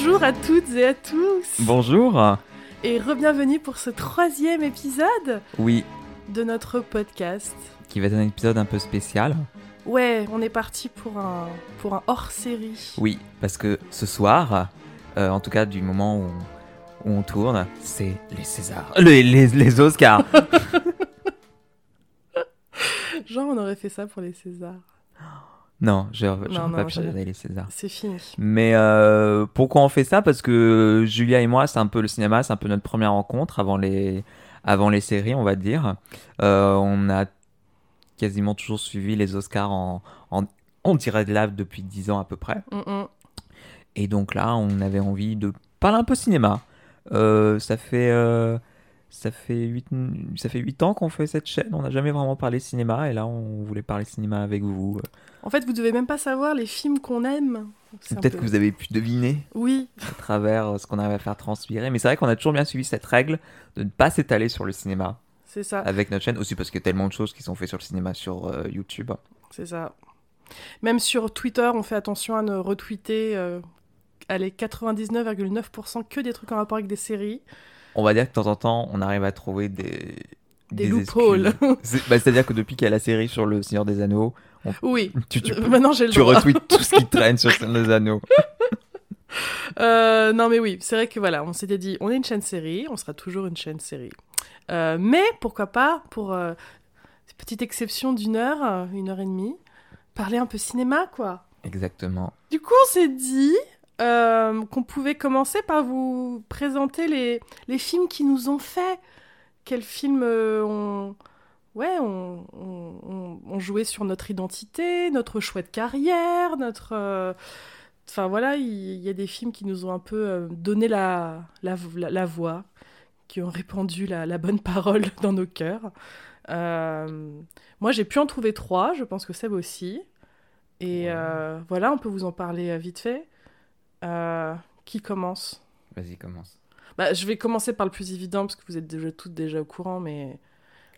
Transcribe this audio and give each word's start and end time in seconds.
Bonjour 0.00 0.22
à 0.22 0.32
toutes 0.32 0.70
et 0.76 0.86
à 0.86 0.94
tous 0.94 1.44
Bonjour 1.58 2.36
et 2.84 3.00
re-bienvenue 3.00 3.58
pour 3.58 3.78
ce 3.78 3.90
troisième 3.90 4.62
épisode 4.62 5.42
Oui, 5.58 5.84
de 6.28 6.44
notre 6.44 6.78
podcast. 6.78 7.56
qui 7.88 7.98
va 7.98 8.06
être 8.06 8.14
un 8.14 8.28
épisode 8.28 8.58
un 8.58 8.64
peu 8.64 8.78
spécial. 8.78 9.34
Ouais, 9.86 10.24
on 10.30 10.40
est 10.40 10.50
parti 10.50 10.88
pour 10.88 11.18
un, 11.18 11.48
pour 11.80 11.94
un 11.96 12.04
hors-série. 12.06 12.94
Oui, 12.98 13.18
parce 13.40 13.58
que 13.58 13.80
ce 13.90 14.06
soir, 14.06 14.68
euh, 15.16 15.30
en 15.30 15.40
tout 15.40 15.50
cas 15.50 15.66
du 15.66 15.82
moment 15.82 16.18
où, 16.18 16.26
où 17.04 17.10
on 17.10 17.22
tourne, 17.22 17.66
c'est 17.80 18.14
les 18.36 18.44
Césars. 18.44 18.92
Les, 18.98 19.24
les, 19.24 19.48
les 19.48 19.80
Oscars 19.80 20.22
Genre, 23.26 23.48
on 23.48 23.58
aurait 23.58 23.74
fait 23.74 23.88
ça 23.88 24.06
pour 24.06 24.22
les 24.22 24.32
Césars. 24.32 24.74
Non, 25.80 26.08
je 26.12 26.26
non, 26.26 26.70
pas 26.70 26.82
regarder 26.82 27.24
les 27.24 27.32
Césars. 27.32 27.66
C'est 27.70 27.88
fini. 27.88 28.16
Mais 28.36 28.74
euh, 28.74 29.46
pourquoi 29.46 29.82
on 29.82 29.88
fait 29.88 30.02
ça? 30.02 30.22
Parce 30.22 30.42
que 30.42 31.04
Julia 31.06 31.40
et 31.40 31.46
moi, 31.46 31.68
c'est 31.68 31.78
un 31.78 31.86
peu 31.86 32.00
le 32.00 32.08
cinéma, 32.08 32.42
c'est 32.42 32.52
un 32.52 32.56
peu 32.56 32.66
notre 32.66 32.82
première 32.82 33.12
rencontre 33.12 33.60
avant 33.60 33.76
les, 33.76 34.24
avant 34.64 34.90
les 34.90 35.00
séries, 35.00 35.36
on 35.36 35.44
va 35.44 35.54
dire. 35.54 35.94
Euh, 36.42 36.74
on 36.74 37.08
a 37.10 37.26
quasiment 38.16 38.56
toujours 38.56 38.80
suivi 38.80 39.14
les 39.14 39.36
Oscars 39.36 39.70
en, 39.70 40.02
en, 40.32 40.44
en 40.82 40.94
direct 40.96 41.30
live 41.30 41.54
depuis 41.54 41.82
10 41.82 42.10
ans 42.10 42.18
à 42.18 42.24
peu 42.24 42.36
près. 42.36 42.60
Mm, 42.72 42.78
mm. 42.78 43.06
Et 43.94 44.08
donc 44.08 44.34
là, 44.34 44.56
on 44.56 44.80
avait 44.80 45.00
envie 45.00 45.36
de 45.36 45.52
parler 45.78 45.98
un 45.98 46.04
peu 46.04 46.16
cinéma. 46.16 46.60
Euh, 47.12 47.60
ça 47.60 47.76
fait 47.76 48.12
ça 49.10 49.30
fait 49.30 49.64
huit 49.64 49.86
ça 50.36 50.50
fait 50.50 50.58
huit 50.58 50.82
ans 50.82 50.92
qu'on 50.92 51.08
fait 51.08 51.28
cette 51.28 51.46
chaîne. 51.46 51.72
On 51.72 51.82
n'a 51.82 51.90
jamais 51.90 52.10
vraiment 52.10 52.36
parlé 52.36 52.58
cinéma 52.58 53.08
et 53.10 53.12
là, 53.12 53.26
on 53.26 53.62
voulait 53.62 53.82
parler 53.82 54.04
cinéma 54.04 54.42
avec 54.42 54.64
vous. 54.64 55.00
En 55.48 55.50
fait, 55.50 55.64
vous 55.64 55.72
devez 55.72 55.92
même 55.92 56.06
pas 56.06 56.18
savoir 56.18 56.54
les 56.54 56.66
films 56.66 56.98
qu'on 56.98 57.24
aime. 57.24 57.68
C'est 58.02 58.20
Peut-être 58.20 58.34
peu- 58.34 58.40
que 58.40 58.44
vous 58.44 58.54
avez 58.54 58.70
pu 58.70 58.88
deviner 58.92 59.38
Oui, 59.54 59.88
à 60.06 60.12
travers 60.12 60.66
euh, 60.66 60.76
ce 60.78 60.86
qu'on 60.86 60.98
arrive 60.98 61.12
à 61.14 61.18
faire 61.18 61.36
transpirer. 61.38 61.88
Mais 61.88 61.98
c'est 61.98 62.06
vrai 62.08 62.18
qu'on 62.18 62.28
a 62.28 62.36
toujours 62.36 62.52
bien 62.52 62.66
suivi 62.66 62.84
cette 62.84 63.06
règle 63.06 63.38
de 63.76 63.82
ne 63.84 63.88
pas 63.88 64.10
s'étaler 64.10 64.50
sur 64.50 64.66
le 64.66 64.72
cinéma 64.72 65.18
c'est 65.46 65.62
ça. 65.62 65.80
avec 65.80 66.10
notre 66.10 66.22
chaîne. 66.22 66.36
Aussi 66.36 66.54
parce 66.54 66.70
qu'il 66.70 66.78
y 66.80 66.82
a 66.82 66.84
tellement 66.84 67.08
de 67.08 67.14
choses 67.14 67.32
qui 67.32 67.42
sont 67.42 67.54
faites 67.54 67.68
sur 67.70 67.78
le 67.78 67.82
cinéma 67.82 68.12
sur 68.12 68.48
euh, 68.48 68.64
YouTube. 68.70 69.10
C'est 69.50 69.64
ça. 69.64 69.94
Même 70.82 70.98
sur 70.98 71.32
Twitter, 71.32 71.70
on 71.74 71.82
fait 71.82 71.94
attention 71.94 72.36
à 72.36 72.42
ne 72.42 72.54
retweeter 72.56 73.34
euh, 73.34 73.60
allez, 74.28 74.50
99,9% 74.50 76.02
que 76.08 76.20
des 76.20 76.32
trucs 76.34 76.52
en 76.52 76.56
rapport 76.56 76.76
avec 76.76 76.88
des 76.88 76.96
séries. 76.96 77.40
On 77.94 78.02
va 78.02 78.12
dire 78.14 78.24
que 78.24 78.28
de 78.28 78.34
temps 78.34 78.46
en 78.50 78.56
temps, 78.56 78.88
on 78.92 79.00
arrive 79.00 79.24
à 79.24 79.32
trouver 79.32 79.68
des 79.70 80.14
Des 80.72 80.86
loopholes. 80.88 81.46
excuses. 81.48 81.76
C'est- 81.82 82.08
bah, 82.10 82.18
C'est-à-dire 82.18 82.44
que 82.46 82.52
depuis 82.52 82.76
qu'il 82.76 82.84
y 82.84 82.88
a 82.88 82.90
la 82.90 82.98
série 82.98 83.28
sur 83.28 83.46
le 83.46 83.62
Seigneur 83.62 83.84
des 83.86 84.00
Anneaux, 84.02 84.34
Oui, 84.82 85.12
tu, 85.30 85.40
tu 85.42 85.52
Euh, 85.52 85.68
maintenant 85.68 85.92
j'ai 85.92 86.06
le 86.06 86.12
tu 86.12 86.18
droit. 86.18 86.34
retweets 86.36 86.60
tout 86.68 86.82
ce 86.82 86.96
qui 86.96 87.06
traîne 87.10 87.38
sur 87.38 87.50
des 87.66 87.90
Anneaux. 87.90 88.20
Euh, 89.80 90.32
non 90.32 90.48
mais 90.48 90.58
oui, 90.58 90.78
c'est 90.80 90.96
vrai 90.96 91.06
que 91.06 91.20
voilà, 91.20 91.44
on 91.44 91.52
s'était 91.52 91.78
dit, 91.78 91.96
on 92.00 92.10
est 92.10 92.16
une 92.16 92.24
chaîne 92.24 92.42
série, 92.42 92.86
on 92.90 92.96
sera 92.96 93.14
toujours 93.14 93.46
une 93.46 93.56
chaîne 93.56 93.78
série. 93.80 94.10
Euh, 94.70 94.96
mais 94.98 95.22
pourquoi 95.40 95.66
pas, 95.68 96.02
pour 96.10 96.32
euh, 96.32 96.54
cette 97.26 97.36
petite 97.36 97.62
exception 97.62 98.12
d'une 98.12 98.36
heure, 98.36 98.88
une 98.92 99.08
heure 99.10 99.20
et 99.20 99.24
demie, 99.24 99.54
parler 100.14 100.38
un 100.38 100.46
peu 100.46 100.58
cinéma 100.58 101.06
quoi. 101.14 101.44
Exactement. 101.64 102.32
Du 102.50 102.60
coup, 102.60 102.72
on 102.84 102.86
s'est 102.88 103.08
dit 103.08 103.54
qu'on 103.98 104.82
pouvait 104.86 105.14
commencer 105.16 105.60
par 105.62 105.82
vous 105.84 106.42
présenter 106.48 107.06
les, 107.08 107.40
les 107.66 107.78
films 107.78 108.08
qui 108.08 108.24
nous 108.24 108.48
ont 108.48 108.58
fait. 108.60 108.98
Quels 109.64 109.82
films 109.82 110.22
ont, 110.22 111.14
ouais, 111.74 111.98
on, 112.00 112.46
on, 112.52 113.00
on- 113.02 113.40
on 113.46 113.58
joué 113.58 113.84
sur 113.84 114.04
notre 114.04 114.30
identité, 114.30 115.10
notre 115.10 115.40
choix 115.40 115.62
de 115.62 115.68
carrière, 115.68 116.56
notre. 116.56 116.92
euh, 116.92 117.32
Enfin 118.08 118.26
voilà, 118.28 118.56
il 118.56 118.64
y, 119.02 119.08
a 119.10 119.12
des 119.12 119.26
films 119.26 119.52
qui 119.52 119.66
nous 119.66 119.84
ont 119.84 119.92
un 119.92 119.98
peu 119.98 120.26
euh, 120.28 120.48
donné 120.50 120.88
la, 120.88 121.42
la, 121.62 121.76
la- 121.96 122.10
la 122.10 122.24
voix, 122.26 122.64
qui 123.28 123.42
ont 123.42 123.50
répandu 123.50 124.06
la, 124.06 124.26
la 124.26 124.38
bonne 124.38 124.60
parole 124.60 125.04
dans 125.22 125.32
nos 125.34 125.46
cœurs. 125.46 125.92
Euh, 126.50 127.40
moi, 127.80 127.92
j'ai 127.92 128.04
pu 128.06 128.18
en 128.18 128.26
trouver 128.26 128.54
trois, 128.54 128.94
je 128.94 129.04
pense 129.04 129.26
que 129.26 129.34
Seb 129.34 129.52
aussi. 129.52 130.00
Et 130.80 131.06
Ouais. 131.06 131.12
euh, 131.14 131.60
voilà, 131.68 131.92
on 131.92 131.98
peut 131.98 132.08
vous 132.08 132.24
en 132.24 132.32
parler 132.32 132.76
vite 132.78 133.00
fait. 133.00 133.28
Qui 134.84 135.00
commence? 135.00 135.60
Vas-y, 135.96 136.16
commence. 136.16 136.58
bah, 136.96 137.12
Je 137.12 137.26
vais 137.26 137.36
commencer 137.36 137.72
par 137.74 137.84
le 137.86 137.90
plus 137.92 138.12
évident, 138.12 138.46
parce 138.46 138.56
que 138.56 138.62
vous 138.66 138.78
êtes 138.78 138.86
déjà 138.86 139.12
toutes 139.12 139.34
déjà 139.34 139.60
au 139.60 139.64
courant, 139.64 140.00
mais... 140.00 140.38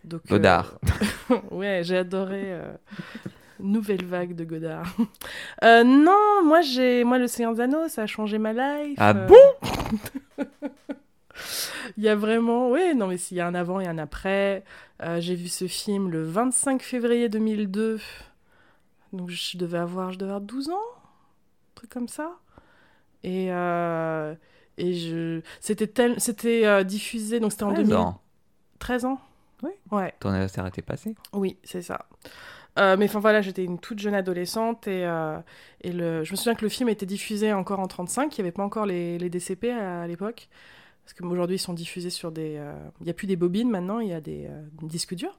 Donc, 0.04 0.22
euh, 0.26 0.36
Godard. 0.36 0.78
ouais, 1.50 1.82
j'ai 1.84 1.98
adoré 1.98 2.52
euh, 2.52 2.72
Nouvelle 3.62 4.04
vague 4.04 4.34
de 4.34 4.44
Godard. 4.44 4.86
Euh, 5.62 5.84
non, 5.84 6.42
moi, 6.42 6.62
j'ai 6.62 7.04
moi 7.04 7.18
le 7.18 7.26
Seigneur 7.26 7.54
des 7.54 7.60
Anneaux, 7.60 7.86
ça 7.88 8.02
a 8.02 8.06
changé 8.06 8.38
ma 8.38 8.54
life. 8.54 8.96
Ah 8.98 9.10
euh. 9.10 9.26
bon? 9.26 9.36
Il 11.98 12.04
y 12.04 12.08
a 12.08 12.16
vraiment, 12.16 12.70
oui, 12.70 12.94
non 12.94 13.08
mais 13.08 13.18
s'il 13.18 13.36
y 13.36 13.40
a 13.40 13.46
un 13.46 13.54
avant 13.54 13.78
et 13.78 13.86
un 13.86 13.98
après. 13.98 14.64
Euh, 15.02 15.20
j'ai 15.20 15.34
vu 15.34 15.48
ce 15.48 15.66
film 15.66 16.10
le 16.10 16.24
25 16.24 16.82
février 16.82 17.28
2002. 17.28 18.00
Donc 19.12 19.28
je 19.28 19.58
devais 19.58 19.78
avoir, 19.78 20.12
je 20.12 20.18
devais 20.18 20.30
avoir 20.30 20.40
12 20.40 20.70
ans, 20.70 20.74
un 20.74 21.74
truc 21.74 21.90
comme 21.90 22.08
ça. 22.08 22.38
Et 23.22 23.48
et 24.78 24.94
je, 24.94 25.42
c'était 25.60 25.88
tel, 25.88 26.18
c'était 26.20 26.84
diffusé, 26.86 27.38
donc 27.38 27.52
c'était 27.52 27.64
en 27.64 27.74
13 27.74 27.84
2000. 27.84 27.96
ans. 27.96 28.20
13 28.78 29.04
ans. 29.04 29.20
Oui. 29.62 29.70
Ouais. 29.90 30.14
Ton 30.20 30.30
anniversaire 30.30 30.66
était 30.66 30.82
passé. 30.82 31.14
Oui, 31.32 31.56
c'est 31.64 31.82
ça. 31.82 32.06
Euh, 32.78 32.96
mais 32.96 33.06
enfin 33.06 33.18
voilà, 33.20 33.42
j'étais 33.42 33.64
une 33.64 33.78
toute 33.80 33.98
jeune 33.98 34.14
adolescente 34.14 34.86
et, 34.86 35.04
euh, 35.04 35.38
et 35.82 35.92
le... 35.92 36.22
je 36.22 36.30
me 36.30 36.36
souviens 36.36 36.54
que 36.54 36.62
le 36.62 36.68
film 36.68 36.88
était 36.88 37.04
diffusé 37.06 37.52
encore 37.52 37.80
en 37.80 37.88
35, 37.88 38.36
il 38.38 38.40
n'y 38.40 38.46
avait 38.46 38.52
pas 38.52 38.62
encore 38.62 38.86
les, 38.86 39.18
les 39.18 39.28
DCP 39.28 39.70
à, 39.70 40.02
à 40.02 40.06
l'époque. 40.06 40.48
Parce 41.04 41.14
qu'aujourd'hui, 41.18 41.56
ils 41.56 41.60
sont 41.60 41.72
diffusés 41.72 42.10
sur 42.10 42.30
des. 42.30 42.54
euh, 42.58 42.72
Il 43.00 43.04
n'y 43.04 43.10
a 43.10 43.14
plus 43.14 43.26
des 43.26 43.34
bobines 43.34 43.68
maintenant, 43.68 43.98
il 43.98 44.08
y 44.10 44.12
a 44.12 44.20
des 44.20 44.46
euh, 44.48 44.62
disques 44.82 45.14
durs. 45.16 45.36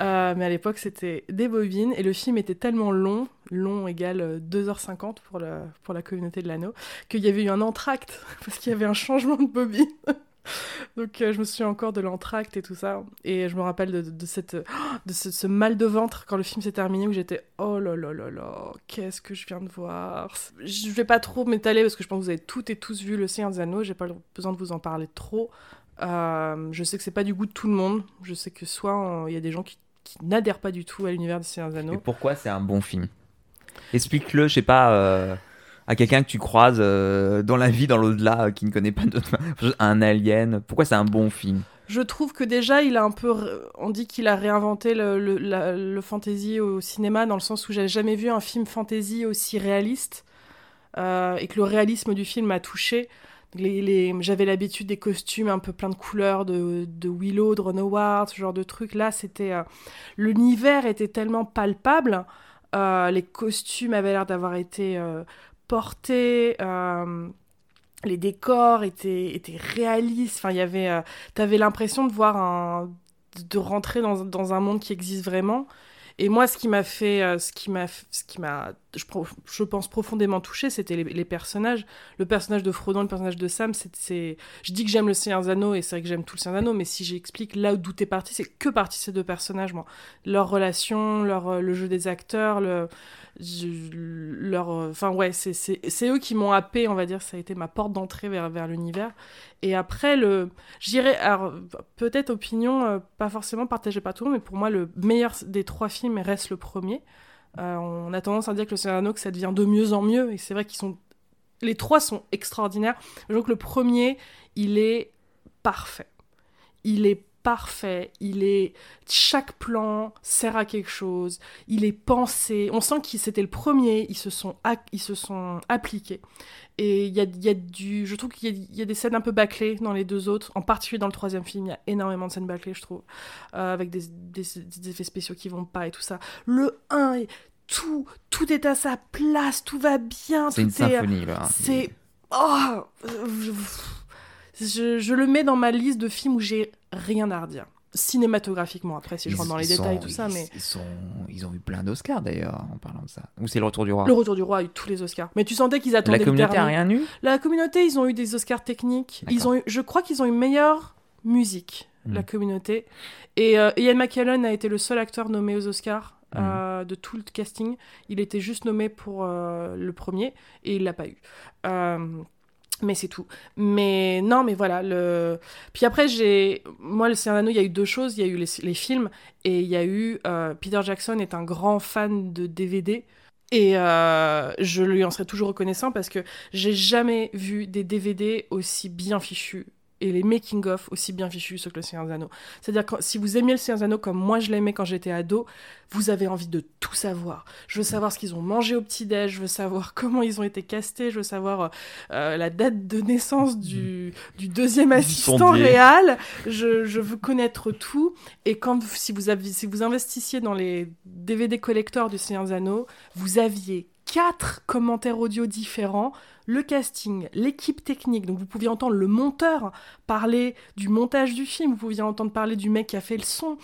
Euh, 0.00 0.34
mais 0.36 0.44
à 0.46 0.48
l'époque, 0.48 0.78
c'était 0.78 1.22
des 1.28 1.46
bobines 1.46 1.92
et 1.96 2.02
le 2.02 2.12
film 2.12 2.36
était 2.36 2.56
tellement 2.56 2.90
long, 2.90 3.28
long 3.52 3.86
égale 3.86 4.20
euh, 4.20 4.40
2h50 4.40 5.18
pour, 5.22 5.38
le, 5.38 5.60
pour 5.84 5.94
la 5.94 6.02
communauté 6.02 6.42
de 6.42 6.48
l'anneau, 6.48 6.74
qu'il 7.08 7.20
y 7.20 7.28
avait 7.28 7.44
eu 7.44 7.48
un 7.48 7.60
entracte 7.60 8.20
parce 8.44 8.58
qu'il 8.58 8.72
y 8.72 8.74
avait 8.74 8.86
un 8.86 8.94
changement 8.94 9.36
de 9.36 9.46
bobine. 9.46 9.86
Donc 10.96 11.20
euh, 11.20 11.32
je 11.32 11.38
me 11.40 11.44
souviens 11.44 11.66
encore 11.68 11.92
de 11.92 12.00
l'entracte 12.00 12.56
et 12.56 12.62
tout 12.62 12.74
ça. 12.76 13.02
Et 13.24 13.48
je 13.48 13.56
me 13.56 13.62
rappelle 13.62 13.90
de, 13.90 14.00
de- 14.00 14.10
de 14.10 14.26
cette, 14.26 14.54
de 15.06 15.12
ce, 15.12 15.30
ce 15.32 15.46
mal 15.48 15.76
de 15.76 15.86
ventre 15.86 16.24
quand 16.26 16.36
le 16.36 16.42
film 16.44 16.62
s'est 16.62 16.70
terminé 16.72 17.08
où 17.08 17.12
j'étais 17.12 17.44
oh 17.58 17.78
là 17.80 17.96
là 17.96 18.12
là 18.12 18.30
là, 18.30 18.72
qu'est-ce 18.86 19.20
que 19.20 19.34
je 19.34 19.46
viens 19.46 19.60
de 19.60 19.68
voir. 19.68 20.32
Je 20.64 20.90
vais 20.90 21.04
pas 21.04 21.18
trop 21.20 21.44
m'étaler 21.44 21.82
parce 21.82 21.96
que 21.96 22.02
je 22.04 22.08
pense 22.08 22.18
que 22.20 22.24
vous 22.24 22.30
avez 22.30 22.38
toutes 22.38 22.70
et 22.70 22.76
tous 22.76 23.02
vu 23.02 23.16
Le 23.16 23.26
Seigneur 23.26 23.50
des 23.50 23.60
Anneaux, 23.60 23.82
j'ai 23.82 23.94
pas 23.94 24.06
besoin 24.34 24.52
de 24.52 24.56
vous 24.58 24.70
en 24.72 24.78
parler 24.78 25.08
trop. 25.14 25.50
Euh, 26.02 26.68
je 26.72 26.84
sais 26.84 26.96
que 26.96 27.02
c'est 27.04 27.10
pas 27.10 27.24
du 27.24 27.34
goût 27.34 27.46
de 27.46 27.52
tout 27.52 27.66
le 27.68 27.74
monde. 27.74 28.02
Je 28.22 28.34
sais 28.34 28.50
que 28.50 28.64
soit 28.66 29.24
il 29.28 29.34
y 29.34 29.36
a 29.36 29.40
des 29.40 29.52
gens 29.52 29.62
qui, 29.62 29.78
qui 30.04 30.16
n'adhèrent 30.24 30.58
pas 30.60 30.70
du 30.72 30.84
tout 30.84 31.06
à 31.06 31.10
l'univers 31.10 31.38
des 31.38 31.44
Seigneur 31.44 31.70
des 31.70 31.76
Et 31.76 31.80
Anneaux. 31.80 31.98
pourquoi 31.98 32.34
c'est 32.36 32.48
un 32.50 32.60
bon 32.60 32.80
film? 32.80 33.08
Explique-le, 33.92 34.46
je 34.48 34.54
sais 34.54 34.62
pas, 34.62 34.92
euh, 34.92 35.34
à 35.86 35.96
quelqu'un 35.96 36.22
que 36.22 36.28
tu 36.28 36.38
croises 36.38 36.78
euh, 36.80 37.42
dans 37.42 37.56
la 37.56 37.70
vie, 37.70 37.86
dans 37.86 37.96
l'au-delà, 37.98 38.46
euh, 38.46 38.50
qui 38.50 38.64
ne 38.66 38.70
connaît 38.70 38.92
pas 38.92 39.04
d'autre. 39.06 39.30
Un 39.78 40.02
alien. 40.02 40.60
Pourquoi 40.66 40.84
c'est 40.84 40.94
un 40.94 41.04
bon 41.04 41.30
film? 41.30 41.62
Je 41.86 42.00
trouve 42.00 42.32
que 42.32 42.44
déjà, 42.44 42.82
il 42.82 42.96
a 42.96 43.04
un 43.04 43.10
peu. 43.10 43.68
On 43.76 43.90
dit 43.90 44.06
qu'il 44.06 44.26
a 44.26 44.36
réinventé 44.36 44.94
le, 44.94 45.18
le, 45.18 45.36
le 45.38 46.00
fantasy 46.00 46.58
au 46.60 46.80
cinéma, 46.80 47.26
dans 47.26 47.34
le 47.34 47.40
sens 47.40 47.68
où 47.68 47.72
j'ai 47.72 47.88
jamais 47.88 48.16
vu 48.16 48.30
un 48.30 48.40
film 48.40 48.64
fantasy 48.66 49.26
aussi 49.26 49.58
réaliste. 49.58 50.24
euh, 50.98 51.36
et 51.38 51.48
que 51.48 51.56
le 51.56 51.64
réalisme 51.64 52.14
du 52.14 52.24
film 52.24 52.46
m'a 52.46 52.60
touché. 52.60 53.08
J'avais 53.56 54.44
l'habitude 54.46 54.88
des 54.88 54.96
costumes 54.96 55.48
un 55.48 55.58
peu 55.60 55.72
plein 55.72 55.88
de 55.90 55.94
couleurs 55.94 56.44
de, 56.44 56.86
de 56.88 57.08
Willow, 57.08 57.54
de 57.54 57.60
Ron 57.60 57.78
Howard, 57.78 58.28
ce 58.30 58.36
genre 58.36 58.52
de 58.52 58.62
trucs. 58.64 58.94
Là, 58.94 59.12
c'était. 59.12 59.52
L'univers 60.16 60.86
était 60.86 61.08
tellement 61.08 61.44
palpable. 61.44 62.24
les 62.74 63.22
costumes 63.32 63.94
avaient 63.94 64.12
l'air 64.12 64.26
d'avoir 64.26 64.54
été 64.56 64.98
portés. 65.68 66.56
euh, 66.60 67.28
les 68.04 68.16
décors 68.18 68.84
étaient, 68.84 69.34
étaient 69.34 69.56
réalistes. 69.56 70.36
Enfin, 70.38 70.50
il 70.50 70.56
y 70.56 70.60
avait. 70.60 70.88
euh, 70.90 71.02
T'avais 71.34 71.58
l'impression 71.58 72.06
de 72.06 72.12
voir 72.12 72.36
un. 72.36 72.92
de 73.50 73.58
rentrer 73.58 74.02
dans, 74.02 74.24
dans 74.24 74.54
un 74.54 74.60
monde 74.60 74.80
qui 74.80 74.92
existe 74.92 75.24
vraiment. 75.24 75.66
Et 76.18 76.28
moi, 76.28 76.46
ce 76.46 76.58
qui 76.58 76.68
m'a 76.68 76.82
fait, 76.84 77.22
euh, 77.22 77.38
ce 77.38 77.52
qui 77.52 77.70
m'a, 77.70 77.86
ce 77.88 78.24
qui 78.24 78.40
m'a, 78.40 78.72
je, 78.98 79.64
pense 79.64 79.88
profondément 79.88 80.40
touché, 80.40 80.70
c'était 80.70 80.96
les, 80.96 81.24
personnages. 81.24 81.86
Le 82.18 82.26
personnage 82.26 82.62
de 82.62 82.72
Frodon, 82.72 83.02
le 83.02 83.08
personnage 83.08 83.36
de 83.36 83.48
Sam, 83.48 83.72
c'est, 83.74 84.36
je 84.62 84.72
dis 84.72 84.84
que 84.84 84.90
j'aime 84.90 85.08
le 85.08 85.14
Seigneur 85.14 85.48
Anneaux 85.48 85.74
et 85.74 85.82
c'est 85.82 85.96
vrai 85.96 86.02
que 86.02 86.08
j'aime 86.08 86.24
tout 86.24 86.36
le 86.36 86.40
Seigneur 86.40 86.58
Anneaux, 86.58 86.72
mais 86.72 86.84
si 86.84 87.04
j'explique 87.04 87.56
là 87.56 87.76
d'où 87.76 87.92
t'es 87.92 88.06
parti, 88.06 88.34
c'est 88.34 88.44
que 88.44 88.68
parti 88.68 88.98
ces 88.98 89.12
deux 89.12 89.24
personnages. 89.24 89.72
Leur 90.24 90.48
relation, 90.48 91.24
euh, 91.24 91.60
le 91.60 91.74
jeu 91.74 91.88
des 91.88 92.08
acteurs, 92.08 92.60
leur, 92.60 92.88
euh, 94.70 94.90
enfin 94.90 95.10
ouais, 95.10 95.32
c'est, 95.32 96.08
eux 96.08 96.18
qui 96.18 96.34
m'ont 96.34 96.52
happé, 96.52 96.88
on 96.88 96.94
va 96.94 97.06
dire, 97.06 97.22
ça 97.22 97.36
a 97.36 97.40
été 97.40 97.54
ma 97.54 97.68
porte 97.68 97.92
d'entrée 97.92 98.28
vers, 98.28 98.50
vers 98.50 98.66
l'univers. 98.66 99.10
Et 99.62 99.74
après, 99.74 100.16
le, 100.16 100.50
j'irais, 100.78 101.16
alors 101.16 101.52
peut-être 101.96 102.30
opinion 102.30 102.84
euh, 102.84 102.98
pas 103.18 103.28
forcément 103.28 103.66
partagée 103.66 104.00
par 104.00 104.14
tout 104.14 104.24
le 104.24 104.30
monde, 104.30 104.38
mais 104.40 104.44
pour 104.44 104.56
moi, 104.56 104.70
le 104.70 104.90
meilleur 104.96 105.34
des 105.46 105.64
trois 105.64 105.88
films 105.88 106.18
reste 106.18 106.50
le 106.50 106.56
premier. 106.56 107.02
Euh, 107.58 107.76
on 107.76 108.12
a 108.12 108.20
tendance 108.20 108.48
à 108.48 108.54
dire 108.54 108.66
que 108.66 108.72
le 108.72 108.76
Seigneur 108.76 109.14
que 109.14 109.20
ça 109.20 109.30
devient 109.30 109.52
de 109.54 109.64
mieux 109.64 109.92
en 109.92 110.02
mieux, 110.02 110.32
et 110.32 110.38
c'est 110.38 110.54
vrai 110.54 110.64
qu'ils 110.64 110.78
sont 110.78 110.98
les 111.62 111.74
trois 111.74 112.00
sont 112.00 112.24
extraordinaires. 112.32 112.96
Je 113.28 113.34
trouve 113.34 113.44
que 113.44 113.50
le 113.50 113.56
premier, 113.56 114.18
il 114.54 114.78
est 114.78 115.12
parfait. 115.62 116.08
Il 116.84 117.06
est 117.06 117.24
parfait, 117.44 118.10
il 118.20 118.42
est 118.42 118.72
chaque 119.06 119.52
plan 119.52 120.14
sert 120.22 120.56
à 120.56 120.64
quelque 120.64 120.88
chose, 120.88 121.38
il 121.68 121.84
est 121.84 121.92
pensé, 121.92 122.70
on 122.72 122.80
sent 122.80 122.96
que 123.02 123.18
c'était 123.18 123.42
le 123.42 123.48
premier, 123.48 124.06
ils 124.08 124.16
se 124.16 124.30
sont 124.30 124.56
ils 124.92 125.00
se 125.00 125.14
sont 125.14 125.60
appliqués. 125.68 126.20
Et 126.78 127.06
il 127.06 127.12
y 127.12 127.20
a, 127.20 127.24
y 127.24 127.50
a, 127.50 127.54
du 127.54 128.06
je 128.06 128.16
trouve 128.16 128.30
qu'il 128.30 128.74
y, 128.74 128.82
a 128.82 128.84
des 128.86 128.94
scènes 128.94 129.14
un 129.14 129.20
peu 129.20 129.30
bâclées 129.30 129.76
dans 129.76 129.92
les 129.92 130.04
deux 130.04 130.28
autres, 130.30 130.50
en 130.54 130.62
particulier 130.62 130.98
dans 130.98 131.06
le 131.06 131.12
troisième 131.12 131.44
film, 131.44 131.66
il 131.66 131.68
y 131.68 131.72
a 131.72 131.80
énormément 131.86 132.26
de 132.26 132.32
scènes 132.32 132.46
bâclées, 132.46 132.72
je 132.72 132.80
trouve, 132.80 133.02
euh, 133.54 133.74
avec 133.74 133.90
des, 133.90 134.00
des, 134.08 134.88
effets 134.88 135.04
spéciaux 135.04 135.34
qui 135.34 135.50
vont 135.50 135.66
pas 135.66 135.86
et 135.86 135.90
tout 135.90 136.02
ça. 136.02 136.18
Le 136.46 136.80
1 136.88 137.24
tout 137.66 138.06
tout 138.30 138.50
est 138.52 138.64
à 138.64 138.74
sa 138.74 138.96
place, 139.12 139.62
tout 139.64 139.78
va 139.78 139.98
bien, 139.98 140.50
c'est 140.50 140.62
une 140.62 140.70
symphonie 140.70 141.26
là. 141.26 141.46
C'est 141.52 141.90
oh 142.30 142.84
je, 144.60 144.98
je, 144.98 145.14
le 145.14 145.26
mets 145.26 145.44
dans 145.44 145.56
ma 145.56 145.70
liste 145.70 145.98
de 145.98 146.08
films 146.08 146.36
où 146.36 146.40
j'ai 146.40 146.72
rien 146.92 147.30
à 147.30 147.40
redire. 147.40 147.66
Cinématographiquement, 147.96 148.96
après, 148.96 149.18
si 149.18 149.30
je 149.30 149.36
rentre 149.36 149.50
dans 149.50 149.56
les 149.56 149.68
détails, 149.68 150.00
tout 150.00 150.08
ça, 150.08 150.28
mais. 150.28 150.48
Ils, 150.52 150.60
sont, 150.60 150.80
ils 151.28 151.46
ont 151.46 151.54
eu 151.54 151.60
plein 151.60 151.84
d'Oscars 151.84 152.22
d'ailleurs, 152.22 152.64
en 152.74 152.78
parlant 152.78 153.02
de 153.02 153.08
ça. 153.08 153.22
Ou 153.40 153.46
c'est 153.46 153.60
Le 153.60 153.66
Retour 153.66 153.84
du 153.84 153.92
Roi 153.92 154.04
Le 154.06 154.12
Retour 154.12 154.34
du 154.34 154.42
Roi 154.42 154.58
a 154.58 154.62
eu 154.64 154.68
tous 154.68 154.88
les 154.88 155.00
Oscars. 155.00 155.30
Mais 155.36 155.44
tu 155.44 155.54
sentais 155.54 155.78
qu'ils 155.78 155.94
attendaient 155.94 156.18
La 156.18 156.24
communauté 156.24 156.56
a 156.56 156.64
rien 156.64 156.90
eu 156.90 157.02
La 157.22 157.38
communauté, 157.38 157.84
ils 157.84 157.98
ont 157.98 158.06
eu 158.06 158.14
des 158.14 158.34
Oscars 158.34 158.64
techniques. 158.64 159.24
Ils 159.30 159.46
ont 159.46 159.54
eu, 159.54 159.62
je 159.66 159.80
crois 159.80 160.02
qu'ils 160.02 160.22
ont 160.22 160.26
eu 160.26 160.32
meilleure 160.32 160.96
musique, 161.24 161.88
la 162.06 162.20
hmm. 162.20 162.24
communauté. 162.24 162.84
Et 163.36 163.60
euh, 163.60 163.70
Ian 163.76 163.94
McKellen 163.94 164.44
a 164.44 164.52
été 164.52 164.68
le 164.68 164.78
seul 164.78 164.98
acteur 164.98 165.28
nommé 165.28 165.54
aux 165.56 165.68
Oscars. 165.68 166.18
Hmm. 166.34 166.38
Euh, 166.40 166.84
de 166.84 166.96
tout 166.96 167.16
le 167.16 167.22
casting, 167.22 167.76
il 168.08 168.18
était 168.18 168.40
juste 168.40 168.64
nommé 168.64 168.88
pour 168.88 169.22
euh, 169.22 169.76
le 169.76 169.92
premier 169.92 170.34
et 170.64 170.74
il 170.74 170.82
l'a 170.82 170.92
pas 170.92 171.06
eu. 171.06 171.16
Mais 172.82 172.94
c'est 172.94 173.08
tout. 173.08 173.26
Mais 173.56 174.20
non, 174.22 174.44
mais 174.44 174.54
voilà. 174.54 174.82
Le... 174.82 175.38
Puis 175.72 175.86
après, 175.86 176.08
j'ai. 176.08 176.62
Moi, 176.80 177.08
le 177.08 177.14
Seigneur 177.14 177.42
il 177.48 177.54
y 177.54 177.58
a 177.58 177.62
eu 177.62 177.68
deux 177.68 177.84
choses. 177.84 178.18
Il 178.18 178.20
y 178.20 178.24
a 178.24 178.26
eu 178.26 178.36
les, 178.36 178.74
films 178.74 179.10
et 179.44 179.60
il 179.60 179.66
y 179.66 179.76
a 179.76 179.84
eu. 179.84 180.20
Euh, 180.26 180.54
Peter 180.54 180.80
Jackson 180.82 181.18
est 181.18 181.34
un 181.34 181.44
grand 181.44 181.78
fan 181.78 182.32
de 182.32 182.46
DVD. 182.46 183.04
Et 183.52 183.78
euh, 183.78 184.52
je 184.58 184.82
lui 184.82 185.04
en 185.04 185.10
serai 185.10 185.26
toujours 185.26 185.48
reconnaissant 185.48 185.92
parce 185.92 186.08
que 186.08 186.24
j'ai 186.52 186.72
jamais 186.72 187.30
vu 187.34 187.66
des 187.66 187.84
DVD 187.84 188.46
aussi 188.50 188.88
bien 188.88 189.20
fichus 189.20 189.66
et 190.04 190.12
les 190.12 190.22
making-of 190.22 190.88
aussi 190.92 191.14
bien 191.14 191.30
fichus 191.30 191.60
que 191.64 191.76
le 191.76 191.82
Seigneur 191.82 192.04
des 192.06 192.12
Anneaux. 192.12 192.30
C'est-à-dire 192.60 192.84
que 192.84 192.96
si 193.00 193.16
vous 193.16 193.38
aimiez 193.38 193.52
le 193.52 193.58
Seigneur 193.58 193.78
des 193.78 193.84
Anneaux 193.84 193.98
comme 193.98 194.18
moi 194.18 194.38
je 194.38 194.50
l'aimais 194.50 194.74
quand 194.74 194.84
j'étais 194.84 195.10
ado, 195.10 195.46
vous 195.90 196.10
avez 196.10 196.26
envie 196.26 196.46
de 196.46 196.62
tout 196.78 196.94
savoir. 196.94 197.46
Je 197.68 197.78
veux 197.78 197.84
savoir 197.84 198.12
ce 198.12 198.18
qu'ils 198.18 198.34
ont 198.34 198.42
mangé 198.42 198.76
au 198.76 198.82
petit-déj, 198.82 199.32
je 199.32 199.40
veux 199.40 199.46
savoir 199.46 199.94
comment 199.94 200.20
ils 200.20 200.40
ont 200.40 200.42
été 200.42 200.62
castés, 200.62 201.10
je 201.10 201.16
veux 201.16 201.22
savoir 201.22 201.70
euh, 202.10 202.36
la 202.36 202.50
date 202.50 202.86
de 202.86 203.00
naissance 203.00 203.58
du, 203.58 204.12
du 204.36 204.48
deuxième 204.48 204.92
assistant 204.92 205.52
réel. 205.52 206.18
Je, 206.46 206.84
je, 206.84 207.00
veux 207.00 207.16
connaître 207.16 207.72
tout. 207.72 208.14
Et 208.44 208.58
quand 208.58 208.82
si 208.82 209.12
vous, 209.12 209.30
aviez, 209.30 209.52
si 209.52 209.64
vous 209.64 209.82
investissiez 209.82 210.40
dans 210.40 210.54
les 210.54 210.88
DVD 211.06 211.58
collecteurs 211.58 212.10
du 212.10 212.18
Seigneur 212.18 212.44
des 212.44 212.52
Anneaux, 212.52 212.86
vous 213.14 213.38
aviez 213.38 213.88
quatre 214.04 214.62
commentaires 214.66 215.18
audio 215.18 215.46
différents 215.46 216.12
le 216.46 216.62
casting, 216.62 217.28
l'équipe 217.32 217.82
technique. 217.84 218.26
Donc 218.26 218.38
vous 218.38 218.46
pouviez 218.46 218.68
entendre 218.68 218.94
le 218.94 219.06
monteur 219.06 219.72
parler 220.06 220.54
du 220.76 220.88
montage 220.88 221.34
du 221.34 221.46
film, 221.46 221.72
vous 221.72 221.76
pouviez 221.76 222.02
entendre 222.02 222.32
parler 222.32 222.56
du 222.56 222.70
mec 222.70 222.88
qui 222.88 222.96
a 222.96 223.00
fait 223.00 223.16
le 223.16 223.22
son. 223.22 223.56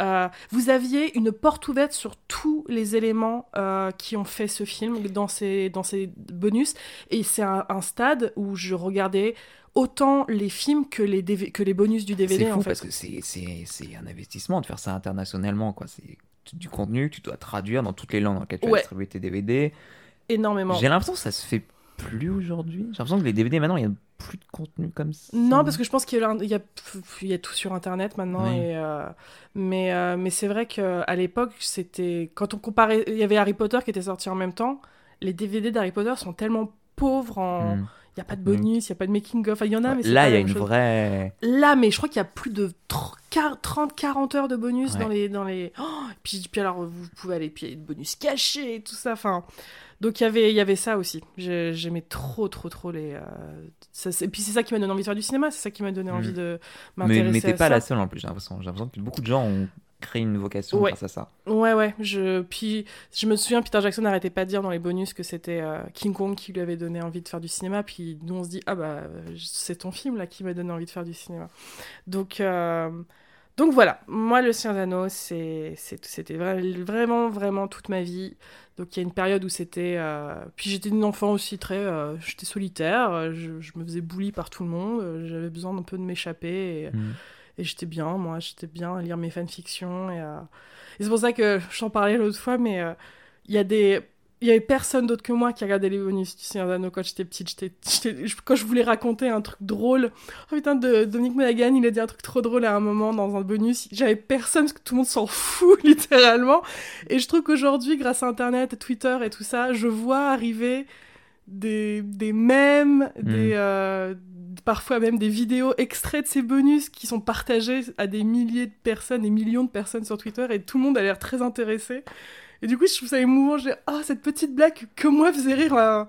Euh, 0.00 0.28
vous 0.50 0.70
aviez 0.70 1.16
une 1.16 1.32
porte 1.32 1.66
ouverte 1.68 1.92
sur 1.92 2.16
tous 2.16 2.64
les 2.68 2.94
éléments 2.94 3.48
euh, 3.56 3.90
qui 3.90 4.16
ont 4.16 4.24
fait 4.24 4.48
ce 4.48 4.64
film 4.64 5.00
dans 5.08 5.28
ces, 5.28 5.70
dans 5.70 5.82
ces 5.82 6.12
bonus. 6.32 6.74
Et 7.10 7.22
c'est 7.22 7.42
un, 7.42 7.64
stade 7.80 8.32
où 8.36 8.56
je 8.56 8.74
regardais 8.74 9.34
autant 9.74 10.24
les 10.28 10.48
films 10.48 10.88
que 10.88 11.02
les, 11.02 11.22
que 11.24 11.62
les 11.62 11.74
bonus 11.74 12.04
du 12.04 12.14
DVD. 12.14 12.46
C'est 12.46 12.50
fou 12.50 12.62
parce 12.62 12.80
que 12.80 12.90
c'est 12.90 13.96
un 13.96 14.06
investissement 14.06 14.60
de 14.60 14.66
faire 14.66 14.78
ça 14.78 14.94
internationalement. 14.94 15.72
quoi. 15.72 15.86
C'est 15.86 16.18
du 16.56 16.68
contenu 16.68 17.10
que 17.10 17.16
tu 17.16 17.20
dois 17.20 17.36
traduire 17.36 17.82
dans 17.82 17.92
toutes 17.92 18.12
les 18.12 18.20
langues 18.20 18.36
dans 18.36 18.40
lesquelles 18.42 18.60
tu 18.60 18.70
vas 18.70 18.78
distribuer 18.78 19.06
tes 19.06 19.20
DVD. 19.20 19.72
Énormément. 20.28 20.74
J'ai 20.74 20.88
l'impression 20.88 21.14
que 21.14 21.18
ça 21.18 21.32
se 21.32 21.44
fait 21.44 21.62
plus 21.98 22.30
aujourd'hui. 22.30 22.86
J'ai 22.92 22.98
l'impression 22.98 23.18
que 23.18 23.24
les 23.24 23.34
DVD 23.34 23.60
maintenant, 23.60 23.76
il 23.76 23.82
y 23.82 23.86
a 23.86 23.90
plus 24.16 24.38
de 24.38 24.44
contenu 24.50 24.88
comme 24.88 25.12
ça. 25.12 25.36
Non, 25.36 25.64
parce 25.64 25.76
que 25.76 25.84
je 25.84 25.90
pense 25.90 26.06
qu'il 26.06 26.18
y, 26.18 26.44
y, 26.46 27.26
y, 27.26 27.34
a 27.34 27.38
tout 27.38 27.52
sur 27.52 27.74
Internet 27.74 28.16
maintenant. 28.16 28.46
Et, 28.46 28.76
euh, 28.76 29.06
mais 29.54 29.92
euh, 29.92 30.16
mais 30.16 30.30
c'est 30.30 30.48
vrai 30.48 30.66
qu'à 30.66 31.14
l'époque, 31.14 31.52
c'était 31.58 32.30
quand 32.34 32.54
on 32.54 32.58
comparait, 32.58 33.04
il 33.06 33.16
y 33.16 33.22
avait 33.22 33.36
Harry 33.36 33.52
Potter 33.52 33.78
qui 33.84 33.90
était 33.90 34.02
sorti 34.02 34.30
en 34.30 34.34
même 34.34 34.54
temps. 34.54 34.80
Les 35.20 35.32
DVD 35.32 35.70
d'Harry 35.70 35.92
Potter 35.92 36.14
sont 36.16 36.32
tellement 36.32 36.72
pauvres 36.96 37.38
en. 37.38 37.76
Hmm. 37.76 37.86
Il 38.18 38.22
n'y 38.22 38.22
a 38.22 38.24
pas 38.24 38.36
de 38.36 38.42
bonus, 38.42 38.88
il 38.88 38.92
n'y 38.92 38.96
a 38.96 38.98
pas 38.98 39.06
de 39.06 39.12
making-of. 39.12 39.62
Il 39.64 39.70
y 39.70 39.76
en 39.76 39.84
a, 39.84 39.94
mais 39.94 40.02
Là, 40.02 40.28
il 40.28 40.32
y 40.32 40.36
a 40.36 40.40
une 40.40 40.52
vraie. 40.52 41.32
Là, 41.40 41.76
mais 41.76 41.92
je 41.92 41.98
crois 41.98 42.08
qu'il 42.08 42.16
y 42.16 42.20
a 42.20 42.24
plus 42.24 42.50
de 42.50 42.72
30-40 42.90 44.36
heures 44.36 44.48
de 44.48 44.56
bonus 44.56 44.96
dans 44.96 45.06
les. 45.06 45.28
Dans 45.28 45.44
les... 45.44 45.72
Oh, 45.78 46.02
puis, 46.24 46.48
puis 46.50 46.60
alors, 46.60 46.82
vous 46.82 47.08
pouvez 47.16 47.36
aller. 47.36 47.48
Puis 47.48 47.66
il 47.66 47.68
y 47.68 47.72
a 47.72 47.76
des 47.76 47.80
bonus 47.80 48.16
cachés 48.16 48.74
et 48.74 48.80
tout 48.80 48.96
ça. 48.96 49.12
Enfin, 49.12 49.44
donc 50.00 50.20
y 50.20 50.24
il 50.24 50.50
y 50.52 50.60
avait 50.60 50.74
ça 50.74 50.98
aussi. 50.98 51.22
J'aimais 51.36 52.00
trop, 52.00 52.48
trop, 52.48 52.68
trop 52.68 52.90
les. 52.90 53.14
Euh, 53.14 54.10
et 54.20 54.28
puis 54.28 54.42
c'est 54.42 54.52
ça 54.52 54.64
qui 54.64 54.74
m'a 54.74 54.80
donné 54.80 54.92
envie 54.92 55.02
de 55.02 55.06
faire 55.06 55.14
du 55.14 55.22
cinéma, 55.22 55.52
c'est 55.52 55.60
ça 55.60 55.70
qui 55.70 55.84
m'a 55.84 55.92
donné 55.92 56.10
envie 56.10 56.30
mm. 56.30 56.34
de 56.34 56.60
m'intéresser. 56.96 57.22
Mais, 57.22 57.30
mais 57.30 57.40
t'es 57.40 57.54
pas 57.54 57.68
la 57.68 57.80
seule 57.80 57.98
en 57.98 58.08
plus, 58.08 58.18
j'ai 58.18 58.26
l'impression. 58.26 58.58
J'ai 58.60 58.66
l'impression 58.66 58.88
que 58.88 58.98
beaucoup 58.98 59.20
de 59.20 59.26
gens 59.26 59.44
ont 59.44 59.68
créé 60.00 60.22
une 60.22 60.38
vocation 60.38 60.80
grâce 60.80 61.02
à 61.02 61.08
ça. 61.08 61.30
Ouais, 61.46 61.72
ouais. 61.72 61.94
Je... 62.00 62.42
Puis 62.42 62.84
je 63.12 63.26
me 63.26 63.36
souviens, 63.36 63.62
Peter 63.62 63.80
Jackson 63.80 64.02
n'arrêtait 64.02 64.30
pas 64.30 64.44
de 64.44 64.50
dire 64.50 64.62
dans 64.62 64.70
les 64.70 64.78
bonus 64.78 65.12
que 65.12 65.22
c'était 65.22 65.60
euh, 65.60 65.78
King 65.94 66.12
Kong 66.12 66.34
qui 66.34 66.52
lui 66.52 66.60
avait 66.60 66.76
donné 66.76 67.02
envie 67.02 67.22
de 67.22 67.28
faire 67.28 67.40
du 67.40 67.48
cinéma. 67.48 67.82
Puis 67.82 68.18
nous 68.22 68.34
on 68.34 68.44
se 68.44 68.48
dit, 68.48 68.60
ah 68.66 68.74
bah 68.74 69.02
c'est 69.36 69.76
ton 69.76 69.90
film 69.90 70.16
là 70.16 70.26
qui 70.26 70.44
m'a 70.44 70.54
donné 70.54 70.72
envie 70.72 70.86
de 70.86 70.90
faire 70.90 71.04
du 71.04 71.14
cinéma. 71.14 71.48
Donc. 72.06 72.40
Euh, 72.40 72.90
donc 73.56 73.72
voilà, 73.72 74.00
moi 74.06 74.40
le 74.40 74.52
Seigneur 74.52 74.76
d'Anneau, 74.76 75.08
c'était 75.08 76.36
vraiment, 76.36 77.28
vraiment 77.28 77.66
toute 77.66 77.88
ma 77.88 78.02
vie. 78.02 78.36
Donc 78.76 78.96
il 78.96 79.00
y 79.00 79.02
a 79.02 79.02
une 79.02 79.12
période 79.12 79.44
où 79.44 79.48
c'était... 79.48 79.96
Euh, 79.98 80.36
puis 80.54 80.70
j'étais 80.70 80.90
une 80.90 81.02
enfant 81.02 81.32
aussi 81.32 81.58
très... 81.58 81.74
Euh, 81.74 82.16
j'étais 82.20 82.46
solitaire, 82.46 83.32
je, 83.32 83.50
me 83.74 83.84
faisais 83.84 84.00
bouli 84.00 84.30
par 84.30 84.48
tout 84.48 84.62
le 84.62 84.68
monde, 84.68 85.26
j'avais 85.26 85.50
besoin 85.50 85.74
d'un 85.74 85.82
peu 85.82 85.98
de 85.98 86.02
m'échapper. 86.02 86.82
Et, 86.82 86.90
mmh. 86.92 87.14
Et 87.58 87.64
j'étais 87.64 87.86
bien, 87.86 88.16
moi, 88.16 88.38
j'étais 88.40 88.66
bien 88.66 88.96
à 88.96 89.02
lire 89.02 89.16
mes 89.16 89.30
fanfictions. 89.30 90.10
Et, 90.10 90.20
euh, 90.20 90.40
et 90.98 91.04
c'est 91.04 91.08
pour 91.08 91.18
ça 91.18 91.32
que 91.32 91.60
j'en 91.72 91.90
parlais 91.90 92.16
l'autre 92.16 92.38
fois, 92.38 92.58
mais 92.58 92.82
il 93.46 93.54
y 93.54 93.58
a 93.58 93.64
des 93.64 94.02
il 94.40 94.46
y 94.46 94.50
avait 94.50 94.60
personne 94.60 95.06
d'autre 95.06 95.22
que 95.22 95.32
moi 95.32 95.52
qui 95.52 95.64
regardait 95.64 95.88
les 95.88 95.98
bonus 95.98 96.36
du 96.36 96.44
Seigneur 96.44 96.68
d'Anneau 96.68 96.90
quand 96.90 97.02
j'étais 97.02 97.24
petite. 97.24 97.48
J'étais, 97.50 98.24
quand 98.44 98.54
je 98.54 98.64
voulais 98.64 98.84
raconter 98.84 99.28
un 99.28 99.40
truc 99.40 99.58
drôle, 99.60 100.12
oh 100.52 100.54
putain, 100.54 100.76
de, 100.76 101.04
Dominique 101.04 101.34
Monaghan, 101.34 101.74
il 101.74 101.84
a 101.86 101.90
dit 101.90 101.98
un 101.98 102.06
truc 102.06 102.22
trop 102.22 102.40
drôle 102.40 102.64
à 102.64 102.74
un 102.74 102.80
moment 102.80 103.12
dans 103.12 103.36
un 103.36 103.40
bonus. 103.40 103.88
J'avais 103.90 104.16
personne 104.16 104.64
parce 104.64 104.74
que 104.74 104.82
tout 104.82 104.94
le 104.94 104.98
monde 104.98 105.06
s'en 105.06 105.26
fout 105.26 105.82
littéralement. 105.82 106.62
Et 107.08 107.18
je 107.18 107.26
trouve 107.26 107.42
qu'aujourd'hui, 107.42 107.96
grâce 107.96 108.22
à 108.22 108.28
Internet, 108.28 108.78
Twitter 108.78 109.18
et 109.24 109.30
tout 109.30 109.44
ça, 109.44 109.72
je 109.72 109.88
vois 109.88 110.30
arriver 110.30 110.86
des, 111.48 112.02
des 112.02 112.32
mèmes, 112.32 113.10
des, 113.20 113.52
euh, 113.54 114.14
parfois 114.62 115.00
même 115.00 115.18
des 115.18 115.28
vidéos 115.28 115.74
extraits 115.78 116.24
de 116.24 116.28
ces 116.28 116.42
bonus 116.42 116.88
qui 116.88 117.06
sont 117.06 117.20
partagés 117.20 117.82
à 117.96 118.06
des 118.06 118.24
milliers 118.24 118.66
de 118.66 118.72
personnes, 118.82 119.22
des 119.22 119.30
millions 119.30 119.64
de 119.64 119.70
personnes 119.70 120.04
sur 120.04 120.18
Twitter 120.18 120.46
et 120.50 120.62
tout 120.62 120.78
le 120.78 120.84
monde 120.84 120.98
a 120.98 121.02
l'air 121.02 121.18
très 121.18 121.42
intéressé. 121.42 122.04
Et 122.62 122.66
du 122.66 122.76
coup, 122.76 122.86
je 122.86 122.96
trouve 122.96 123.08
ça 123.08 123.20
émouvant. 123.20 123.58
J'ai 123.58 123.74
ah, 123.86 124.00
cette 124.02 124.22
petite 124.22 124.54
blague 124.54 124.88
que 124.96 125.08
moi 125.08 125.32
faisait 125.32 125.54
rire 125.54 125.74
à, 125.74 126.08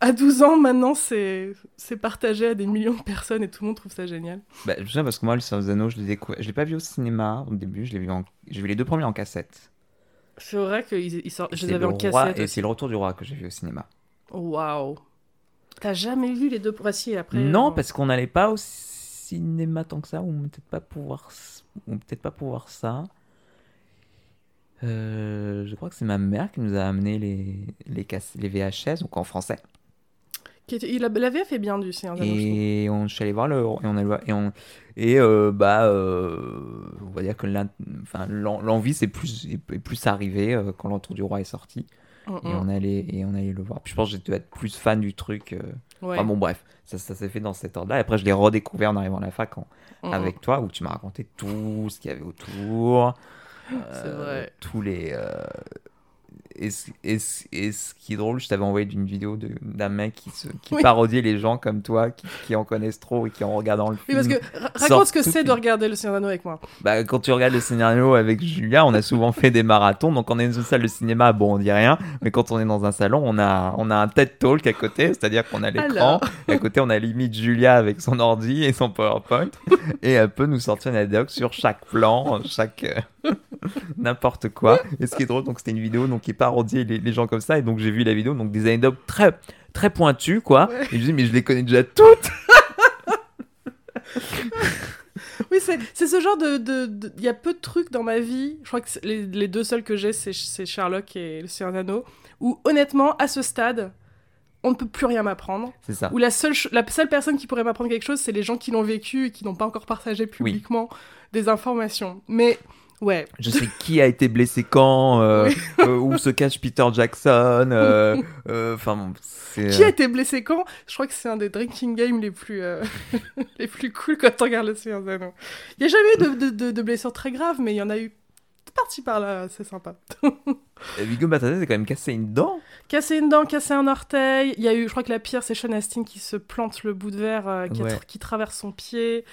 à 0.00 0.12
12 0.12 0.42
ans, 0.42 0.58
maintenant, 0.58 0.94
c'est 0.94 1.54
partagé 2.00 2.48
à 2.48 2.54
des 2.54 2.66
millions 2.66 2.94
de 2.94 3.02
personnes 3.02 3.42
et 3.42 3.50
tout 3.50 3.64
le 3.64 3.68
monde 3.68 3.76
trouve 3.76 3.92
ça 3.92 4.06
génial. 4.06 4.40
Bah, 4.66 4.74
je 4.78 4.90
sais 4.90 5.02
parce 5.02 5.18
que 5.18 5.24
moi, 5.24 5.34
le 5.34 5.40
Seigneur 5.40 5.64
des 5.64 5.70
Anneaux, 5.70 5.90
je 5.90 5.98
l'ai 5.98 6.18
Je 6.38 6.46
l'ai 6.46 6.52
pas 6.52 6.64
vu 6.64 6.74
au 6.74 6.80
cinéma 6.80 7.44
au 7.50 7.54
début, 7.54 7.86
je 7.86 7.92
l'ai 7.92 7.98
vu, 7.98 8.10
en... 8.10 8.24
vu 8.46 8.66
les 8.66 8.74
deux 8.74 8.84
premiers 8.84 9.04
en 9.04 9.12
cassette. 9.12 9.70
C'est 10.36 10.56
vrai 10.56 10.84
qu'ils 10.84 11.24
ils 11.24 11.30
sortent. 11.30 11.54
Je 11.54 11.66
les 11.66 11.74
avais 11.74 11.84
en 11.84 11.96
cassette. 11.96 12.38
Et 12.38 12.46
c'est 12.46 12.60
le 12.60 12.66
retour 12.66 12.88
du 12.88 12.94
roi 12.94 13.12
que 13.12 13.24
j'ai 13.24 13.34
vu 13.34 13.46
au 13.46 13.50
cinéma. 13.50 13.86
Waouh! 14.30 14.98
T'as 15.80 15.92
jamais 15.92 16.32
vu 16.32 16.48
les 16.48 16.58
deux 16.58 16.74
voici 16.78 17.16
après 17.16 17.38
Non, 17.38 17.72
parce 17.72 17.92
qu'on 17.92 18.06
n'allait 18.06 18.26
pas 18.26 18.50
au 18.50 18.56
cinéma 18.56 19.84
tant 19.84 20.00
que 20.00 20.08
ça, 20.08 20.22
ou 20.22 20.32
peut-être 20.32 20.64
pas 20.70 20.80
pouvoir, 20.80 21.30
peut-être 21.86 22.22
pas 22.22 22.30
pouvoir 22.30 22.68
ça. 22.68 23.04
Euh, 24.82 25.64
je 25.66 25.74
crois 25.76 25.88
que 25.88 25.94
c'est 25.94 26.04
ma 26.04 26.18
mère 26.18 26.50
qui 26.52 26.60
nous 26.60 26.76
a 26.76 26.82
amené 26.82 27.18
les, 27.18 27.56
les, 27.86 28.06
les 28.36 28.48
VHS, 28.48 29.00
donc 29.00 29.16
en 29.16 29.24
français. 29.24 29.56
Qui 30.66 30.76
était, 30.76 30.90
il 30.90 31.04
avait 31.04 31.44
fait 31.44 31.58
bien 31.58 31.78
du 31.78 31.92
Seigneur 31.92 32.16
Et 32.22 32.88
on 32.88 33.06
suis 33.06 33.22
allé 33.22 33.32
voir 33.32 33.48
le 33.48 33.58
et 33.58 33.62
on 33.62 33.96
a 33.98 34.20
et 34.26 34.32
on 34.32 34.52
et 34.96 35.20
euh, 35.20 35.52
bah 35.52 35.84
euh, 35.84 36.86
on 37.02 37.10
va 37.10 37.20
dire 37.20 37.36
que 37.36 37.46
l'envie 38.28 38.94
c'est 38.94 39.08
plus 39.08 39.46
est 39.50 39.58
plus 39.58 40.06
arrivé 40.06 40.58
quand 40.78 40.88
l'entour 40.88 41.14
du 41.14 41.22
roi 41.22 41.42
est 41.42 41.44
sorti 41.44 41.84
mm, 42.26 42.36
et 42.44 42.48
mm. 42.48 42.56
on 42.56 42.68
allait 42.68 43.06
et 43.08 43.24
on 43.24 43.34
allait 43.34 43.52
le 43.52 43.62
voir. 43.62 43.80
Puis 43.80 43.92
je 43.92 43.96
pense 43.96 44.10
que 44.10 44.16
j'étais 44.16 44.32
être 44.32 44.50
plus 44.50 44.76
fan 44.76 45.00
du 45.00 45.14
truc. 45.14 45.56
Enfin 46.02 46.24
bon 46.24 46.36
bref, 46.36 46.64
ça, 46.84 46.98
ça 46.98 47.14
s'est 47.14 47.28
fait 47.28 47.40
dans 47.40 47.54
cet 47.54 47.76
ordre-là. 47.76 47.96
Et 47.96 48.00
après 48.00 48.18
je 48.18 48.24
l'ai 48.24 48.32
redécouvert 48.32 48.90
en 48.90 48.96
arrivant 48.96 49.18
à 49.18 49.22
la 49.22 49.30
fac 49.30 49.56
mm, 49.56 50.12
avec 50.12 50.40
toi 50.40 50.60
où 50.60 50.68
tu 50.68 50.82
m'as 50.84 50.90
raconté 50.90 51.26
tout 51.36 51.88
ce 51.88 52.00
qu'il 52.00 52.10
y 52.10 52.14
avait 52.14 52.22
autour. 52.22 53.14
Euh, 53.72 54.46
tous 54.60 54.82
les. 54.82 55.12
Euh, 55.12 55.44
et, 56.56 56.70
ce- 56.70 56.90
et 57.02 57.18
et 57.52 57.72
ce 57.72 57.94
qui 57.94 58.14
est 58.14 58.16
drôle, 58.16 58.40
je 58.40 58.48
t'avais 58.48 58.62
envoyé 58.64 58.86
une 58.92 59.06
vidéo 59.06 59.36
d'un 59.62 59.88
mec 59.88 60.14
qui, 60.14 60.30
se, 60.30 60.48
qui 60.62 60.74
Oui. 60.74 60.82
parodiait 60.82 61.22
les 61.22 61.38
gens 61.38 61.56
comme 61.58 61.82
toi, 61.82 62.10
qui, 62.10 62.26
qui 62.46 62.56
en 62.56 62.64
connaissent 62.64 63.00
trop 63.00 63.26
et 63.26 63.30
qui 63.30 63.44
en 63.44 63.54
regardant 63.54 63.90
le 63.90 63.96
Oui, 64.08 64.14
film. 64.14 64.38
parce 64.38 64.78
que 64.78 64.78
raconte 64.84 65.06
ce 65.08 65.12
que 65.12 65.22
c'est 65.22 65.44
de 65.44 65.50
regarder 65.52 65.88
Le 65.88 65.94
Seigneur 65.94 66.22
avec 66.24 66.44
moi. 66.44 66.60
Bah, 66.82 67.02
quand 67.04 67.20
tu 67.20 67.32
regardes 67.32 67.54
le 67.54 67.60
scénario 67.60 68.14
avec 68.14 68.42
Julia, 68.42 68.84
on 68.86 68.94
a 68.94 69.02
souvent 69.02 69.32
fait 69.32 69.50
des 69.50 69.62
marathons. 69.62 70.12
Donc, 70.12 70.30
on 70.30 70.38
est 70.38 70.46
dans 70.48 70.54
une 70.54 70.62
salle 70.64 70.82
de 70.82 70.86
cinéma, 70.88 71.32
bon, 71.32 71.54
on 71.54 71.58
dit 71.58 71.72
rien. 71.72 71.98
Mais 72.22 72.30
quand 72.30 72.50
on 72.52 72.58
est 72.60 72.64
dans 72.64 72.84
un 72.84 72.92
salon, 72.92 73.22
on 73.24 73.38
a, 73.38 73.74
on 73.78 73.90
a 73.90 73.96
un 73.96 74.08
TED 74.08 74.38
Talk 74.38 74.66
à 74.66 74.72
côté, 74.72 75.08
c'est-à-dire 75.08 75.48
qu'on 75.48 75.62
a 75.62 75.70
l'écran. 75.70 76.20
Et 76.48 76.52
à 76.52 76.58
côté, 76.58 76.80
on 76.80 76.90
a 76.90 76.98
limite 76.98 77.34
Julia 77.34 77.74
avec 77.76 78.00
son 78.00 78.18
ordi 78.20 78.64
et 78.64 78.72
son 78.72 78.90
PowerPoint. 78.90 79.48
Et 80.02 80.12
elle 80.12 80.28
peut 80.30 80.46
nous 80.46 80.60
sortir 80.60 80.90
une 80.92 80.96
anecdote 80.98 81.30
sur 81.30 81.52
chaque 81.52 81.84
plan, 81.86 82.40
chaque. 82.44 82.84
n'importe 83.96 84.48
quoi. 84.50 84.80
Et 85.00 85.06
ce 85.06 85.16
qui 85.16 85.22
est 85.22 85.26
drôle, 85.26 85.44
donc, 85.44 85.58
c'était 85.58 85.72
une 85.72 85.80
vidéo 85.80 86.06
donc, 86.06 86.22
qui 86.22 86.32
parodiait 86.32 86.84
les, 86.84 86.98
les 86.98 87.12
gens 87.12 87.26
comme 87.26 87.40
ça. 87.40 87.58
Et 87.58 87.62
donc, 87.62 87.78
j'ai 87.78 87.90
vu 87.90 88.04
la 88.04 88.14
vidéo, 88.14 88.34
donc 88.34 88.50
des 88.50 88.62
anecdotes 88.62 88.98
très, 89.06 89.38
très 89.72 89.90
pointues, 89.90 90.40
quoi. 90.40 90.68
Ouais. 90.68 90.86
Et 90.86 90.88
je 90.90 90.96
me 90.96 91.04
dis, 91.04 91.12
mais 91.12 91.26
je 91.26 91.32
les 91.32 91.42
connais 91.42 91.62
déjà 91.62 91.84
toutes. 91.84 92.06
Oui, 95.50 95.58
c'est 95.60 96.06
ce 96.06 96.20
genre 96.20 96.36
de. 96.36 97.10
Il 97.16 97.22
y 97.22 97.28
a 97.28 97.34
peu 97.34 97.54
de 97.54 97.58
trucs 97.58 97.90
dans 97.90 98.02
ma 98.02 98.18
vie. 98.18 98.58
Je 98.62 98.68
crois 98.68 98.80
que 98.80 98.88
les, 99.02 99.26
les 99.26 99.48
deux 99.48 99.64
seuls 99.64 99.82
que 99.82 99.96
j'ai, 99.96 100.12
c'est 100.12 100.66
Sherlock 100.66 101.16
et 101.16 101.42
Le 101.42 101.48
Seigneur 101.48 101.74
Anneaux. 101.76 102.04
Où, 102.40 102.60
honnêtement, 102.64 103.16
à 103.16 103.28
ce 103.28 103.42
stade, 103.42 103.92
on 104.62 104.70
ne 104.70 104.74
peut 104.74 104.86
plus 104.86 105.06
rien 105.06 105.22
m'apprendre. 105.22 105.72
C'est 105.82 105.94
ça. 105.94 106.10
Où 106.12 106.18
la 106.18 106.30
seule, 106.30 106.54
la 106.72 106.86
seule 106.88 107.08
personne 107.08 107.36
qui 107.36 107.46
pourrait 107.46 107.64
m'apprendre 107.64 107.90
quelque 107.90 108.04
chose, 108.04 108.20
c'est 108.20 108.32
les 108.32 108.42
gens 108.42 108.56
qui 108.56 108.70
l'ont 108.70 108.82
vécu 108.82 109.26
et 109.26 109.30
qui 109.30 109.44
n'ont 109.44 109.54
pas 109.54 109.66
encore 109.66 109.86
partagé 109.86 110.26
publiquement 110.26 110.88
des 111.32 111.48
informations. 111.48 112.22
Mais, 112.28 112.58
ouais. 113.00 113.26
Je 113.38 113.50
sais 113.50 113.68
qui 113.78 114.00
a 114.00 114.06
été 114.06 114.28
blessé 114.28 114.64
quand, 114.64 115.20
euh, 115.22 115.50
euh, 115.80 115.96
où 115.96 116.16
se 116.18 116.30
cache 116.30 116.60
Peter 116.60 116.84
Jackson. 116.92 117.68
euh, 117.72 118.16
euh, 118.48 118.74
Enfin, 118.74 119.12
c'est. 119.20 119.68
Qui 119.70 119.84
a 119.84 119.88
été 119.88 120.08
blessé 120.08 120.42
quand? 120.42 120.64
Je 120.86 120.94
crois 120.94 121.06
que 121.06 121.12
c'est 121.12 121.28
un 121.28 121.36
des 121.36 121.48
drinking 121.48 121.94
games 121.94 122.20
les 122.20 122.30
plus, 122.30 122.60
euh, 122.62 122.82
les 123.58 123.66
plus 123.66 123.92
cool 123.92 124.16
quand 124.18 124.40
on 124.40 124.44
regarde 124.44 124.66
le 124.66 124.74
Seigneur 124.74 125.00
des 125.02 125.12
Anneaux. 125.12 125.34
Il 125.78 125.86
n'y 125.86 125.92
a 125.92 125.96
jamais 125.96 126.14
eu 126.32 126.36
de, 126.36 126.46
de, 126.46 126.50
de- 126.66 126.70
de 126.72 126.82
blessures 126.82 127.12
très 127.12 127.30
graves, 127.32 127.60
mais 127.60 127.72
il 127.72 127.76
y 127.76 127.82
en 127.82 127.90
a 127.90 127.98
eu 127.98 128.12
parti 128.74 129.02
par 129.02 129.20
là, 129.20 129.46
c'est 129.48 129.62
sympa. 129.62 129.94
euh, 130.24 130.30
Viggo 130.98 131.28
Mortensen 131.28 131.60
s'est 131.60 131.66
quand 131.68 131.74
même 131.74 131.86
cassé 131.86 132.12
une 132.12 132.34
dent. 132.34 132.58
Casser 132.88 133.18
une 133.18 133.28
dent, 133.28 133.44
casser 133.44 133.72
un 133.72 133.86
orteil. 133.86 134.52
Il 134.58 134.64
y 134.64 134.68
a 134.68 134.74
eu, 134.74 134.84
je 134.86 134.90
crois 134.90 135.04
que 135.04 135.10
la 135.12 135.20
pire, 135.20 135.44
c'est 135.44 135.54
Sean 135.54 135.70
Astin 135.70 136.02
qui 136.02 136.18
se 136.18 136.34
plante 136.36 136.82
le 136.82 136.92
bout 136.92 137.12
de 137.12 137.16
verre 137.18 137.46
euh, 137.46 137.68
qui, 137.68 137.82
a 137.82 137.84
Ouais. 137.84 137.90
tra- 137.92 138.04
qui 138.04 138.18
traverse 138.18 138.58
son 138.58 138.72
pied. 138.72 139.24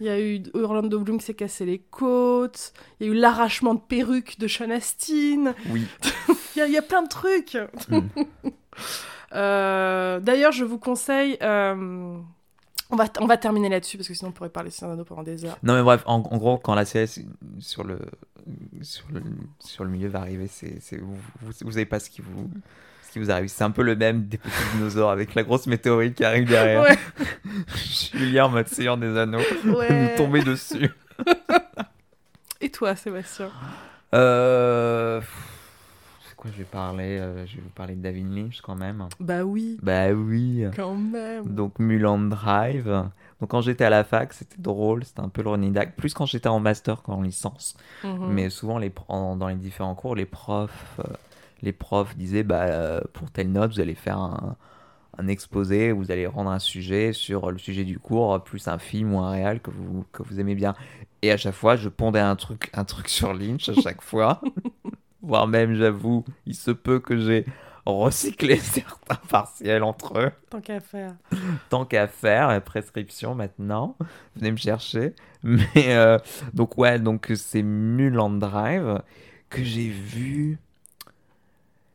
Il 0.00 0.06
y 0.06 0.08
a 0.08 0.18
eu 0.20 0.42
Orlando 0.54 0.98
Bloom 0.98 1.18
qui 1.18 1.26
s'est 1.26 1.34
cassé 1.34 1.64
les 1.66 1.78
côtes. 1.78 2.72
Il 2.98 3.06
y 3.06 3.10
a 3.10 3.12
eu 3.12 3.16
l'arrachement 3.16 3.74
de 3.74 3.80
perruque 3.80 4.38
de 4.38 4.48
Sean 4.48 4.70
Astin. 4.70 5.54
Oui. 5.70 5.86
Il 6.56 6.58
y 6.58 6.62
a, 6.62 6.66
il 6.66 6.72
y 6.72 6.76
a 6.78 6.82
plein 6.82 7.02
de 7.02 7.08
trucs. 7.08 7.56
Mm. 7.88 8.00
Euh, 9.32 10.18
D'ailleurs, 10.20 10.52
je 10.52 10.64
vous 10.64 10.78
conseille. 10.78 11.36
euh, 11.42 12.16
On 12.90 12.96
va, 12.96 13.04
on 13.20 13.26
va 13.26 13.36
terminer 13.36 13.68
là-dessus 13.68 13.96
parce 13.96 14.08
que 14.08 14.14
sinon 14.14 14.30
on 14.30 14.32
pourrait 14.32 14.48
parler 14.50 14.70
des 14.70 14.84
Anneaux 14.84 15.04
pendant 15.04 15.22
des 15.22 15.44
heures. 15.44 15.56
Non, 15.62 15.74
mais 15.74 15.82
bref, 15.82 16.02
en, 16.06 16.16
en 16.16 16.36
gros, 16.38 16.58
quand 16.58 16.74
la 16.74 16.84
série 16.84 17.08
sur 17.60 17.84
le, 17.84 17.98
sur 18.82 19.06
le, 19.12 19.22
sur 19.60 19.84
le 19.84 19.90
milieu 19.90 20.08
va 20.08 20.20
arriver, 20.20 20.48
c'est, 20.48 20.80
c'est- 20.80 20.98
vous, 20.98 21.14
vous, 21.42 21.52
vous 21.60 21.70
savez 21.70 21.86
pas 21.86 22.00
ce 22.00 22.10
qui 22.10 22.20
vous. 22.22 22.50
Ce 23.10 23.14
qui 23.14 23.18
vous 23.18 23.30
arrive, 23.32 23.48
c'est 23.48 23.64
un 23.64 23.72
peu 23.72 23.82
le 23.82 23.96
même 23.96 24.26
des 24.26 24.38
petits 24.38 24.52
dinosaures 24.76 25.10
avec 25.10 25.34
la 25.34 25.42
grosse 25.42 25.66
météorite 25.66 26.14
qui 26.14 26.24
arrive 26.24 26.46
derrière. 26.48 26.82
Ouais. 26.82 26.96
Julien 28.14 28.44
en 28.44 28.50
mode 28.50 28.68
Seigneur 28.68 28.96
des 28.96 29.18
Anneaux, 29.18 29.40
Ouais. 29.64 30.12
nous 30.12 30.16
tomber 30.16 30.42
dessus. 30.42 30.90
Et 32.60 32.70
toi, 32.70 32.94
Sébastien? 32.94 33.50
Euh... 34.14 35.20
C'est 36.28 36.36
quoi 36.36 36.52
je 36.52 36.58
vais 36.58 36.64
parler 36.64 37.18
Euh, 37.18 37.44
Je 37.46 37.56
vais 37.56 37.62
vous 37.62 37.68
parler 37.70 37.96
de 37.96 38.02
David 38.02 38.32
Lynch 38.32 38.60
quand 38.60 38.76
même. 38.76 39.08
Bah 39.18 39.42
oui, 39.42 39.76
Bah 39.82 40.10
oui. 40.12 40.66
quand 40.76 40.94
même. 40.94 41.46
Donc 41.46 41.80
Mulan 41.80 42.18
Drive. 42.18 42.84
Donc 43.40 43.50
quand 43.50 43.60
j'étais 43.62 43.84
à 43.84 43.90
la 43.90 44.04
fac, 44.04 44.32
c'était 44.34 44.60
drôle, 44.60 45.04
c'était 45.04 45.20
un 45.20 45.28
peu 45.30 45.42
le 45.42 45.48
running 45.50 45.72
gag. 45.72 45.94
Plus 45.96 46.14
quand 46.14 46.26
j'étais 46.26 46.48
en 46.48 46.60
master 46.60 47.02
qu'en 47.02 47.22
licence. 47.22 47.74
Mhm. 48.04 48.28
Mais 48.32 48.50
souvent 48.50 48.78
les 48.78 48.92
en- 49.08 49.34
dans 49.34 49.48
les 49.48 49.54
différents 49.56 49.96
cours, 49.96 50.14
les 50.14 50.26
profs, 50.26 51.00
euh, 51.00 51.12
les 51.62 51.72
profs 51.72 52.16
disaient 52.16 52.42
bah 52.42 52.62
euh, 52.62 53.00
pour 53.12 53.30
telle 53.30 53.52
note, 53.52 53.72
vous 53.72 53.80
allez 53.80 53.94
faire 53.94 54.18
un, 54.18 54.56
un 55.18 55.28
exposé, 55.28 55.92
vous 55.92 56.10
allez 56.10 56.26
rendre 56.26 56.50
un 56.50 56.58
sujet 56.58 57.12
sur 57.12 57.50
le 57.50 57.58
sujet 57.58 57.84
du 57.84 57.98
cours, 57.98 58.42
plus 58.42 58.68
un 58.68 58.78
film 58.78 59.14
ou 59.14 59.20
un 59.20 59.30
réal 59.30 59.60
que 59.60 59.70
vous 59.70 60.04
que 60.12 60.22
vous 60.22 60.40
aimez 60.40 60.54
bien. 60.54 60.74
Et 61.22 61.30
à 61.30 61.36
chaque 61.36 61.54
fois, 61.54 61.76
je 61.76 61.88
pondais 61.88 62.20
un 62.20 62.36
truc 62.36 62.70
un 62.74 62.84
truc 62.84 63.08
sur 63.10 63.34
Lynch 63.34 63.68
à 63.68 63.74
chaque 63.74 64.02
fois. 64.02 64.40
Voire 65.22 65.46
même, 65.46 65.74
j'avoue, 65.74 66.24
il 66.46 66.54
se 66.54 66.70
peut 66.70 66.98
que 66.98 67.18
j'ai 67.18 67.44
recyclé 67.84 68.56
certains 68.58 69.20
partiels 69.28 69.82
entre 69.82 70.18
eux. 70.18 70.30
Tant 70.48 70.60
qu'à 70.60 70.80
faire. 70.80 71.14
Tant 71.68 71.84
qu'à 71.84 72.06
faire, 72.08 72.62
prescription 72.62 73.34
maintenant. 73.34 73.96
Venez 74.36 74.52
me 74.52 74.56
chercher. 74.56 75.14
Mais 75.42 75.66
euh, 75.94 76.18
donc 76.54 76.78
ouais, 76.78 76.98
donc 76.98 77.30
c'est 77.34 77.62
Mulan 77.62 78.30
Drive 78.30 79.02
que 79.50 79.62
j'ai 79.62 79.88
vu. 79.88 80.58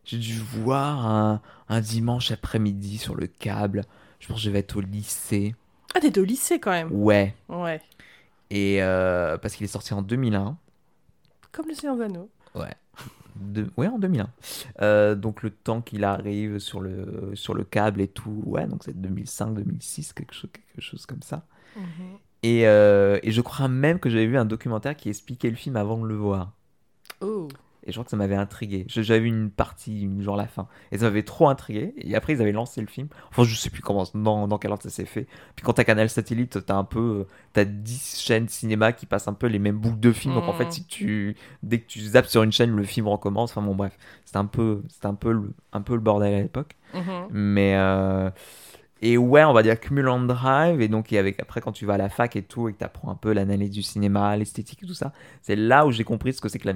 J'ai 0.05 0.17
dû 0.19 0.37
voir 0.37 1.05
un, 1.05 1.41
un 1.67 1.81
dimanche 1.81 2.31
après-midi 2.31 2.97
sur 2.97 3.15
le 3.15 3.27
câble. 3.27 3.83
Je 4.19 4.27
pense 4.27 4.37
que 4.37 4.43
je 4.43 4.49
vais 4.51 4.59
être 4.59 4.77
au 4.77 4.81
lycée. 4.81 5.55
Ah, 5.95 5.99
t'es 5.99 6.17
au 6.19 6.23
lycée 6.23 6.59
quand 6.59 6.71
même. 6.71 6.89
Ouais. 6.91 7.35
Ouais. 7.49 7.81
Et 8.51 8.81
euh, 8.81 9.37
parce 9.37 9.55
qu'il 9.55 9.63
est 9.63 9.69
sorti 9.69 9.93
en 9.93 10.01
2001. 10.01 10.57
Comme 11.51 11.67
le 11.67 11.73
Seigneur 11.73 11.99
Anneaux. 12.01 12.29
Ouais. 12.53 12.73
De... 13.35 13.67
Ouais, 13.77 13.87
en 13.87 13.97
2001. 13.97 14.29
Euh, 14.81 15.15
donc 15.15 15.41
le 15.41 15.49
temps 15.49 15.81
qu'il 15.81 16.03
arrive 16.03 16.59
sur 16.59 16.79
le, 16.81 17.31
sur 17.33 17.53
le 17.53 17.63
câble 17.63 18.01
et 18.01 18.07
tout, 18.07 18.43
ouais, 18.45 18.65
donc 18.67 18.83
c'est 18.83 18.95
2005-2006, 18.95 20.13
quelque 20.13 20.33
chose, 20.33 20.49
quelque 20.53 20.81
chose 20.81 21.05
comme 21.05 21.21
ça. 21.21 21.45
Mhm. 21.75 21.83
Et, 22.43 22.67
euh, 22.67 23.19
et 23.23 23.31
je 23.31 23.41
crois 23.41 23.67
même 23.67 23.99
que 23.99 24.09
j'avais 24.09 24.27
vu 24.27 24.37
un 24.37 24.45
documentaire 24.45 24.95
qui 24.95 25.09
expliquait 25.09 25.49
le 25.49 25.55
film 25.55 25.75
avant 25.75 25.97
de 25.97 26.05
le 26.05 26.15
voir. 26.15 26.51
Oh. 27.21 27.47
Et 27.87 27.91
je 27.91 27.95
crois 27.97 28.03
que 28.03 28.09
ça 28.09 28.17
m'avait 28.17 28.35
intrigué. 28.35 28.85
J'avais 28.87 29.19
vu 29.19 29.27
une 29.27 29.51
partie, 29.51 30.01
une, 30.01 30.21
genre 30.21 30.35
la 30.35 30.47
fin. 30.47 30.67
Et 30.91 30.97
ça 30.97 31.05
m'avait 31.05 31.21
trop 31.23 31.49
intrigué. 31.49 31.93
Et 31.97 32.15
après, 32.15 32.33
ils 32.33 32.41
avaient 32.41 32.51
lancé 32.51 32.81
le 32.81 32.87
film. 32.87 33.07
Enfin, 33.29 33.43
je 33.43 33.55
sais 33.55 33.69
plus 33.69 33.81
comment, 33.83 34.03
dans, 34.15 34.47
dans 34.47 34.57
quel 34.57 34.71
ordre 34.71 34.81
ça 34.83 34.89
s'est 34.89 35.05
fait. 35.05 35.27
Puis 35.55 35.63
quand 35.63 35.73
t'as 35.73 35.83
Canal 35.83 36.09
Satellite, 36.09 36.65
t'as 36.65 36.75
un 36.75 36.83
peu. 36.83 36.99
euh, 36.99 37.27
T'as 37.53 37.63
10 37.65 38.19
chaînes 38.21 38.47
cinéma 38.49 38.91
qui 38.91 39.05
passent 39.05 39.27
un 39.27 39.33
peu 39.33 39.47
les 39.47 39.59
mêmes 39.59 39.77
boucles 39.77 39.99
de 39.99 40.11
films. 40.11 40.33
Donc 40.33 40.45
en 40.47 40.53
fait, 40.53 40.71
si 40.71 40.85
tu. 40.85 41.35
Dès 41.63 41.79
que 41.79 41.85
tu 41.87 41.99
zappes 42.01 42.25
sur 42.25 42.41
une 42.43 42.51
chaîne, 42.51 42.75
le 42.75 42.83
film 42.83 43.07
recommence. 43.07 43.51
Enfin 43.51 43.61
bon, 43.61 43.75
bref. 43.75 43.97
C'était 44.25 44.37
un 44.39 44.45
peu, 44.45 44.81
c'était 44.89 45.05
un 45.07 45.13
peu, 45.15 45.31
le, 45.31 45.53
un 45.71 45.81
peu 45.81 45.93
le 45.93 46.01
bordel 46.01 46.33
à 46.33 46.41
l'époque. 46.41 46.75
Mhm. 46.95 47.27
Mais. 47.31 47.75
euh, 47.75 48.29
Et 49.01 49.17
ouais, 49.17 49.43
on 49.43 49.53
va 49.53 49.61
dire 49.61 49.75
Mulholland 49.91 50.25
Drive, 50.27 50.81
et 50.81 50.87
donc 50.87 51.11
et 51.13 51.19
avec, 51.19 51.39
après 51.39 51.61
quand 51.61 51.71
tu 51.73 51.85
vas 51.85 51.93
à 51.95 51.97
la 51.97 52.09
fac 52.09 52.35
et 52.35 52.41
tout, 52.41 52.69
et 52.69 52.73
que 52.73 52.79
tu 52.79 52.83
apprends 52.83 53.11
un 53.11 53.15
peu 53.15 53.33
l'analyse 53.33 53.69
du 53.69 53.83
cinéma, 53.83 54.35
l'esthétique 54.37 54.81
et 54.83 54.87
tout 54.87 54.93
ça, 54.95 55.11
c'est 55.41 55.55
là 55.57 55.85
où 55.85 55.91
j'ai 55.91 56.03
compris 56.05 56.33
ce 56.33 56.41
que 56.41 56.49
c'est 56.49 56.59
que 56.59 56.67
la, 56.69 56.73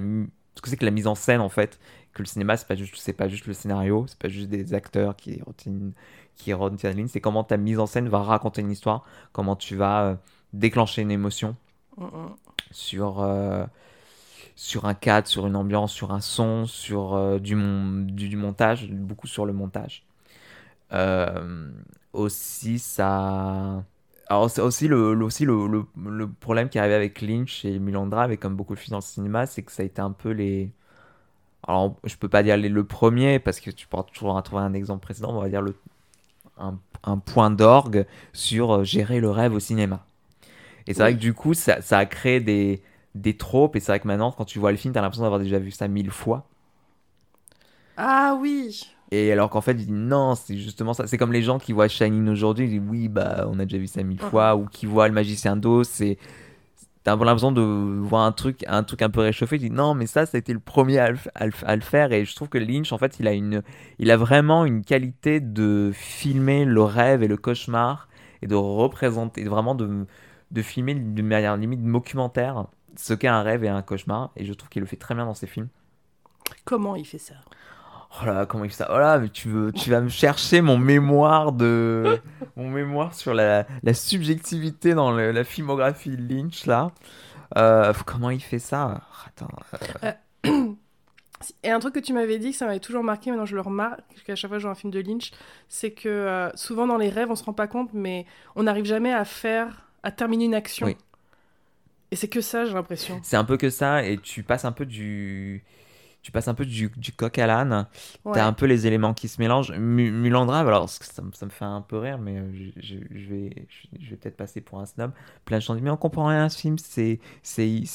ce 0.54 0.62
que 0.62 0.70
c'est 0.70 0.76
que 0.76 0.84
la 0.84 0.90
mise 0.90 1.06
en 1.06 1.14
scène 1.14 1.40
en 1.40 1.48
fait, 1.48 1.78
que 2.14 2.22
le 2.22 2.26
cinéma 2.26 2.56
c'est 2.56 2.66
pas 2.68 2.74
juste, 2.74 2.96
c'est 2.96 3.12
pas 3.12 3.28
juste 3.28 3.46
le 3.46 3.54
scénario, 3.54 4.06
c'est 4.08 4.18
pas 4.18 4.28
juste 4.28 4.48
des 4.48 4.74
acteurs 4.74 5.16
qui 5.16 5.40
retiennent, 5.42 5.92
qui 6.36 6.52
retiennent 6.52 6.92
la 6.92 6.96
ligne, 6.98 7.08
c'est 7.08 7.20
comment 7.20 7.44
ta 7.44 7.56
mise 7.56 7.78
en 7.78 7.86
scène 7.86 8.08
va 8.08 8.22
raconter 8.22 8.60
une 8.62 8.70
histoire, 8.70 9.04
comment 9.32 9.56
tu 9.56 9.76
vas 9.76 10.04
euh, 10.04 10.14
déclencher 10.52 11.02
une 11.02 11.10
émotion 11.10 11.56
sur, 12.70 13.20
euh, 13.20 13.64
sur 14.56 14.86
un 14.86 14.94
cadre, 14.94 15.28
sur 15.28 15.46
une 15.46 15.56
ambiance, 15.56 15.92
sur 15.92 16.12
un 16.12 16.20
son, 16.20 16.66
sur 16.66 17.14
euh, 17.14 17.38
du, 17.38 17.56
mon- 17.56 18.02
du, 18.04 18.28
du 18.28 18.36
montage, 18.36 18.88
beaucoup 18.90 19.26
sur 19.26 19.46
le 19.46 19.52
montage. 19.52 20.04
Aussi, 22.12 22.78
ça. 22.78 23.84
Alors, 24.30 24.50
c'est 24.50 24.62
aussi, 24.62 24.88
le, 24.88 25.14
le- 25.14 25.26
aussi 25.26 25.44
le, 25.44 25.66
le, 25.68 25.86
le 26.10 26.28
problème 26.30 26.68
qui 26.70 26.78
arrivait 26.78 26.94
avec 26.94 27.20
Lynch 27.20 27.64
et 27.64 27.78
Mulan 27.80 28.06
Drive, 28.06 28.32
et 28.32 28.38
comme 28.38 28.56
beaucoup 28.56 28.74
de 28.74 28.80
films 28.80 28.92
dans 28.92 28.98
le 28.98 29.02
cinéma, 29.02 29.46
c'est 29.46 29.62
que 29.62 29.72
ça 29.72 29.82
a 29.84 29.86
été 29.86 30.00
un 30.02 30.12
peu 30.12 30.30
les. 30.30 30.72
Alors, 31.68 31.96
je 32.04 32.16
peux 32.16 32.28
pas 32.28 32.42
dire 32.44 32.56
les- 32.58 32.68
le 32.70 32.84
premier, 32.84 33.38
parce 33.40 33.60
que 33.60 33.70
tu 33.70 33.86
pourras 33.88 34.04
toujours 34.04 34.42
trouver 34.42 34.62
un 34.62 34.74
exemple 34.74 35.02
précédent, 35.02 35.32
mais 35.32 35.38
on 35.38 35.42
va 35.42 35.50
dire 35.50 35.62
le, 35.62 35.76
un, 36.58 36.78
un 37.04 37.18
point 37.18 37.50
d'orgue 37.50 38.06
sur 38.34 38.72
euh, 38.76 38.84
gérer 38.84 39.20
le 39.20 39.30
rêve 39.30 39.54
au 39.54 39.60
cinéma. 39.60 40.06
Et 40.86 40.94
c'est 40.94 41.02
vrai 41.02 41.14
que 41.14 41.20
du 41.20 41.34
coup, 41.34 41.54
ça, 41.54 41.82
ça 41.82 41.98
a 41.98 42.06
créé 42.06 42.40
des, 42.40 42.82
des 43.16 43.36
tropes, 43.36 43.76
et 43.76 43.80
c'est 43.80 43.92
vrai 43.92 44.00
que 44.00 44.08
maintenant, 44.08 44.32
quand 44.32 44.46
tu 44.46 44.58
vois 44.60 44.72
le 44.72 44.78
film, 44.78 44.94
t'as 44.94 45.02
l'impression 45.02 45.24
d'avoir 45.24 45.40
déjà 45.40 45.58
vu 45.60 45.70
ça 45.72 45.88
mille 45.88 46.10
fois. 46.12 46.46
Ah 47.96 48.34
oui. 48.40 48.96
Et 49.12 49.32
alors 49.32 49.50
qu'en 49.50 49.60
fait, 49.60 49.72
il 49.72 49.86
dit 49.86 49.92
non, 49.92 50.34
c'est 50.34 50.56
justement 50.56 50.94
ça. 50.94 51.06
C'est 51.06 51.18
comme 51.18 51.32
les 51.32 51.42
gens 51.42 51.58
qui 51.58 51.72
voient 51.72 51.88
Shining 51.88 52.28
aujourd'hui, 52.28 52.66
ils 52.66 52.70
disent 52.78 52.88
oui, 52.88 53.08
bah, 53.08 53.46
on 53.48 53.58
a 53.58 53.64
déjà 53.64 53.78
vu 53.78 53.86
ça 53.86 54.02
mille 54.02 54.20
fois, 54.20 54.56
ou 54.56 54.66
qui 54.66 54.86
voient 54.86 55.08
le 55.08 55.14
magicien 55.14 55.56
d'Oz, 55.56 55.88
c'est. 55.88 56.18
T'as 57.02 57.16
l'impression 57.16 57.50
de 57.50 57.62
voir 57.62 58.26
un 58.26 58.32
truc, 58.32 58.62
un 58.68 58.82
truc 58.84 59.00
un 59.00 59.08
peu 59.08 59.20
réchauffé. 59.22 59.58
Tu 59.58 59.70
dis 59.70 59.74
non, 59.74 59.94
mais 59.94 60.06
ça, 60.06 60.26
ça 60.26 60.36
a 60.36 60.38
été 60.38 60.52
le 60.52 60.60
premier 60.60 60.98
à 60.98 61.10
le, 61.10 61.18
à 61.34 61.46
le 61.46 61.52
à 61.64 61.74
le 61.74 61.80
faire. 61.80 62.12
Et 62.12 62.26
je 62.26 62.36
trouve 62.36 62.50
que 62.50 62.58
Lynch, 62.58 62.92
en 62.92 62.98
fait, 62.98 63.18
il 63.18 63.26
a, 63.26 63.32
une, 63.32 63.62
il 63.98 64.10
a 64.10 64.18
vraiment 64.18 64.66
une 64.66 64.84
qualité 64.84 65.40
de 65.40 65.92
filmer 65.94 66.66
le 66.66 66.82
rêve 66.82 67.22
et 67.22 67.28
le 67.28 67.38
cauchemar 67.38 68.06
et 68.42 68.46
de 68.46 68.54
représenter, 68.54 69.44
vraiment 69.44 69.74
de, 69.74 70.06
de 70.50 70.62
filmer 70.62 70.94
d'une 70.94 71.26
manière 71.26 71.56
limite 71.56 71.82
documentaire 71.82 72.66
ce 72.96 73.14
qu'est 73.14 73.28
un 73.28 73.42
rêve 73.42 73.64
et 73.64 73.68
un 73.70 73.80
cauchemar. 73.80 74.30
Et 74.36 74.44
je 74.44 74.52
trouve 74.52 74.68
qu'il 74.68 74.80
le 74.80 74.86
fait 74.86 74.96
très 74.96 75.14
bien 75.14 75.24
dans 75.24 75.34
ses 75.34 75.46
films. 75.46 75.68
Comment 76.66 76.96
il 76.96 77.06
fait 77.06 77.18
ça? 77.18 77.34
Oh 78.10 78.26
là, 78.26 78.44
comment 78.46 78.64
il 78.64 78.70
fait 78.70 78.76
ça? 78.76 78.90
Oh 78.92 78.98
là, 78.98 79.18
mais 79.18 79.28
tu, 79.28 79.48
veux, 79.48 79.72
tu 79.72 79.90
vas 79.90 80.00
me 80.00 80.08
chercher 80.08 80.60
mon 80.62 80.78
mémoire 80.78 81.52
de. 81.52 82.18
mon 82.56 82.68
mémoire 82.68 83.14
sur 83.14 83.34
la, 83.34 83.66
la 83.82 83.94
subjectivité 83.94 84.94
dans 84.94 85.12
le- 85.12 85.30
la 85.30 85.44
filmographie 85.44 86.16
de 86.16 86.34
Lynch, 86.34 86.66
là. 86.66 86.90
Euh, 87.56 87.92
comment 88.06 88.30
il 88.30 88.40
fait 88.42 88.58
ça? 88.58 89.02
Attends. 89.26 89.48
euh, 90.04 90.12
Et 91.62 91.70
un 91.70 91.78
truc 91.78 91.94
que 91.94 92.00
tu 92.00 92.12
m'avais 92.12 92.38
dit, 92.38 92.50
que 92.50 92.56
ça 92.56 92.66
m'avait 92.66 92.80
toujours 92.80 93.02
marqué, 93.02 93.30
maintenant 93.30 93.46
je 93.46 93.54
le 93.54 93.62
remarque, 93.62 94.00
qu'à 94.26 94.36
chaque 94.36 94.50
fois 94.50 94.58
que 94.58 94.60
je 94.62 94.66
vois 94.66 94.72
un 94.72 94.74
film 94.74 94.92
de 94.92 95.00
Lynch, 95.00 95.30
c'est 95.68 95.90
que 95.90 96.08
euh, 96.08 96.50
souvent 96.54 96.86
dans 96.86 96.98
les 96.98 97.08
rêves, 97.08 97.30
on 97.30 97.34
se 97.36 97.44
rend 97.44 97.54
pas 97.54 97.66
compte, 97.66 97.90
mais 97.94 98.26
on 98.56 98.64
n'arrive 98.64 98.84
jamais 98.84 99.12
à 99.12 99.24
faire, 99.24 99.86
à 100.02 100.10
terminer 100.10 100.44
une 100.44 100.54
action. 100.54 100.86
Oui. 100.86 100.96
Et 102.10 102.16
c'est 102.16 102.28
que 102.28 102.40
ça, 102.42 102.66
j'ai 102.66 102.74
l'impression. 102.74 103.20
C'est 103.22 103.36
un 103.36 103.44
peu 103.44 103.56
que 103.56 103.70
ça, 103.70 104.04
et 104.04 104.18
tu 104.18 104.42
passes 104.42 104.64
un 104.66 104.72
peu 104.72 104.84
du. 104.84 105.64
Tu 106.22 106.32
passes 106.32 106.48
un 106.48 106.54
peu 106.54 106.66
du, 106.66 106.90
du 106.96 107.12
coq 107.12 107.38
à 107.38 107.46
l'âne. 107.46 107.86
Ouais. 108.24 108.32
T'as 108.34 108.46
un 108.46 108.52
peu 108.52 108.66
les 108.66 108.86
éléments 108.86 109.14
qui 109.14 109.26
se 109.28 109.40
mélangent. 109.40 109.72
Mu- 109.72 110.10
Mulan 110.10 110.44
Drive, 110.46 110.66
alors 110.68 110.88
ça, 110.88 111.22
me- 111.22 111.32
ça 111.32 111.46
me 111.46 111.50
fait 111.50 111.64
un 111.64 111.80
peu 111.80 111.98
rire, 111.98 112.18
mais 112.18 112.38
euh, 112.38 112.50
je, 112.76 112.96
vais, 112.98 113.66
je, 113.98 114.10
vais 114.10 114.16
peut-être 114.16 114.36
passer 114.36 114.60
pour 114.60 114.80
un 114.80 114.86
snob. 114.86 115.12
Plein 115.46 115.58
de 115.58 115.62
gens 115.62 115.74
disent, 115.74 115.82
mais 115.82 115.90
on 115.90 115.96
comprend 115.96 116.26
rien 116.26 116.44
à 116.44 116.48
ce 116.50 116.58
film, 116.60 116.76
c'est, 116.78 117.18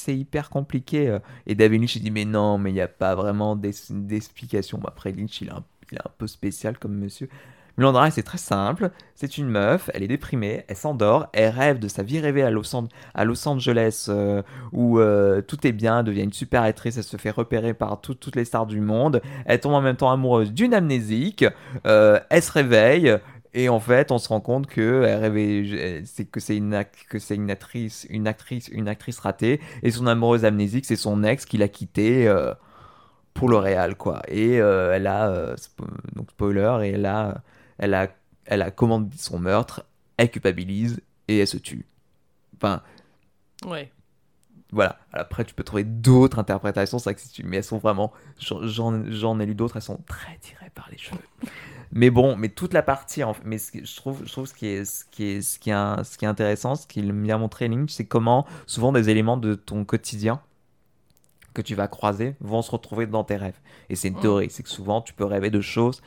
hyper 0.07 0.49
compliqué. 0.49 1.07
euh. 1.09 1.19
Et 1.45 1.55
David 1.55 1.81
Lynch, 1.81 1.95
il 1.97 2.01
dit, 2.03 2.11
mais 2.11 2.25
non, 2.25 2.57
mais 2.57 2.71
il 2.71 2.73
n'y 2.73 2.81
a 2.81 2.87
pas 2.87 3.15
vraiment 3.15 3.55
d'explication. 3.55 4.77
Bon, 4.79 4.87
après, 4.87 5.11
Lynch, 5.11 5.41
il 5.41 5.47
est, 5.49 5.51
un, 5.51 5.63
il 5.91 5.97
est 5.97 6.01
un 6.05 6.11
peu 6.17 6.27
spécial 6.27 6.77
comme 6.79 6.95
monsieur. 6.95 7.29
Mulan 7.77 7.91
Drive, 7.91 8.13
c'est 8.13 8.23
très 8.23 8.37
simple. 8.37 8.89
C'est 9.15 9.37
une 9.37 9.47
meuf, 9.47 9.89
elle 9.93 10.03
est 10.03 10.07
déprimée, 10.07 10.63
elle 10.67 10.75
s'endort, 10.75 11.27
elle 11.33 11.49
rêve 11.49 11.79
de 11.79 11.87
sa 11.87 12.03
vie 12.03 12.19
rêvée 12.19 12.43
à 12.43 12.49
Los, 12.49 12.75
Angeles, 13.47 14.05
euh, 14.09 14.41
où 14.71 14.99
euh, 14.99 15.41
tout 15.41 15.65
est 15.65 15.71
bien, 15.71 15.99
elle 15.99 16.05
devient 16.05 16.23
une 16.23 16.33
super 16.33 16.63
actrice, 16.63 16.97
elle 16.97 17.03
se 17.03 17.17
fait 17.17 17.29
repérer 17.29 17.73
par 17.73 18.01
tout- 18.01 18.13
toutes 18.13 18.35
les 18.35 18.45
stars 18.45 18.65
du 18.65 18.81
monde, 18.81 19.21
elle 19.45 19.59
tombe 19.59 19.73
en 19.73 19.81
même 19.81 19.95
temps 19.95 20.11
amoureuse 20.11 20.51
d'une 20.51 20.73
amnésique, 20.73 21.45
euh, 21.87 22.19
elle 22.29 22.41
se 22.43 22.51
réveille, 22.51 23.17
et 23.53 23.69
en 23.69 23.79
fait, 23.79 24.11
on 24.11 24.17
se 24.17 24.27
rend 24.27 24.41
compte 24.41 24.67
que 24.67 25.05
c'est 26.05 26.25
que 26.25 26.41
c'est 26.41 26.57
une 26.57 26.73
actrice, 26.73 28.05
une 28.09 28.27
actrice, 28.27 28.67
une 28.67 28.89
actrice 28.89 29.19
ratée, 29.19 29.61
et 29.81 29.91
son 29.91 30.07
amoureuse 30.07 30.43
amnésique, 30.43 30.85
c'est 30.85 30.97
son 30.97 31.23
ex 31.23 31.45
qui 31.45 31.57
l'a 31.57 31.69
quittée 31.69 32.29
pour 33.33 33.47
le 33.47 33.57
réal, 33.57 33.95
quoi. 33.95 34.21
Et 34.27 34.59
euh, 34.59 34.93
elle 34.93 35.07
a, 35.07 35.55
donc 36.15 36.31
spoiler, 36.31 36.79
et 36.83 36.89
elle 36.89 37.05
a, 37.05 37.41
elle 37.77 37.93
a, 37.93 38.07
elle 38.45 38.61
a 38.61 38.71
commandé 38.71 39.15
son 39.17 39.39
meurtre, 39.39 39.85
elle 40.17 40.31
culpabilise 40.31 41.01
et 41.27 41.39
elle 41.39 41.47
se 41.47 41.57
tue. 41.57 41.85
Enfin, 42.57 42.81
Ouais. 43.65 43.91
voilà. 44.71 44.97
Après, 45.13 45.43
tu 45.45 45.53
peux 45.53 45.63
trouver 45.63 45.83
d'autres 45.83 46.39
interprétations, 46.39 46.97
tu... 47.33 47.43
mais 47.43 47.57
elles 47.57 47.63
sont 47.63 47.77
vraiment. 47.77 48.11
J'en 48.39 49.03
j'en 49.09 49.39
ai 49.39 49.45
lu 49.45 49.55
d'autres, 49.55 49.77
elles 49.77 49.81
sont 49.81 50.01
très 50.07 50.37
tirées 50.39 50.71
par 50.73 50.89
les 50.91 50.97
cheveux. 50.97 51.19
Mais 51.91 52.09
bon, 52.09 52.35
mais 52.35 52.49
toute 52.49 52.73
la 52.73 52.81
partie, 52.81 53.23
en... 53.23 53.35
mais 53.45 53.57
ce 53.57 53.71
que 53.71 53.85
je 53.85 53.95
trouve, 53.95 54.23
je 54.25 54.31
trouve 54.31 54.45
ce 54.45 54.53
qui 54.53 54.67
est, 54.67 54.85
ce 54.85 55.05
qui 55.05 55.23
est, 55.25 55.41
ce 55.41 55.59
qui 55.59 55.69
est, 55.69 55.73
un- 55.73 56.03
ce 56.03 56.17
qui 56.17 56.25
est 56.25 56.27
intéressant, 56.27 56.75
ce 56.75 56.87
qu'il 56.87 57.11
me 57.13 57.33
a 57.33 57.37
montré 57.37 57.67
Lynch, 57.67 57.91
c'est 57.91 58.05
comment 58.05 58.45
souvent 58.67 58.91
des 58.91 59.09
éléments 59.09 59.37
de 59.37 59.55
ton 59.55 59.85
quotidien 59.85 60.41
que 61.53 61.61
tu 61.61 61.73
vas 61.75 61.87
croiser 61.87 62.35
vont 62.41 62.61
se 62.61 62.71
retrouver 62.71 63.07
dans 63.07 63.23
tes 63.23 63.37
rêves. 63.37 63.59
Et 63.89 63.95
c'est 63.95 64.09
une 64.09 64.17
Mm. 64.17 64.21
théorie, 64.21 64.49
c'est 64.49 64.63
que 64.63 64.69
souvent 64.69 65.01
tu 65.01 65.13
peux 65.13 65.23
rêver 65.25 65.49
de 65.49 65.61
choses 65.61 66.01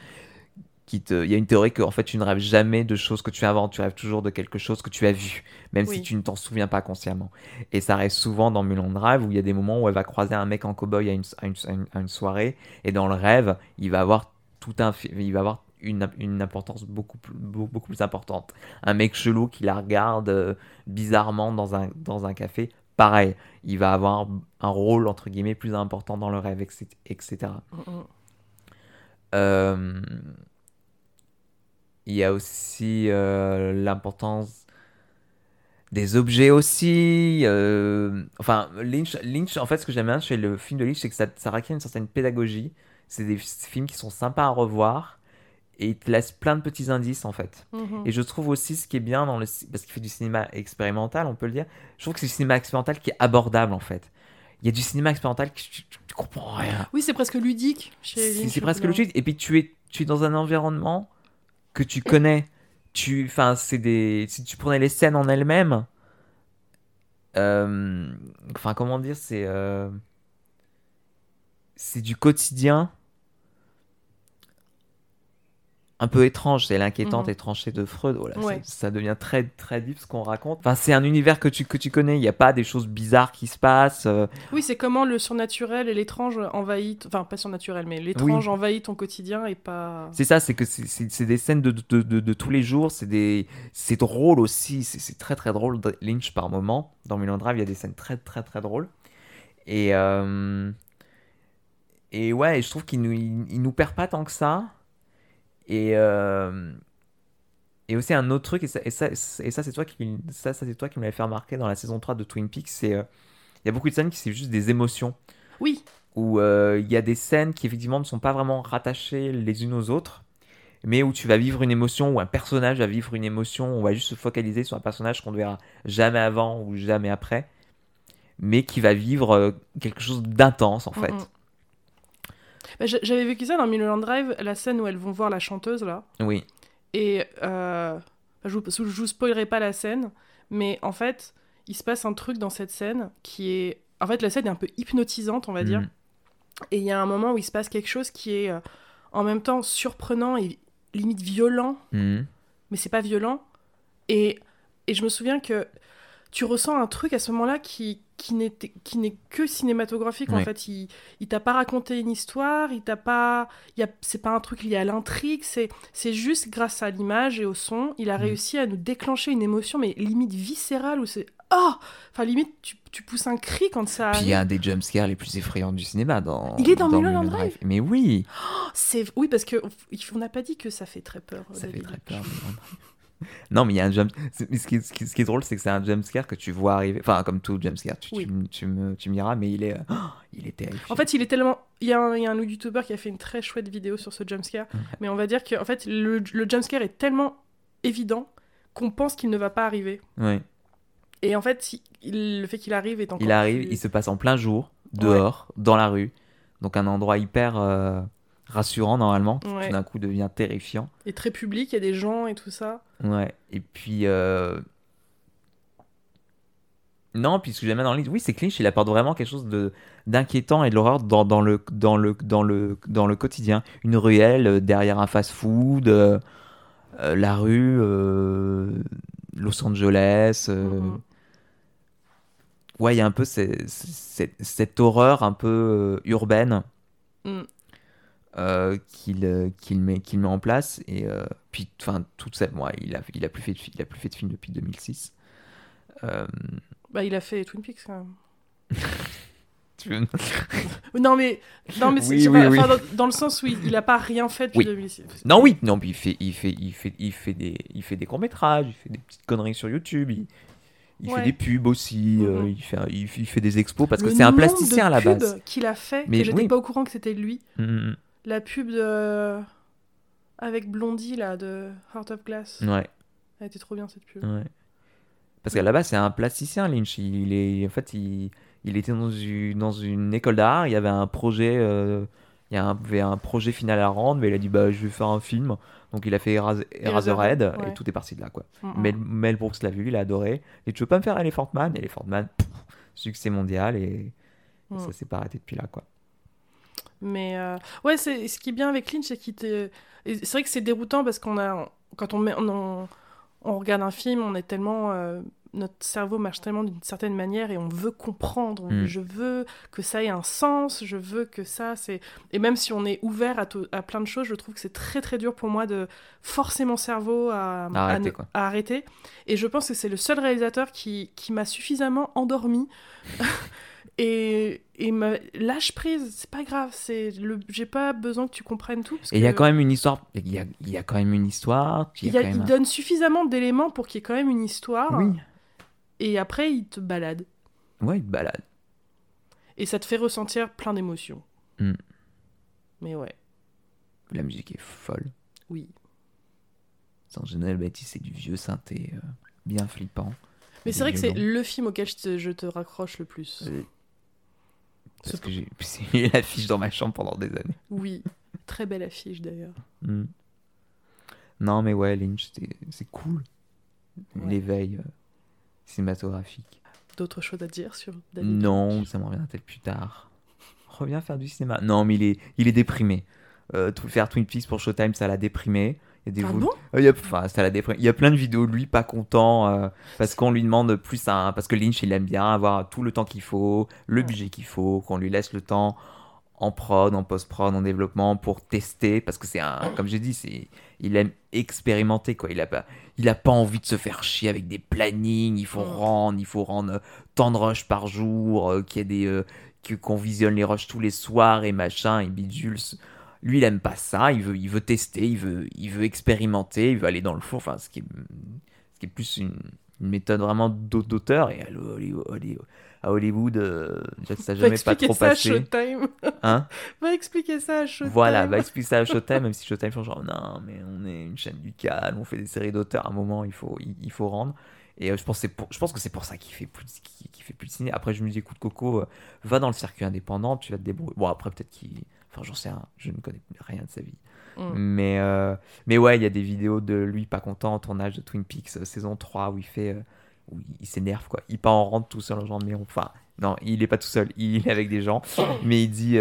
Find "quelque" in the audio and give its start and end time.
4.30-4.59, 129.81-130.00, 147.69-147.89, 219.15-219.26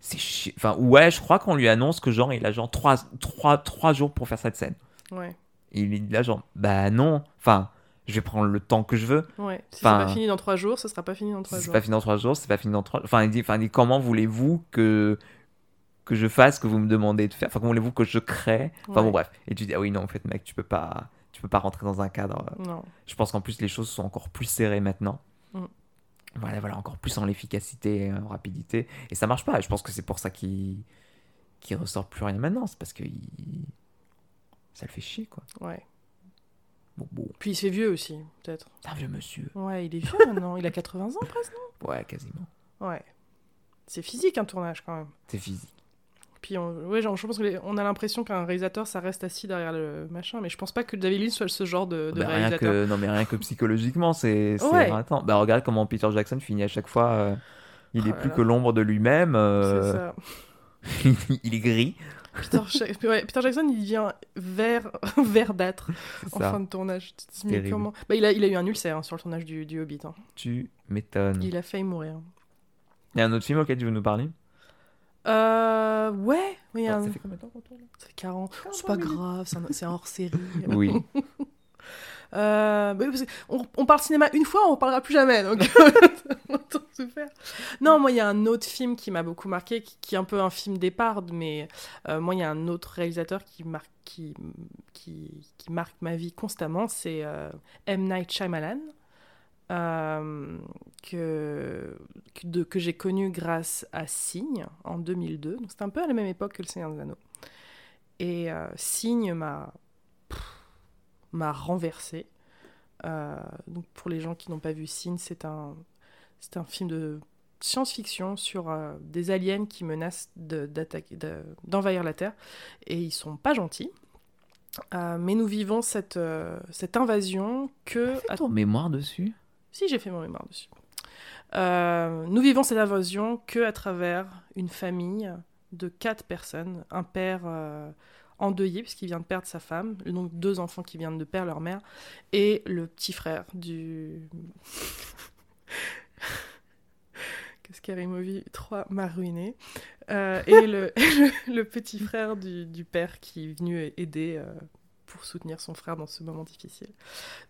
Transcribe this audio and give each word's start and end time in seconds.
c'est 0.00 0.18
chiant. 0.18 0.52
Enfin, 0.58 0.76
ouais, 0.78 1.10
je 1.10 1.20
crois 1.20 1.38
qu'on 1.38 1.54
lui 1.54 1.68
annonce 1.68 2.00
que, 2.00 2.10
genre, 2.10 2.32
il 2.32 2.44
a 2.46 2.52
genre 2.52 2.70
3, 2.70 2.96
trois 3.20 3.58
trois 3.58 3.92
jours 3.92 4.12
pour 4.12 4.28
faire 4.28 4.38
cette 4.38 4.56
scène. 4.56 4.74
Ouais, 5.10 5.34
Et 5.72 5.80
il 5.80 5.94
est 5.94 6.12
là, 6.12 6.22
genre, 6.22 6.42
bah 6.54 6.90
non, 6.90 7.22
enfin, 7.38 7.70
je 8.06 8.14
vais 8.14 8.20
prendre 8.20 8.46
le 8.46 8.60
temps 8.60 8.84
que 8.84 8.96
je 8.96 9.06
veux. 9.06 9.26
ouais. 9.38 9.64
Si 9.70 9.84
Enfin, 9.84 10.00
c'est 10.00 10.06
pas 10.06 10.12
fini 10.12 10.26
dans 10.26 10.36
trois 10.36 10.56
jours, 10.56 10.78
ce 10.78 10.88
sera 10.88 11.02
pas 11.02 11.14
fini 11.14 11.32
dans 11.32 11.42
trois 11.42 11.58
C'est 11.58 11.64
jours. 11.64 11.72
pas 11.72 11.80
fini 11.80 11.90
dans 11.92 12.00
3 12.00 12.16
jours, 12.18 12.36
c'est 12.36 12.48
pas 12.48 12.56
fini 12.56 12.72
dans 12.72 12.82
3 12.82 13.02
Enfin, 13.04 13.24
il 13.24 13.30
dit, 13.30 13.40
enfin, 13.40 13.56
il 13.56 13.60
dit 13.60 13.70
comment 13.70 13.98
voulez-vous 13.98 14.64
que, 14.70 15.18
que 16.04 16.14
je 16.14 16.28
fasse 16.28 16.56
ce 16.56 16.60
que 16.60 16.66
vous 16.68 16.78
me 16.78 16.86
demandez 16.88 17.26
de 17.28 17.34
faire? 17.34 17.48
Enfin, 17.48 17.58
comment 17.60 17.70
voulez-vous 17.70 17.92
que 17.92 18.04
je 18.04 18.18
crée? 18.18 18.72
Enfin, 18.88 19.02
bon, 19.02 19.10
bref. 19.10 19.30
Et 19.48 19.54
tu 19.54 19.66
dis, 19.66 19.74
ah 19.74 19.80
oui, 19.80 19.90
non, 19.90 20.02
en 20.02 20.06
fait, 20.06 20.24
mec, 20.26 20.44
tu 20.44 20.54
peux 20.54 20.62
pas, 20.62 21.08
tu 21.32 21.42
peux 21.42 21.48
pas 21.48 21.58
rentrer 21.58 21.84
dans 21.84 22.00
un 22.00 22.08
cadre. 22.08 22.44
Non. 22.58 22.82
Je 23.06 23.14
pense 23.16 23.32
qu'en 23.32 23.40
plus, 23.40 23.60
les 23.60 23.68
choses 23.68 23.88
sont 23.88 24.04
encore 24.04 24.28
plus 24.28 24.44
serrées 24.46 24.80
maintenant. 24.80 25.20
Mm. 25.52 25.64
Voilà, 26.36 26.60
voilà, 26.60 26.76
encore 26.76 26.98
plus 26.98 27.16
en 27.18 27.24
l'efficacité 27.24 28.06
et 28.06 28.12
en 28.12 28.28
rapidité. 28.28 28.86
Et 29.10 29.14
ça 29.14 29.26
marche 29.26 29.44
pas. 29.44 29.60
Je 29.60 29.68
pense 29.68 29.82
que 29.82 29.90
c'est 29.90 30.02
pour 30.02 30.18
ça 30.18 30.30
qu'il 30.30 30.82
qu'il 31.60 31.76
ressort 31.78 32.06
plus 32.06 32.24
rien 32.24 32.34
maintenant. 32.38 32.66
C'est 32.66 32.78
parce 32.78 32.92
que 32.92 33.02
il... 33.02 33.64
ça 34.74 34.86
le 34.86 34.92
fait 34.92 35.00
chier, 35.00 35.26
quoi. 35.26 35.42
Ouais. 35.60 35.80
Bon, 36.98 37.06
bon. 37.12 37.26
Puis 37.38 37.50
il 37.50 37.54
se 37.54 37.62
fait 37.62 37.70
vieux 37.70 37.90
aussi, 37.90 38.16
peut-être. 38.42 38.66
C'est 38.82 38.90
un 38.90 38.94
vieux 38.94 39.08
monsieur. 39.08 39.50
Ouais, 39.54 39.86
il 39.86 39.94
est 39.94 39.98
vieux 39.98 40.18
maintenant. 40.26 40.56
Il 40.56 40.66
a 40.66 40.70
80 40.70 41.04
ans 41.06 41.26
presque, 41.28 41.52
Ouais, 41.86 42.04
quasiment. 42.04 42.46
non 42.80 42.88
Ouais. 42.88 43.02
C'est 43.86 44.02
physique 44.02 44.38
un 44.38 44.44
tournage 44.44 44.82
quand 44.84 44.96
même. 44.96 45.06
C'est 45.28 45.38
physique. 45.38 45.72
Puis 46.42 46.56
on, 46.58 46.70
ouais, 46.88 47.02
genre, 47.02 47.16
je 47.16 47.26
pense 47.26 47.38
qu'on 47.38 47.76
a 47.76 47.82
l'impression 47.82 48.22
qu'un 48.24 48.44
réalisateur, 48.44 48.86
ça 48.86 49.00
reste 49.00 49.24
assis 49.24 49.46
derrière 49.48 49.72
le 49.72 50.06
machin, 50.10 50.40
mais 50.40 50.48
je 50.48 50.56
pense 50.56 50.70
pas 50.72 50.84
que 50.84 50.96
David 50.96 51.20
Lynch 51.22 51.32
soit 51.32 51.48
ce 51.48 51.64
genre 51.64 51.86
de, 51.86 52.12
de 52.14 52.20
Bah, 52.20 52.26
rien 52.28 52.36
réalisateur. 52.48 52.72
que, 52.72 52.86
non, 52.86 52.96
mais 52.98 53.10
rien 53.10 53.24
que 53.24 53.36
psychologiquement, 53.36 54.12
c'est 54.12 54.56
c'est 54.60 54.64
Ouais. 54.70 54.90
Bah, 55.24 55.36
regarde 55.36 55.64
comment 55.64 55.86
Peter 55.86 56.08
Jackson 56.12 56.38
finit 56.40 56.62
à 56.62 56.68
chaque 56.68 56.86
fois. 56.88 57.10
euh, 57.12 57.36
il 57.94 58.02
Oh 58.04 58.08
est 58.08 58.10
là 58.10 58.16
plus 58.16 58.28
là. 58.30 58.34
que 58.36 58.42
l'ombre 58.42 58.72
de 58.72 58.80
lui-même. 58.80 59.32
C'est 59.32 59.38
euh, 59.38 59.92
ça. 59.92 60.14
il 61.44 61.54
est 61.54 61.60
gris. 61.60 61.96
Peter, 62.42 62.60
Ja- 62.68 62.86
ouais, 63.08 63.24
Peter 63.24 63.40
Jackson, 63.42 63.66
il 63.70 63.78
devient 63.80 64.08
vert, 64.36 64.90
verdâtre 65.24 65.90
en 66.32 66.38
fin 66.38 66.60
de 66.60 66.66
tournage. 66.66 67.14
Tu 67.16 67.26
te 67.26 67.32
dis, 67.32 67.40
mais 67.46 67.52
terrible. 67.52 67.70
comment 67.70 67.92
bah, 68.08 68.14
il, 68.14 68.24
a, 68.24 68.32
il 68.32 68.42
a 68.44 68.46
eu 68.48 68.54
un 68.56 68.66
ulcère 68.66 68.96
hein, 68.98 69.02
sur 69.02 69.16
le 69.16 69.22
tournage 69.22 69.44
du, 69.44 69.66
du 69.66 69.80
Hobbit. 69.80 70.00
hein. 70.04 70.14
Tu 70.34 70.70
m'étonnes. 70.88 71.42
Il... 71.42 71.48
Il 71.48 71.56
a 71.56 71.62
failli 71.62 71.84
mourir. 71.84 72.20
y 73.14 73.20
a 73.20 73.24
un 73.24 73.32
autre 73.32 73.44
film 73.44 73.58
auquel 73.58 73.78
tu 73.78 73.84
veux 73.84 73.90
nous 73.90 74.02
parler? 74.02 74.28
Euh, 75.26 76.12
ouais, 76.12 76.56
oui, 76.74 76.82
il 76.84 76.86
Ah, 76.88 76.98
un- 76.98 77.04
Ça 77.04 77.10
fait 77.10 77.18
combien 77.18 77.36
de 77.36 77.40
temps 77.40 77.48
qu'on 77.48 77.60
tourne? 77.60 77.80
Ça 77.98 78.06
fait 78.06 78.12
40. 78.14 78.52
C'est 78.54 78.62
40 78.62 78.86
pas 78.86 78.96
minutes. 78.96 79.10
grave, 79.18 79.46
c'est 79.46 79.56
un, 79.56 79.66
c'est 79.70 79.84
un 79.84 79.90
hors-série. 79.90 80.30
Oui. 80.68 80.92
Euh, 82.34 82.94
bah 82.94 83.06
on, 83.48 83.86
parle 83.86 84.00
cinéma 84.00 84.28
une 84.32 84.44
fois, 84.44 84.62
on 84.68 84.72
ne 84.72 84.76
parlera 84.76 85.00
plus 85.00 85.14
jamais. 85.14 85.42
Donc, 85.42 85.60
autant. 86.48 86.80
Non, 87.80 87.98
moi, 87.98 88.10
il 88.10 88.16
y 88.16 88.20
a 88.20 88.28
un 88.28 88.46
autre 88.46 88.66
film 88.66 88.96
qui 88.96 89.10
m'a 89.10 89.22
beaucoup 89.22 89.48
marqué, 89.48 89.82
qui, 89.82 90.14
est 90.14 90.18
un 90.18 90.24
peu 90.24 90.40
un 90.40 90.50
film 90.50 90.78
départ, 90.78 91.22
mais 91.32 91.68
euh, 92.08 92.20
moi, 92.20 92.34
il 92.34 92.40
y 92.40 92.42
a 92.42 92.50
un 92.50 92.68
autre 92.68 92.90
réalisateur 92.90 93.44
qui 93.44 93.64
marque, 93.64 93.90
qui, 94.04 94.34
marque 95.68 95.96
ma 96.00 96.16
vie 96.16 96.32
constamment, 96.32 96.88
c'est 96.88 97.24
euh, 97.24 97.50
M. 97.86 98.04
Night 98.04 98.30
Shyamalan. 98.30 98.80
que 101.02 101.96
j'ai 102.74 102.94
connu 102.94 103.30
grâce 103.30 103.86
à 103.92 104.06
Signe 104.06 104.66
en 104.84 104.98
2002. 104.98 105.56
Donc 105.56 105.70
c'était 105.70 105.82
un 105.84 105.90
peu 105.90 106.02
à 106.02 106.06
la 106.06 106.14
même 106.14 106.26
époque 106.26 106.54
que 106.54 106.62
Le 106.62 106.68
Seigneur 106.68 106.90
des 106.92 107.00
Anneaux. 107.00 107.18
Et 108.18 108.50
euh, 108.50 108.66
Signe 108.76 109.34
m'a 109.34 109.72
m'a 111.32 111.52
renversé. 111.52 112.26
Euh, 113.04 113.36
donc 113.66 113.84
pour 113.94 114.10
les 114.10 114.20
gens 114.20 114.34
qui 114.34 114.50
n'ont 114.50 114.58
pas 114.58 114.72
vu 114.72 114.86
Signe, 114.86 115.18
c'est 115.18 115.44
un, 115.44 115.76
c'est 116.40 116.56
un 116.56 116.64
film 116.64 116.88
de 116.88 117.20
science-fiction 117.60 118.36
sur 118.36 118.70
euh, 118.70 118.94
des 119.00 119.30
aliens 119.30 119.66
qui 119.66 119.84
menacent 119.84 120.30
de- 120.36 120.66
d'attaquer- 120.66 121.16
de- 121.16 121.44
d'envahir 121.64 122.02
la 122.02 122.14
Terre. 122.14 122.32
Et 122.86 122.98
ils 122.98 123.10
sont 123.12 123.36
pas 123.36 123.54
gentils. 123.54 123.90
Euh, 124.94 125.16
mais 125.18 125.34
nous 125.34 125.46
vivons 125.46 125.80
cette, 125.82 126.18
cette 126.70 126.96
invasion 126.96 127.70
que... 127.84 128.16
Fais 128.16 128.36
ton 128.36 128.48
mémoire 128.48 128.90
dessus? 128.90 129.32
Si, 129.72 129.88
j'ai 129.88 129.98
fait 129.98 130.10
mon 130.10 130.20
mémoire 130.20 130.46
dessus. 130.48 130.68
Nous 131.54 132.42
vivons 132.42 132.62
cette 132.62 132.76
invasion 132.76 133.40
que 133.46 133.64
à 133.64 133.72
travers 133.72 134.26
une 134.54 134.68
famille 134.68 135.32
de 135.72 135.88
quatre 135.88 136.24
personnes, 136.24 136.84
un 136.90 137.02
père 137.02 137.42
endeuillé 138.38 138.82
puisqu'il 138.82 139.06
vient 139.06 139.20
de 139.20 139.24
perdre 139.24 139.46
sa 139.46 139.60
femme, 139.60 139.96
donc 140.06 140.30
deux 140.32 140.60
enfants 140.60 140.82
qui 140.82 140.98
viennent 140.98 141.18
de 141.18 141.24
perdre 141.24 141.48
leur 141.48 141.60
mère, 141.60 141.80
et 142.32 142.62
le 142.66 142.86
petit 142.86 143.12
frère 143.12 143.44
du... 143.54 144.28
Qu'est-ce 147.62 148.06
Movie 148.06 148.44
3 148.52 148.86
m'a 148.90 149.08
ruiné. 149.08 149.56
Euh, 150.10 150.40
et 150.46 150.66
le, 150.66 150.92
le 151.48 151.64
petit 151.64 151.98
frère 151.98 152.36
du, 152.36 152.64
du 152.64 152.84
père 152.84 153.18
qui 153.18 153.50
est 153.50 153.58
venu 153.58 153.92
aider 153.96 154.36
euh, 154.36 154.44
pour 155.06 155.24
soutenir 155.24 155.60
son 155.60 155.74
frère 155.74 155.96
dans 155.96 156.06
ce 156.06 156.22
moment 156.22 156.44
difficile. 156.44 156.90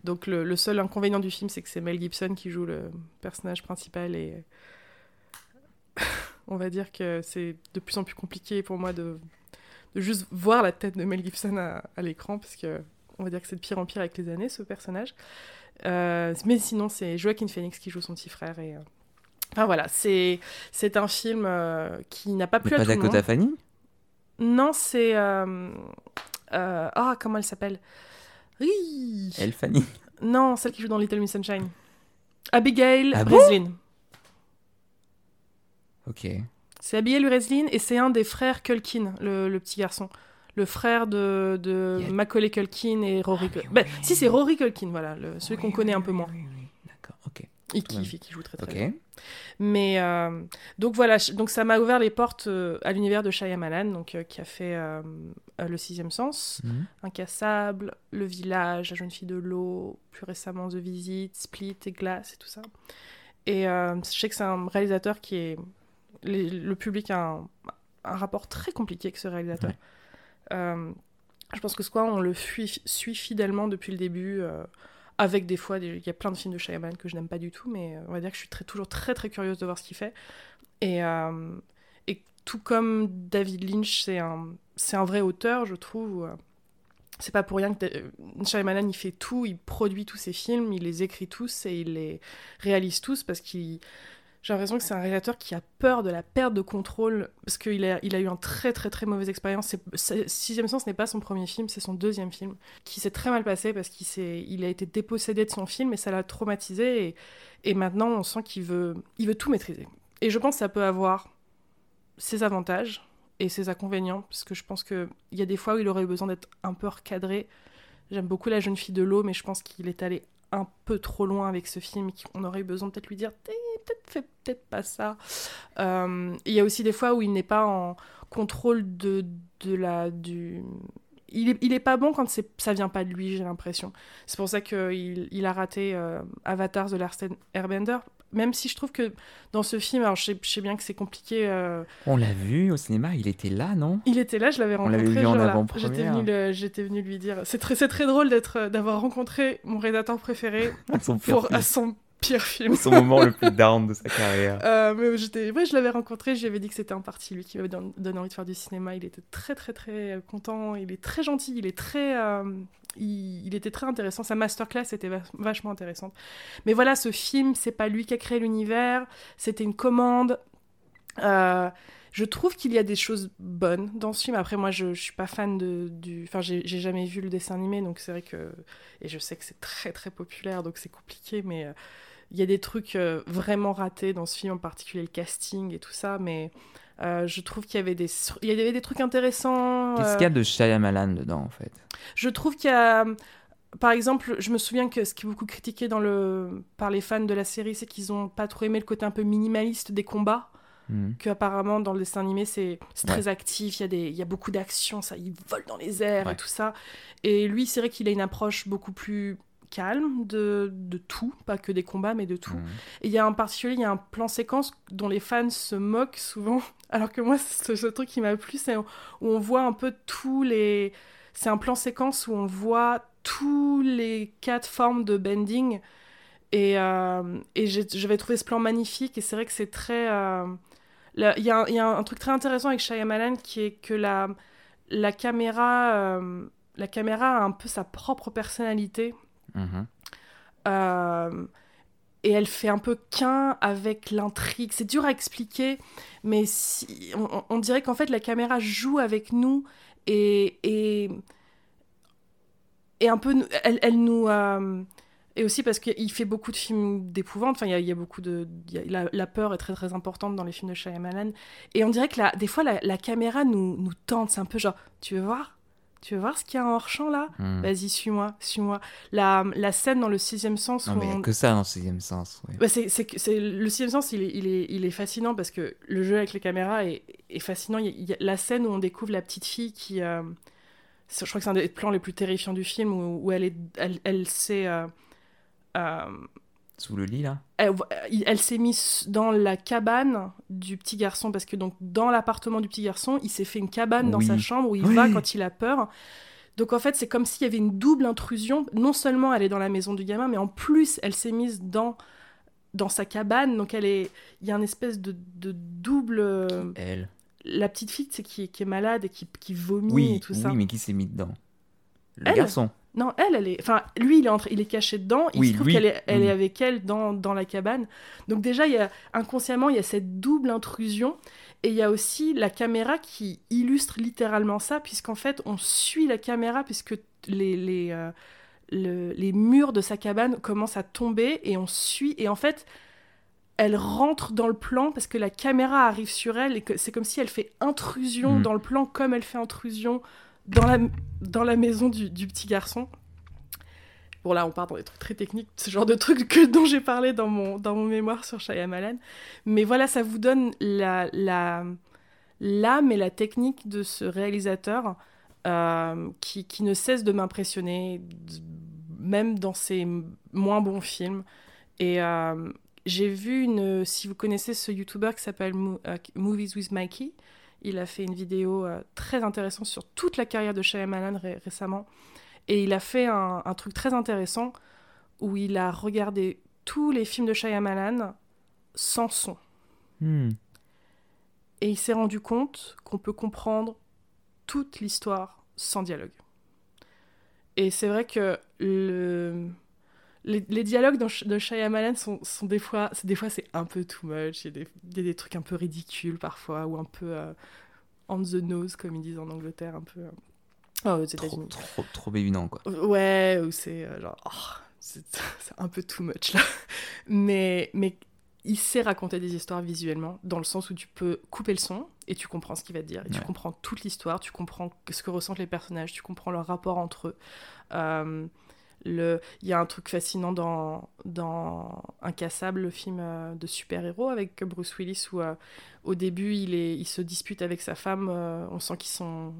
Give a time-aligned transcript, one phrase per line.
[0.03, 2.91] Donc le, le seul inconvénient du film, c'est que c'est Mel Gibson qui joue le
[3.21, 4.43] personnage principal et
[6.47, 9.19] on va dire que c'est de plus en plus compliqué pour moi de
[10.01, 12.81] juste voir la tête de Mel Gibson à, à l'écran parce que
[13.19, 15.15] on va dire que c'est de pire en pire avec les années ce personnage.
[15.85, 18.79] Euh, mais sinon c'est Joaquin Phoenix qui joue son petit frère et euh,
[19.51, 20.39] enfin voilà c'est
[20.71, 23.21] c'est un film euh, qui n'a pas Mais plu à pas tout le monde.
[23.21, 23.51] Fanning?
[24.39, 25.13] Non c'est
[26.51, 27.79] ah comment elle s'appelle?
[28.59, 29.31] Oui.
[29.37, 29.83] Elle, Fanning
[30.21, 31.69] Non, celle qui joue dans Little Miss Sunshine.
[32.51, 33.35] Abigail Ah bon?
[33.37, 33.71] Breslin.
[36.07, 36.27] Ok.
[36.79, 40.09] C'est Abigail Breslin et c'est un des frères Culkin, le, le petit garçon.
[40.55, 43.69] Le frère de, de a- Macaulay Culkin et Rory Ah, Culkin.
[43.71, 43.91] Ben, oui.
[44.01, 46.27] si, c'est Rory Culkin, voilà, le- celui qu'on Oui, connaît un peu moins.
[46.87, 47.43] D'accord, ok.
[47.73, 48.93] Il kiffe et qui joue très très bien.
[49.59, 50.41] Mais euh,
[50.79, 54.23] donc voilà, donc ça m'a ouvert les portes euh, à l'univers de Shyamalan, donc euh,
[54.23, 54.75] qui a fait
[55.59, 56.85] Le Sixième Sens, Mhm.
[57.03, 62.33] Incassable, Le Village, La Jeune Fille de l'eau, plus récemment The Visit, Split et Glace
[62.33, 62.61] et tout ça.
[63.45, 65.57] Et je sais que c'est un réalisateur qui est.
[66.27, 67.49] les- le public a un,
[68.03, 69.71] un rapport très compliqué avec ce réalisateur.
[69.71, 69.77] Ouais.
[70.53, 70.91] Euh,
[71.53, 74.63] je pense que soit on le fuit- suit fidèlement depuis le début, euh,
[75.17, 77.39] avec des fois, il y a plein de films de Shyamalan que je n'aime pas
[77.39, 79.57] du tout, mais euh, on va dire que je suis très, toujours très très curieuse
[79.57, 80.13] de voir ce qu'il fait.
[80.81, 81.55] Et, euh,
[82.07, 86.29] et tout comme David Lynch, c'est un, c'est un vrai auteur, je trouve.
[87.19, 87.87] C'est pas pour rien que
[88.45, 91.93] Shyamalan il fait tout, il produit tous ses films, il les écrit tous et il
[91.93, 92.21] les
[92.59, 93.79] réalise tous parce qu'il
[94.41, 97.57] j'ai l'impression que c'est un réalisateur qui a peur de la perte de contrôle parce
[97.57, 99.75] qu'il a, eu un très très très mauvaise expérience.
[99.95, 103.43] Sixième Sens n'est pas son premier film, c'est son deuxième film qui s'est très mal
[103.43, 107.15] passé parce qu'il a été dépossédé de son film et ça l'a traumatisé
[107.63, 109.87] et, maintenant on sent qu'il veut, il veut tout maîtriser.
[110.21, 111.29] Et je pense que ça peut avoir
[112.17, 113.05] ses avantages
[113.39, 116.03] et ses inconvénients parce que je pense qu'il y a des fois où il aurait
[116.03, 117.47] eu besoin d'être un peu recadré.
[118.11, 120.99] J'aime beaucoup La jeune fille de l'eau, mais je pense qu'il est allé un peu
[120.99, 124.21] trop loin avec ce film et qu'on aurait eu besoin peut-être lui dire peut-être fais
[124.21, 125.17] peut-être pas ça.
[125.79, 127.95] Euh, Il y a aussi des fois où il n'est pas en
[128.29, 129.25] contrôle de,
[129.61, 130.61] de la du
[131.29, 133.91] il est, il est pas bon quand ça vient pas de lui j'ai l'impression
[134.25, 137.97] c'est pour ça qu'il il a raté euh, Avatar The Last Airbender
[138.33, 139.13] même si je trouve que
[139.53, 142.33] dans ce film alors je sais, je sais bien que c'est compliqué euh, On l'a
[142.33, 143.99] vu au cinéma, il était là, non?
[144.05, 144.97] Il était là, je l'avais On rencontré.
[145.03, 145.87] l'avait vu en avant-première.
[145.87, 147.41] J'étais venu, le- j'étais venu lui dire.
[147.45, 151.61] C'est très, c'est très drôle d'être, d'avoir rencontré mon rédacteur préféré Son pire pour à
[151.61, 152.75] son pire film.
[152.75, 154.59] Son moment le plus down de sa carrière.
[154.63, 157.33] Euh, mais j'étais, ouais, je l'avais rencontré, je lui avais dit que c'était en partie
[157.35, 158.95] lui qui m'avait don- donné envie de faire du cinéma.
[158.95, 160.75] Il était très, très, très content.
[160.75, 161.53] Il est très gentil.
[161.55, 162.43] Il est très, euh,
[162.97, 164.23] il, il était très intéressant.
[164.23, 166.13] Sa masterclass était vach- vachement intéressante.
[166.65, 169.05] Mais voilà, ce film, c'est pas lui qui a créé l'univers.
[169.37, 170.39] C'était une commande.
[171.19, 171.69] Euh,
[172.11, 174.35] je trouve qu'il y a des choses bonnes dans ce film.
[174.35, 176.23] Après, moi, je, je suis pas fan de, du.
[176.23, 178.51] Enfin, j'ai jamais vu le dessin animé, donc c'est vrai que.
[179.01, 181.73] Et je sais que c'est très très populaire, donc c'est compliqué, mais euh,
[182.31, 185.73] il y a des trucs euh, vraiment ratés dans ce film, en particulier le casting
[185.73, 186.51] et tout ça, mais
[187.01, 188.09] euh, je trouve qu'il y avait des,
[188.41, 189.95] il y avait des trucs intéressants.
[189.95, 191.71] Qu'est-ce qu'il y a de Shyamalan dedans, en fait?
[192.15, 193.05] je trouve qu'il y a.
[193.79, 196.63] Par exemple, je me souviens que ce qui est beaucoup critiqué dans le...
[196.77, 199.11] par les fans de la série, c'est qu'ils ont pas trop aimé le côté un
[199.11, 200.49] peu minimaliste des combats.
[200.89, 201.11] Hmm.
[201.19, 203.15] Que apparemment dans le dessin animé c'est c'est Ouais.
[203.15, 205.77] très actif, il y a des il y a beaucoup d'action, ça ils volent dans
[205.77, 206.33] les airs Ouais.
[206.33, 206.73] et tout ça.
[207.23, 209.37] Et lui c'est vrai qu'il a une approche beaucoup plus
[209.69, 212.55] calme de, de tout, pas que des combats mais de tout.
[212.55, 212.65] Hmm.
[213.01, 215.49] Et il y a en particulier il y a un plan séquence dont les fans
[215.49, 218.85] se moquent souvent, alors que moi ce, ce truc qui m'a plu c'est où
[219.21, 220.93] on voit un peu tous les
[221.33, 225.81] c'est un plan séquence où on voit tous les quatre formes de bending
[226.53, 230.45] et, euh, et j'avais trouvé ce plan magnifique et c'est vrai que c'est très euh,
[231.17, 233.71] il y, a un- il y a un truc très intéressant avec Shyamalan qui est
[233.71, 234.27] que la
[234.89, 239.13] la caméra euh, la caméra a un peu sa propre personnalité
[239.55, 239.87] Mhm.
[240.67, 241.45] euh,
[242.23, 244.71] et elle fait un peu qu'un avec l'intrigue.
[244.73, 245.77] C'est dur à expliquer,
[246.23, 247.13] mais si,
[247.49, 249.63] on, dirait qu'en fait la caméra joue avec nous
[250.07, 251.09] et, et,
[252.99, 254.27] et un peu, elle nous...
[254.27, 254.83] euh,
[255.37, 257.55] et aussi parce qu'il fait beaucoup de films d'épouvante.
[257.57, 258.47] Enfin, il y a, il y a beaucoup de...
[258.75, 261.31] a- la, la peur est très très importante dans les films de Shyamalan.
[261.73, 264.31] Et on dirait que la, des fois la, la caméra nous, nous tente.
[264.31, 265.53] C'est un peu genre, tu veux voir?
[265.99, 267.27] Tu veux voir ce qu'il y a en hors-champ là?
[267.39, 267.61] Hmm.
[267.61, 268.79] Vas-y, suis-moi, suis-moi.
[269.11, 271.31] La, la scène dans le sixième sens Non, où mais il y a on- que
[271.31, 272.41] ça dans le sixième sens.
[272.47, 272.55] ouais.
[272.57, 275.49] Bah, c'est, c'est, c'est- le sixième sens, il est, il, est, il est fascinant parce
[275.49, 277.79] que le jeu avec les caméras est, est fascinant.
[277.79, 280.01] Il y, a, il y a la scène où on découvre la petite fille qui.
[280.01, 280.21] euh,
[281.09, 283.43] je crois que c'est un des plans les plus terrifiants du film où, où elle,
[283.43, 284.67] est, elle, elle s'est.
[284.67, 284.85] euh,
[286.79, 287.73] Sous le lit, là elle,
[288.27, 292.67] elle s'est mise dans la cabane du petit garçon parce que donc dans l'appartement du
[292.67, 294.25] petit garçon, il s'est fait une cabane dans Oui.
[294.27, 294.93] sa chambre où il Oui.
[294.93, 295.89] va quand il a peur.
[296.55, 298.67] Donc en fait, c'est comme s'il y avait une double intrusion.
[298.73, 301.61] Non seulement elle est dans la maison du gamin, mais en plus elle s'est mise
[301.63, 301.97] dans
[302.75, 303.57] dans sa cabane.
[303.57, 304.11] Donc elle est,
[304.41, 306.19] il y a une espèce de, de double.
[306.19, 307.09] euh, Elle.
[307.43, 310.19] La petite fille, c'est qui, est- qui est malade et qui, qui vomit Oui, et
[310.19, 310.49] tout ça.
[310.49, 311.33] oui, mais qui s'est mis dedans
[312.17, 312.69] Le Elle garçon.
[312.95, 313.57] Non, elle, elle est.
[313.61, 315.27] Enfin, lui, il est, entré- il est caché dedans.
[315.33, 315.73] Il Oui, se trouve lui.
[315.73, 316.23] qu'elle est, elle Mm.
[316.23, 317.85] est avec elle dans, dans la cabane.
[318.27, 321.15] Donc, déjà, il y a, inconsciemment, il y a cette double intrusion.
[321.63, 326.07] Et il y a aussi la caméra qui illustre littéralement ça, puisqu'en fait, on suit
[326.07, 326.95] la caméra, puisque
[327.27, 328.09] les, les, euh,
[328.71, 332.15] le- les murs de sa cabane commencent à tomber et on suit.
[332.17, 332.65] Et en fait,
[333.57, 336.91] elle rentre dans le plan parce que la caméra arrive sur elle et que c'est
[336.91, 338.41] comme si elle fait intrusion Mm.
[338.43, 340.01] dans le plan comme elle fait intrusion
[340.47, 340.77] dans la,
[341.21, 342.87] dans la maison du, du petit garçon.
[344.23, 346.65] Bon là on part dans des trucs très techniques, ce genre de trucs que, dont
[346.65, 348.97] j'ai parlé dans mon, dans mon mémoire sur Shyamalan.
[349.45, 351.63] Mais voilà, ça vous donne la, la,
[352.41, 354.95] l'âme et la technique de ce réalisateur
[355.45, 358.01] euh, qui, qui ne cesse de m'impressionner,
[358.99, 359.87] même dans ses
[360.33, 361.23] moins bons films.
[361.79, 362.51] Et euh,
[362.85, 363.85] j'ai vu une.
[363.85, 365.53] Si vous connaissez ce YouTuber qui s'appelle
[365.87, 367.13] euh, Movies with Mikey,
[367.61, 371.41] il a fait une vidéo euh, très intéressante sur toute la carrière de Shyamalan ré-
[371.43, 371.85] récemment.
[372.47, 374.53] Et il a fait un, un truc très intéressant
[375.19, 378.15] où il a regardé tous les films de Shyamalan
[378.75, 379.37] sans son.
[379.99, 380.29] Hmm.
[381.61, 383.75] Et il s'est rendu compte qu'on peut comprendre
[384.45, 386.11] toute l'histoire sans dialogue.
[387.55, 389.49] Et c'est vrai que le...
[390.27, 393.65] les, les dialogues dans de Shyamalan sont, sont des fois, c'est- des fois c'est un
[393.65, 394.43] peu too much.
[394.43, 396.83] Il y, a des, il y a des trucs un peu ridicules parfois ou un
[396.83, 397.33] peu euh,
[398.09, 400.01] on the nose comme ils disent en Angleterre, un peu.
[400.01, 400.11] euh,
[400.85, 402.61] oh, aux Trop, trop, trop évident, quoi.
[402.71, 405.03] Ouais, ou c'est euh, genre, oh, c'est
[405.57, 406.41] un peu too much là.
[407.07, 407.97] Mais, mais
[408.45, 411.87] il sait raconter des histoires visuellement, dans le sens où tu peux couper le son
[412.07, 413.03] et tu comprends ce qu'il va te dire.
[413.05, 416.47] Et tu comprends toute l'histoire, tu comprends ce que ressentent les personnages, tu comprends leur
[416.47, 417.17] rapport entre eux.
[418.87, 424.09] Le- Il y a un truc fascinant dans, dans Incassable, le film euh, de super-héros
[424.09, 425.35] avec Bruce Willis, où euh,
[425.83, 429.33] au début il, est, il se dispute avec sa femme, euh, on sent qu'ils sont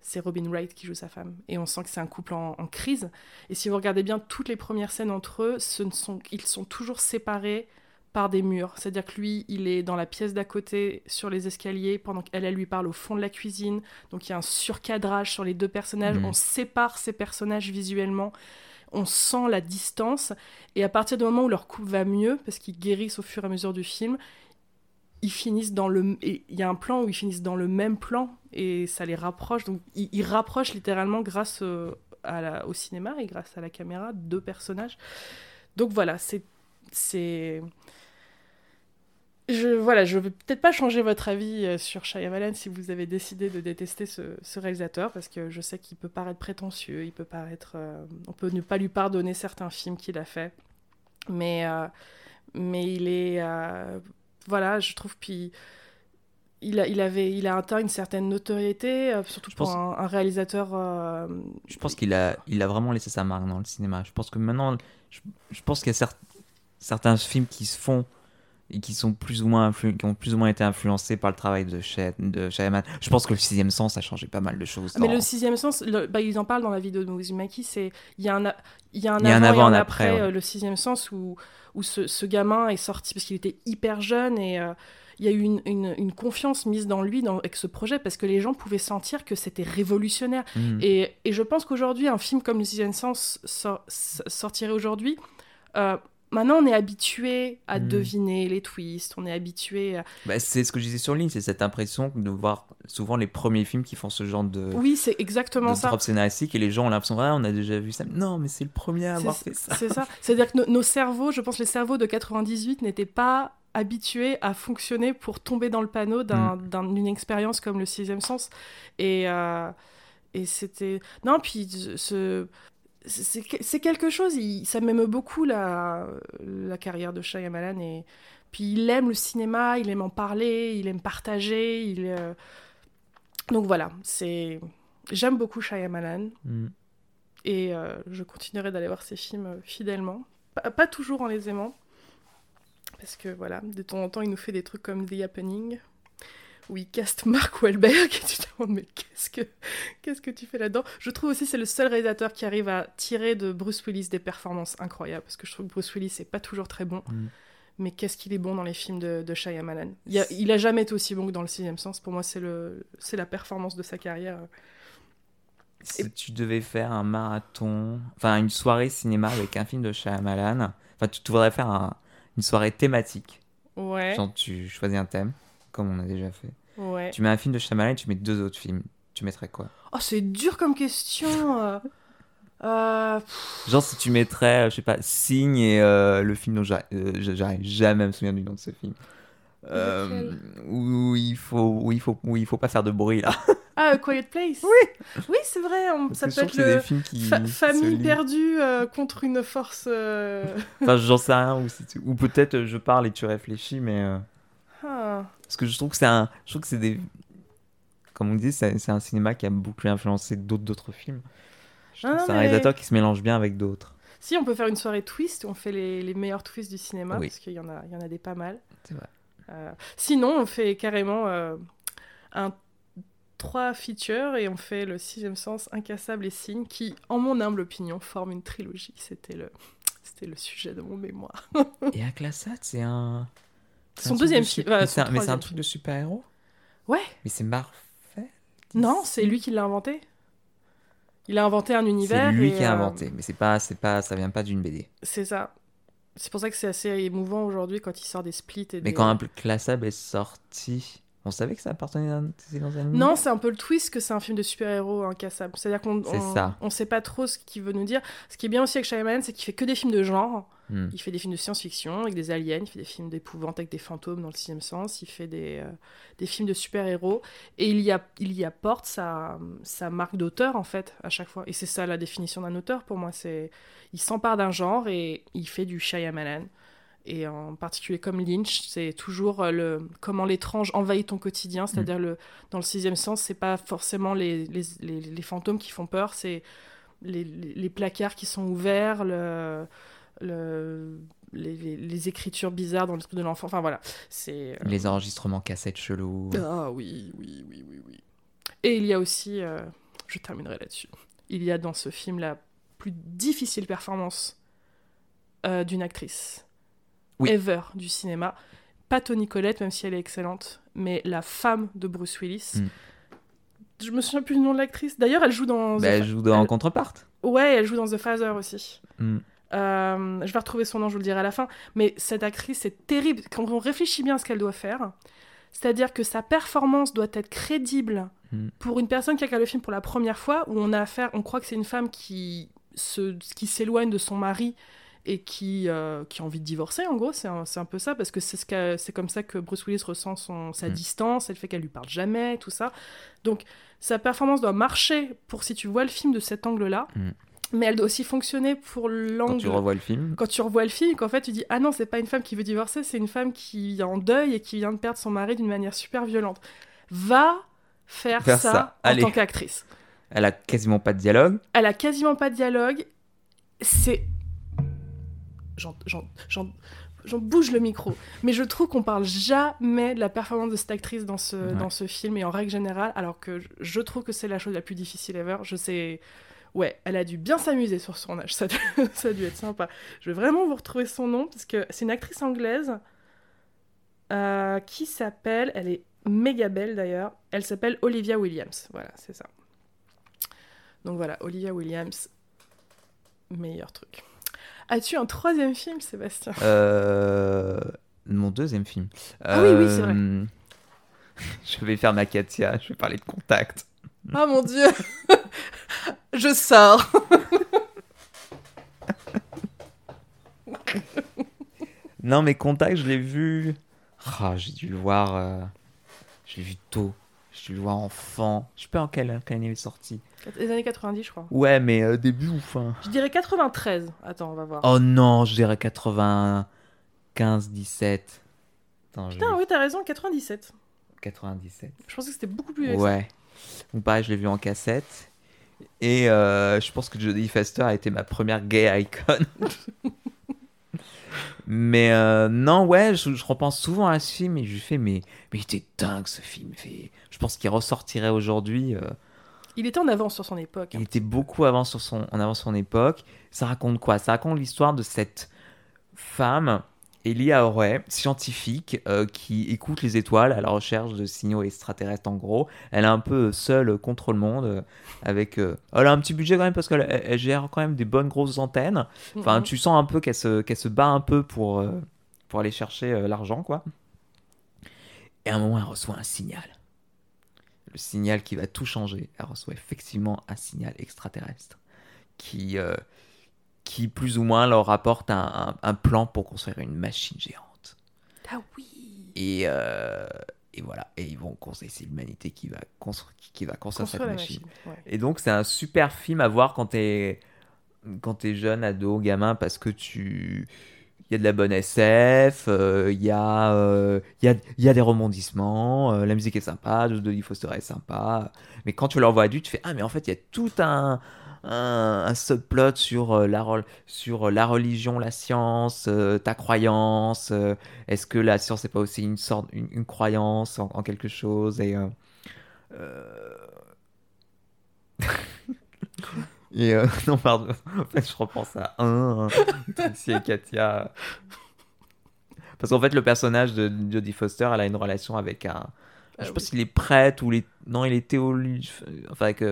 [0.00, 1.34] c'est Robin Wright qui joue sa femme.
[1.48, 3.10] Et on sent que c'est un couple en, en crise.
[3.50, 6.40] Et si vous regardez bien toutes les premières scènes entre eux, ce ne sont, ils
[6.46, 7.68] sont toujours séparés
[8.12, 8.72] par des murs.
[8.76, 12.44] C'est-à-dire que lui, il est dans la pièce d'à côté, sur les escaliers, pendant qu'elle,
[12.44, 13.82] elle lui parle au fond de la cuisine.
[14.10, 16.16] Donc il y a un surcadrage sur les deux personnages.
[16.16, 16.24] Mhm.
[16.24, 18.32] On sépare ces personnages visuellement.
[18.92, 20.32] On sent la distance.
[20.74, 23.44] Et à partir du moment où leur couple va mieux, parce qu'ils guérissent au fur
[23.44, 24.18] et à mesure du film,
[25.22, 27.96] ils finissent dans le il y a un plan où ils finissent dans le même
[27.96, 31.92] plan et ça les rapproche donc ils, rapprochent littéralement grâce euh,
[32.66, 34.96] au cinéma et grâce à la caméra deux personnages
[35.76, 36.44] donc voilà c'est
[36.92, 37.62] c'est
[39.48, 43.06] je voilà, je vais peut-être pas changer votre avis euh, sur Shyamalan si vous avez
[43.06, 47.12] décidé de détester ce, ce réalisateur parce que je sais qu'il peut paraître prétentieux, il
[47.12, 50.52] peut paraître, euh, on peut ne pas lui pardonner certains films qu'il a fait,
[51.30, 51.86] mais euh,
[52.54, 53.42] mais il est
[54.46, 55.52] voilà, je trouve puis
[56.60, 60.68] il a, il avait, il a atteint une certaine notoriété, surtout pour un, un, réalisateur.
[61.66, 64.02] je pense qu'il a, il a vraiment laissé sa marque dans le cinéma.
[64.04, 64.76] Je pense que maintenant,
[65.10, 65.20] je,
[65.50, 66.08] je pense qu'il y a
[66.80, 68.04] certains films qui se font
[68.70, 71.36] et qui sont plus ou moins qui ont plus ou moins été influencés par le
[71.36, 72.84] travail de, Shay de Shyamalan.
[73.00, 74.96] Je pense que le sixième sens a changé pas mal de choses.
[74.98, 78.24] Mais le sixième sens, bah, ils en parlent dans la vidéo de Muzumaki, c'est il
[78.24, 78.52] y a un
[78.92, 81.36] il y a un, avant, avant, et un après, euh, le sixième sens où
[81.74, 84.72] où ce, ce gamin est sorti parce qu'il était hyper jeune et euh,
[85.18, 87.98] il y a eu une, une, une, confiance mise dans lui dans, avec ce projet
[87.98, 90.44] parce que les gens pouvaient sentir que c'était révolutionnaire.
[90.54, 90.78] Mm.
[90.80, 93.40] Et, et, je pense qu'aujourd'hui, un film comme Le Sixième Sens
[93.88, 95.16] sortirait aujourd'hui.
[95.76, 95.96] Euh,
[96.30, 97.88] Maintenant, on est habitué à hmm.
[97.88, 100.04] deviner les twists, on est habitué à...
[100.26, 103.26] Bah, c'est ce que je disais sur ligne, c'est cette impression de voir souvent les
[103.26, 104.70] premiers films qui font ce genre de...
[104.74, 105.88] Oui, c'est exactement de ça.
[105.88, 108.04] drop scénaristique, et les gens ont l'impression, ah, on a déjà vu ça.
[108.04, 109.74] Non, mais c'est le premier à avoir fait ça.
[109.76, 110.06] C'est ça.
[110.20, 115.12] C'est-à-dire que nos cerveaux, je pense les cerveaux de 98 n'étaient pas habitués à fonctionner
[115.12, 116.94] pour tomber dans le panneau hmm.
[116.94, 118.50] d'une expérience comme le sixième sens.
[118.98, 119.28] Et...
[119.28, 119.70] Euh,
[120.34, 121.00] et c'était...
[121.24, 121.66] Non, puis
[121.96, 122.46] ce
[123.06, 126.06] c'est quelque chose, ça m'aime beaucoup la,
[126.40, 128.04] la carrière de Shyamalan et
[128.50, 132.34] puis il aime le cinéma, il aime en parler, il aime partager, il euh,
[133.48, 134.60] donc voilà, c'est
[135.10, 136.66] j'aime beaucoup Shyamalan mm.
[137.44, 140.24] et euh, je continuerai d'aller voir ses films euh, fidèlement,
[140.54, 141.76] pas, toujours en les aimant
[142.98, 145.78] parce que voilà, de temps en temps il nous fait des trucs comme The Happening
[146.68, 149.42] où il caste Mark Wahlberg et tu te demandes mais qu'est-ce que
[150.02, 150.84] qu'est-ce que tu fais là-dedans?
[151.00, 154.18] Je trouve aussi c'est le seul réalisateur qui arrive à tirer de Bruce Willis des
[154.18, 157.02] performances incroyables parce que je trouve que Bruce Willis c'est pas toujours très bon.
[157.08, 157.26] Mm.
[157.80, 159.92] Mais qu'est-ce qu'il est bon dans les films de, de Shyamalan?
[160.06, 162.00] Il a, il a jamais été aussi bon que dans le sixième sens.
[162.00, 164.40] Pour moi, c'est le c'est la performance de sa carrière.
[165.82, 170.72] Si tu devais faire un marathon, enfin une soirée cinéma avec un film de Shyamalan,
[170.96, 171.96] enfin tu devrais faire un,
[172.36, 173.40] une soirée thématique.
[173.76, 174.14] Ouais.
[174.16, 175.32] Genre tu choisis un thème
[175.78, 176.50] comme on a déjà fait.
[176.76, 177.10] Ouais.
[177.12, 178.82] Tu mets un film de Shyamalan et tu mets deux autres films.
[179.14, 179.68] Tu mettrais quoi?
[179.92, 181.62] Oh, c'est dur comme question.
[181.62, 181.78] Euh...
[182.64, 183.20] euh
[183.68, 187.62] Genre si tu mettrais, euh, je sais pas, Signe et euh, le film dont j'arrive
[187.62, 188.92] jamais à me souvenir du nom de ce film.
[190.68, 193.30] où il faut où il faut où il faut pas faire de bruit là.
[193.80, 194.64] Ah, Quiet Place?
[194.64, 195.22] Oui.
[195.28, 195.92] Oui, c'est vrai.
[195.92, 196.12] On...
[196.12, 198.58] Ça peut être le qui famille perdue
[198.92, 199.86] contre une force.
[200.82, 201.54] enfin, j'en sais rien.
[201.54, 201.68] Ou,
[202.04, 204.18] ou peut-être je parle et tu réfléchis, mais.
[204.84, 205.24] Ah.
[205.42, 207.00] Parce que je trouve que c'est un, je trouve que c'est des,
[208.14, 211.22] comme on dit, c'est un cinéma qui a beaucoup influencé d'autres films.
[211.94, 213.94] C'est un réalisateur qui se mélange bien avec d'autres.
[214.20, 217.18] Si on peut faire une soirée twist, on fait les, les meilleurs twists du cinéma
[217.20, 218.58] parce qu'il y en a, il y en a des pas mal.
[218.84, 219.06] C'est vrai.
[219.50, 221.56] Euh, sinon, on fait carrément euh,
[222.32, 222.52] un
[223.38, 227.60] trois features et on fait le sixième sens, incassable et signe, qui, en mon humble
[227.60, 228.94] opinion, forment une trilogie.
[228.96, 229.50] C'était le,
[230.02, 231.48] c'était le sujet de mon mémoire.
[231.92, 233.28] et Inclassable, c'est un
[233.98, 234.68] son deuxième film.
[234.68, 236.24] mais c'est un, truc de super-héros
[236.86, 237.02] Ouais.
[237.24, 237.72] Mais c'est Marvel
[238.74, 240.00] Non, c'est lui qui l'a inventé.
[241.28, 242.30] Il a inventé un univers.
[242.30, 244.62] C'est lui qui a euh, inventé, mais c'est pas, c'est pas, ça vient pas d'une
[244.62, 244.88] BD.
[245.02, 245.54] C'est ça.
[246.16, 248.66] C'est pour ça que c'est assez émouvant aujourd'hui quand il sort des splits.
[248.72, 253.14] Et mais quand un Classable est sorti, on savait que ça appartenait dans un Non,
[253.14, 255.52] c'est un peu le twist que c'est un film de super-héros incassable.
[255.56, 258.00] C'est-à-dire qu'on on, on, sait pas trop ce qu'il veut nous dire.
[258.30, 260.48] Ce qui est bien aussi avec Shyamalan, c'est qu'il fait que des films de genre.
[260.70, 260.88] Hmm.
[260.92, 263.70] Il fait des films de science-fiction avec des aliens, il fait des films d'épouvante avec
[263.70, 265.70] des fantômes dans le sixième sens, il fait des, euh,
[266.18, 267.22] des films de super-héros
[267.56, 271.28] et il y, a, il y apporte sa, sa marque d'auteur en fait à chaque
[271.28, 271.44] fois.
[271.46, 273.50] Et c'est ça la définition d'un auteur pour moi, c'est
[273.92, 276.44] il s'empare d'un genre et il fait du Shyamalan.
[277.06, 281.98] Et en particulier comme Lynch, c'est toujours euh, le comment l'étrange envahit ton quotidien, c'est-à-dire
[281.98, 282.02] hmm.
[282.02, 282.18] le
[282.50, 286.12] dans le sixième sens, c'est pas forcément les, les, les, les, fantômes qui font peur,
[286.12, 286.42] c'est
[287.00, 289.66] les, les, placards qui sont ouverts, le
[290.20, 291.00] le,
[291.32, 293.46] les, écritures bizarres dans l'esprit de l'enfant.
[293.46, 294.52] Enfin voilà, c'est.
[294.52, 296.30] Euh, les enregistrements cassettes chelous.
[296.36, 298.00] Ah oui, oui, oui, oui, oui.
[298.62, 299.60] Et il y a aussi, euh,
[300.06, 300.88] je terminerai là-dessus.
[301.28, 302.38] Il y a dans ce film la
[302.78, 304.40] plus difficile performance
[305.46, 306.44] euh, d'une actrice
[307.26, 308.34] ever du cinéma.
[308.88, 312.52] Pas Tony Collette, même si elle est excellente, mais la femme de Bruce Willis.
[312.56, 312.66] Mm.
[313.84, 314.98] Je me souviens plus du nom de l'actrice.
[314.98, 315.76] D'ailleurs, elle joue dans.
[315.76, 316.94] Bah, elle joue dans Contreparts.
[317.22, 318.80] Ouais, elle joue dans The Father aussi.
[318.98, 319.18] Mm.
[319.54, 321.48] Euh, je vais retrouver son nom, je vous le dirai à la fin.
[321.74, 323.22] Mais cette actrice, c'est terrible.
[323.30, 324.92] Quand on réfléchit bien à ce qu'elle doit faire,
[325.52, 328.48] c'est-à-dire que sa performance doit être crédible hmm.
[328.58, 331.10] pour une personne qui regarde le film pour la première fois, où on a affaire,
[331.14, 334.54] on croit que c'est une femme qui se, qui s'éloigne de son mari
[335.06, 337.78] et qui, euh, qui a envie de divorcer, en gros, c'est un, c'est un peu
[337.78, 340.72] ça, parce que c'est, ce c'est comme ça que Bruce Willis ressent son, sa Mm.
[340.72, 342.72] distance, et le fait qu'elle lui parle jamais, tout ça.
[343.24, 343.44] Donc,
[343.80, 347.10] sa performance doit marcher pour si tu vois le film de cet angle-là, Mm.
[347.52, 349.32] Mais elle doit aussi fonctionner pour l'angle...
[349.34, 350.14] Quand tu revois le film.
[350.16, 352.22] quand tu revois le film, qu'en fait tu dis ah non c'est pas une femme
[352.22, 354.98] qui veut divorcer, c'est une femme qui est en deuil et qui vient de perdre
[354.98, 356.40] son mari d'une manière super violente.
[356.90, 357.36] Va
[357.86, 359.02] faire, Faire ça, ça, en allez.
[359.02, 359.64] tant qu'actrice.
[360.10, 361.38] Elle a quasiment pas de dialogue.
[361.52, 362.86] Elle a quasiment pas de dialogue.
[363.60, 364.04] C'est
[365.56, 370.70] j'en, bouge le micro, mais je trouve qu'on parle jamais de la performance de cette
[370.70, 371.54] actrice dans ce, Ouais.
[371.54, 374.54] dans ce film et en règle générale, alors que je trouve que c'est la chose
[374.54, 375.38] la plus difficile ever.
[375.42, 376.00] Je sais,
[376.54, 378.46] ouais, elle a dû bien s'amuser sur son âge, ça,
[378.92, 379.68] ça a dû être sympa.
[380.00, 382.72] Je vais vraiment vous retrouver son nom parce que c'est une actrice anglaise
[384.12, 388.68] euh, qui s'appelle, elle est méga belle d'ailleurs, elle s'appelle Olivia Williams.
[388.72, 389.26] Voilà, c'est ça.
[390.84, 392.08] Donc voilà, Olivia Williams,
[393.30, 394.02] meilleur truc.
[394.70, 396.32] As-tu un troisième film, Sébastien?
[396.42, 397.58] Euh,
[398.06, 398.88] Mon deuxième film.
[399.24, 399.92] Ah oui, oui, c'est vrai.
[399.94, 400.24] Euh,
[401.44, 403.66] Je vais faire ma Katia, je vais parler de contact.
[404.14, 404.66] Oh mon dieu
[406.12, 406.90] Je sors
[412.02, 413.54] Non, mais Contact, je l'ai vu.
[414.20, 415.14] Ah, j'ai dû le voir.
[415.16, 415.40] euh,
[416.26, 416.94] Je l'ai vu tôt.
[417.32, 418.48] J'ai dû le voir enfant.
[418.56, 420.00] Je sais pas en quelle, quelle année il est sorti.
[420.36, 421.26] Les années 90, je crois.
[421.30, 423.92] Ouais, mais euh, début ou fin Je dirais 93.
[424.02, 424.60] Attends, on va voir.
[424.64, 428.20] Oh non, je dirais 95, 17.
[428.92, 430.52] Attends, je Putain, oui, t'as raison, 97.
[431.02, 431.72] 97.
[431.86, 432.74] Je pensais que c'était beaucoup plus.
[432.74, 433.06] Ouais.
[433.74, 435.10] Donc pareil, je l'ai vu en cassette.
[435.80, 439.24] Et euh, je pense que Jodie Foster a été ma première gay icon.
[441.46, 444.78] mais euh, non, ouais, je, je repense souvent à ce film et je lui fais,
[444.78, 445.00] mais,
[445.32, 446.52] mais il était dingue ce film.
[447.10, 448.74] Je pense qu'il ressortirait aujourd'hui.
[448.74, 448.80] euh,
[449.56, 450.74] Il était en avance sur son époque.
[450.74, 450.78] hein.
[450.80, 453.04] il était beaucoup avant sur son, en avant sur son époque.
[453.30, 453.98] Ça raconte quoi?
[453.98, 455.30] Ça raconte l'histoire de cette
[455.94, 456.62] femme,
[457.10, 462.16] Elia Horay, scientifique, euh, qui écoute les étoiles à la recherche de signaux extraterrestres en
[462.16, 462.48] gros.
[462.70, 464.44] Elle est un peu seule contre le monde.
[464.44, 464.62] euh,
[465.02, 467.60] avec, euh, elle a un petit budget quand même parce qu'elle elle- elle gère quand
[467.60, 468.86] même des bonnes grosses antennes.
[469.16, 469.44] Enfin, Mhm.
[469.44, 471.80] tu sens un peu qu'elle se, qu'elle se bat un peu pour, euh,
[472.28, 473.64] pour aller chercher euh, l'argent, quoi.
[475.24, 476.42] Et à un moment, elle reçoit un signal.
[477.72, 479.08] Le signal qui va tout changer.
[479.18, 481.58] Elle reçoit effectivement un signal extraterrestre
[482.16, 482.74] qui, euh,
[483.68, 485.30] qui plus ou moins leur apporte un,
[485.62, 487.76] un- un plan pour construire une machine géante.
[488.32, 488.64] Ah oui
[489.14, 490.06] Et, euh,
[490.54, 490.86] et voilà.
[490.96, 494.40] Et ils vont construire, c'est l'humanité qui va construire, qui va construire cette Construire machine.
[494.46, 494.72] machine.
[494.72, 494.82] ouais.
[494.86, 497.20] Et donc, c'est un super film à voir quand t'es
[498.00, 500.48] quand t'es jeune, ado, gamin, parce que tu.
[501.10, 504.64] Il y a de la bonne SF, euh, il y, a, euh, y, a, il
[504.64, 508.30] y a des rebondissements, euh, la musique est sympa, Jodie Foster est sympa.
[508.66, 510.20] Mais quand tu le revois adulte, tu fais Ah, mais en fait, il y a
[510.32, 511.00] tout un,
[511.48, 513.44] un, un subplot sur, euh, la,
[513.86, 517.30] sur la religion, la science, euh, ta croyance.
[517.32, 517.54] euh,
[517.88, 521.08] Est-ce que la science n'est pas aussi une sorte, une, une croyance en, en quelque
[521.08, 521.88] chose et, euh,
[522.74, 523.36] euh,
[526.54, 527.54] Et euh, non, pardon.
[527.78, 529.28] En fait, je repense à un,
[529.76, 530.92] Tracy et Katia.
[532.58, 535.66] Parce qu'en fait, le personnage de Jodie Foster, elle a une relation avec un.
[536.18, 536.34] Ah je sais oui.
[536.34, 537.46] pas s'il est prêtre ou il est.
[537.66, 538.72] Non, il est théologien.
[539.10, 539.42] Enfin, avec.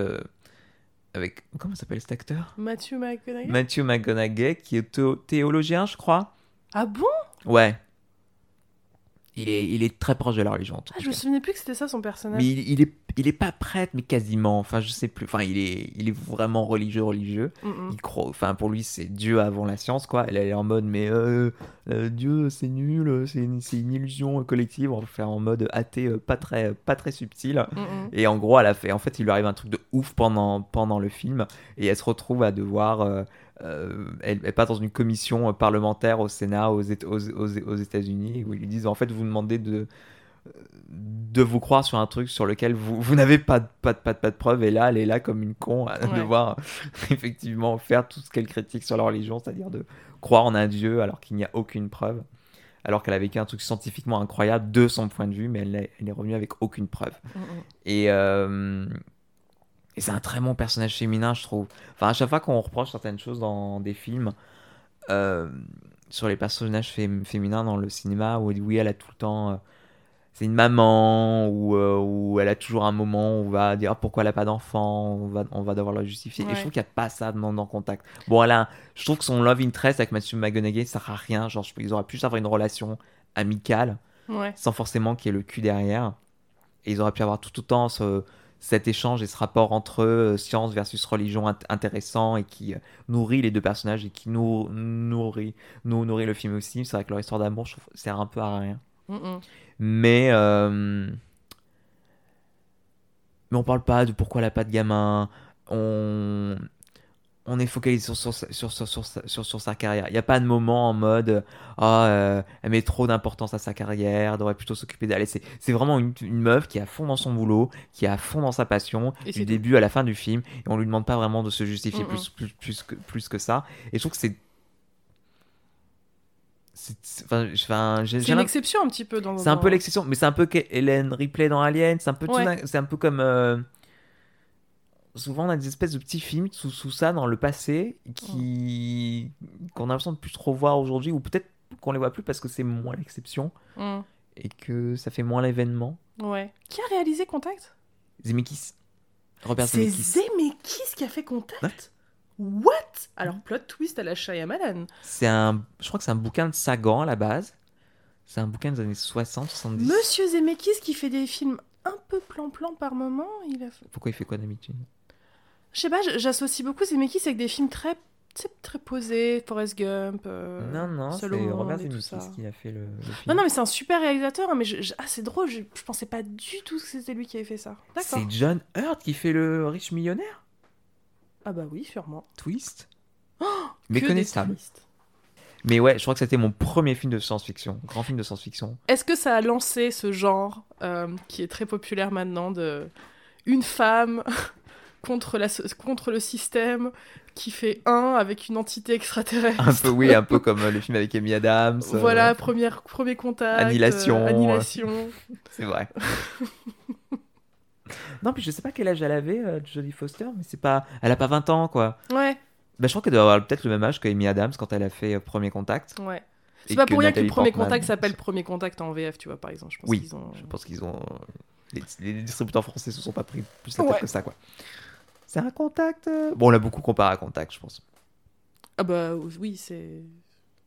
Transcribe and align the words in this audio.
Avec... 1.16 1.44
Comment 1.58 1.74
s'appelle 1.74 2.00
cet 2.00 2.12
acteur? 2.12 2.54
Matthew 2.56 2.94
McConaughey? 2.94 3.46
Matthew 3.46 3.80
McConaughey, 3.82 4.56
qui 4.56 4.76
est 4.76 4.82
théo- 4.92 5.16
théologien, 5.16 5.86
je 5.86 5.96
crois. 5.96 6.34
Ah 6.74 6.86
bon? 6.86 7.04
Ouais. 7.44 7.78
Il 9.36 9.50
est, 9.50 9.66
il 9.66 9.82
est 9.82 9.98
très 9.98 10.14
proche 10.14 10.36
de 10.36 10.42
la 10.42 10.50
religion. 10.50 10.82
ah, 10.94 10.98
Je 10.98 11.08
me 11.08 11.12
souvenais 11.12 11.40
plus 11.40 11.52
que 11.52 11.58
c'était 11.58 11.74
ça 11.74 11.88
son 11.88 12.00
personnage. 12.00 12.42
Mais 12.42 12.48
il, 12.48 12.70
il 12.70 12.80
est, 12.80 12.92
il 13.18 13.28
est 13.28 13.32
pas 13.32 13.52
prêtre, 13.52 13.92
mais 13.94 14.02
quasiment. 14.02 14.58
Enfin, 14.58 14.80
je 14.80 14.88
sais 14.88 15.08
plus. 15.08 15.24
Enfin, 15.24 15.42
il 15.42 15.58
est, 15.58 15.92
il 15.96 16.08
est 16.08 16.16
vraiment 16.16 16.64
religieux, 16.64 17.02
religieux. 17.02 17.52
Mm, 17.62 17.68
mm. 17.68 17.90
Il 17.92 18.00
croit. 18.00 18.28
Enfin, 18.28 18.54
pour 18.54 18.70
lui, 18.70 18.82
c'est 18.82 19.04
Dieu 19.04 19.40
avant 19.40 19.66
la 19.66 19.76
science, 19.76 20.06
quoi. 20.06 20.24
Elle 20.28 20.38
est 20.38 20.54
en 20.54 20.64
mode, 20.64 20.84
mais 20.84 21.10
euh, 21.10 21.50
euh, 21.90 22.08
Dieu, 22.08 22.48
c'est 22.48 22.68
nul, 22.68 23.26
c'est 23.26 23.40
une, 23.40 23.92
illusion 23.92 24.42
collective. 24.42 24.90
On 24.90 24.96
va 24.96 25.00
le 25.02 25.06
faire 25.06 25.28
en 25.28 25.40
mode 25.40 25.68
athée, 25.72 26.06
euh, 26.06 26.18
pas 26.18 26.36
très, 26.38 26.72
pas 26.72 26.96
très 26.96 27.12
subtil. 27.12 27.66
Mm. 27.72 27.78
Et 28.14 28.26
en 28.26 28.38
gros, 28.38 28.58
elle 28.58 28.66
a 28.66 28.74
fait. 28.74 28.92
En 28.92 28.98
fait, 28.98 29.18
il 29.18 29.24
lui 29.24 29.30
arrive 29.30 29.46
un 29.46 29.54
truc 29.54 29.70
de 29.70 29.80
ouf 29.92 30.14
pendant, 30.14 30.62
pendant 30.62 30.98
le 30.98 31.10
film. 31.10 31.46
Et 31.76 31.86
elle 31.86 31.96
se 31.96 32.04
retrouve 32.04 32.42
à 32.42 32.52
devoir. 32.52 33.26
Euh, 33.62 34.06
elle, 34.20 34.40
elle 34.44 34.52
passe 34.52 34.68
dans 34.68 34.74
une 34.74 34.90
commission 34.90 35.52
parlementaire 35.54 36.20
au 36.20 36.28
Sénat 36.28 36.70
aux, 36.70 36.82
Éta- 36.82 37.06
aux, 37.06 37.30
aux- 37.30 37.68
aux 37.72 37.76
États-Unis 37.76 38.44
où 38.46 38.52
ils 38.54 38.60
lui 38.60 38.66
disent 38.66 38.86
en 38.86 38.94
fait, 38.94 39.10
vous 39.10 39.24
demandez 39.24 39.58
de 39.58 39.86
de 40.88 41.42
vous 41.42 41.58
croire 41.58 41.84
sur 41.84 41.98
un 41.98 42.06
truc 42.06 42.28
sur 42.28 42.46
lequel 42.46 42.72
vous, 42.72 43.00
vous 43.02 43.14
n'avez 43.16 43.36
pas, 43.38 43.58
de- 43.58 43.66
pas, 43.82 43.92
de- 43.92 43.98
pas, 43.98 44.12
de- 44.12 44.18
pas 44.18 44.30
de 44.30 44.36
preuves 44.36 44.62
et 44.62 44.70
là 44.70 44.90
elle 44.90 44.96
est 44.96 45.04
là 45.06 45.18
comme 45.18 45.42
une 45.42 45.54
con 45.56 45.86
à 45.88 45.98
Ouais. 46.06 46.16
devoir 46.20 46.56
effectivement 47.10 47.78
faire 47.78 48.06
tout 48.06 48.20
ce 48.20 48.30
qu'elle 48.30 48.46
critique 48.46 48.84
sur 48.84 48.96
la 48.96 49.02
religion 49.02 49.40
c'est-à-dire 49.40 49.70
de 49.70 49.84
croire 50.20 50.44
en 50.44 50.54
un 50.54 50.68
dieu 50.68 51.02
alors 51.02 51.18
qu'il 51.20 51.36
n'y 51.36 51.44
a 51.44 51.50
aucune 51.52 51.88
preuve 51.90 52.22
alors 52.84 53.02
qu'elle 53.02 53.14
a 53.14 53.18
vécu 53.18 53.40
un 53.40 53.44
truc 53.44 53.60
scientifiquement 53.60 54.20
incroyable 54.20 54.70
de 54.70 54.86
son 54.86 55.08
point 55.08 55.26
de 55.26 55.34
vue 55.34 55.48
mais 55.48 55.60
elle, 55.62 55.74
est- 55.74 55.90
elle 56.00 56.08
est 56.08 56.12
revenue 56.12 56.34
avec 56.36 56.52
aucune 56.62 56.86
preuve 56.86 57.14
Mm, 57.34 57.38
mm. 57.40 57.42
et, 57.86 58.10
euh, 58.12 58.86
et 59.96 60.00
c'est 60.00 60.10
un 60.12 60.20
très 60.20 60.40
bon 60.40 60.54
personnage 60.54 60.96
féminin, 60.96 61.34
je 61.34 61.42
trouve. 61.42 61.66
Enfin, 61.94 62.08
à 62.08 62.12
chaque 62.12 62.28
fois 62.28 62.40
qu'on 62.40 62.60
reproche 62.60 62.90
certaines 62.90 63.18
choses 63.18 63.40
dans 63.40 63.80
des 63.80 63.94
films 63.94 64.32
euh, 65.10 65.48
sur 66.10 66.28
les 66.28 66.36
personnages 66.36 66.92
fém- 66.94 67.24
féminins 67.24 67.64
dans 67.64 67.76
le 67.76 67.88
cinéma, 67.88 68.38
où 68.38 68.50
oui, 68.52 68.76
elle 68.76 68.88
a 68.88 68.94
tout 68.94 69.08
le 69.10 69.16
temps. 69.16 69.50
euh, 69.50 69.56
c'est 70.34 70.44
une 70.44 70.52
maman, 70.52 71.48
ou 71.48 71.76
euh, 71.76 71.96
où 71.98 72.38
elle 72.40 72.48
a 72.48 72.54
toujours 72.54 72.84
un 72.84 72.92
moment 72.92 73.40
où 73.40 73.46
on 73.46 73.48
va 73.50 73.74
dire 73.76 73.92
Ah, 73.92 73.94
pourquoi 73.94 74.22
elle 74.22 74.26
n'a 74.28 74.32
pas 74.34 74.44
d'enfant, 74.44 75.14
on 75.14 75.28
va, 75.28 75.44
on 75.50 75.62
va 75.62 75.74
devoir 75.74 75.94
le 75.94 76.04
justifier. 76.04 76.44
Et 76.44 76.48
Ouais. 76.48 76.54
je 76.54 76.60
trouve 76.60 76.72
qu'il 76.72 76.82
n'y 76.82 76.86
a 76.86 76.90
pas 76.94 77.08
ça 77.08 77.32
dans, 77.32 77.54
dans 77.54 77.64
Contact. 77.64 78.04
Bon, 78.28 78.42
a- 78.42 78.68
je 78.94 79.04
trouve 79.04 79.16
que 79.16 79.24
son 79.24 79.42
love 79.42 79.62
interest 79.62 79.98
avec 79.98 80.12
Matthew 80.12 80.34
McConaughey, 80.34 80.84
ça 80.84 81.00
sert 81.00 81.10
à 81.10 81.16
rien. 81.16 81.48
Genre, 81.48 81.62
je- 81.64 81.72
ils 81.78 81.94
auraient 81.94 82.04
pu 82.04 82.18
avoir 82.22 82.36
une 82.36 82.46
relation 82.46 82.98
amicale 83.34 83.96
Ouais. 84.28 84.52
sans 84.56 84.72
forcément 84.72 85.14
qu'il 85.16 85.30
y 85.32 85.34
ait 85.34 85.38
le 85.38 85.42
cul 85.42 85.62
derrière. 85.62 86.12
Et 86.84 86.92
ils 86.92 87.00
auraient 87.00 87.12
pu 87.12 87.22
avoir 87.22 87.40
tout 87.40 87.58
autant 87.58 87.88
ce- 87.88 88.22
cet 88.60 88.88
échange 88.88 89.22
et 89.22 89.26
ce 89.26 89.36
rapport 89.36 89.72
entre 89.72 90.02
euh, 90.02 90.36
science 90.36 90.72
versus 90.72 91.04
religion 91.04 91.48
int- 91.48 91.64
intéressant 91.68 92.36
et 92.36 92.44
qui 92.44 92.74
euh, 92.74 92.78
nourrit 93.08 93.42
les 93.42 93.50
deux 93.50 93.60
personnages 93.60 94.04
et 94.04 94.10
qui 94.10 94.28
nous 94.28 94.68
nourrit, 94.70 95.54
nous 95.84 96.04
nourrit 96.04 96.26
le 96.26 96.34
film 96.34 96.54
aussi. 96.56 96.84
C'est 96.84 96.96
vrai 96.96 97.04
que 97.04 97.10
leur 97.10 97.20
histoire 97.20 97.38
d'amour, 97.38 97.66
je 97.66 97.72
trouve, 97.72 97.84
sert 97.94 98.18
un 98.20 98.26
peu 98.26 98.40
à 98.40 98.58
rien. 98.58 98.80
Mm, 99.08 99.14
mm. 99.14 99.40
Mais, 99.78 100.30
euh, 100.32 101.10
mais 103.50 103.58
on 103.58 103.62
parle 103.62 103.84
pas 103.84 104.04
de 104.04 104.12
pourquoi 104.12 104.40
elle 104.40 104.46
a 104.46 104.50
pas 104.50 104.64
de 104.64 104.70
gamin. 104.70 105.28
On, 105.68 106.56
on 107.48 107.58
est 107.60 107.66
focalisé 107.66 108.04
sur, 108.04 108.16
sur, 108.16 108.34
sa- 108.34 108.52
sur, 108.52 108.72
sur, 108.72 108.88
sur, 108.88 109.04
sa- 109.06 109.22
sur, 109.26 109.44
sur 109.46 109.60
sa 109.60 109.74
carrière. 109.74 110.06
Il 110.08 110.12
n'y 110.12 110.18
a 110.18 110.22
pas 110.22 110.40
de 110.40 110.44
moment 110.46 110.88
en 110.90 110.92
mode 110.94 111.44
Ah, 111.78 112.06
euh, 112.06 112.42
elle 112.62 112.70
met 112.70 112.82
trop 112.82 113.06
d'importance 113.06 113.54
à 113.54 113.58
sa 113.58 113.72
carrière, 113.74 114.32
elle 114.32 114.38
devrait 114.38 114.54
plutôt 114.54 114.74
s'occuper 114.74 115.06
d'elle. 115.06 115.26
C'est 115.26 115.42
c'est 115.60 115.72
vraiment 115.72 115.98
une, 115.98 116.12
meuf 116.22 116.68
qui 116.68 116.78
est 116.78 116.82
à 116.82 116.86
fond 116.86 117.06
dans 117.06 117.16
son 117.16 117.32
boulot, 117.32 117.70
qui 117.92 118.04
est 118.04 118.08
à 118.08 118.16
fond 118.18 118.40
dans 118.40 118.52
sa 118.52 118.64
passion, 118.66 119.12
du 119.24 119.44
début 119.44 119.76
à 119.76 119.80
la 119.80 119.88
fin 119.88 120.02
du 120.04 120.14
film. 120.14 120.42
Et 120.58 120.68
on 120.68 120.76
lui 120.76 120.86
demande 120.86 121.06
pas 121.06 121.16
vraiment 121.16 121.42
de 121.42 121.50
se 121.50 121.64
justifier 121.64 122.04
Mm, 122.04 122.08
plus, 122.08 122.28
plus, 122.30 122.48
plus, 122.60 122.82
que, 122.82 122.94
plus 122.94 123.28
que 123.28 123.38
ça. 123.38 123.64
Et 123.92 123.98
je 123.98 124.02
trouve 124.02 124.12
que 124.12 124.18
c'est. 124.18 124.36
c'est- 126.74 127.24
une 128.32 128.38
exception 128.42 128.82
un 128.84 128.88
petit 128.88 129.04
peu 129.04 129.20
dans. 129.20 129.38
c'est 129.38 129.48
un 129.48 129.56
peu 129.56 129.68
l'exception, 129.68 130.04
mais 130.04 130.14
c'est 130.14 130.26
un 130.26 130.32
peu 130.32 130.46
Hélène 130.70 131.12
Ripley 131.14 131.48
dans 131.48 131.60
Alien, 131.62 131.98
c'est 132.00 132.10
un 132.10 132.14
peu, 132.14 132.26
c'est 132.66 132.78
un 132.78 132.84
peu 132.84 132.96
comme. 132.96 133.20
Souvent, 135.16 135.46
on 135.46 135.48
a 135.50 135.56
des 135.56 135.66
espèces 135.68 135.92
de 135.92 135.98
petits 135.98 136.20
films 136.20 136.48
sous, 136.52 136.70
sous 136.70 136.90
ça 136.90 137.12
dans 137.12 137.26
le 137.26 137.36
passé 137.36 137.98
qui 138.14 139.30
qu'on 139.74 139.84
a 139.84 139.88
l'impression 139.88 140.12
de 140.12 140.18
plus 140.18 140.30
trop 140.32 140.54
voir 140.54 140.78
aujourd'hui, 140.78 141.10
ou 141.12 141.20
peut-être 141.20 141.46
qu'on 141.80 141.92
les 141.92 141.98
voit 141.98 142.12
plus 142.12 142.22
parce 142.22 142.38
que 142.40 142.48
c'est 142.48 142.62
moins 142.64 142.94
l'exception 142.96 143.50
Mm. 143.76 144.00
et 144.36 144.48
que 144.48 144.94
ça 144.96 145.10
fait 145.10 145.22
moins 145.22 145.42
l'événement. 145.42 145.98
Ouais. 146.20 146.52
Qui 146.68 146.80
a 146.82 146.84
réalisé 146.90 147.26
Contact? 147.26 147.76
Zemeckis. 148.24 148.72
Robert 149.44 149.68
C'est 149.68 149.88
Zemeckis. 149.88 150.02
Zemeckis 150.02 150.94
qui 150.96 151.04
a 151.04 151.08
fait 151.08 151.24
Contact? 151.24 151.92
What? 152.38 152.72
Alors, 153.16 153.40
plot 153.40 153.58
twist 153.66 153.98
à 153.98 154.02
la 154.02 154.14
Shyamalan. 154.14 154.86
C'est 155.02 155.26
un, 155.26 155.64
je 155.80 155.88
crois 155.88 155.98
que 155.98 156.04
c'est 156.04 156.10
un 156.10 156.14
bouquin 156.16 156.48
de 156.48 156.54
Sagan 156.54 157.00
à 157.02 157.06
la 157.06 157.16
base. 157.16 157.54
C'est 158.26 158.40
un 158.40 158.46
bouquin 158.46 158.72
des 158.72 158.80
années 158.80 158.94
60, 158.94 159.48
70. 159.50 159.86
Monsieur 159.86 160.26
Zemeckis 160.28 160.80
qui 160.82 160.92
fait 160.94 161.08
des 161.10 161.26
films 161.26 161.58
un 161.84 161.94
peu 162.08 162.20
plan-plan 162.20 162.74
par 162.74 162.94
moment. 162.94 163.28
Il 163.48 163.62
a. 163.62 163.68
Pourquoi 163.92 164.10
il 164.10 164.14
fait 164.14 164.24
quoi 164.24 164.36
d'habitude? 164.36 164.76
Je 165.76 165.82
sais 165.82 165.90
pas, 165.90 166.00
j'associe 166.16 166.64
beaucoup 166.64 166.84
Zemeckis 166.86 167.20
avec 167.26 167.36
des 167.36 167.48
films 167.48 167.68
très, 167.68 167.96
sais, 168.34 168.48
très 168.62 168.78
posés, 168.78 169.44
Forrest 169.46 169.76
Gump, 169.76 170.22
euh, 170.24 170.62
Non, 170.72 170.88
non, 170.88 171.12
c'est 171.12 171.26
Robert 171.28 171.76
Zemeckis 171.78 172.08
qui 172.34 172.46
a 172.46 172.52
fait 172.52 172.70
le, 172.70 172.86
le 172.86 173.02
film. 173.02 173.14
Non, 173.26 173.34
non, 173.34 173.42
mais 173.42 173.50
c'est 173.50 173.60
un 173.60 173.66
super 173.66 174.00
réalisateur, 174.00 174.48
hein, 174.48 174.54
mais 174.54 174.64
je, 174.64 174.80
je- 174.80 174.94
ah, 174.96 175.04
c'est 175.06 175.20
drôle, 175.22 175.50
je, 175.50 175.60
je 175.74 175.82
pensais 175.82 176.06
pas 176.06 176.22
du 176.22 176.62
tout 176.64 176.76
que 176.78 176.82
c'était 176.86 177.12
lui 177.12 177.26
qui 177.26 177.36
avait 177.36 177.44
fait 177.44 177.58
ça. 177.58 177.76
D'accord. 177.94 178.20
C'est 178.20 178.30
John 178.30 178.60
Hurt 178.74 179.02
qui 179.02 179.12
fait 179.12 179.32
le 179.34 179.68
riche 179.68 179.92
millionnaire? 179.92 180.44
Ah 181.44 181.52
bah 181.52 181.64
oui, 181.70 181.84
sûrement. 181.84 182.26
Twist? 182.38 182.88
Des 183.90 184.00
Méconnaissable. 184.00 184.56
Mais 185.64 185.78
ouais, 185.78 185.98
je 185.98 186.04
crois 186.04 186.14
que 186.14 186.20
c'était 186.20 186.38
mon 186.38 186.52
premier 186.52 186.94
film 186.94 187.12
de 187.12 187.18
science-fiction, 187.18 187.80
grand 187.84 188.02
film 188.02 188.16
de 188.16 188.22
science-fiction. 188.22 188.78
Est-ce 188.88 189.04
que 189.04 189.14
ça 189.14 189.34
a 189.36 189.40
lancé 189.42 189.90
ce 189.90 190.10
genre 190.10 190.64
euh, 190.82 191.08
qui 191.28 191.42
est 191.42 191.48
très 191.48 191.66
populaire 191.66 192.12
maintenant 192.12 192.50
de 192.50 192.88
une 193.44 193.62
femme 193.62 194.22
contre, 195.06 195.38
la, 195.38 195.48
contre 195.78 196.10
le 196.10 196.20
système 196.20 196.90
qui 197.34 197.50
fait 197.50 197.82
un 197.86 198.14
avec 198.18 198.48
une 198.48 198.56
entité 198.56 198.94
extraterrestre 198.94 199.68
Un 199.68 199.74
peu, 199.74 199.88
oui, 199.88 200.14
un 200.14 200.22
peu 200.22 200.38
comme 200.38 200.60
euh, 200.62 200.70
le 200.70 200.80
film 200.80 200.96
avec 200.96 201.14
Amy 201.14 201.34
Adams. 201.34 201.82
euh, 201.94 201.98
Voilà, 201.98 202.34
première, 202.34 202.82
premier 202.82 203.16
contact. 203.16 203.60
Annihilation, 203.60 204.24
euh, 204.24 204.28
annihilation. 204.28 204.88
C'est 205.50 205.64
vrai. 205.64 205.88
non, 208.22 208.32
puis 208.32 208.42
je 208.42 208.50
sais 208.50 208.62
pas 208.62 208.72
quel 208.72 208.88
âge 208.88 209.00
elle 209.02 209.12
avait, 209.12 209.38
euh, 209.38 209.60
Jodie 209.64 209.92
Foster, 209.92 210.24
mais 210.36 210.42
c'est 210.46 210.60
pas. 210.60 210.84
Elle 211.02 211.12
a 211.12 211.16
pas 211.16 211.26
20 211.28 211.48
ans, 211.50 211.68
quoi. 211.68 211.98
Ouais, 212.12 212.36
Bah, 212.78 212.88
je 212.88 212.92
crois 212.92 213.02
qu'elle 213.02 213.12
doit 213.12 213.22
avoir 213.22 213.46
peut-être 213.46 213.64
le 213.64 213.70
même 213.70 213.84
âge 213.84 214.00
qu'Amy 214.00 214.26
Adams 214.26 214.52
quand 214.58 214.72
elle 214.72 214.82
a 214.82 214.90
fait 214.90 215.14
euh, 215.14 215.20
Premier 215.20 215.50
Contact. 215.50 215.94
ouais. 216.00 216.22
C'est 216.68 216.74
pas 216.74 216.84
pour 216.84 216.98
rien 216.98 217.12
que 217.12 217.20
le 217.20 217.28
premier 217.28 217.52
Portman- 217.52 217.66
contact 217.66 217.84
s'appelle 217.84 218.14
premier 218.14 218.42
contact 218.42 218.80
en 218.80 218.90
VF, 218.92 219.18
tu 219.18 219.28
vois, 219.28 219.40
par 219.40 219.52
exemple. 219.52 219.72
Je 219.72 219.78
pense 219.78 219.88
Oui, 219.88 220.00
qu'ils 220.00 220.16
ont... 220.16 220.32
Je 220.34 220.42
pense 220.46 220.64
qu'ils 220.64 220.82
ont. 220.82 220.98
Les, 221.72 221.82
les 222.00 222.22
distributeurs 222.22 222.64
français 222.64 222.90
se 222.90 223.00
sont 223.00 223.12
pas 223.12 223.22
pris 223.22 223.44
plus 223.62 223.78
la 223.78 223.84
tête 223.84 223.92
Ouais. 223.94 224.00
que 224.00 224.06
ça, 224.08 224.22
quoi. 224.22 224.34
C'est 225.40 225.46
un 225.46 225.50
contact. 225.50 226.08
euh, 226.08 226.34
Bon, 226.34 226.46
on 226.48 226.50
l'a 226.50 226.58
beaucoup 226.58 226.80
comparé 226.80 227.12
à 227.12 227.16
contact, 227.16 227.52
je 227.54 227.60
pense. 227.60 227.82
Ah 228.78 228.82
bah 228.84 229.14
oui, 229.14 229.56
c'est... 229.56 230.02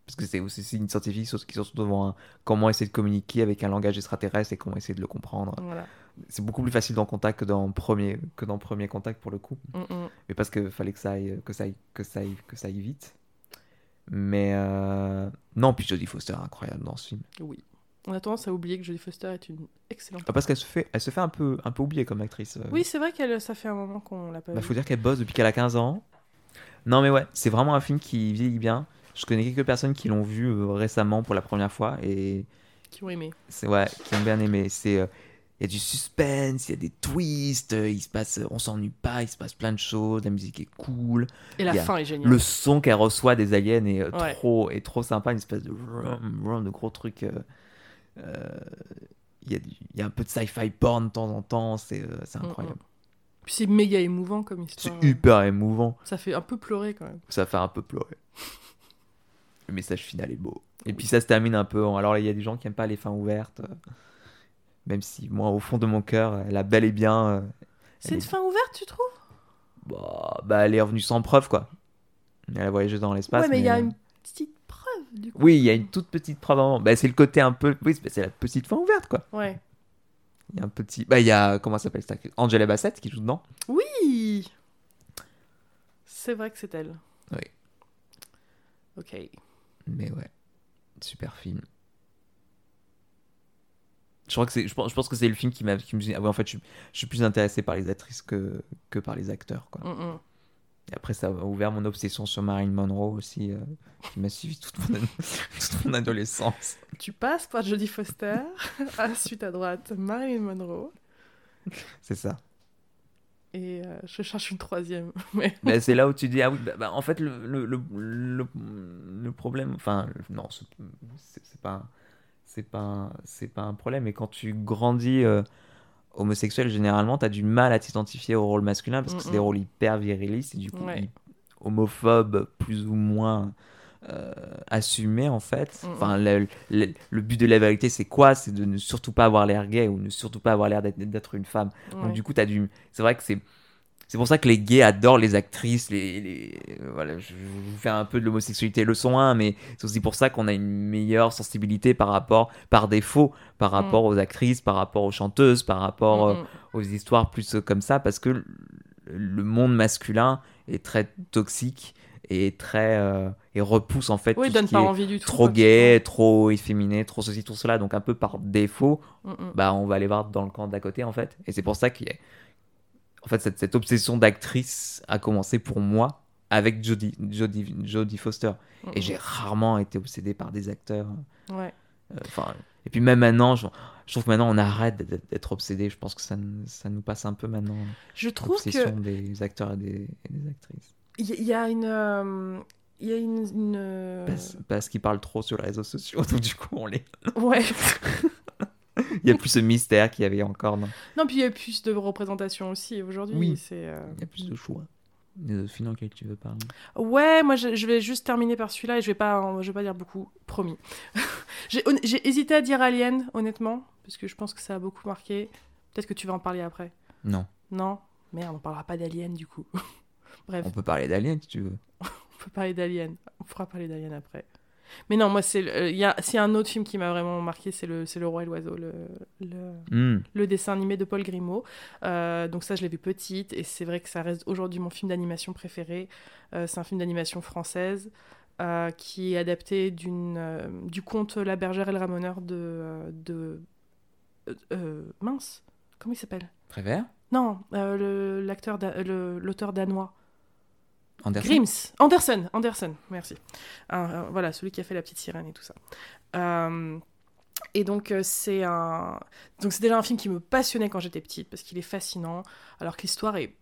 Parce 0.05 0.15
que 0.15 0.25
c'est 0.25 0.39
aussi 0.39 0.61
une 0.77 0.89
scientifique 0.89 1.29
qui 1.45 1.53
sont 1.53 1.63
devant 1.75 2.07
un- 2.09 2.15
comment 2.43 2.69
essayer 2.69 2.87
de 2.87 2.91
communiquer 2.91 3.41
avec 3.43 3.63
un 3.63 3.67
langage 3.69 3.97
extraterrestre 3.97 4.53
et 4.53 4.57
comment 4.57 4.75
essayer 4.75 4.95
de 4.95 5.01
le 5.01 5.07
comprendre. 5.07 5.53
Voilà. 5.61 5.85
C'est 6.29 6.43
beaucoup 6.43 6.63
plus 6.63 6.71
facile 6.71 6.95
dans 6.95 7.05
contact 7.05 7.39
que 7.39 7.45
dans 7.45 7.71
premier 7.71 8.19
que 8.35 8.43
dans 8.45 8.57
premier 8.57 8.87
contact 8.87 9.21
pour 9.21 9.29
le 9.31 9.37
coup. 9.37 9.57
Mm, 9.75 9.79
mm. 9.93 10.09
Mais 10.27 10.35
parce 10.35 10.49
que 10.49 10.69
fallait 10.71 10.93
que 10.93 10.99
ça 10.99 11.11
aille 11.11 11.39
que 11.45 11.53
ça 11.53 11.65
aille 11.65 11.75
que 11.93 12.03
ça 12.03 12.21
aille, 12.21 12.35
que 12.47 12.55
ça 12.55 12.67
aille 12.67 12.79
vite. 12.81 13.13
Mais 14.11 14.53
euh, 14.55 15.29
non, 15.55 15.73
puis 15.75 15.85
Jodie 15.85 16.07
Foster 16.07 16.33
est 16.33 16.43
incroyable 16.43 16.83
dans 16.83 16.97
ce 16.97 17.09
film. 17.09 17.21
Oui. 17.41 17.63
On 18.09 18.13
a 18.13 18.19
tendance 18.19 18.47
à 18.47 18.53
oublier 18.53 18.77
que 18.79 18.83
Jodie 18.83 18.97
Foster 18.97 19.27
est 19.27 19.49
une 19.49 19.67
excellente... 19.91 20.23
Ah, 20.27 20.33
parce 20.33 20.45
qu'elle 20.47 20.57
se 20.57 20.65
fait 20.65 20.87
elle 20.93 20.99
se 21.01 21.11
fait 21.11 21.21
un 21.21 21.29
peu 21.29 21.57
un 21.63 21.71
peu 21.71 21.83
oublier 21.83 22.05
comme 22.05 22.21
actrice. 22.21 22.57
euh. 22.57 22.61
Oui, 22.71 22.83
c'est 22.83 22.97
vrai 22.97 23.11
qu'elle, 23.11 23.39
ça 23.39 23.53
fait 23.53 23.67
un 23.67 23.75
moment 23.75 23.99
qu'on 23.99 24.31
l'a 24.31 24.41
pas 24.41 24.51
Bah, 24.53 24.59
vue. 24.61 24.65
faut 24.65 24.73
dire 24.73 24.83
qu'elle 24.83 24.99
bosse 24.99 25.19
depuis 25.19 25.33
qu'elle 25.33 25.45
a 25.45 25.51
15 25.51 25.75
ans. 25.75 26.03
Non, 26.85 27.01
mais 27.01 27.09
ouais, 27.09 27.25
c'est 27.33 27.49
vraiment 27.51 27.75
un 27.75 27.81
film 27.81 27.99
qui 27.99 28.33
vieillit 28.33 28.57
bien. 28.59 28.85
Je 29.15 29.25
connais 29.25 29.43
quelques 29.43 29.65
personnes 29.65 29.93
qui 29.93 30.07
l'ont 30.07 30.23
vu 30.23 30.47
euh, 30.47 30.67
récemment 30.71 31.23
pour 31.23 31.35
la 31.35 31.41
première 31.41 31.71
fois 31.71 31.97
et 32.01 32.45
Qui 32.89 33.03
ont 33.03 33.09
aimé. 33.09 33.29
c'est 33.47 33.67
ouais, 33.67 33.85
qui 34.05 34.15
ont 34.15 34.21
bien 34.21 34.39
aimé. 34.39 34.69
C'est 34.69 34.97
euh, 34.99 35.05
il 35.59 35.63
y 35.63 35.65
a 35.65 35.67
du 35.67 35.77
suspense, 35.79 36.69
il 36.69 36.71
y 36.71 36.75
a 36.75 36.79
des 36.79 36.89
twists, 36.89 37.73
il 37.77 38.01
se 38.01 38.07
passe, 38.07 38.39
on 38.49 38.59
s'ennuie 38.59 38.93
pas, 39.01 39.21
il 39.23 39.27
se 39.27 39.35
passe 39.35 39.53
plein 39.53 39.73
de 39.73 39.77
choses, 39.77 40.23
la 40.23 40.29
musique 40.31 40.61
est 40.61 40.69
cool, 40.77 41.27
Et 41.59 41.65
la 41.65 41.73
fin 41.73 41.97
est 41.97 42.05
géniale. 42.05 42.31
le 42.31 42.39
son 42.39 42.79
qu'elle 42.79 42.93
reçoit 42.95 43.35
des 43.35 43.53
aliens 43.53 43.85
est 43.85 44.03
Ouais. 44.15 44.33
trop 44.35 44.69
est 44.71 44.79
trop 44.85 45.03
sympa, 45.03 45.31
une 45.31 45.37
espèce 45.37 45.61
de 45.63 45.71
vroom, 45.71 46.39
vroom, 46.41 46.63
de 46.63 46.69
gros 46.69 46.89
trucs. 46.89 47.25
Euh, 48.19 48.59
Il 49.45 49.53
y, 49.53 49.55
a 49.55 49.59
y 49.95 50.01
un 50.01 50.09
peu 50.09 50.23
de 50.23 50.29
sci-fi 50.29 50.69
porn 50.69 51.05
de 51.07 51.11
temps 51.11 51.29
en 51.35 51.41
temps, 51.41 51.77
c'est 51.77 52.01
euh, 52.03 52.19
c'est 52.25 52.39
Mm, 52.39 52.45
incroyable. 52.45 52.79
Puis 53.45 53.53
c'est 53.55 53.67
méga 53.67 53.99
émouvant 53.99 54.43
comme 54.43 54.65
C'est 54.69 54.85
histoire. 54.89 55.03
hyper 55.03 55.41
émouvant. 55.43 55.97
Ça 56.03 56.17
fait 56.17 56.33
un 56.33 56.41
peu 56.41 56.57
pleurer 56.57 56.93
quand 56.93 57.05
même. 57.05 57.19
ça 57.29 57.45
fait 57.45 57.57
un 57.57 57.67
peu 57.67 57.81
pleurer. 57.81 58.17
Le 59.67 59.73
message 59.73 60.03
final 60.03 60.31
est 60.31 60.35
beau. 60.35 60.61
Et 60.85 60.93
puis 60.93 61.07
ça 61.07 61.19
se 61.21 61.25
termine 61.25 61.55
un 61.55 61.65
peu. 61.65 61.85
en- 61.85 61.97
Alors 61.97 62.17
il 62.17 62.25
y 62.25 62.29
a 62.29 62.33
des 62.33 62.41
gens 62.41 62.57
qui 62.57 62.67
aiment 62.67 62.73
pas 62.73 62.87
les 62.87 62.97
fins 62.97 63.11
ouvertes. 63.11 63.59
euh, 63.61 63.73
Même 64.87 65.01
si 65.01 65.29
moi, 65.29 65.49
au 65.49 65.59
fond 65.59 65.77
de 65.77 65.85
mon 65.85 66.01
cœur, 66.01 66.39
elle 66.47 66.57
a 66.57 66.63
bel 66.63 66.83
et 66.83 66.91
bien. 66.91 67.43
C'est 67.99 68.11
une 68.13 68.17
est- 68.17 68.21
fin 68.21 68.41
ouverte, 68.41 68.71
tu 68.73 68.85
trouves? 68.85 69.05
Bah, 69.85 70.41
bah, 70.45 70.65
elle 70.65 70.75
est 70.75 70.81
revenue 70.81 70.99
sans 70.99 71.21
preuve, 71.21 71.47
quoi. 71.49 71.69
Elle 72.47 72.61
a 72.61 72.71
voyagé 72.71 72.97
dans 72.99 73.13
l'espace. 73.13 73.43
Ouais, 73.43 73.49
mais 73.49 73.59
il 73.59 73.65
y 73.65 73.69
a 73.69 73.79
une 73.79 73.93
petite 74.23 74.49
du 75.13 75.31
coup. 75.31 75.39
Oui, 75.41 75.57
il 75.57 75.63
y 75.63 75.69
a 75.69 75.73
une 75.73 75.87
toute 75.87 76.07
petite 76.07 76.39
preuve. 76.39 76.59
en- 76.59 76.79
Bah, 76.79 76.95
c'est 76.95 77.07
le 77.07 77.13
côté 77.13 77.41
un 77.41 77.51
peu. 77.51 77.75
Oui, 77.83 77.95
c'est 78.07 78.21
la 78.21 78.29
petite 78.29 78.67
fin 78.67 78.75
ouverte, 78.77 79.07
quoi. 79.07 79.27
Ouais. 79.33 79.59
Il 80.53 80.59
y 80.59 80.61
a 80.61 80.65
un 80.65 80.69
petit. 80.69 81.05
Bah, 81.05 81.19
il 81.19 81.25
y 81.25 81.31
a. 81.31 81.59
Comment 81.59 81.77
ça 81.77 81.83
s'appelle 81.83 82.03
actrice 82.07 82.31
Angela 82.37 82.65
Bassett 82.65 82.99
qui 82.99 83.09
joue 83.09 83.19
dedans. 83.21 83.41
Oui 83.67 84.51
C'est 86.05 86.33
vrai 86.33 86.49
que 86.51 86.57
c'est 86.57 86.73
elle. 86.73 86.95
Oui. 87.31 87.41
Ok. 88.97 89.15
Mais 89.87 90.11
ouais, 90.11 90.29
super 91.01 91.35
film. 91.35 91.61
Je 94.27 94.33
crois 94.35 94.45
que 94.45 94.51
c'est, 94.51 94.67
je 94.67 94.73
pense, 94.75 94.89
je 94.91 94.95
pense 94.95 95.07
que 95.09 95.15
c'est 95.15 95.27
le 95.27 95.33
film 95.33 95.51
qui 95.51 95.63
m'a, 95.63 95.77
qui 95.77 95.95
me 95.95 96.01
dit, 96.01 96.13
ah 96.13 96.21
ouais, 96.21 96.27
en 96.27 96.33
fait, 96.33 96.45
je, 96.45 96.49
suis- 96.57 96.61
je 96.93 96.97
suis 96.99 97.07
plus 97.07 97.23
intéressé 97.23 97.63
par 97.63 97.75
les 97.75 97.89
actrices 97.89 98.21
que, 98.21 98.61
que 98.91 98.99
par 98.99 99.15
les 99.15 99.29
acteurs, 99.31 99.67
quoi. 99.71 99.91
Mm, 99.91 100.03
mm. 100.13 100.19
Et 100.91 100.95
après, 100.95 101.13
ça 101.13 101.27
a 101.27 101.31
ouvert 101.31 101.71
mon 101.71 101.85
obsession 101.85 102.25
sur 102.25 102.41
Marilyn 102.41 102.71
Monroe 102.71 103.13
aussi, 103.13 103.51
euh, 103.51 103.59
qui 104.01 104.19
m'a 104.19 104.29
suivi 104.29 104.59
toute 104.59 104.77
mon, 104.89 104.99
toute 105.59 105.85
mon 105.85 105.93
adolescence. 105.93 106.79
Tu 106.97 107.13
passes 107.13 107.47
par 107.47 107.63
Jodie 107.63 107.87
Foster, 107.87 108.39
ensuite 108.97 109.43
à 109.43 109.51
droite 109.51 109.91
Marilyn 109.95 110.41
Monroe, 110.41 110.93
C'est 112.01 112.15
ça. 112.15 112.41
et 113.53 113.81
euh, 113.85 113.99
je 114.03 114.21
cherche 114.23 114.51
une 114.51 114.57
troisième. 114.57 115.11
Mais 115.33 115.55
Mais 115.63 115.79
c'est 115.79 115.95
là 115.95 116.07
où 116.07 116.13
tu 116.13 116.29
dis, 116.29 116.41
ah 116.41 116.51
oui, 116.51 116.59
bah, 116.59 116.73
bah, 116.77 116.91
en 116.91 117.01
fait, 117.01 117.19
le, 117.19 117.45
le, 117.47 117.65
le, 117.65 119.31
problème, 119.31 119.73
enfin, 119.75 120.07
non, 120.29 120.47
c'est 120.49 121.59
pas, 121.61 121.89
c'est 122.45 122.63
pas, 122.69 123.13
c'est 123.23 123.47
pas 123.47 123.63
un 123.63 123.73
problème, 123.73 124.03
mais 124.03 124.13
quand 124.13 124.27
tu 124.27 124.53
grandis 124.53 125.23
euh, 125.23 125.43
homosexuel, 126.13 126.69
généralement, 126.69 127.17
tu 127.17 127.25
as 127.25 127.29
du 127.29 127.43
mal 127.43 127.71
à 127.73 127.79
t'identifier 127.79 128.35
au 128.35 128.45
rôle 128.45 128.61
masculin 128.61 129.01
parce 129.01 129.13
que 129.15 129.21
c'est 129.21 129.31
des 129.31 129.37
rôles 129.39 129.57
hyper 129.59 129.97
virilistes 129.97 130.55
et 130.55 130.57
du 130.57 130.71
coup, 130.71 130.83
Ouais. 130.85 131.09
homophobes, 131.61 132.47
plus 132.57 132.85
ou 132.87 132.95
moins. 132.95 133.53
euh, 134.09 134.33
assumés 134.71 135.27
en 135.29 135.41
fait. 135.41 135.89
Enfin, 135.93 136.17
le, 136.17 136.47
le- 136.71 136.93
le 137.09 137.21
but 137.21 137.37
de 137.39 137.45
la 137.45 137.59
vérité, 137.59 137.89
c'est 137.89 138.05
quoi? 138.05 138.33
C'est 138.33 138.53
de 138.53 138.63
ne 138.65 138.77
surtout 138.77 139.11
pas 139.11 139.25
avoir 139.25 139.45
l'air 139.45 139.67
gay 139.67 139.89
ou 139.89 139.97
ne 139.99 140.09
surtout 140.09 140.39
pas 140.39 140.53
avoir 140.53 140.69
l'air 140.69 140.81
d'être- 140.81 141.35
une 141.35 141.45
femme. 141.45 141.69
Donc 142.01 142.13
du 142.13 142.23
coup, 142.23 142.33
t'as 142.33 142.45
du... 142.45 142.69
c'est 142.93 143.01
vrai 143.03 143.15
que 143.15 143.23
c'est 143.23 143.39
c'est 144.09 144.17
pour 144.17 144.27
ça 144.27 144.37
que 144.37 144.47
les 144.49 144.57
gays 144.59 144.81
adorent 144.81 145.17
les 145.19 145.35
actrices. 145.35 145.89
Les, 145.89 146.19
les- 146.19 146.59
euh, 146.81 146.89
voilà, 146.93 147.17
je 147.17 147.33
vous 147.33 147.77
fais 147.77 147.87
un 147.89 148.03
peu 148.03 148.19
de 148.19 148.25
l'homosexualité 148.25 148.83
leçon 148.83 149.17
1, 149.17 149.35
mais 149.35 149.55
c'est 149.77 149.85
aussi 149.85 150.01
pour 150.01 150.15
ça 150.15 150.29
qu'on 150.29 150.47
a 150.49 150.53
une 150.53 150.67
meilleure 150.67 151.31
sensibilité 151.31 151.93
par 151.93 152.09
rapport, 152.09 152.49
par 152.69 152.89
défaut, 152.89 153.31
par 153.57 153.71
rapport 153.71 154.03
aux 154.03 154.17
actrices, 154.17 154.59
par 154.59 154.75
rapport 154.75 155.03
aux 155.03 155.11
chanteuses, 155.11 155.63
par 155.63 155.79
rapport 155.79 156.27
euh, 156.27 156.33
Mm, 156.33 156.37
mm. 156.39 156.45
aux 156.73 156.81
histoires 156.81 157.29
plus 157.31 157.55
euh, 157.55 157.61
comme 157.61 157.81
ça, 157.81 157.99
parce 157.99 158.19
que 158.19 158.43
le- 159.05 159.43
monde 159.43 159.73
masculin 159.75 160.41
est 160.67 160.83
très 160.83 161.07
toxique 161.31 161.95
et 162.31 162.51
très 162.57 162.97
euh, 162.97 163.29
et 163.55 163.61
repousse 163.61 164.11
en 164.11 164.17
fait 164.19 164.37
Oui, 164.37 164.47
tout 164.47 164.53
donne 164.53 164.65
ce 164.65 164.69
qui 164.69 164.75
pas 164.75 164.81
est 164.81 164.87
envie 164.87 165.07
du 165.07 165.19
tout. 165.19 165.25
trop 165.25 165.49
gay, 165.49 165.99
trop 166.03 166.51
efféminé, 166.51 167.03
trop 167.05 167.21
ceci, 167.23 167.43
tout 167.43 167.55
cela. 167.55 167.77
Donc 167.79 167.93
un 167.95 168.01
peu 168.01 168.13
par 168.13 168.37
défaut, 168.39 169.01
Mm, 169.23 169.31
mm. 169.31 169.51
bah 169.55 169.73
on 169.73 169.85
va 169.87 169.95
aller 169.95 170.07
voir 170.07 170.25
dans 170.25 170.43
le 170.43 170.49
camp 170.51 170.67
d'à 170.67 170.79
côté 170.79 171.03
en 171.03 171.11
fait. 171.11 171.37
Et 171.47 171.51
c'est 171.51 171.61
pour 171.63 171.75
ça 171.75 171.89
qu'il 171.89 172.07
y 172.07 172.11
a 172.11 172.15
en 173.29 173.37
fait 173.37 173.41
cette, 173.41 173.59
cette 173.59 173.75
obsession 173.75 174.17
d'actrice 174.17 175.03
a 175.07 175.19
commencé 175.19 175.59
pour 175.59 175.79
moi 175.79 176.23
avec 176.49 176.83
Jodie 176.83 177.13
Jodie 177.29 177.75
Jodie 177.83 178.17
Foster. 178.17 178.53
Mm, 178.83 178.89
Et 178.95 179.01
j'ai 179.01 179.15
rarement 179.17 179.77
été 179.77 179.97
obsédé 179.99 180.33
par 180.33 180.51
des 180.51 180.67
acteurs. 180.69 181.07
Ouais. 181.51 181.71
Euh, 182.11 182.17
Enfin, 182.25 182.55
et 182.87 182.89
puis 182.89 183.01
même 183.01 183.19
maintenant, 183.19 183.55
je, 183.55 183.67
je 184.07 184.13
trouve 184.13 184.23
que 184.23 184.29
maintenant 184.31 184.49
on 184.49 184.57
arrête 184.57 184.97
d'être- 185.29 185.51
obsédé. 185.51 185.91
Je 185.91 185.97
pense 185.99 186.15
que 186.15 186.21
ça, 186.21 186.35
ça 186.65 186.89
nous 186.89 187.01
passe 187.03 187.25
un 187.25 187.33
peu 187.33 187.47
maintenant. 187.47 187.75
Je 188.15 188.29
trouve 188.29 188.59
que 188.63 188.89
des 188.99 189.43
acteurs 189.43 189.73
et 189.73 189.77
des, 189.77 190.07
et 190.25 190.29
des 190.31 190.49
actrices. 190.49 190.95
il 191.19 191.43
y, 191.43 191.53
a 191.53 191.69
une. 191.69 191.85
euh, 191.85 192.57
Il 192.99 193.09
y 193.09 193.13
a 193.13 193.17
une. 193.17 193.45
une, 193.53 193.75
euh, 193.77 194.25
Parce, 194.25 194.57
parce 194.67 194.89
qu'ils 194.89 195.01
parlent 195.01 195.19
trop 195.19 195.43
sur 195.43 195.57
les 195.57 195.65
réseaux 195.65 195.83
sociaux, 195.83 196.23
donc 196.31 196.39
du 196.39 196.55
coup 196.55 196.69
on 196.77 196.87
les. 196.87 197.05
Ouais. 197.35 197.61
Il 199.23 199.29
y 199.29 199.33
a 199.33 199.35
plus 199.37 199.49
ce 199.49 199.59
mystère 199.59 200.09
qu'il 200.11 200.23
y 200.23 200.25
avait 200.25 200.43
encore. 200.43 200.77
non 200.77 200.87
non, 201.17 201.25
puis 201.27 201.35
il 201.37 201.41
y 201.41 201.43
a 201.45 201.51
plus 201.51 201.81
de 201.83 201.93
représentation 201.93 202.69
aussi 202.71 203.01
aujourd'hui. 203.01 203.35
Oui. 203.37 203.57
C'est. 203.57 203.85
euh, 203.87 203.99
Il 204.17 204.21
y 204.21 204.23
a 204.23 204.27
plus 204.27 204.47
de 204.49 204.55
choix. 204.55 204.83
Les 205.41 205.57
autres 205.57 205.71
films 205.71 205.85
dans 205.85 205.91
lesquels 205.91 206.09
tu 206.09 206.25
veux 206.25 206.35
parler. 206.35 206.59
Ouais, 206.97 207.43
moi 207.43 207.55
je, 207.55 207.73
je 207.75 207.87
vais 207.87 208.01
juste 208.01 208.25
terminer 208.25 208.55
par 208.57 208.71
celui-là 208.71 208.97
et 208.97 209.01
je 209.01 209.07
vais 209.07 209.13
pas, 209.13 209.61
je 209.61 209.67
vais 209.67 209.73
pas 209.73 209.83
dire 209.83 209.95
beaucoup, 209.95 210.29
promis. 210.47 210.75
j'ai 211.69 212.27
hésité 212.27 212.55
à 212.55 212.61
dire 212.61 212.81
Alien, 212.81 213.29
honnêtement, 213.33 213.85
parce 214.03 214.17
que 214.17 214.27
je 214.27 214.35
pense 214.35 214.53
que 214.53 214.61
ça 214.61 214.75
a 214.75 214.79
beaucoup 214.79 215.07
marqué. 215.07 215.49
Peut-être 215.93 216.07
que 216.07 216.13
tu 216.13 216.27
vas 216.27 216.33
en 216.33 216.39
parler 216.39 216.61
après. 216.61 216.91
Non, 217.23 217.45
Non? 217.71 217.99
Merde, 218.33 218.55
on 218.55 218.59
parlera 218.59 218.83
pas 218.83 218.97
d'Alien 218.97 219.33
du 219.33 219.47
coup. 219.47 219.65
Bref, 220.47 220.65
on 220.67 220.71
peut 220.71 220.83
parler 220.83 221.07
d'Alien 221.07 221.39
si 221.41 221.47
tu 221.47 221.61
veux. 221.61 221.77
on 222.01 222.43
peut 222.43 222.51
parler 222.53 222.73
d'Alien. 222.73 223.15
On 223.39 223.43
fera 223.45 223.65
parler 223.65 223.87
d'Alien 223.87 224.13
après. 224.13 224.45
Mais 225.09 225.17
non, 225.17 225.29
moi, 225.29 225.41
c'est. 225.41 225.61
euh, 225.67 225.91
a 226.39 226.43
un 226.43 226.55
autre 226.55 226.69
film 226.69 226.83
qui 226.83 226.97
m'a 226.97 227.09
vraiment 227.11 227.41
marqué, 227.41 227.71
c'est 227.71 227.87
le, 227.87 228.05
le 228.19 228.27
Roi 228.27 228.43
et 228.43 228.45
l'Oiseau, 228.45 228.75
le, 228.75 228.93
le, 229.41 229.73
Hmm. 229.91 230.21
le 230.33 230.47
dessin 230.47 230.73
animé 230.73 230.97
de 230.97 231.05
Paul 231.05 231.23
Grimaud. 231.23 231.63
Euh, 232.03 232.47
donc 232.47 232.63
ça, 232.63 232.75
je 232.75 232.81
l'ai 232.81 232.89
vu 232.89 232.97
petite, 232.97 233.53
et 233.53 233.63
c'est 233.63 233.85
vrai 233.85 233.99
que 233.99 234.09
ça 234.09 234.21
reste 234.21 234.43
aujourd'hui 234.45 234.79
mon 234.79 234.89
film 234.89 235.09
d'animation 235.09 235.53
préféré. 235.53 236.09
Euh, 236.53 236.67
c'est 236.67 236.79
un 236.79 236.83
film 236.83 236.99
d'animation 236.99 237.41
française 237.41 238.11
euh, 238.61 238.91
qui 238.91 239.33
est 239.33 239.37
adapté 239.37 239.91
du 239.91 241.01
conte 241.03 241.37
La 241.37 241.55
bergère 241.55 241.89
et 241.89 241.91
le 241.91 241.99
ramoneur 241.99 242.41
de... 242.41 243.11
de 243.11 243.61
mince, 245.21 245.63
comment 245.99 246.13
il 246.13 246.17
s'appelle? 246.17 246.49
Prévert? 246.69 247.05
Non, 247.31 247.59
l'acteur, 247.71 248.79
l'auteur 249.05 249.73
danois. 249.73 250.13
Anderson 251.23 251.63
Anderson, 251.99 252.49
Anderson, 252.53 252.95
merci. 253.09 253.35
Voilà, 253.89 254.51
celui 254.53 254.71
qui 254.71 254.81
a 254.81 254.83
fait 254.83 254.95
la 254.95 255.01
petite 255.01 255.17
sirène 255.17 255.47
et 255.47 255.53
tout 255.53 255.63
ça. 255.63 255.75
Euh, 256.35 256.99
et 257.73 257.83
donc 257.83 258.11
euh, 258.11 258.21
c'est 258.23 258.63
un, 258.63 259.19
donc 259.61 259.73
c'est 259.73 259.81
déjà 259.81 259.97
un 259.97 260.01
film 260.01 260.17
qui 260.17 260.29
me 260.29 260.39
passionnait 260.39 260.89
quand 260.89 260.99
j'étais 260.99 261.21
petite 261.21 261.49
parce 261.49 261.63
qu'il 261.63 261.77
est 261.77 261.83
fascinant, 261.83 262.43
alors 262.79 262.95
que 262.95 263.03
l'histoire 263.03 263.37
est 263.37 263.55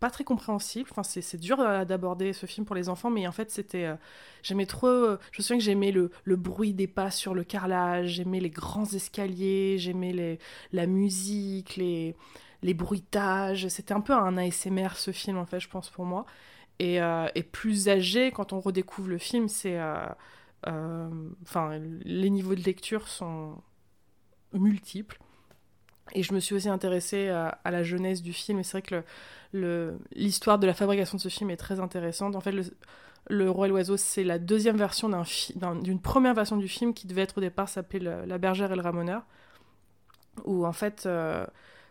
pas 0.00 0.10
très 0.10 0.22
compréhensible. 0.22 0.88
Enfin, 0.92 1.02
c'est 1.02 1.36
dur 1.38 1.56
d'aborder 1.84 2.32
ce 2.32 2.46
film 2.46 2.64
pour 2.64 2.76
les 2.76 2.88
enfants, 2.88 3.10
mais 3.10 3.26
en 3.26 3.32
fait 3.32 3.50
c'était, 3.50 3.86
euh, 3.86 3.96
j'aimais 4.42 4.66
trop. 4.66 4.88
je 5.32 5.38
me 5.38 5.42
souviens 5.42 5.58
que 5.58 5.64
j'aimais 5.64 5.90
le, 5.90 6.10
le 6.24 6.36
bruit 6.36 6.74
des 6.74 6.86
pas 6.86 7.10
sur 7.10 7.34
le 7.34 7.42
carrelage, 7.44 8.10
j'aimais 8.10 8.40
les 8.40 8.50
grands 8.50 8.86
escaliers, 8.86 9.76
j'aimais 9.78 10.38
la 10.72 10.86
musique, 10.86 11.76
les 11.76 12.14
les 12.62 12.74
bruitages. 12.74 13.68
C'était 13.68 13.94
un 13.94 14.00
peu 14.00 14.12
un 14.12 14.36
ASMR 14.36 14.90
ce 14.96 15.12
film 15.12 15.38
en 15.38 15.46
fait, 15.46 15.60
je 15.60 15.68
pense 15.68 15.90
pour 15.90 16.04
moi. 16.04 16.26
Et, 16.78 17.00
euh, 17.02 17.26
et 17.34 17.42
plus 17.42 17.88
âgé, 17.88 18.30
quand 18.30 18.52
on 18.52 18.60
redécouvre 18.60 19.08
le 19.08 19.18
film, 19.18 19.48
c'est. 19.48 19.78
euh, 19.78 20.06
euh, 20.66 21.08
Enfin, 21.42 21.78
les 22.04 22.30
niveaux 22.30 22.54
de 22.54 22.62
lecture 22.62 23.08
sont 23.08 23.56
multiples. 24.52 25.18
Et 26.14 26.22
je 26.22 26.32
me 26.32 26.40
suis 26.40 26.54
aussi 26.54 26.68
intéressée 26.68 27.28
à, 27.28 27.58
la 27.70 27.82
jeunesse 27.82 28.22
du 28.22 28.32
film. 28.32 28.58
Et 28.60 28.62
c'est 28.62 28.78
vrai 28.78 28.82
que 28.82 29.04
l'histoire 30.14 30.58
de 30.58 30.66
la 30.66 30.74
fabrication 30.74 31.16
de 31.16 31.22
ce 31.22 31.28
film 31.28 31.50
est 31.50 31.56
très 31.56 31.80
intéressante. 31.80 32.34
En 32.34 32.40
fait, 32.40 32.54
le, 33.28 33.50
Roi 33.50 33.66
et 33.66 33.70
l'Oiseau, 33.70 33.96
c'est 33.98 34.24
la 34.24 34.38
deuxième 34.38 34.76
version 34.78 35.10
d'une 35.82 36.00
première 36.00 36.34
version 36.34 36.56
du 36.56 36.68
film 36.68 36.94
qui 36.94 37.06
devait 37.06 37.22
être 37.22 37.38
au 37.38 37.40
départ 37.42 37.68
s'appeler 37.68 38.00
le- 38.00 38.24
La 38.24 38.38
bergère 38.38 38.72
et 38.72 38.76
le 38.76 38.82
ramoneur. 38.82 39.22
Où 40.44 40.64
en 40.64 40.72
fait, 40.72 41.06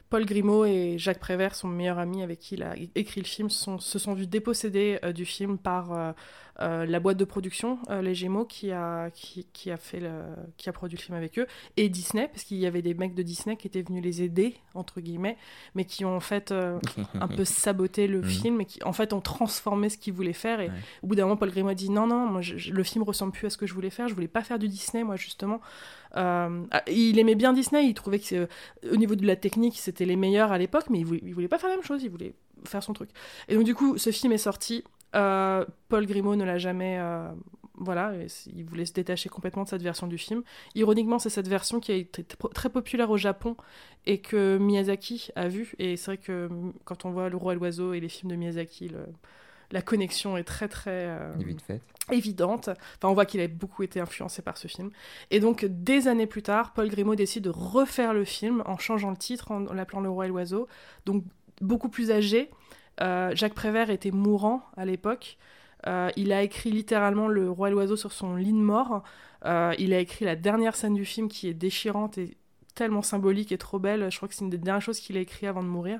Paul 0.09 0.25
Grimaud 0.25 0.65
et 0.65 0.97
Jacques 0.97 1.19
Prévert, 1.19 1.55
son 1.55 1.67
meilleur 1.67 1.99
ami 1.99 2.23
avec 2.23 2.39
qui 2.39 2.55
il 2.55 2.63
a 2.63 2.75
écrit 2.95 3.21
le 3.21 3.25
film, 3.25 3.49
se 3.49 3.99
sont 3.99 4.13
vus 4.13 4.27
dépossédés 4.27 4.99
euh, 5.03 5.11
du 5.11 5.25
film 5.25 5.57
par 5.57 5.91
euh, 5.91 6.11
la 6.59 6.99
boîte 6.99 7.17
de 7.17 7.25
production, 7.25 7.77
euh, 7.89 8.01
Les 8.01 8.15
Gémeaux, 8.15 8.45
qui 8.45 8.71
a, 8.71 9.09
qui, 9.11 9.45
qui 9.53 9.69
a 9.71 9.77
fait 9.77 9.99
le, 9.99 10.21
qui 10.57 10.69
a 10.69 10.71
produit 10.73 10.97
le 10.97 11.01
film 11.03 11.17
avec 11.17 11.37
eux, 11.37 11.45
et 11.77 11.87
Disney, 11.89 12.27
parce 12.27 12.43
qu'il 12.43 12.57
y 12.57 12.65
avait 12.65 12.81
des 12.81 12.93
mecs 12.93 13.13
de 13.13 13.21
Disney 13.23 13.55
qui 13.57 13.67
étaient 13.67 13.81
venus 13.83 14.03
les 14.03 14.21
aider, 14.23 14.55
entre 14.73 14.99
guillemets, 15.01 15.37
mais 15.75 15.85
qui 15.85 16.03
ont 16.05 16.15
en 16.15 16.19
fait 16.19 16.51
euh, 16.51 16.79
un 17.13 17.27
peu 17.27 17.45
saboté 17.45 18.07
le 18.07 18.21
Mhm. 18.21 18.23
film 18.27 18.61
et 18.61 18.65
qui 18.65 18.83
en 18.83 18.93
fait 18.93 19.13
ont 19.13 19.21
transformé 19.21 19.89
ce 19.89 19.97
qu'ils 19.97 20.13
voulaient 20.13 20.33
faire. 20.33 20.59
Et 20.59 20.67
Ouais. 20.67 20.73
au 21.03 21.07
bout 21.07 21.15
d'un 21.15 21.23
moment, 21.23 21.37
Paul 21.37 21.51
Grimaud 21.51 21.69
a 21.69 21.75
dit 21.75 21.89
non, 21.91 22.07
non, 22.07 22.25
moi, 22.27 22.41
je- 22.41 22.71
le 22.71 22.83
film 22.83 23.03
ressemble 23.03 23.31
plus 23.33 23.45
à 23.47 23.49
ce 23.49 23.57
que 23.57 23.67
je 23.67 23.73
voulais 23.73 23.89
faire, 23.91 24.07
je 24.07 24.13
voulais 24.15 24.27
pas 24.27 24.43
faire 24.43 24.57
du 24.59 24.67
Disney, 24.67 25.03
moi, 25.03 25.15
justement. 25.15 25.61
Euh, 26.15 26.63
ah, 26.71 26.83
il 26.89 27.19
aimait 27.19 27.35
bien 27.35 27.53
Disney, 27.53 27.85
il 27.87 27.93
trouvait 27.93 28.19
que 28.19 28.33
euh, 28.35 28.47
au 28.91 28.95
niveau 28.95 29.15
de 29.15 29.25
la 29.27 29.35
technique, 29.35 29.77
c'était 29.77 30.05
les 30.05 30.15
meilleurs 30.15 30.51
à 30.51 30.57
l'époque, 30.57 30.85
mais 30.89 30.99
il 30.99 31.05
voulait, 31.05 31.21
il 31.23 31.33
voulait 31.33 31.47
pas 31.47 31.59
faire 31.59 31.69
la 31.69 31.75
même 31.75 31.85
chose, 31.85 32.01
il 32.03 32.09
voulait 32.09 32.33
faire 32.65 32.81
son 32.81 32.93
truc. 32.93 33.09
Et 33.49 33.55
donc, 33.55 33.63
du 33.65 33.75
coup, 33.75 33.97
ce 33.97 34.09
film 34.11 34.33
est 34.33 34.37
sorti. 34.39 34.83
Euh, 35.15 35.65
Paul 35.89 36.05
Grimaud 36.05 36.35
ne 36.35 36.43
l'a 36.45 36.57
jamais. 36.57 36.97
euh, 36.99 37.27
voilà, 37.79 38.11
il 38.55 38.65
voulait 38.65 38.85
se 38.87 38.93
détacher 38.93 39.29
complètement 39.29 39.63
de 39.63 39.69
cette 39.69 39.83
version 39.83 40.07
du 40.07 40.17
film. 40.17 40.41
Ironiquement, 40.73 41.19
c'est 41.19 41.29
cette 41.29 41.47
version 41.47 41.79
qui 41.79 41.91
a 41.91 41.95
été 41.95 42.25
très 42.53 42.69
populaire 42.69 43.11
au 43.11 43.17
Japon 43.17 43.55
et 44.07 44.19
que 44.19 44.57
Miyazaki 44.57 45.29
a 45.35 45.47
vu. 45.47 45.73
Et 45.77 45.95
c'est 45.95 46.05
vrai 46.11 46.17
que 46.17 46.49
quand 46.85 47.05
on 47.05 47.11
voit 47.11 47.29
Le 47.29 47.37
Roi 47.37 47.53
et 47.53 47.55
l'Oiseau 47.55 47.93
et 47.93 47.99
les 47.99 48.09
films 48.09 48.31
de 48.31 48.35
Miyazaki, 48.35 48.89
le- 48.89 49.05
la 49.69 49.83
connexion 49.83 50.37
est 50.37 50.43
très 50.43 50.67
très 50.69 50.89
euh, 51.07 51.33
fait. 51.67 51.81
évidente. 52.11 52.69
Enfin, 52.69 53.09
on 53.09 53.13
voit 53.13 53.25
qu'il 53.27 53.41
a 53.41 53.47
beaucoup 53.47 53.83
été 53.83 53.99
influencé 53.99 54.41
par 54.41 54.57
ce 54.57 54.67
film. 54.67 54.89
Et 55.29 55.39
donc, 55.39 55.63
des 55.65 56.07
années 56.07 56.25
plus 56.25 56.41
tard, 56.41 56.73
Paul 56.73 56.89
Grimaud 56.89 57.15
décide 57.15 57.43
de 57.43 57.49
refaire 57.51 58.13
le 58.13 58.25
film 58.25 58.63
en 58.65 58.77
changeant 58.77 59.11
le 59.11 59.17
titre, 59.17 59.51
en, 59.51 59.67
en 59.67 59.73
l'appelant 59.73 59.99
Le 60.01 60.09
Roi 60.09 60.25
et 60.25 60.29
l'Oiseau. 60.29 60.67
Donc, 61.05 61.23
beaucoup 61.61 61.89
plus 61.89 62.09
âgé. 62.11 62.49
Euh, 63.01 63.31
Jacques 63.35 63.53
Prévert 63.53 63.89
était 63.89 64.11
mourant 64.11 64.63
à 64.75 64.85
l'époque. 64.85 65.37
Euh, 65.85 66.09
il 66.15 66.33
a 66.33 66.41
écrit 66.41 66.71
littéralement 66.71 67.27
Le 67.27 67.49
Roi 67.49 67.69
et 67.69 67.71
l'Oiseau 67.71 67.95
sur 67.95 68.11
son 68.11 68.35
lit 68.35 68.51
de 68.51 68.57
mort. 68.57 69.03
Euh, 69.45 69.73
il 69.77 69.93
a 69.93 69.99
écrit 69.99 70.25
la 70.25 70.35
dernière 70.35 70.75
scène 70.75 70.95
du 70.95 71.05
film 71.05 71.27
qui 71.27 71.47
est 71.47 71.53
déchirante 71.53 72.17
et 72.17 72.35
tellement 72.75 73.01
symbolique 73.01 73.51
et 73.51 73.57
trop 73.57 73.79
belle. 73.79 74.11
Je 74.11 74.17
crois 74.17 74.27
que 74.27 74.35
c'est 74.35 74.43
une 74.43 74.49
des 74.49 74.57
dernières 74.57 74.81
choses 74.81 74.99
qu'il 74.99 75.17
a 75.17 75.19
écrit 75.19 75.47
avant 75.47 75.63
de 75.63 75.67
mourir. 75.67 75.99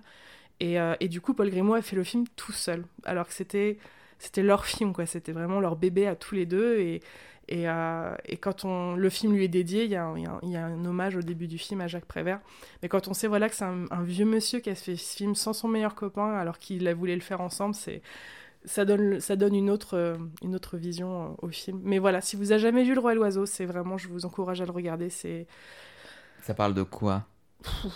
Et, 0.60 1.08
du 1.08 1.22
coup, 1.22 1.36
Paul 1.36 1.50
Grimaud 1.52 1.76
a 1.76 1.84
fait 1.84 1.96
le 1.96 2.04
film 2.04 2.26
tout 2.36 2.52
seul, 2.52 2.84
alors 3.06 3.28
que 3.28 3.34
c'était 3.34 3.78
c'était 4.20 4.42
leur 4.42 4.66
film, 4.66 4.94
quoi. 4.94 5.06
C'était 5.06 5.32
vraiment 5.32 5.60
leur 5.60 5.76
bébé 5.76 6.08
à 6.08 6.16
tous 6.16 6.34
les 6.34 6.48
deux. 6.48 6.80
Et, 6.80 7.02
et, 7.48 7.70
euh, 7.70 8.14
et 8.26 8.38
quand 8.38 8.66
on, 8.66 8.96
le 8.96 9.10
film 9.10 9.34
lui 9.34 9.46
est 9.46 9.50
dédié, 9.50 9.86
il 9.86 9.92
y, 9.92 9.96
a 9.96 10.06
un- 10.06 10.86
hommage 10.86 11.16
au 11.16 11.22
début 11.22 11.48
du 11.48 11.58
film 11.58 11.82
à 11.82 11.88
Jacques 11.88 12.06
Prévert. 12.06 12.42
Mais 12.82 12.90
quand 12.90 13.08
on 13.08 13.14
sait 13.14 13.28
voilà, 13.28 13.48
que 13.48 13.56
c'est 13.56 13.66
un, 13.66 14.04
vieux 14.04 14.26
monsieur 14.26 14.60
qui 14.60 14.70
a 14.70 14.76
fait 14.76 14.96
ce 14.96 15.16
film 15.16 15.34
sans 15.34 15.54
son 15.54 15.68
meilleur 15.68 15.96
copain, 15.96 16.34
alors 16.34 16.58
qu'il 16.58 16.94
voulu 16.94 17.16
le 17.16 17.22
faire 17.22 17.40
ensemble, 17.40 17.76
ça 18.66 18.86
donne, 18.86 19.56
une, 19.56 19.70
autre, 19.70 19.96
euh, 19.96 20.18
vision 20.74 21.24
euh, 21.24 21.36
au 21.42 21.48
film. 21.48 21.80
Mais 21.84 22.00
voilà, 22.00 22.20
si 22.20 22.36
vous 22.36 22.52
avez 22.52 22.62
jamais 22.62 22.84
vu 22.84 22.94
Le 22.94 23.00
Roi 23.00 23.14
et 23.14 23.16
l'Oiseau, 23.16 23.46
c'est 23.46 23.66
vraiment, 23.66 23.98
je 23.98 24.10
vous 24.10 24.26
encourage 24.26 24.60
à 24.62 24.66
le 24.66 24.72
regarder. 24.72 25.10
Ça 25.10 26.54
parle 26.54 26.74
de 26.74 26.84
quoi? 26.84 27.26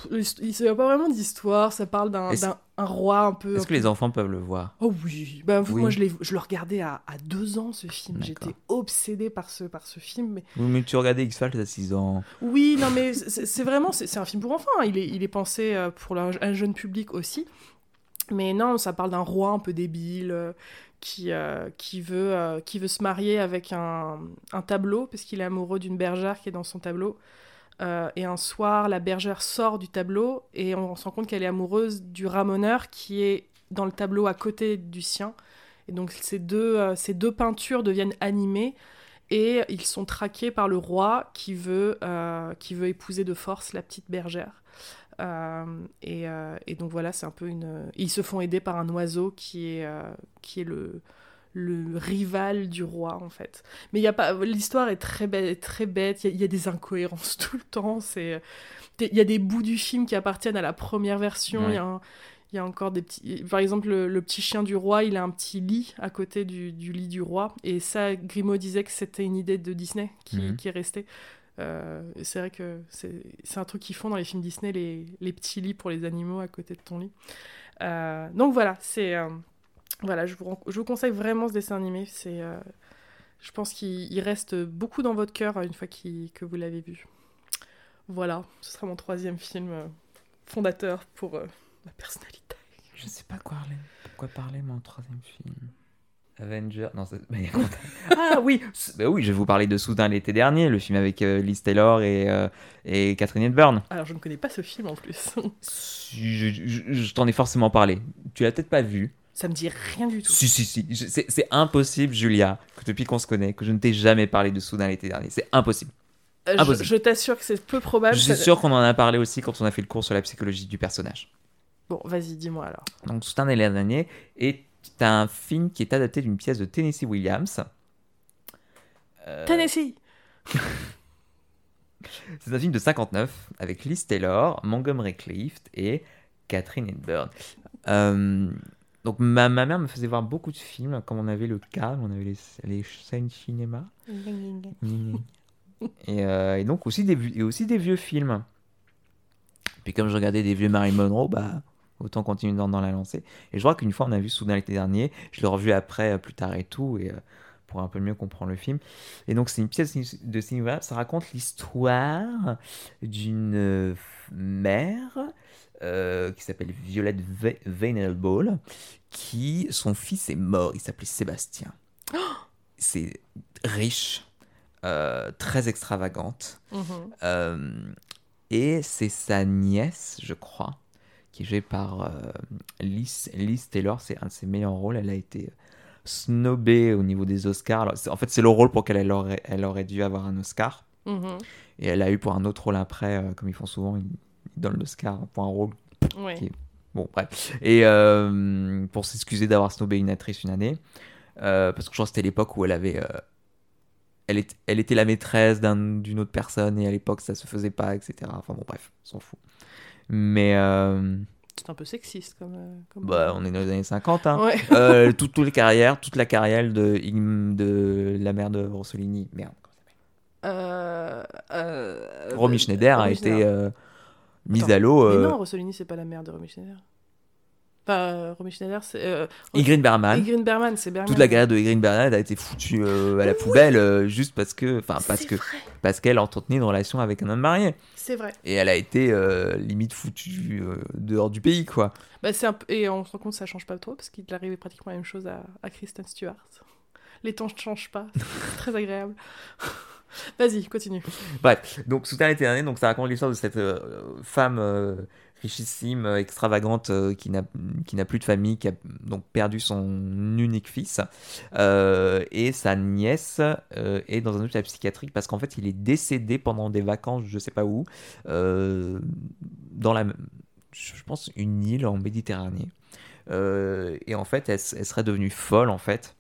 Pff, 0.10 0.36
il 0.42 0.56
n'y 0.60 0.68
a 0.68 0.76
pas 0.76 0.86
vraiment 0.86 1.10
d'histoire, 1.10 1.74
ça 1.74 1.86
parle 1.86 2.12
d'un 2.12 2.32
un 2.78 2.86
roi 2.86 3.20
un 3.20 3.34
peu. 3.34 3.58
Est-ce 3.58 3.68
que 3.68 3.74
les 3.74 3.86
enfants 3.86 4.10
peuvent 4.10 4.32
le 4.32 4.40
voir? 4.40 4.76
Oh 4.80 4.92
oui, 5.06 5.44
bah, 5.46 5.62
Oui. 5.70 5.82
moi 5.82 5.90
je, 5.92 6.00
le 6.00 6.40
regardais 6.40 6.82
à, 6.82 7.02
à 7.06 7.18
deux 7.24 7.60
ans 7.60 7.74
ce 7.74 7.86
film, 7.88 8.18
j'étais 8.22 8.56
obsédée 8.70 9.30
par 9.30 9.50
ce, 9.50 9.66
par 9.66 9.86
ce 9.86 10.00
film. 10.00 10.32
Mais... 10.34 10.44
Oui, 10.58 10.68
mais 10.68 10.84
tu 10.84 10.96
regardais 10.96 11.24
X-Files 11.26 11.60
à 11.60 11.66
6 11.66 11.94
ans. 11.94 12.24
Oui, 12.42 12.78
non 12.80 12.90
mais 12.90 13.14
c'est 13.14 13.64
vraiment, 13.64 13.92
c'est 13.92 14.18
un 14.18 14.26
film 14.26 14.42
pour 14.42 14.52
enfants, 14.54 14.70
hein. 14.80 14.86
il, 14.86 14.98
est, 14.98 15.08
il 15.08 15.22
est 15.22 15.28
pensé 15.28 15.76
euh, 15.76 15.92
pour 15.92 16.18
un 16.18 16.54
jeune 16.54 16.74
public 16.74 17.14
aussi. 17.14 17.46
Mais 18.32 18.54
non, 18.54 18.78
ça 18.78 18.94
parle 18.94 19.12
d'un 19.12 19.20
roi 19.20 19.50
un 19.50 19.60
peu 19.60 19.74
débile 19.74 20.32
euh, 20.32 20.54
qui, 21.00 21.32
euh, 21.32 21.70
qui, 21.78 22.02
veut, 22.02 22.34
euh, 22.34 22.60
qui 22.62 22.80
veut 22.80 22.88
se 22.88 23.04
marier 23.04 23.40
avec 23.40 23.74
un, 23.74 24.20
un 24.54 24.62
tableau, 24.62 25.08
parce 25.08 25.24
qu'il 25.24 25.42
est 25.42 25.46
amoureux 25.46 25.80
d'une 25.80 25.98
bergère 25.98 26.40
qui 26.40 26.50
est 26.50 26.54
dans 26.54 26.64
son 26.64 26.80
tableau. 26.80 27.18
Euh, 27.82 28.10
et 28.16 28.26
un 28.26 28.38
soir, 28.38 28.90
la 28.90 29.00
bergère 29.00 29.42
sort 29.42 29.80
du 29.80 29.88
tableau 29.88 30.44
et 30.54 30.76
on 30.76 30.96
se 30.96 31.06
rend 31.06 31.12
compte 31.12 31.28
qu'elle 31.28 31.44
est 31.44 31.48
amoureuse 31.48 32.04
du 32.04 32.28
ramoneur 32.28 32.90
qui 32.90 33.24
est 33.24 33.50
dans 33.72 33.86
le 33.86 33.92
tableau 33.92 34.28
à 34.28 34.34
côté 34.34 34.78
du 34.78 35.02
sien. 35.02 35.34
Et 35.88 35.92
donc 35.92 36.12
ces 36.12 36.38
deux, 36.38 36.78
euh, 36.78 36.96
ces 36.96 37.14
deux 37.14 37.32
peintures 37.32 37.82
deviennent 37.84 38.14
animées 38.20 38.76
et 39.32 39.64
ils 39.70 39.86
sont 39.86 40.06
traqués 40.06 40.52
par 40.52 40.68
le 40.68 40.78
roi 40.78 41.32
qui 41.34 41.54
veut, 41.54 41.98
euh, 42.04 42.54
qui 42.56 42.76
veut 42.76 42.88
épouser 42.88 43.24
de 43.24 43.34
force 43.34 43.74
la 43.74 43.82
petite 43.82 44.06
bergère. 44.10 44.62
Et, 46.02 46.24
et, 46.66 46.76
donc 46.76 46.90
voilà, 46.90 47.12
c'est 47.12 47.28
un 47.28 47.32
peu 47.32 47.48
une. 47.48 47.92
Ils 47.96 48.10
se 48.10 48.24
font 48.24 48.42
aider 48.42 48.60
par 48.60 48.78
un 48.78 48.90
oiseau 48.90 49.30
qui 49.30 49.68
est, 49.68 49.88
qui 50.42 50.62
est 50.62 50.64
le, 50.64 51.04
le 51.54 51.98
rival 51.98 52.70
du 52.70 52.84
roi 52.84 53.22
en 53.22 53.30
fait. 53.30 53.64
Mais 53.92 54.00
il 54.00 54.04
y 54.04 54.08
a 54.08 54.14
pas, 54.14 54.34
l'histoire 54.34 54.90
est 54.90 54.98
très 54.98 55.28
bête, 55.28 55.60
très 55.60 55.86
bête. 55.86 56.24
Il 56.24 56.36
y, 56.36 56.40
y, 56.40 56.44
a 56.44 56.48
des 56.48 56.68
incohérences 56.68 57.38
tout 57.38 57.58
le 57.58 57.64
temps. 57.64 58.00
C'est, 58.00 58.42
il 59.00 59.16
y 59.16 59.22
a 59.22 59.26
des 59.26 59.40
bouts 59.40 59.64
du 59.64 59.78
film 59.78 60.06
qui 60.06 60.16
appartiennent 60.16 60.58
à 60.58 60.62
la 60.62 60.74
première 60.74 61.18
version. 61.18 61.62
Il 61.64 61.68
ouais. 61.68 61.74
y 61.76 61.78
a 61.78 61.84
un, 61.84 62.02
il 62.52 62.58
y 62.58 62.60
a 62.60 62.66
encore 62.66 62.92
des 62.92 63.02
petits. 63.02 63.44
Par 63.50 63.60
exemple, 63.60 63.88
le, 63.88 64.08
le, 64.08 64.22
petit 64.22 64.42
chien 64.42 64.64
du 64.64 64.76
roi, 64.76 65.04
il 65.04 65.16
a 65.16 65.24
un 65.24 65.30
petit 65.30 65.62
lit 65.62 65.94
à 65.98 66.10
côté 66.10 66.44
du, 66.44 66.74
du 66.74 66.92
lit 66.92 67.08
du 67.08 67.22
roi. 67.22 67.56
Et 67.64 67.80
ça, 67.80 68.16
Grimaud 68.16 68.58
disait 68.58 68.84
que 68.84 68.92
c'était 68.92 69.24
une 69.24 69.38
idée 69.38 69.58
de 69.58 69.74
Disney 69.74 70.12
qui, 70.26 70.38
mmh. 70.38 70.56
qui 70.58 70.68
est 70.68 70.72
restée. 70.72 71.06
Euh, 71.60 72.02
c'est 72.24 72.40
vrai 72.40 72.50
que 72.50 72.82
c'est 72.90 73.58
un 73.58 73.66
truc 73.66 73.82
qu'ils 73.82 73.96
font 73.96 74.10
dans 74.10 74.16
les 74.16 74.24
films 74.24 74.42
Disney, 74.42 74.72
les, 74.72 75.06
les, 75.20 75.34
petits 75.34 75.62
lits 75.62 75.74
pour 75.74 75.90
les 75.90 76.06
animaux 76.06 76.40
à 76.40 76.48
côté 76.48 76.76
de 76.76 76.80
ton 76.82 77.00
lit. 77.00 77.12
Euh, 77.82 78.30
donc 78.34 78.54
voilà, 78.54 78.78
c'est. 78.82 79.16
Euh, 79.16 79.30
voilà, 80.02 80.26
je 80.26 80.36
vous, 80.36 80.58
je 80.68 80.80
vous 80.80 80.86
conseille 80.86 81.12
vraiment 81.12 81.48
ce 81.48 81.54
dessin 81.54 81.76
animé. 81.76 82.06
C'est. 82.06 82.42
Euh, 82.42 82.60
je 83.40 83.52
pense 83.52 83.74
qu'il 83.74 84.20
reste 84.20 84.56
beaucoup 84.56 85.02
dans 85.02 85.16
votre 85.16 85.34
cœur 85.34 85.60
une 85.62 85.74
fois 85.74 85.88
qu 85.88 86.30
que 86.34 86.46
vous 86.46 86.56
l'avez 86.56 86.82
vu. 86.82 87.06
Voilà, 88.08 88.44
ce 88.62 88.72
sera 88.72 88.86
mon 88.88 88.96
troisième 88.96 89.38
film 89.38 89.72
euh, 89.72 89.88
fondateur 90.46 91.06
pour 91.16 91.34
ma 91.86 91.92
personnalité. 91.98 92.56
Je 92.96 93.08
sais 93.08 93.24
pas 93.24 93.38
quoi 93.38 93.58
parler. 93.58 93.76
Pourquoi 94.04 94.28
parler, 94.28 94.62
mon 94.62 94.80
troisième 94.80 95.20
film 95.24 95.56
Avenger. 96.42 96.88
Non, 96.96 97.06
ah 98.18 98.40
oui 98.42 98.62
bah 98.98 99.08
Oui, 99.10 99.22
je 99.22 99.28
vais 99.32 99.38
vous 99.38 99.46
parler 99.46 99.68
de 99.68 99.78
Soudain 99.78 100.08
l'été 100.08 100.34
dernier, 100.34 100.70
le 100.70 100.80
film 100.80 100.98
avec 100.98 101.22
euh, 101.22 101.40
Liz 101.40 101.62
Taylor 101.62 102.02
et, 102.02 102.30
euh, 102.30 102.48
et 102.84 103.16
Catherine 103.16 103.44
Hepburn. 103.44 103.84
Alors, 103.90 104.06
je 104.06 104.14
ne 104.14 104.20
connais 104.20 104.38
pas 104.38 104.50
ce 104.50 104.62
film 104.62 104.88
en 104.88 104.96
plus. 104.96 105.36
je, 106.12 106.50
je, 106.50 106.94
je 106.94 107.14
t'en 107.14 107.28
ai 107.28 107.32
forcément 107.32 107.70
parlé. 107.70 108.00
Tu 108.34 108.44
l'as 108.44 108.52
peut-être 108.52 108.70
pas 108.70 108.82
vu. 108.82 109.14
Ça 109.34 109.48
me 109.48 109.54
dit 109.54 109.70
rien 109.70 110.08
du 110.08 110.22
tout. 110.22 110.32
Si, 110.32 110.48
si, 110.48 110.66
si. 110.66 110.86
C'est 111.08 111.48
impossible, 111.52 112.14
Julia, 112.14 112.60
que 112.76 112.84
depuis 112.86 113.06
qu'on 113.06 113.20
se 113.20 113.28
connaît, 113.28 113.54
que 113.54 113.64
je 113.66 113.72
ne 113.72 113.78
t'ai 113.78 113.94
jamais 113.94 114.28
parlé 114.28 114.52
de 114.52 114.60
Soudain 114.60 114.88
l'été 114.88 115.08
dernier. 115.08 115.30
C'est 115.30 115.48
impossible. 115.52 115.92
Euh, 116.50 116.56
impossible. 116.58 116.86
Je, 116.86 116.96
je 116.96 116.96
t'assure 116.98 117.38
que 117.38 117.44
c'est 117.44 117.64
peu 117.66 117.80
probable. 117.80 118.16
Je 118.16 118.22
suis 118.22 118.34
ça... 118.34 118.44
sûr 118.44 118.60
qu'on 118.60 118.72
en 118.72 118.82
a 118.82 118.94
parlé 118.94 119.18
aussi 119.18 119.42
quand 119.42 119.62
on 119.62 119.66
a 119.66 119.72
fait 119.72 119.82
le 119.82 119.88
cours 119.88 120.04
sur 120.04 120.14
la 120.14 120.22
psychologie 120.22 120.66
du 120.66 120.78
personnage. 120.78 121.32
Bon, 121.90 122.02
vas-y, 122.04 122.36
dis-moi 122.36 122.66
alors. 122.66 122.86
Donc, 123.06 123.24
Soudain 123.24 123.46
l'été 123.46 123.70
dernier 123.70 124.08
est 124.38 124.66
un 125.00 125.28
film 125.28 125.72
qui 125.72 125.84
est 125.84 125.94
adapté 125.94 126.22
d'une 126.22 126.38
pièce 126.38 126.58
de 126.58 126.66
Tennessee 126.66 127.04
Williams. 127.04 127.64
Euh... 129.28 129.46
Tennessee 129.46 129.96
C'est 132.40 132.54
un 132.54 132.60
film 132.60 132.72
de 132.72 132.80
59 132.80 133.50
avec 133.60 133.86
Liz 133.86 134.08
Taylor, 134.08 134.60
Montgomery 134.64 135.16
Clift 135.16 135.70
et 135.74 136.04
Catherine 136.48 136.90
Hepburn. 136.90 137.30
Euh, 137.88 138.50
donc 139.04 139.18
ma, 139.20 139.50
ma, 139.50 139.66
mère 139.66 139.80
me 139.80 139.88
faisait 139.88 140.08
voir 140.08 140.22
beaucoup 140.22 140.52
de 140.52 140.58
films, 140.58 141.02
comme 141.06 141.18
on 141.18 141.28
avait 141.28 141.48
le 141.48 141.60
cas, 141.60 141.98
on 142.02 142.12
avait 142.12 142.24
les, 142.24 142.38
les 142.64 142.84
scènes 142.84 143.30
cinéma. 143.30 143.86
et, 146.08 146.26
euh, 146.26 146.60
et, 146.60 146.64
donc 146.64 146.86
aussi 146.86 147.04
des, 147.04 147.18
et 147.38 147.44
aussi 147.44 147.66
des 147.66 147.78
vieux 147.78 147.96
films. 147.96 148.44
Puis 149.84 149.94
comme 149.94 150.08
je 150.08 150.16
regardais 150.16 150.44
des 150.44 150.54
vieux 150.54 150.70
Marilyn 150.70 150.96
Monroe, 150.96 151.28
bah 151.28 151.64
autant 152.00 152.24
continuer 152.24 152.54
dans, 152.54 152.70
dans 152.70 152.82
la 152.82 152.92
lancée. 152.92 153.24
Et 153.54 153.58
je 153.58 153.64
crois 153.64 153.76
qu'une 153.76 153.92
fois 153.92 154.06
on 154.08 154.12
a 154.12 154.20
vu 154.20 154.30
Soudain 154.30 154.56
l'été 154.56 154.74
dernier, 154.74 155.12
je 155.32 155.42
l'ai 155.42 155.48
revu 155.48 155.72
après, 155.72 156.20
plus 156.20 156.34
tard 156.34 156.54
et 156.54 156.64
tout, 156.64 157.00
et 157.00 157.10
euh, 157.10 157.16
pour 157.66 157.82
un 157.82 157.88
peu 157.88 158.00
mieux 158.00 158.14
comprendre 158.14 158.52
le 158.52 158.58
film. 158.58 158.78
Et 159.28 159.34
donc 159.34 159.50
c'est 159.50 159.62
une 159.64 159.70
pièce 159.70 159.96
de 160.24 160.42
cinéma, 160.42 160.82
ça 160.82 160.94
raconte 160.94 161.32
l'histoire 161.32 162.58
d'une 163.02 163.96
mère 164.32 165.18
euh, 165.84 166.32
qui 166.32 166.44
s'appelle 166.44 166.72
Violette 166.72 167.22
Venerable, 167.66 168.60
qui 169.10 169.68
son 169.72 169.96
fils 169.96 170.30
est 170.30 170.36
mort, 170.36 170.74
il 170.76 170.80
s'appelait 170.80 171.08
Sébastien. 171.08 171.74
Oh 172.14 172.18
c'est 172.78 173.20
riche, 173.64 174.28
euh, 174.86 175.32
très 175.38 175.70
extravagante, 175.70 176.62
mm 176.72 176.82
-hmm. 176.82 177.10
euh, 177.24 177.94
et 178.50 178.82
c'est 178.84 179.10
sa 179.10 179.44
nièce, 179.44 180.18
je 180.22 180.36
crois, 180.36 180.78
qui 181.32 181.44
est 181.44 181.46
jouée 181.46 181.62
par 181.62 182.12
Liz, 182.80 183.30
Liz 183.34 183.70
Taylor, 183.70 184.02
c'est 184.02 184.18
un 184.24 184.28
de 184.28 184.32
ses 184.32 184.46
meilleurs 184.48 184.74
rôles, 184.84 184.98
elle 184.98 185.10
a 185.10 185.16
été 185.16 185.52
snobée 186.06 186.94
au 186.94 187.04
niveau 187.04 187.26
des 187.26 187.48
Oscars. 187.48 187.82
Alors, 187.84 187.96
en 188.08 188.18
fait, 188.18 188.30
c'est 188.30 188.42
le 188.42 188.50
rôle 188.50 188.70
pour 188.72 188.82
lequel 188.82 188.98
elle 188.98 189.12
aurait, 189.12 189.42
elle 189.46 189.66
aurait 189.66 189.86
dû 189.86 190.04
avoir 190.04 190.26
un 190.26 190.38
Oscar. 190.38 190.86
Mm 191.06 191.20
-hmm. 191.20 191.38
Et 191.80 191.88
elle 191.88 192.02
a 192.02 192.10
eu 192.12 192.18
pour 192.18 192.34
un 192.40 192.44
autre 192.46 192.64
rôle 192.66 192.80
après, 192.88 193.14
comme 193.36 193.50
ils 193.50 193.56
font 193.62 193.70
souvent, 193.76 193.96
ils, 193.98 194.10
ils 194.56 194.62
donnent 194.62 194.78
l'Oscar 194.78 195.20
pour 195.34 195.44
un 195.44 195.48
rôle 195.48 195.72
ouais. 196.18 196.36
qui 196.36 196.46
est... 196.46 196.52
Bon, 196.94 197.08
bref. 197.14 197.58
Et 197.62 197.86
euh, 197.86 198.86
pour 198.92 199.06
s'excuser 199.06 199.48
d'avoir 199.48 199.72
snobé 199.72 199.98
une 199.98 200.10
actrice 200.10 200.44
une 200.44 200.50
année, 200.50 200.78
euh, 201.42 201.72
parce 201.72 201.88
que 201.88 201.94
je 201.94 201.96
crois 201.96 202.06
que 202.06 202.10
c'était 202.10 202.22
l'époque 202.22 202.58
où 202.58 202.66
elle 202.66 202.74
avait. 202.74 202.98
Euh, 202.98 203.20
elle, 204.28 204.38
est, 204.38 204.58
elle 204.68 204.80
était 204.80 204.96
la 204.96 205.06
maîtresse 205.06 205.62
d'une 205.62 206.04
un, 206.06 206.18
autre 206.18 206.32
personne 206.32 206.78
et 206.80 206.88
à 206.88 206.92
l'époque 206.92 207.22
ça 207.22 207.34
se 207.34 207.48
faisait 207.48 207.72
pas, 207.72 207.96
etc. 207.96 208.30
Enfin 208.34 208.54
bon, 208.54 208.66
bref, 208.68 208.92
on 209.06 209.10
s'en 209.10 209.20
fout. 209.20 209.40
Mais. 210.10 210.52
C'est 211.58 211.70
un 211.70 211.76
peu 211.76 211.86
sexiste 211.86 212.36
comme. 212.40 212.84
comme... 212.90 213.06
Bah, 213.06 213.34
on 213.36 213.46
est 213.46 213.52
dans 213.52 213.60
les 213.60 213.70
années 213.70 213.84
50. 213.84 214.28
Hein. 214.28 214.40
Ouais. 214.44 215.14
toute, 215.14 215.32
toute, 215.32 215.46
les 215.46 215.52
carrières, 215.52 216.00
toute 216.00 216.18
la 216.18 216.26
carrière 216.26 216.64
de, 216.64 217.00
de 217.54 218.18
la 218.20 218.34
mère 218.34 218.50
de 218.50 218.66
Rossellini. 218.66 219.30
Merde. 219.32 219.54
Euh, 220.44 221.24
euh, 221.52 222.30
Romy 222.36 222.58
Schneider 222.58 222.98
Romy 222.98 223.12
a 223.12 223.16
Schneider. 223.16 223.68
été 223.68 223.72
mise 224.48 224.64
Attends, 224.64 224.74
à 224.74 224.80
l'eau. 224.80 225.10
Mais 225.10 225.28
non, 225.28 225.38
Rossellini, 225.38 225.74
c'est 225.74 225.86
pas 225.86 225.96
la 225.96 226.06
mère 226.06 226.24
de 226.24 226.32
Romy 226.32 226.48
Schneider. 226.48 226.78
Enfin, 227.88 228.36
Romy 228.38 228.52
Schneider, 228.52 228.84
c'est. 228.84 229.04
Euh, 229.04 229.26
Ingrid. 229.56 229.86
Ingrid 229.86 230.44
Bergman, 230.44 230.78
c'est 230.78 230.92
Bergman. 230.92 231.08
Toute 231.08 231.18
la 231.18 231.28
carrière 231.28 231.48
de 231.48 231.56
Ingrid 231.56 231.80
Bergman 231.80 232.14
a 232.14 232.20
été 232.20 232.36
foutue 232.36 232.84
euh, 232.84 233.18
à 233.20 233.26
la 233.26 233.34
poubelle 233.34 233.76
euh, 233.76 234.08
juste 234.08 234.36
parce 234.36 234.54
que. 234.54 234.80
Enfin, 234.80 235.00
parce 235.08 235.26
que. 235.26 235.36
Vrai. 235.36 235.58
Parce 235.82 236.00
qu'elle 236.00 236.20
entretenait 236.20 236.58
une 236.58 236.64
relation 236.64 237.00
avec 237.00 237.24
un 237.24 237.30
homme 237.30 237.40
marié. 237.40 237.74
C'est 237.96 238.16
vrai. 238.16 238.34
Et 238.44 238.54
elle 238.54 238.70
a 238.70 238.76
été 238.76 239.12
limite 239.58 239.94
foutue 239.94 240.62
dehors 240.94 241.32
du 241.32 241.42
pays, 241.42 241.66
quoi. 241.66 241.92
Bah, 242.22 242.30
un 242.44 242.54
peu... 242.54 242.66
Et 242.72 242.88
on 242.88 243.04
se 243.04 243.12
rend 243.14 243.18
compte 243.18 243.32
que 243.32 243.38
ça 243.38 243.48
change 243.48 243.66
pas 243.66 243.80
trop 243.80 243.96
parce 243.96 244.10
qu'il 244.10 244.32
arrivait 244.32 244.58
pratiquement 244.58 244.92
la 244.92 244.98
même 244.98 245.06
chose 245.06 245.26
à, 245.26 245.44
à 245.64 245.70
Kristen 245.72 246.06
Stewart. 246.06 246.36
Les 247.24 247.34
temps 247.34 247.48
ne 247.48 247.58
changent 247.58 247.90
pas. 247.92 248.06
C'est 248.16 248.58
très 248.58 248.76
agréable. 248.76 249.16
Vas-y, 250.40 250.66
continue. 250.66 251.02
Bref, 251.42 251.80
donc 251.88 252.08
Soudain 252.08 252.28
l'été 252.28 252.44
dernier, 252.44 252.64
donc 252.64 252.80
ça 252.80 252.88
raconte 252.88 253.10
l'histoire 253.10 253.32
de 253.32 253.36
cette 253.36 253.58
euh, 253.58 253.80
femme 254.24 254.58
euh, 254.60 254.96
richissime, 255.42 256.06
extravagante, 256.06 256.90
euh, 256.90 257.14
qui 257.14 257.30
n'a 257.30 257.44
qui 257.86 257.96
n'a 257.96 258.06
plus 258.06 258.20
de 258.20 258.24
famille, 258.24 258.58
qui 258.58 258.68
a 258.68 258.74
donc 258.84 259.24
perdu 259.34 259.60
son 259.60 259.84
unique 260.38 260.70
fils, 260.70 261.02
et 261.54 262.52
sa 262.52 262.76
nièce 262.76 263.42
est 263.72 264.22
dans 264.22 264.38
un 264.38 264.42
hôpital 264.42 264.64
psychiatrique 264.64 265.14
parce 265.14 265.28
qu'en 265.28 265.40
fait 265.40 265.58
il 265.58 265.68
est 265.68 265.74
décédé 265.74 266.38
pendant 266.38 266.70
des 266.70 266.82
vacances, 266.82 267.24
je 267.26 267.40
sais 267.40 267.52
pas 267.52 267.66
où, 267.66 267.86
dans 268.26 269.94
la, 269.94 270.06
je 270.74 271.04
pense 271.06 271.32
une 271.36 271.64
île 271.64 271.88
en 271.88 271.98
Méditerranée, 271.98 272.68
et 273.30 274.16
en 274.16 274.26
fait 274.26 274.50
elle 274.50 274.60
serait 274.60 275.04
devenue 275.04 275.30
folle 275.30 275.70
en 275.70 275.78
fait 275.80 276.16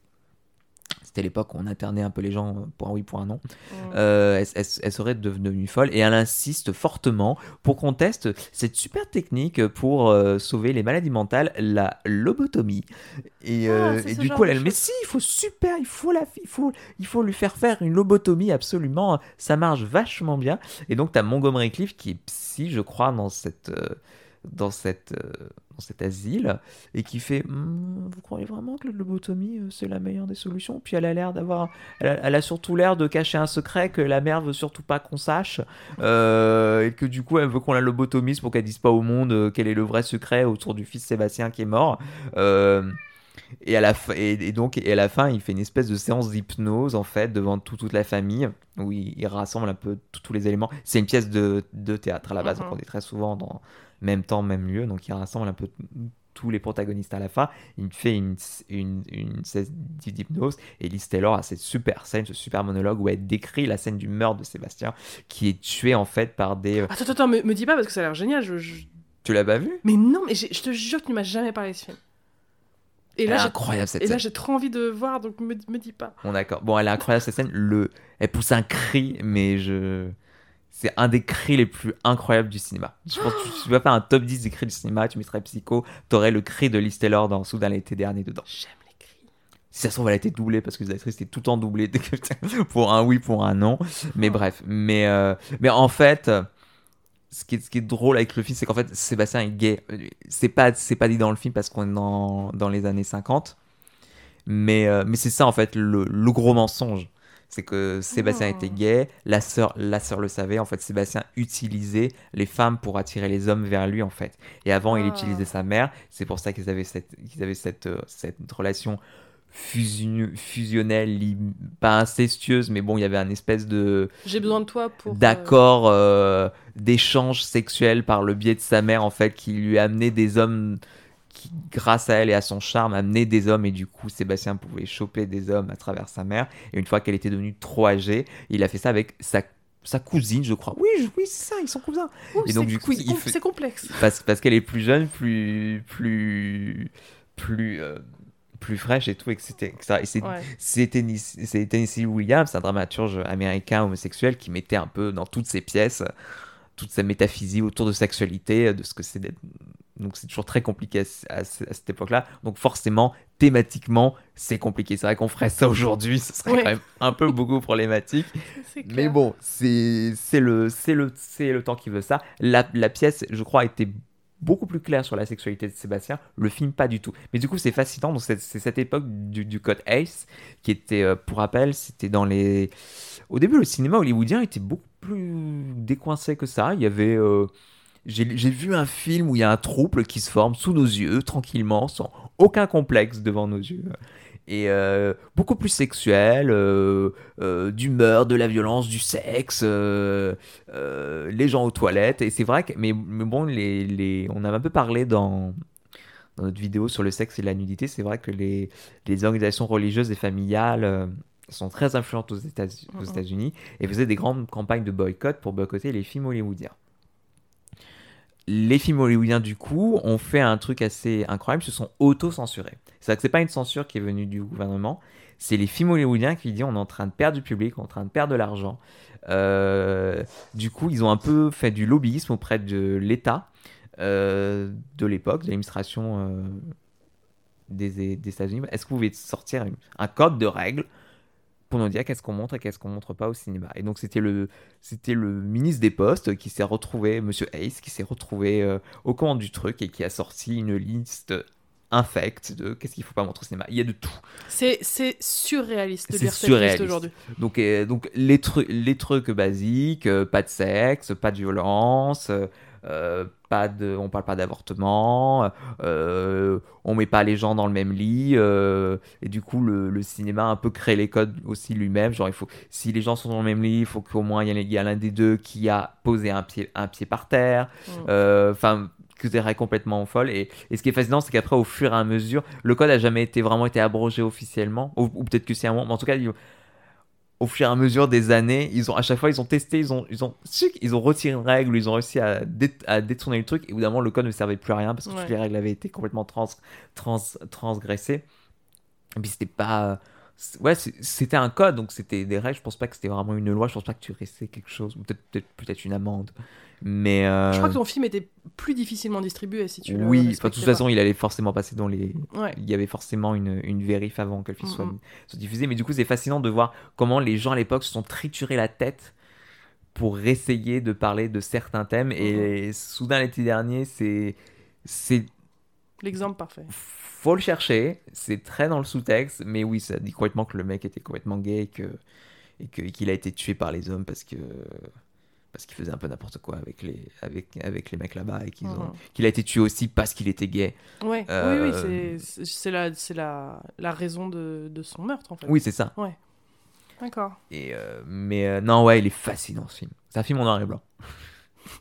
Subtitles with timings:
[1.04, 3.36] c'était l'époque où on internait un peu les gens pour un oui, pour un non.
[3.36, 3.76] Mmh.
[3.96, 8.76] Euh, elle, elle, elle, serait devenue folle et elle insiste fortement pour qu'on teste cette
[8.76, 12.86] super technique pour euh, sauver les maladies mentales, la lobotomie.
[13.44, 16.22] Et, ah, euh, et du coup, elle, mais si, il faut super, il faut, la,
[16.42, 19.20] il, faut, il faut lui faire faire une lobotomie absolument.
[19.38, 20.60] Ça marche vachement bien.
[20.88, 23.70] Et donc, tu as Montgomery Clift qui est psy, je crois, dans cette.
[23.70, 23.96] Euh,
[24.52, 25.14] dans cette
[25.82, 26.60] dans cet asile
[26.94, 30.36] et qui fait mmm, vous croyez vraiment que la lobotomie euh, c'est la meilleure des
[30.36, 30.80] solutions?
[30.84, 31.70] Puis elle a l'air d'avoir
[32.00, 34.84] elle, a, elle a surtout l'air de cacher un secret que la mère veut surtout
[34.84, 35.62] pas qu'on sache
[36.00, 39.02] euh, et que du coup elle veut qu'on la lobotomise pour qu'elle dise pas au
[39.02, 41.98] monde euh, quel est le vrai secret autour du fils Sébastien qui est mort.
[42.38, 42.84] Euh,
[43.66, 45.96] et, à la et, et, donc et à la fin il fait une espèce de
[45.96, 49.98] séance d'hypnose en fait devant tout, toute la famille où il, il rassemble un peu
[50.24, 50.70] tous les éléments.
[50.84, 52.74] C'est une pièce de, de théâtre à la base mm -hmm.
[52.74, 53.62] on est très souvent dans
[54.02, 54.86] même temps, même lieu.
[54.86, 55.68] Donc il rassemble un peu
[56.34, 57.50] tous les protagonistes à la fin.
[57.78, 58.36] Il fait une,
[58.70, 63.10] une, une scène d'hypnose et Liz Taylor a cette super scène, ce super monologue où
[63.10, 64.94] elle décrit la scène du meurtre de Sébastien
[65.28, 66.80] qui est tué en fait par des.
[66.82, 68.42] euh, Attends, attends, me, me dis pas parce que ça a l'air génial.
[68.44, 68.86] Je, je-
[69.24, 69.72] Tu l'as pas vu?
[69.84, 71.98] Mais non, mais je te jure que tu m'as jamais parlé de ce film.
[73.18, 75.78] Et là, Elle incroyable cette et là, j'ai trop envie de voir, donc me, me
[75.78, 76.16] dis pas.
[76.24, 76.62] Bon d'accord.
[76.62, 77.50] Bon, elle est incroyable cette scène.
[77.52, 77.92] Le...
[78.20, 80.10] Elle pousse un cri, mais je.
[80.82, 82.96] C'est un des cris les plus incroyables du cinéma.
[83.06, 85.40] Je pense que tu, vas faire un top 10 des cris du cinéma, tu mettrais
[85.40, 88.42] Psycho, t'aurais le cri de Liz Taylor dans Soudain l'été dernier dedans.
[88.48, 89.16] J'aime les cris.
[89.70, 91.44] Si ça se trouve, elle a été doublée parce que les actrices étaient tout le
[91.44, 91.88] temps doublées
[92.70, 93.78] pour un oui, pour un non.
[94.16, 94.34] Mais Oh.
[94.34, 94.64] bref.
[94.66, 96.32] Mais, euh, mais en fait,
[97.30, 99.52] ce qui, est, ce qui est drôle avec le film, c'est qu'en fait, Sébastien est
[99.52, 99.86] gay.
[100.30, 103.04] C'est pas, c'est pas dit dans le film parce qu'on est dans, dans les années
[103.04, 103.56] 50.
[104.48, 107.08] Mais, euh, mais c'est ça, en fait, le, le gros mensonge.
[107.54, 108.56] C'est que Sébastien Oh.
[108.56, 110.58] était gay, la sœur, la sœur le savait.
[110.58, 114.38] En fait, Sébastien utilisait les femmes pour attirer les hommes vers lui, en fait.
[114.66, 115.10] Et avant, il Ah.
[115.10, 115.92] utilisait sa mère.
[116.10, 118.98] C'est pour ça qu'ils avaient cette, qu'ils avaient cette, euh, cette relation
[119.54, 121.20] fusion- fusionnelle,
[121.82, 125.12] pas incestueuse, mais bon, il y avait un espèce de J'ai besoin de toi pour.
[125.12, 126.48] euh, d'accord euh,
[126.78, 130.78] d'échange sexuel par le biais de sa mère, en fait, qui lui amenait des hommes
[131.42, 134.56] qui, grâce à elle et à son charme, amenait des hommes et du coup Sébastien
[134.56, 136.48] pouvait choper des hommes à travers sa mère.
[136.74, 139.42] Et une fois qu'elle était devenue trop âgée, il a fait ça avec sa,
[139.84, 140.76] sa cousine, je crois.
[140.78, 142.10] Oui, je- oui, c'est ça, ils sont cousins.
[142.36, 143.88] ouh, et donc, du coup, c'est com- fait- complexe.
[144.00, 146.92] Parce, parce qu'elle est plus jeune, plus plus
[147.36, 147.98] plus euh,
[148.60, 149.74] plus fraîche et tout, etc.
[150.02, 151.66] Et c'est Ouais.
[151.68, 156.04] Tennessee, Williams, un dramaturge américain homosexuel qui mettait un peu dans toutes ses pièces
[156.78, 159.38] toute sa métaphysique autour de sexualité, de ce que c'est d'être.
[160.02, 162.26] Donc c'est toujours très compliqué à, ce- à ce- à cette époque-là.
[162.44, 164.98] Donc forcément, thématiquement, c'est compliqué.
[164.98, 166.64] C'est vrai qu'on ferait ça aujourd'hui, ce serait Ouais.
[166.64, 168.26] quand même un peu beaucoup problématique.
[168.94, 172.22] Mais bon, c'est le, temps qui veut ça.
[172.40, 173.88] La, la pièce, je crois, était
[174.42, 176.18] beaucoup plus claire sur la sexualité de Sébastien.
[176.36, 177.14] Le film, pas du tout.
[177.32, 178.12] Mais du coup, c'est fascinant.
[178.12, 180.26] Donc, c'est cette époque du, du code Ace
[180.64, 182.72] qui était, euh, pour rappel, c'était dans les.
[183.30, 186.74] Au début, le cinéma hollywoodien était beaucoup plus décoincé que ça.
[186.74, 187.16] Il y avait.
[187.16, 187.46] euh,
[188.06, 190.86] J'ai vu un film où il y a un trouble qui se forme sous nos
[190.86, 193.84] yeux, tranquillement, sans aucun complexe devant nos yeux.
[194.48, 200.34] Et euh, beaucoup plus sexuel, euh, euh, d'humeur, de la violence, du sexe, euh,
[200.74, 202.24] euh, les gens aux toilettes.
[202.24, 205.54] Et c'est vrai que, mais, mais bon, les, les, on avait un peu parlé dans,
[206.38, 207.86] dans notre vidéo sur le sexe et la nudité.
[207.88, 208.70] C'est vrai que les,
[209.06, 211.10] les organisations religieuses et familiales
[211.50, 212.66] sont très influentes aux États-
[213.00, 213.04] aux.
[213.04, 216.72] États-Unis et faisaient des grandes campagnes de boycott pour boycotter les films hollywoodiens.
[218.54, 222.78] Les films hollywoodiens, du coup, ont fait un truc assez incroyable, se sont auto-censurés.
[223.00, 225.00] C'est-à-dire que c'est pas une censure qui est venue du gouvernement,
[225.38, 227.84] c'est les films hollywoodiens qui disent on est en train de perdre du public, on
[227.84, 228.78] est en train de perdre de l'argent.
[229.30, 233.48] Euh, du coup, ils ont un peu fait du lobbyisme auprès de l'État
[234.00, 236.44] euh, de l'époque, de l'administration euh,
[237.70, 238.68] des, des États-Unis.
[238.70, 239.66] Est-ce que vous pouvez sortir
[239.98, 240.84] un code de règles
[241.72, 243.98] pour nous dire qu'est-ce qu'on montre et qu'est-ce qu'on montre pas au cinéma Et donc,
[243.98, 244.48] c'était le,
[244.82, 249.16] c'était le ministre des Postes qui s'est retrouvé, Monsieur Hayes, qui s'est retrouvé euh, aux
[249.16, 251.34] commandes du truc et qui a sorti une liste
[251.94, 253.66] infecte de qu'est-ce qu'il faut pas montrer au cinéma.
[253.70, 254.10] Il y a de tout.
[254.48, 257.12] C'est c'est surréaliste de lire cette liste aujourd'hui.
[257.38, 262.32] Donc, euh, donc les, tru- les trucs basiques, euh, pas de sexe, pas de violence,
[262.86, 265.52] euh, pas de, on parle pas d'avortement,
[265.84, 269.90] euh, on met pas les gens dans le même lit, euh, et du coup le,
[269.90, 272.14] le cinéma un peu créé les codes aussi lui-même.
[272.14, 274.44] Genre il faut, si les gens sont dans le même lit, il faut qu'au moins
[274.44, 277.70] il y, a l'un des deux qui a posé un pied, un pied par terre.
[277.88, 278.12] Mm.
[278.52, 278.90] Enfin,
[279.30, 280.30] que règles complètement folles.
[280.30, 282.90] Et, et ce qui est fascinant, c'est qu'après, au fur et à mesure, le code
[282.90, 285.94] a jamais été vraiment été abrogé officiellement, ou, ou peut-être que c'est un moment, mais
[285.94, 286.32] en tout cas, il-
[287.42, 289.80] au fur et à mesure des années, ils ont à chaque fois, ils ont testé,
[289.80, 290.36] ils ont, ils ont,
[290.82, 293.66] ils ont retiré une règle, ils ont réussi à, dé- à détourner le truc.
[293.68, 295.22] Et évidemment, le code ne servait plus à rien parce que Ouais.
[295.22, 296.48] toutes les règles avaient été complètement trans,
[296.96, 297.20] trans,
[297.50, 298.24] transgressées.
[299.18, 300.00] Et puis c'était pas.
[300.60, 302.58] Ouais, c'était un code, donc c'était des règles.
[302.58, 303.68] Je pense pas que c'était vraiment une loi.
[303.68, 306.32] Je pense pas que tu restais quelque chose, peut-être peut-être une amende.
[306.84, 308.28] Mais euh, Je crois que ton film était
[308.58, 311.76] plus difficilement distribué si tu le oui, enfin, de toute façon, il allait forcément passer
[311.76, 312.16] dans les.
[312.34, 312.54] Ouais.
[312.58, 314.92] Il y avait forcément une, une vérif avant que le film soit,
[315.28, 315.68] soit diffusé.
[315.68, 318.56] Mais du coup, c'est fascinant de voir comment les gens à l'époque se sont triturés
[318.56, 319.14] la tête
[319.94, 322.12] pour essayer de parler de certains thèmes.
[322.12, 324.36] Et soudain, l'été dernier, c'est.
[326.04, 326.66] L'exemple parfait.
[326.70, 328.02] Faut le chercher.
[328.14, 329.44] C'est très dans le sous-texte.
[329.46, 331.84] Mais oui, ça dit complètement que le mec était complètement gay et que.
[332.60, 334.36] Et qu'il a été tué par les hommes parce que.
[335.52, 338.52] Parce qu'il faisait un peu n'importe quoi avec les, avec, avec les mecs là-bas et
[338.52, 338.94] qu'ils ont, Mhm.
[339.14, 340.74] qu'il a été tué aussi parce qu'il était gay.
[341.04, 341.26] Ouais.
[341.30, 345.36] Euh, Oui, oui, c'est- c'est la, c'est la, la raison de, de son meurtre en
[345.36, 345.48] fait.
[345.50, 345.94] Oui, c'est ça.
[347.02, 347.34] D'accord.
[347.50, 349.92] Et euh, mais euh, non, ouais, il est fascinant ce film.
[350.10, 350.82] C'est un film en noir et blanc.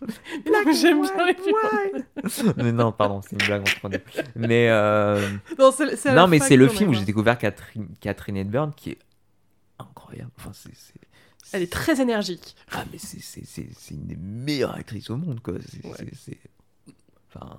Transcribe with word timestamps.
Non, 0.47 0.73
J'aime 0.73 1.03
bien 1.03 1.27
les 1.27 1.35
films. 1.35 2.55
mais 2.57 2.73
non, 2.73 2.93
pardon, 2.93 3.21
c'est 3.23 3.33
une 3.33 3.47
blague 3.47 3.63
entre 3.63 3.89
nous. 3.89 3.99
Mais 4.37 4.69
euh, 4.71 5.29
Non, 5.59 5.71
à 5.71 6.15
non, 6.15 6.27
mais 6.29 6.39
c'est 6.39 6.57
le 6.57 6.69
film 6.69 6.91
où 6.91 6.95
j'ai 6.95 7.05
découvert 7.05 7.39
Catherine, 7.39 7.89
Catherine 8.01 8.37
Hepburn 8.37 8.73
qui 8.75 8.91
est 8.91 8.99
incroyable. 9.79 10.31
Enfin, 10.39 10.51
c'est, 10.55 10.71
Elle 11.53 11.63
est 11.63 11.73
très 11.73 12.01
énergique. 12.01 12.55
Ah, 12.73 12.85
mais 12.93 12.99
c'est, 12.99 13.21
c'est, 13.21 13.45
c'est, 13.45 13.69
c'est 13.77 13.95
une 13.95 14.07
des 14.07 14.17
meilleures 14.17 14.75
actrices 14.75 15.11
au 15.11 15.17
monde, 15.17 15.41
quoi. 15.41 15.55
C'est, 15.69 15.85
Ouais. 15.87 15.93
c'est, 15.99 16.15
c'est- 16.15 16.39
Enfin, 17.35 17.57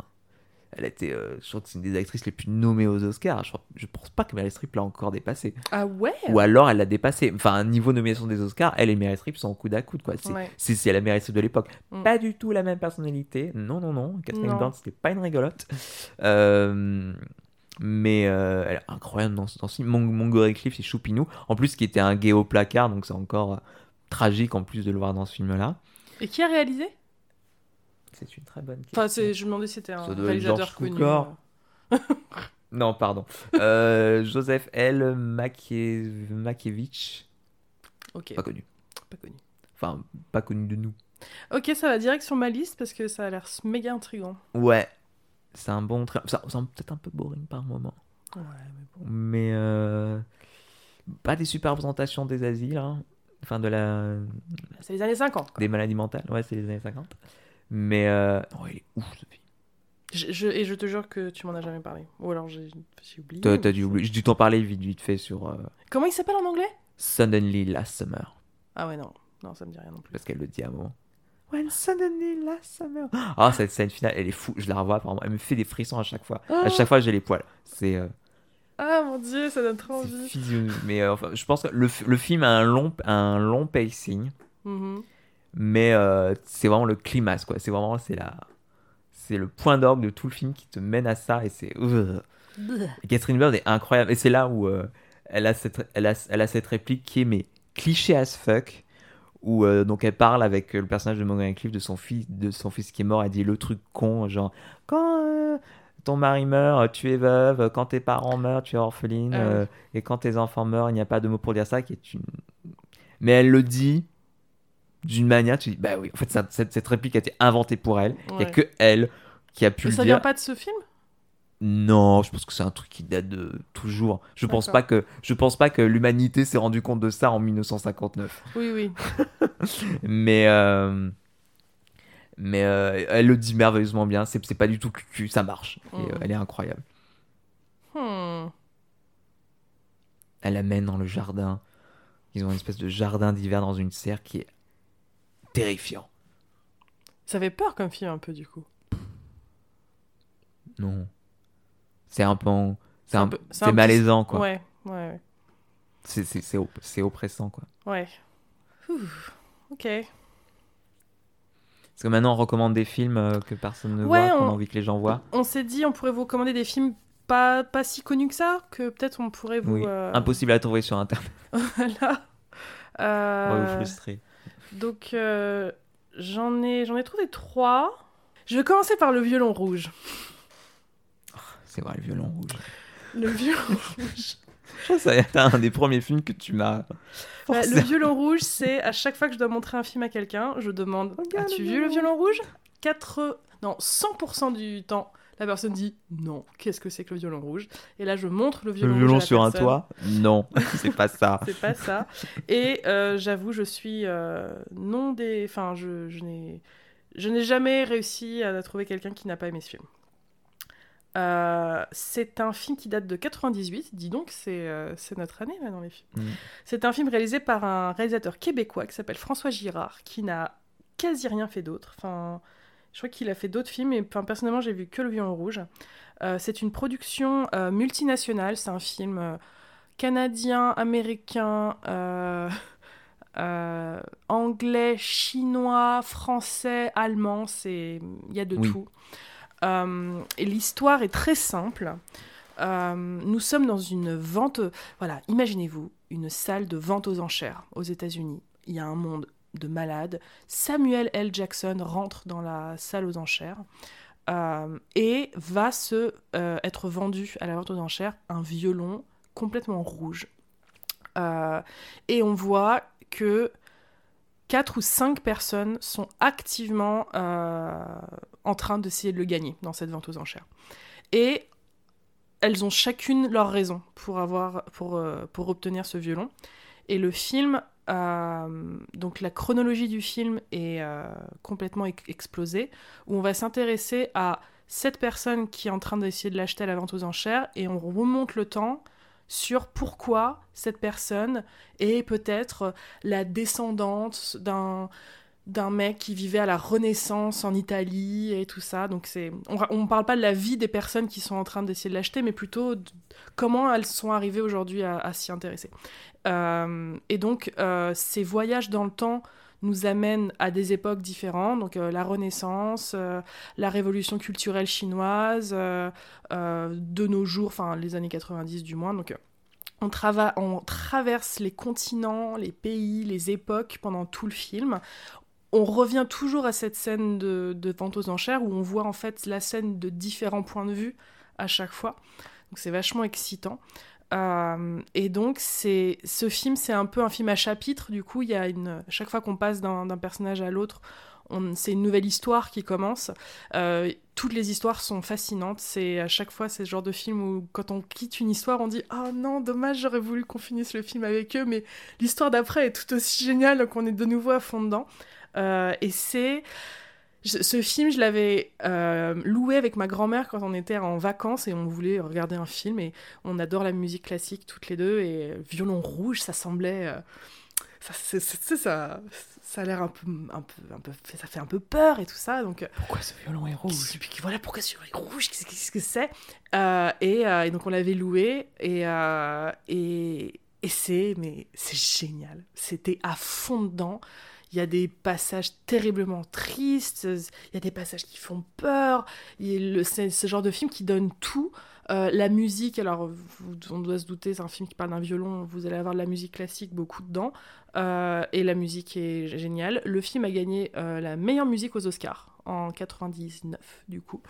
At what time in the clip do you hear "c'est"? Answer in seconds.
1.70-1.80, 10.18-10.32, 10.58-10.94, 20.76-20.84, 23.06-23.14, 28.14-28.38, 29.07-29.34, 45.53-45.72, 46.47-46.57, 54.80-54.93, 56.43-56.55, 77.66-77.96, 86.45-86.68, 87.60-87.72, 87.97-88.16, 89.12-89.38, 91.49-91.74, 94.16-94.30, 122.54-122.64, 134.26-134.43, 134.43-134.56, 152.10-152.24, 153.06-153.18, 156.04-156.24, 156.26-156.58, 181.66-181.82, 188.42-188.82, 196.92-197.04, 200.78-200.96, 201.46-201.60, 211.92-212.39, 214.30-214.70, 214.96-215.18, 216.66-216.86, 226.39-226.62, 228.58-228.70, 237.47-238.01, 299.08-299.32, 332.60-332.72, 335.40-335.98, 336.56-336.74, 341.56-341.72, 345.60-346.00, 355.91-356.43, 375.79-376.09, 380.70-381.13, 381.53-381.78, 389.84-390.10, 394.34-394.42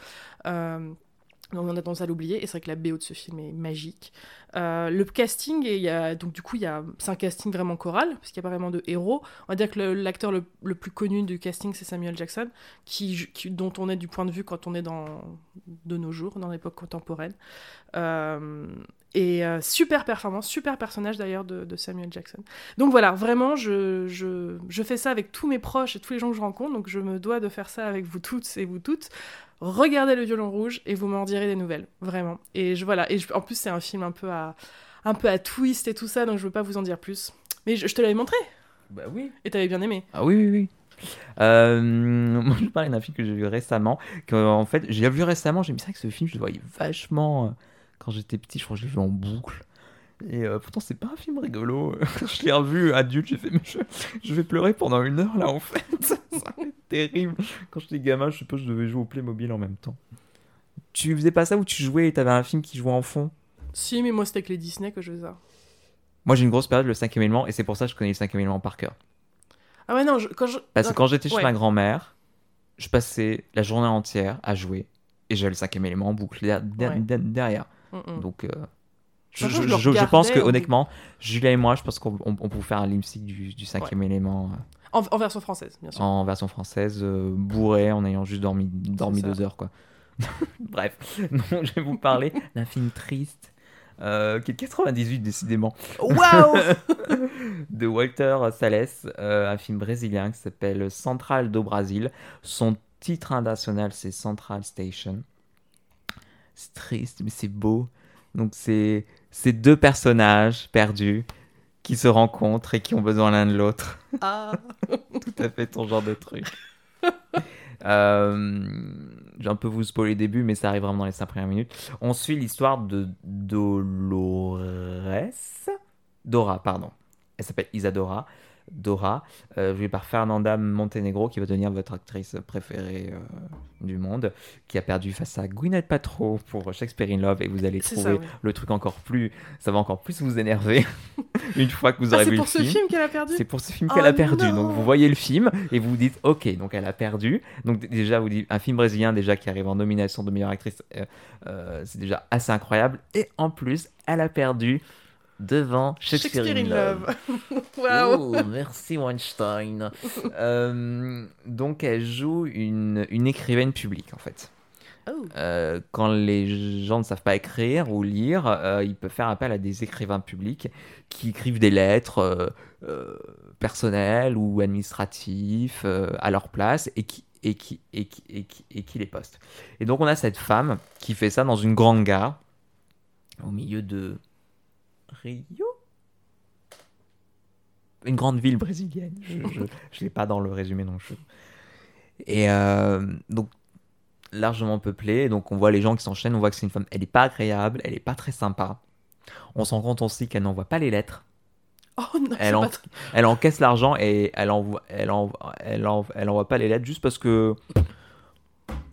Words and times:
Donc 1.54 1.66
on 1.68 1.76
a 1.76 1.82
tendance 1.82 2.02
à 2.02 2.06
l'oublier, 2.06 2.38
et 2.44 2.48
c'est 2.48 2.52
vrai 2.54 2.62
que 2.62 2.68
la 2.70 2.76
BO 2.76 2.98
de 2.98 3.04
ce 3.04 3.14
film 3.14 3.40
est 3.40 3.52
magique. 3.52 4.14
Euh, 4.56 4.90
le 4.90 5.04
casting, 5.06 5.66
et 5.66 6.16
donc 6.16 6.32
du 6.34 6.42
coup, 6.42 6.58
c'est 6.98 7.10
un 7.12 7.16
casting 7.16 7.52
vraiment 7.52 7.76
choral, 7.78 8.16
parce 8.16 8.32
qu'il 8.32 8.42
n'y 8.42 8.48
a 8.48 8.50
pas 8.50 8.56
vraiment 8.56 8.72
de 8.72 8.82
héros. 8.88 9.22
On 9.48 9.52
va 9.52 9.56
dire 9.56 9.70
que 9.70 9.80
l'acteur 9.80 10.32
le, 10.32 10.76
plus 10.76 10.92
connu 10.92 11.24
du 11.24 11.40
casting, 11.40 11.74
c'est 11.74 11.86
Samuel 11.86 12.18
Jackson, 12.18 12.48
qui, 12.86 13.28
qui- 13.34 13.50
dont 13.52 13.72
on 13.78 13.90
est 13.90 13.96
du 13.98 14.08
point 14.08 14.26
de 14.26 14.32
vue 14.32 14.44
quand 14.44 14.68
on 14.68 14.74
est 14.74 14.82
dans, 14.82 15.22
de 15.86 15.98
nos 15.98 16.12
jours, 16.12 16.40
dans 16.40 16.50
l'époque 16.50 16.76
contemporaine. 16.76 17.34
Euh, 17.96 18.68
et 19.14 19.46
euh, 19.46 19.60
super 19.62 20.06
performance, 20.06 20.48
super 20.48 20.78
personnage 20.78 21.18
d'ailleurs 21.18 21.44
de, 21.44 21.66
de 21.66 21.76
Samuel 21.76 22.08
Jackson. 22.12 22.44
Donc 22.78 22.92
voilà, 22.92 23.12
vraiment, 23.12 23.56
je, 23.56 24.08
je, 24.08 24.58
je 24.70 24.84
fais 24.84 24.98
ça 24.98 25.12
avec 25.12 25.32
tous 25.32 25.48
mes 25.48 25.60
proches 25.60 25.96
et 25.96 26.00
tous 26.00 26.14
les 26.14 26.20
gens 26.20 26.30
que 26.30 26.36
je 26.38 26.42
rencontre, 26.42 26.74
donc 26.74 26.88
je 26.88 27.00
me 27.00 27.20
dois 27.20 27.40
de 27.40 27.50
faire 27.50 27.70
ça 27.70 27.86
avec 27.88 28.06
vous 28.06 28.20
toutes 28.20 28.48
et 28.58 28.66
vous 28.66 28.80
toutes. 28.80 29.10
Regardez 29.60 30.16
le 30.16 30.24
violon 30.24 30.50
rouge 30.50 30.82
et 30.86 30.96
vous 30.96 31.08
m'en 31.08 31.24
direz 31.26 31.46
des 31.48 31.56
nouvelles, 31.56 31.88
vraiment. 32.02 32.40
Et 32.56 32.76
je, 32.76 32.84
voilà, 32.86 33.12
et 33.12 33.18
je- 33.20 33.32
en 33.34 33.42
plus 33.42 33.56
c'est 33.56 33.70
un 33.70 33.80
film 33.80 34.02
un 34.04 34.12
peu 34.12 34.30
à 34.32 34.56
un 35.04 35.14
peu 35.16 35.28
à 35.30 35.40
twist 35.40 35.88
et 35.88 35.94
tout 35.94 36.08
ça, 36.08 36.26
donc 36.26 36.38
je 36.38 36.44
veux 36.44 36.52
pas 36.52 36.62
vous 36.62 36.78
en 36.78 36.82
dire 36.84 36.98
plus. 36.98 37.34
Mais 37.66 37.76
je, 37.76 37.88
je 37.88 37.94
te 37.96 38.02
l'avais 38.02 38.14
montré 38.14 38.36
Bah 38.92 39.04
oui. 39.14 39.32
et 39.46 39.50
t'avais 39.52 39.68
bien 39.68 39.82
aimé. 39.82 40.04
Ah 40.14 40.24
oui, 40.24 40.36
oui, 40.36 40.50
oui. 40.50 40.70
Euh, 41.40 41.82
moi, 42.42 42.56
je 42.62 42.68
parlais 42.68 42.90
d'un 42.90 43.02
film 43.02 43.16
que 43.16 43.24
j'ai 43.24 43.34
vu 43.34 43.46
récemment. 43.46 44.00
Que, 44.28 44.36
en 44.36 44.66
fait, 44.66 44.84
j'ai 44.90 45.10
vu 45.10 45.24
récemment, 45.24 45.64
j'ai 45.64 45.74
mis 45.74 45.80
ça 45.80 45.92
que 45.92 45.98
ce 46.00 46.10
film, 46.10 46.28
je 46.28 46.36
le 46.36 46.40
voyais 46.40 46.62
vachement. 46.78 47.56
Quand 48.04 48.12
j'étais 48.12 48.38
petit, 48.38 48.58
je 48.58 48.66
crois 48.66 48.76
que 48.76 48.82
je 48.82 48.88
l'ai 48.88 48.92
vu 48.92 48.98
en 49.00 49.08
boucle. 49.08 49.64
Et 50.28 50.44
euh, 50.44 50.60
pourtant, 50.60 50.80
c'est 50.80 50.96
pas 50.96 51.08
un 51.14 51.16
film 51.16 51.38
rigolo. 51.40 51.96
je 52.22 52.44
l'ai 52.44 52.52
revu 52.52 52.94
adulte, 52.94 53.28
j'ai 53.28 53.38
fait, 53.38 53.50
mais 53.52 53.60
je, 53.64 53.80
je 54.24 54.34
vais 54.34 54.44
pleurer 54.44 54.74
pendant 54.74 55.04
une 55.04 55.20
heure 55.20 55.38
là 55.38 55.48
en 55.48 55.60
fait. 55.60 55.86
ça 56.02 56.16
va 56.58 56.64
être 56.64 56.88
terrible. 56.90 57.36
Quand 57.70 57.80
j'étais 57.80 58.00
gamin, 58.00 58.30
je 58.30 58.38
suppose 58.38 58.62
que 58.62 58.68
je 58.68 58.72
devais 58.72 58.88
jouer 58.88 59.02
au 59.02 59.06
Playmobil 59.06 59.52
en 59.52 59.58
même 59.58 59.76
temps. 59.76 59.96
Tu 60.94 61.16
faisais 61.16 61.32
pas 61.32 61.46
ça 61.46 61.58
où 61.58 61.66
tu 61.66 61.84
jouais 61.84 62.08
et 62.08 62.14
t'avais 62.14 62.32
un 62.32 62.44
film 62.44 62.62
qui 62.62 62.78
jouait 62.78 62.92
en 62.92 63.02
fond? 63.02 63.32
Si, 63.74 64.02
mais 64.04 64.12
moi 64.12 64.26
c'était 64.26 64.40
avec 64.40 64.50
les 64.50 64.58
Disney 64.58 64.92
que 64.92 65.02
je 65.02 65.12
faisais 65.12 65.22
ça. 65.24 65.38
Moi, 66.26 66.36
j'ai 66.36 66.44
une 66.44 66.52
grosse 66.52 66.68
période, 66.68 66.86
le 66.86 66.94
cinquième 66.94 67.24
élément, 67.24 67.48
et 67.48 67.52
c'est 67.52 67.64
pour 67.64 67.76
ça 67.78 67.86
que 67.86 67.92
je 67.92 67.96
connais 67.96 68.12
le 68.12 68.16
cinquième 68.16 68.42
élément 68.42 68.60
par 68.60 68.78
cœur. 68.78 68.94
Ah 69.88 69.96
ouais, 69.96 70.04
non, 70.04 70.20
je- 70.20 70.28
quand 70.28 70.46
je. 70.46 70.60
Parce 70.74 70.90
que 70.90 70.94
quand 70.94 71.08
j'étais 71.08 71.30
chez 71.30 71.36
Ouais. 71.36 71.44
ma 71.44 71.52
grand-mère, 71.54 72.16
je 72.78 72.90
passais 72.90 73.46
la 73.56 73.64
journée 73.64 73.88
entière 73.88 74.40
à 74.44 74.54
jouer 74.54 74.86
et 75.30 75.36
j'avais 75.36 75.50
le 75.50 75.56
cinquième 75.56 75.86
élément 75.86 76.10
en 76.10 76.14
boucle 76.14 76.46
Ouais. 76.46 76.60
derrière. 77.00 77.66
Donc, 78.22 78.44
euh, 78.44 78.50
je, 79.32 80.06
pense 80.10 80.30
que 80.32 80.40
honnêtement, 80.40 80.88
Julia 81.20 81.52
et 81.52 81.58
moi, 81.58 81.76
je 81.76 81.84
pense 81.84 82.00
qu'on 82.00 82.18
on, 82.26 82.36
on 82.40 82.50
peut 82.50 82.60
faire 82.62 82.80
un 82.80 82.88
limsic 82.88 83.26
du, 83.26 83.54
du 83.54 83.66
cinquième 83.66 84.04
élément 84.04 84.52
euh, 84.54 84.98
En, 85.00 85.04
en 85.10 85.18
version 85.18 85.40
française, 85.42 85.78
bien 85.82 85.92
sûr. 85.92 86.02
en 86.02 86.24
version 86.26 86.48
française, 86.48 87.00
euh, 87.02 87.34
bourré, 87.36 87.92
en 87.92 88.04
ayant 88.06 88.26
juste 88.26 88.42
dormi, 88.42 88.66
dormi 88.66 89.22
deux 89.22 89.42
heures. 89.42 89.56
quoi. 89.56 89.70
Bref, 90.60 91.20
non, 91.32 91.64
je 91.64 91.74
vais 91.74 91.82
vous 91.82 91.98
parler 91.98 92.34
d'un 92.56 92.66
film 92.66 92.90
triste. 92.92 93.54
euh, 94.02 94.40
qui 94.40 94.52
est 94.52 94.54
de 94.56 94.60
98 94.60 95.20
décidément 95.20 95.74
Waouh 96.00 96.56
de 97.70 97.88
Walter 97.88 98.38
Salles, 98.52 98.88
euh, 99.20 99.52
un 99.52 99.58
film 99.58 99.78
brésilien 99.78 100.32
qui 100.32 100.40
s'appelle 100.40 100.90
Central 100.92 101.52
do 101.52 101.64
Brasil. 101.64 102.10
Son 102.42 102.76
titre 103.00 103.32
international, 103.32 103.92
c'est 103.94 104.12
Central 104.12 104.64
Station. 104.64 105.24
C'est 106.62 106.74
triste, 106.74 107.22
mais 107.24 107.32
c'est 107.32 107.48
beau. 107.48 107.90
Donc, 108.36 108.52
c'est 108.54 109.06
c'est 109.32 109.54
deux 109.54 109.76
personnages 109.76 110.70
perdus 110.72 111.26
qui 111.84 111.96
se 111.98 112.08
rencontrent 112.08 112.76
et 112.76 112.82
qui 112.82 112.94
ont 112.94 113.02
besoin 113.02 113.32
l'un 113.32 113.48
de 113.48 113.56
l'autre. 113.56 113.98
Ah. 114.22 114.52
Tout 114.88 115.44
à 115.44 115.50
fait 115.50 115.68
ton 115.68 115.88
genre 115.88 116.04
de 116.04 116.14
truc. 116.14 116.46
Euh, 117.84 118.64
J'ai 119.40 119.50
un 119.50 119.56
peu 119.56 119.68
vous 119.68 119.84
spoiler 119.84 120.12
le 120.12 120.16
début, 120.16 120.44
mais 120.44 120.54
ça 120.54 120.70
arrive 120.70 120.84
vraiment 120.84 121.00
dans 121.00 121.06
les 121.06 121.12
5 121.12 121.26
premières 121.26 121.48
minutes. 121.48 121.74
On 122.00 122.14
suit 122.14 122.36
l'histoire 122.36 122.78
de 122.78 123.08
Dolores. 123.24 124.60
Dora, 126.24 126.62
pardon. 126.62 126.92
Elle 127.38 127.46
s'appelle 127.46 127.70
Isadora. 127.74 128.28
Dora, 128.72 129.24
euh, 129.58 129.76
jouée 129.76 129.90
par 129.90 130.06
Fernanda 130.06 130.58
Montenegro, 130.58 131.30
qui 131.30 131.40
va 131.40 131.46
devenir 131.46 131.72
votre 131.72 131.94
actrice 131.94 132.36
préférée 132.48 133.10
euh, 133.14 133.20
du 133.82 133.98
monde, 133.98 134.32
qui 134.68 134.78
a 134.78 134.82
perdu 134.82 135.12
face 135.14 135.38
à 135.38 135.48
Gwyneth 135.48 135.88
Paltrow 135.88 136.40
pour 136.48 136.74
Shakespeare 136.74 137.10
in 137.12 137.18
Love, 137.18 137.42
et 137.42 137.48
vous 137.48 137.66
allez 137.66 137.82
C'est 137.82 137.96
trouver 137.96 138.16
ça, 138.16 138.20
oui. 138.22 138.28
le 138.42 138.54
truc 138.54 138.72
encore 138.72 138.94
plus, 138.96 139.32
ça 139.60 139.72
va 139.72 139.80
encore 139.80 140.02
plus 140.02 140.22
vous 140.22 140.40
énerver 140.40 140.86
une 141.58 141.70
fois 141.70 141.92
que 141.94 142.04
vous 142.04 142.14
Ah, 142.14 142.18
aurez 142.18 142.26
c'est 142.26 142.32
vu 142.32 142.36
pour 142.38 142.46
le 142.46 142.50
ce 142.52 142.58
film. 142.60 142.70
film 142.72 142.88
qu'elle 142.88 143.02
a 143.02 143.08
perdu 143.10 143.34
C'est 143.36 143.44
pour 143.46 143.60
ce 143.60 143.72
film 143.72 143.90
Oh 143.92 143.96
qu'elle 143.96 144.06
a 144.06 144.14
perdu. 144.14 144.46
non 144.46 144.64
Donc 144.64 144.72
vous 144.72 144.84
voyez 144.84 145.10
le 145.10 145.16
film 145.16 145.50
et 145.72 145.80
vous 145.80 145.90
vous 145.92 145.98
dites 145.98 146.20
ok, 146.24 146.56
donc 146.58 146.74
elle 146.74 146.86
a 146.86 146.94
perdu. 146.94 147.42
Donc 147.66 147.88
déjà 147.88 148.20
vous 148.20 148.30
dites 148.30 148.48
un 148.50 148.60
film 148.60 148.78
brésilien 148.78 149.14
déjà 149.14 149.36
qui 149.36 149.50
arrive 149.50 149.68
en 149.68 149.76
nomination 149.76 150.24
de 150.24 150.32
meilleure 150.32 150.50
actrice, 150.52 150.82
euh, 150.96 151.06
euh, 151.48 151.82
c'est 151.86 152.00
déjà 152.00 152.26
assez 152.32 152.52
incroyable. 152.52 153.00
Et 153.16 153.30
en 153.38 153.50
plus, 153.50 153.90
elle 154.08 154.22
a 154.22 154.30
perdu 154.30 154.82
devant 155.42 155.96
Shakespeare, 156.00 156.46
Shakespeare 156.46 156.66
in 156.66 156.70
Love. 156.70 157.16
Waouh 157.78 158.36
Oh, 158.38 158.44
merci 158.48 158.98
Weinstein. 158.98 159.92
Euh, 160.40 161.26
donc 161.46 161.84
elle 161.84 162.06
joue 162.06 162.46
une, 162.46 163.06
une 163.10 163.28
écrivaine 163.28 163.74
publique 163.74 164.14
en 164.14 164.18
fait. 164.18 164.52
Oh. 165.10 165.26
Euh, 165.36 165.82
quand 165.92 166.08
les 166.08 166.86
gens 166.86 167.00
ne 167.00 167.04
savent 167.04 167.22
pas 167.22 167.36
écrire 167.36 167.92
ou 167.92 168.04
lire, 168.04 168.48
euh, 168.48 168.84
ils 168.84 168.96
peuvent 168.96 169.12
faire 169.12 169.28
appel 169.28 169.52
à 169.52 169.58
des 169.58 169.84
écrivains 169.84 170.20
publics 170.20 170.70
qui 171.10 171.30
écrivent 171.30 171.60
des 171.60 171.72
lettres 171.72 172.54
personnelles 173.60 174.38
ou 174.38 174.62
administratives 174.62 175.86
à 176.20 176.32
leur 176.32 176.50
place 176.50 176.90
et 176.96 177.04
qui, 177.04 177.24
et, 177.44 177.56
qui, 177.56 177.80
et, 177.94 178.06
qui, 178.06 178.24
et, 178.30 178.44
qui, 178.44 178.66
et 178.72 178.84
qui 178.84 179.00
les 179.00 179.06
postent. 179.06 179.40
Et 179.80 179.86
donc 179.86 180.00
on 180.00 180.08
a 180.08 180.16
cette 180.16 180.38
femme 180.38 180.78
qui 181.00 181.14
fait 181.14 181.30
ça 181.30 181.44
dans 181.44 181.56
une 181.58 181.76
grande 181.76 182.04
gare 182.04 182.40
au 183.44 183.52
milieu 183.52 183.82
de 183.82 184.18
Rio? 185.12 185.66
Une 188.06 188.16
grande 188.16 188.40
ville 188.40 188.58
brésilienne. 188.58 189.16
Je 189.28 189.60
ne 189.60 189.66
l'ai 190.02 190.10
pas 190.10 190.26
dans 190.26 190.40
le 190.40 190.52
résumé 190.52 190.84
non 190.84 190.98
je... 191.00 191.14
Et 192.28 192.50
euh, 192.50 193.06
donc 193.30 193.50
largement 194.32 194.80
peuplée. 194.80 195.30
Donc 195.30 195.52
on 195.52 195.58
voit 195.58 195.72
les 195.72 195.82
gens 195.82 195.96
qui 195.96 196.04
s'enchaînent, 196.04 196.36
on 196.36 196.40
voit 196.40 196.50
que 196.50 196.56
c'est 196.56 196.66
une 196.66 196.72
femme, 196.72 196.86
elle 196.92 197.02
n'est 197.02 197.06
pas 197.06 197.24
agréable, 197.24 197.82
elle 197.84 197.94
n'est 197.94 198.00
pas 198.00 198.16
très 198.16 198.32
sympa. 198.32 198.80
On 199.56 199.66
se 199.66 199.74
rend 199.76 199.82
compte 199.82 200.02
aussi 200.02 200.28
qu'elle 200.28 200.44
n'envoie 200.44 200.66
pas 200.66 200.80
les 200.80 200.90
lettres. 200.92 201.24
Oh 201.98 202.18
non, 202.18 202.36
Elle, 202.40 202.48
c'est 202.50 202.54
en- 202.56 202.62
pas 202.62 202.70
elle 203.14 203.26
encaisse 203.26 203.60
l'argent 203.60 203.96
et 204.00 204.32
elle 204.34 204.50
envoie, 204.50 204.82
elle, 204.88 205.12
envoie, 205.12 205.54
elle, 205.60 205.86
envoie, 205.86 206.16
elle 206.16 206.30
envoie 206.30 206.48
pas 206.48 206.58
les 206.58 206.70
lettres 206.70 206.86
juste 206.86 207.02
parce 207.02 207.18
que 207.18 207.54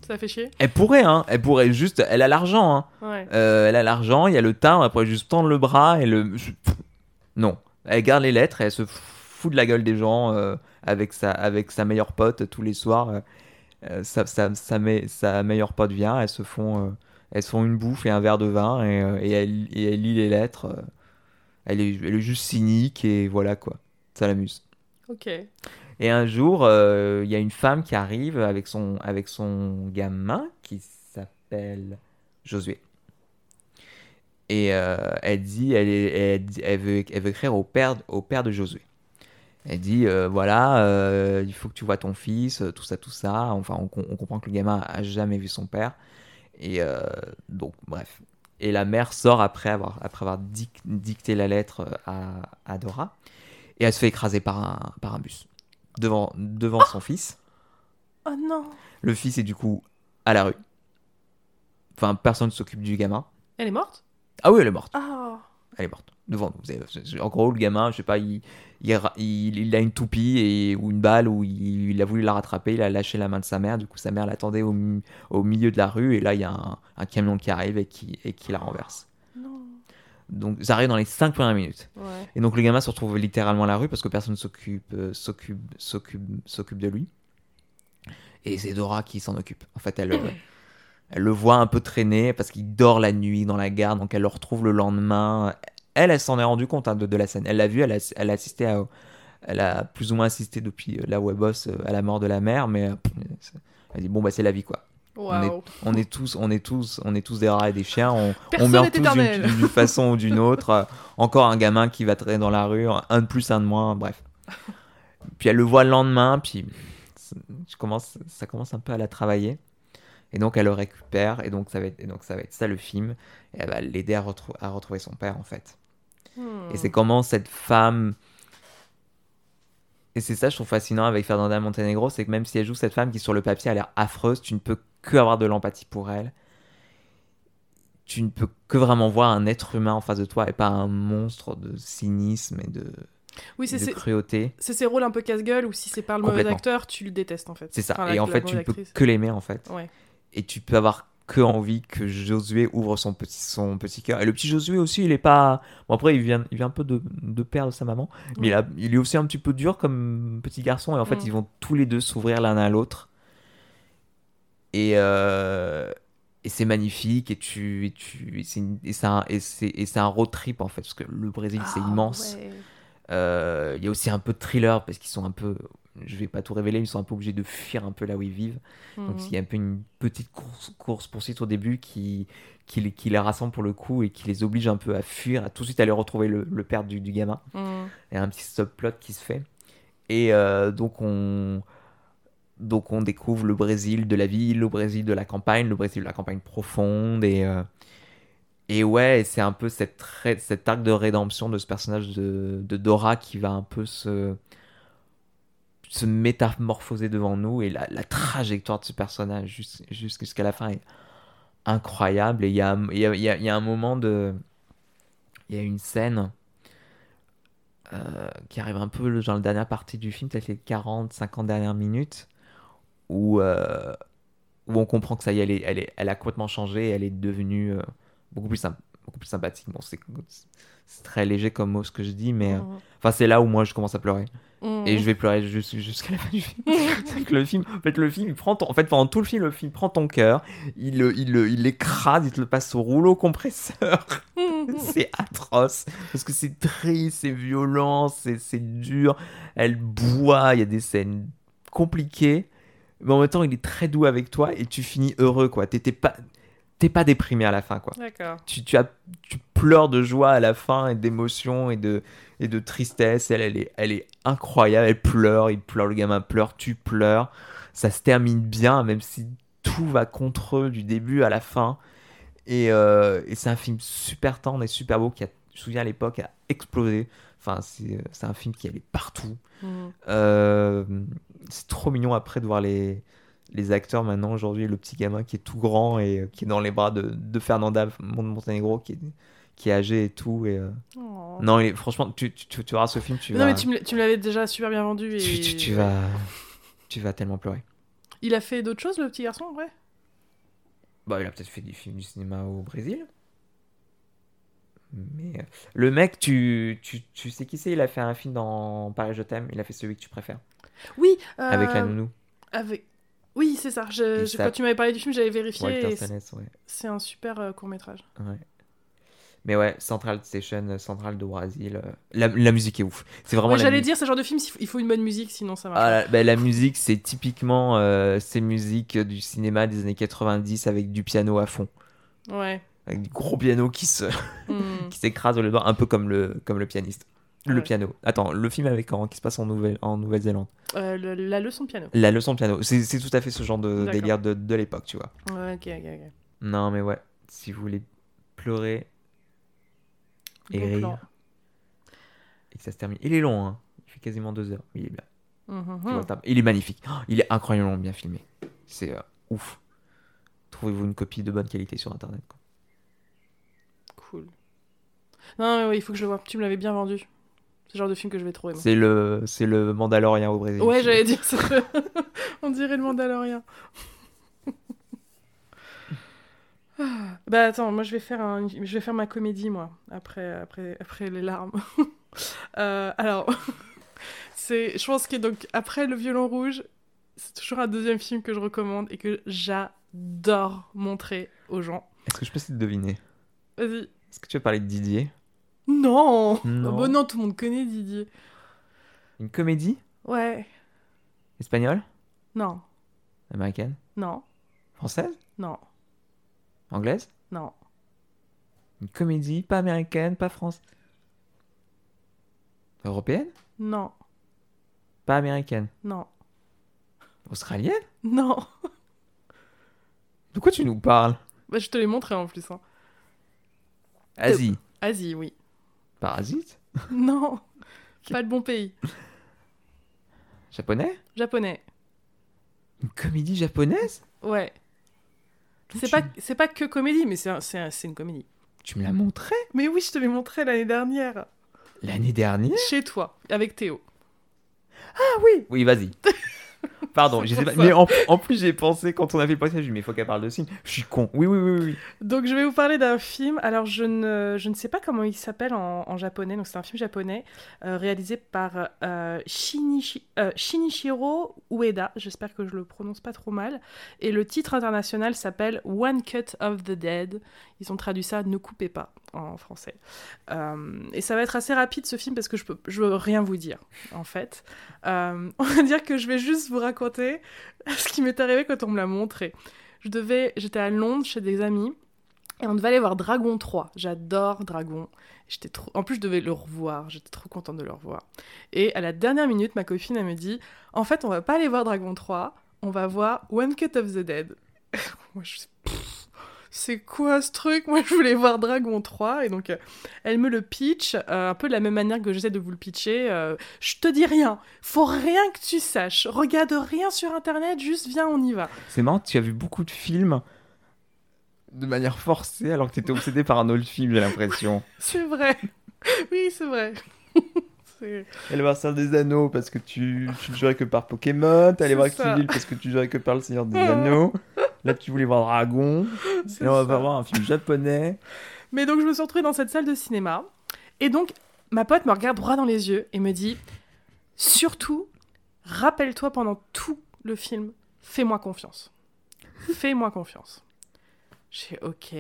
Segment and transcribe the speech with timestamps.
[0.09, 0.51] ça fait chier.
[0.59, 2.85] elle pourrait, hein, elle pourrait juste, elle a l'argent, hein.
[3.03, 3.29] Ouais.
[3.33, 6.01] Euh, elle a l'argent, il y a le timbre, elle pourrait juste tendre le bras
[6.01, 6.33] et le,
[7.37, 10.57] non, elle garde les lettres et elle se fout de la gueule des gens euh,
[10.83, 13.21] avec sa, avec sa meilleure pote tous les soirs.
[13.91, 16.97] euh, sa, sa, sa, me- sa meilleure pote vient, elles se font,
[17.31, 20.03] elles se font une bouffe et un verre de vin et, et elle, et elle
[20.03, 20.75] lit les lettres.
[21.65, 23.77] elle, est, elle est juste cynique et voilà quoi.
[24.15, 24.65] Ça l'amuse.
[25.09, 25.29] Ok.
[26.01, 29.89] Et un jour, euh, il y a une femme qui arrive avec son, avec son
[29.89, 30.81] gamin qui
[31.13, 31.99] s'appelle
[32.45, 32.81] Josué.
[34.49, 38.51] Et euh, elle dit, elle, elle, veut, elle veut écrire au père, au père de
[38.51, 38.81] Josué.
[39.67, 43.53] Elle dit, euh, voilà, il faut que tu vois ton fils, tout ça, tout ça.
[43.53, 45.93] Enfin, on, com- on comprend que le gamin a jamais vu son père.
[46.61, 46.81] Et
[47.49, 48.23] donc, bref.
[48.61, 53.17] Et la mère sort après avoir, après avoir dic- dicté la lettre à, à Dora.
[53.81, 55.48] Et elle se fait écraser par un, par un bus
[56.01, 57.39] devant, devant son fils.
[58.27, 58.65] Oh non.
[59.03, 59.83] Le fils est du coup
[60.25, 60.55] à la rue.
[61.97, 63.25] Enfin, personne ne s'occupe du gamin.
[63.57, 64.05] Elle est morte?
[64.43, 64.93] Ah oui, elle est morte.
[64.95, 65.39] Ah.
[65.77, 66.11] Elle est morte.
[66.29, 66.71] Devant nous.
[66.71, 68.43] Avez- En gros, le gamin, je sais pas, il,
[68.83, 72.35] il, il- il a une toupie et, ou une balle où il, a voulu la
[72.35, 72.75] rattraper.
[72.75, 73.79] Il a lâché la main de sa mère.
[73.79, 74.75] Du coup, sa mère l'attendait au,
[75.31, 76.15] au milieu de la rue.
[76.17, 78.59] Et là, il y a un, un camion qui arrive et qui, et qui la
[78.59, 79.09] renverse.
[80.29, 81.91] Donc, ça arrive dans les 5 premières minutes.
[81.97, 82.05] Ouais.
[82.37, 84.93] Et donc le gamin se retrouve littéralement à la rue parce que personne ne s'occupe
[84.93, 87.07] euh, s'occupe s'occupe s'occupe de lui.
[88.45, 89.65] Et c'est Dora qui s'en occupe.
[89.75, 90.31] En fait, elle, euh,
[91.11, 94.15] elle le voit un peu traîner parce qu'il dort la nuit dans la gare, donc
[94.15, 95.55] elle le retrouve le lendemain.
[95.95, 97.45] Elle, elle s'en est rendu compte hein, de, de la scène.
[97.47, 98.85] Elle l'a vu, elle a, elle a assisté à,
[99.43, 102.21] elle a plus ou moins assisté depuis euh, là où elle bosse à la mort
[102.21, 102.91] de la mère, mais
[103.95, 104.88] elle dit bon bah c'est la vie quoi.
[105.85, 108.13] On est tous, on est tous, on est tous des rats et des chiens.
[108.13, 108.35] On,
[108.69, 109.03] meurt tous
[109.57, 110.87] d'une façon ou d'une autre.
[111.17, 113.95] Encore un gamin qui va traîner dans la rue, un de plus, un de moins,
[113.97, 114.23] bref.
[115.39, 116.65] Puis elle le voit le lendemain, puis
[117.17, 117.37] ça-
[117.69, 119.59] je commence, ça commence un peu à la travailler.
[120.33, 122.53] Et donc elle le récupère, et donc ça va être, et donc ça va être
[122.53, 123.15] ça le film.
[123.55, 125.79] Et elle va l'aider à, retrou- à retrouver son père en fait.
[126.37, 126.71] Hmm.
[126.73, 128.15] Et c'est comment cette femme.
[130.19, 132.75] Et c'est ça, je trouve fascinant avec Fernanda Montenegro, c'est que même si elle joue
[132.75, 135.47] cette femme qui, sur le papier, a l'air affreuse, tu ne peux que avoir de
[135.47, 136.33] l'empathie pour elle.
[138.05, 140.67] Tu ne peux que vraiment voir un être humain en face de toi et pas
[140.67, 142.91] un monstre de cynisme et de,
[143.59, 144.55] Oui, c'est de c'est- cruauté.
[144.59, 147.11] c'est ces rôles un peu casse-gueule où si c'est pas le mauvais acteur, tu le
[147.13, 147.69] détestes en fait.
[147.71, 147.95] C'est ça.
[147.95, 149.69] Enfin, la- et en fait, tu ne peux que l'aimer en fait.
[149.71, 149.89] Ouais.
[150.33, 154.21] Et tu peux avoir que envie que Josué ouvre son petit, son petit cœur.
[154.21, 155.63] Et le petit Josué aussi, il est pas.
[155.89, 158.09] Bon, après, il vient, il vient un peu de, de perdre sa maman.
[158.41, 160.97] Mais il, a- il est aussi un petit peu dur comme petit garçon.
[160.97, 163.11] Et en fait, ils vont tous les deux s'ouvrir l'un à l'autre.
[164.73, 165.93] Et, euh,
[166.45, 167.31] et c'est magnifique.
[167.31, 167.87] Et tu.
[167.87, 170.83] Et, tu, et c'est une- un, et c'est- et c'est un road trip en fait.
[170.83, 172.37] Parce que le Brésil, c'est Ah, immense.
[172.41, 172.51] ouais.
[173.11, 175.57] Euh, Il y a aussi un peu de thriller parce qu'ils sont un peu.
[176.07, 178.17] Je vais pas tout révéler, ils sont un peu obligés de fuir un peu là
[178.17, 178.59] où ils vivent.
[178.97, 179.27] Donc Mhm.
[179.27, 182.27] il y a un peu une petite course, course poursuite au début qui,
[182.67, 185.03] qui, les- qui les rassemble pour le coup et qui les oblige un peu à
[185.03, 187.41] fuir, à tout de suite aller retrouver le, le père du, du gamin.
[187.55, 189.43] Il y a un petit subplot qui se fait.
[190.09, 191.63] Et euh, donc on
[192.61, 196.03] donc on découvre le Brésil de la ville, le Brésil de la campagne, le Brésil
[196.03, 197.63] de la campagne profonde et euh,
[198.71, 202.61] et ouais, c'est un peu cette ré- cet arc de rédemption de ce personnage de,
[202.63, 204.35] de Dora qui va un peu se
[205.89, 210.69] se métamorphoser devant nous et la, la trajectoire de ce personnage jus- jusqu'à la fin
[210.71, 210.81] est
[211.67, 213.61] incroyable et il y a, il y, a, il y a- il y a un
[213.61, 214.35] moment de
[215.49, 216.31] il y a une scène
[217.93, 221.47] euh, qui arrive un peu dans la dernière partie du film, peut-être les 40, 50
[221.47, 222.29] dernières minutes,
[223.09, 223.95] où, euh,
[224.69, 226.91] où on comprend que ça y est, elle, est, elle, est- elle a complètement changé,
[226.91, 227.83] elle est devenue euh,
[228.33, 228.63] beaucoup, plus
[229.07, 229.69] beaucoup plus sympathique.
[229.71, 232.57] Bon, c'est très léger comme mot ce que je dis, mais
[232.99, 234.27] enfin c'est là où moi je commence à pleurer.
[234.87, 236.63] Et je vais pleurer jus- jusqu'à la fin du film.
[237.27, 239.25] que le film, en fait, le film, il prend ton, en fait, pendant tout le
[239.27, 240.43] film, le film prend ton cœur,
[240.77, 244.07] il le- il il l'écrase, il te le passe au rouleau compresseur.
[244.79, 249.17] c'est atroce parce que c'est triste, c'est violent, c'est c'est dur.
[249.55, 251.29] Elle boit, il y a des scènes
[251.71, 252.49] compliquées,
[253.01, 255.67] mais en même temps, il est très doux avec toi et tu finis heureux, quoi.
[255.67, 256.17] T'étais pas,
[256.79, 257.93] t'es pas déprimé à la fin, quoi.
[258.47, 258.89] Tu, tu, as,
[259.23, 262.03] tu pleures de joie à la fin et d'émotion et de,
[262.41, 263.31] et de tristesse.
[263.31, 264.87] Elle, elle est, elle est incroyable.
[264.89, 267.31] Elle pleure, il pleure, le gamin pleure, tu pleures.
[267.73, 269.27] Ça se termine bien, même si
[269.63, 271.79] tout va contre eux du début à la fin.
[272.47, 275.65] Et, euh, et c'est un film super tendre et super beau qui a, je me
[275.65, 277.09] souviens à l'époque, a explosé.
[277.41, 279.37] Enfin, c'est un film qui allait partout.
[279.63, 279.93] Mhm.
[280.09, 280.85] Euh,
[281.51, 283.03] c'est trop mignon après de voir les,
[283.53, 284.67] les acteurs maintenant aujourd'hui.
[284.67, 287.03] Le petit gamin qui est tout grand et euh, qui est dans les bras de,
[287.03, 288.99] de Fernanda Mon- Montenegro qui est,
[289.57, 290.47] qui est âgé et tout.
[290.47, 291.39] Et, euh, Oh.
[291.41, 293.55] Non, il est- franchement, tu, tu, tu, tu verras ce film, tu Non, vas, mais
[293.55, 295.15] tu me, l'avais déjà super bien vendu.
[295.15, 295.19] Et...
[295.19, 296.03] tu, tu- vas,
[296.89, 297.63] tu vas tellement pleurer.
[298.23, 299.69] Il a fait d'autres choses, le petit garçon, ouais
[301.07, 303.07] Bah, il a peut-être fait du film du cinéma au Brésil.
[304.93, 305.43] Mais euh,
[305.75, 307.71] le mec, tu, tu, tu sais qui c'est?
[307.73, 309.49] Il a fait un film dans Paris Je t'aime.
[309.53, 310.41] Il a fait celui que tu préfères.
[310.97, 311.17] Oui.
[311.37, 312.09] Avec la nounou.
[312.53, 312.87] Avec...
[313.39, 313.87] Oui, c'est ça.
[313.91, 315.97] Je, Et je- ça- Quand tu m'avais parlé du film, j'avais vérifié.
[315.97, 316.89] C'est- ouais.
[316.89, 318.01] un super court métrage.
[318.21, 318.39] Ouais.
[319.45, 321.77] Mais ouais, Central Station, euh, Central de Brésil.
[321.83, 323.05] euh, La, la musique est ouf.
[323.25, 325.55] C'est vraiment la J'allais dire, ce genre de film, il faut- une bonne musique, sinon
[325.57, 325.81] ça marche.
[325.81, 330.67] Ah, la, bah, la musique, c'est typiquement euh, ces musiques du cinéma des années 90
[330.67, 331.69] avec du piano à fond.
[332.31, 332.61] Ouais.
[332.87, 334.05] Avec du gros piano qui se
[334.49, 334.89] Hmm.
[334.91, 337.07] qui s'écrase le doigt, un peu comme le, comme le pianiste.
[337.49, 337.63] Le Ouais.
[337.63, 337.95] piano.
[338.03, 340.47] Attends, le film avec Oran qui se passe en Nouvelle- en Nouvelle-Zélande.
[340.75, 341.87] Euh, le- la leçon de piano.
[341.95, 342.63] La leçon de piano.
[342.63, 345.13] C'est c'est tout à fait ce genre de délire de, de l'époque, tu vois.
[345.33, 346.13] Ouais, ok, ok, ok.
[346.43, 346.99] Non, mais ouais,
[347.29, 347.83] si vous voulez
[348.37, 348.87] pleurer
[350.53, 350.99] et Bon rire plan.
[352.53, 352.99] et que ça se termine.
[353.03, 353.59] Il est long, hein.
[353.87, 354.63] Il fait quasiment deux heures.
[354.75, 355.05] Il est bien.
[355.49, 355.77] Mhm.
[355.79, 356.83] Vois, t'as- Il est magnifique.
[356.89, 358.25] Oh, il est incroyablement bien filmé.
[358.67, 359.01] C'est euh,
[359.31, 359.61] ouf.
[360.51, 362.21] Trouvez-vous une copie de bonne qualité sur internet.
[362.29, 362.39] quoi.
[363.97, 364.27] Cool.
[365.39, 366.19] Non, mais ouais, il faut que je le vois.
[366.27, 367.07] Tu me l'avais bien vendu.
[367.69, 368.55] C'est le genre de film que je vais trouver.
[368.57, 370.63] C'est le, c'est le Mandalorien au Brésil.
[370.63, 371.37] Ouais, j'allais dire ça.
[372.43, 373.43] On dirait le Mandalorien.
[376.81, 380.33] Ah, bah attends, moi je vais faire un, je vais faire ma comédie moi après
[380.33, 381.53] après après les larmes.
[382.57, 383.29] Euh, alors
[384.35, 386.63] c'est, je pense que donc après le violon rouge,
[387.17, 391.87] c'est toujours un deuxième film que je recommande et que j'adore montrer aux gens.
[392.07, 392.97] Est-ce que je peux essayer de deviner?
[393.59, 393.81] Vas-y.
[393.81, 395.11] Est-ce que tu veux parler de Didier?
[395.69, 396.41] Non.
[396.45, 396.75] Non.
[396.75, 398.09] Oh, bah non, tout le monde connaît Didier.
[399.21, 400.47] Une comédie Ouais.
[401.39, 401.83] Espagnole
[402.35, 402.61] Non.
[403.33, 404.23] Américaine Non.
[404.75, 405.59] Française Non.
[406.71, 407.53] Anglaise Non.
[408.81, 410.63] Une comédie Pas américaine, pas française
[412.85, 413.29] Européenne
[413.59, 413.93] Non.
[415.05, 416.07] Pas américaine Non.
[417.31, 418.39] Australienne Non.
[420.35, 421.17] De quoi tu nous parles?
[421.49, 422.51] Bah, je te l'ai montré en plus.
[422.51, 422.61] Hein.
[424.17, 425.35] Asie Asie, oui.
[426.01, 426.59] Parasite
[426.91, 427.41] Non.
[428.11, 428.73] Pas le bon pays.
[430.51, 430.99] Japonais?
[431.17, 431.63] Japonais.
[432.83, 434.03] Une comédie japonaise?
[434.23, 434.53] Ouais.
[435.75, 438.25] C'est tu- pas, c'est pas que comédie, mais c'est un- c'est un- c'est une comédie.
[438.65, 439.35] Tu me l'as montré?
[439.55, 441.27] Mais oui, je te l'ai montré l'année dernière.
[441.83, 442.57] L'année dernière?
[442.69, 443.81] Chez toi, avec Théo.
[444.95, 445.91] Ah oui Oui, vas-y.
[446.99, 447.53] Pardon, je sais pas.
[447.57, 449.81] Mais en, en plus, j'ai pensé quand on a fait le podcast, je me mais
[449.81, 450.49] il faut qu'elle parle de film.
[450.65, 451.09] Je suis con.
[451.15, 451.77] Oui, oui, oui, oui.
[452.01, 453.39] Donc, je vais vous parler d'un film.
[453.43, 456.37] Alors, je ne, je ne sais pas comment il s'appelle en, en japonais.
[456.37, 457.25] Donc, c'est un film japonais
[457.65, 461.93] euh, réalisé par euh, Shinichi- euh, Shinichiro Ueda.
[461.95, 463.61] J'espère que je le prononce pas trop mal.
[464.01, 467.21] Et le titre international s'appelle One Cut of the Dead.
[467.61, 469.75] Ils ont traduit ça Ne coupez pas en français.
[470.31, 472.95] Euh, et ça va être assez rapide ce film parce que je peux, je veux
[472.95, 473.59] rien vous dire
[473.93, 474.45] en fait.
[474.87, 477.21] Euh, on va dire que je vais juste vous raconter
[477.67, 479.33] ce qui m'est arrivé quand on me l'a montré.
[479.81, 481.73] Je devais, j'étais à Londres chez des amis
[482.41, 483.71] et on devait aller voir Dragon 3.
[483.77, 484.89] J'adore Dragon.
[485.29, 486.89] J'étais trop, en plus je devais le revoir.
[486.91, 488.03] J'étais trop contente de le revoir.
[488.53, 490.41] Et à la dernière minute, ma copine elle me dit,
[490.73, 493.93] en fait, on va pas aller voir Dragon 3, on va voir One Cut of
[493.93, 494.35] the Dead.
[495.15, 495.49] Moi je pff,
[496.51, 497.67] c'est quoi ce truc?
[497.67, 499.27] Moi, je voulais voir Dragon 3.
[499.27, 499.57] Et donc, euh,
[500.05, 502.51] elle me le pitch, euh, un peu de la même manière que j'essaie de vous
[502.51, 503.11] le pitcher.
[503.11, 504.39] euh, je te dis rien.
[504.63, 506.07] Faut rien que tu saches.
[506.07, 508.49] Regarde rien sur Internet, juste viens, on y va.
[508.69, 510.21] C'est marrant, tu as vu beaucoup de films
[511.53, 514.63] de manière forcée alors que tu étais obsédé par un autre film, j'ai l'impression.
[514.79, 515.37] C'est vrai.
[516.13, 516.75] oui, c'est vrai.
[517.81, 521.89] Va voir des Anneaux parce que tu, tu ne jouerais que par Pokémon, t'allais voir
[521.89, 522.03] ça.
[522.03, 524.13] Kill Bill parce que tu jouerais que par le Seigneur des Anneaux.
[524.65, 525.87] Là, tu voulais voir Dragon.
[526.41, 527.99] Et on va voir un film japonais.
[528.53, 530.25] Mais donc, je me suis retrouvée dans cette salle de cinéma.
[530.81, 531.13] Et donc,
[531.51, 533.37] ma pote me regarde droit dans les yeux et me dit
[534.17, 534.89] Surtout,
[535.45, 538.73] rappelle-toi pendant tout le film, fais-moi confiance.
[539.55, 540.45] Fais-moi confiance.
[541.31, 541.95] J'ai OK.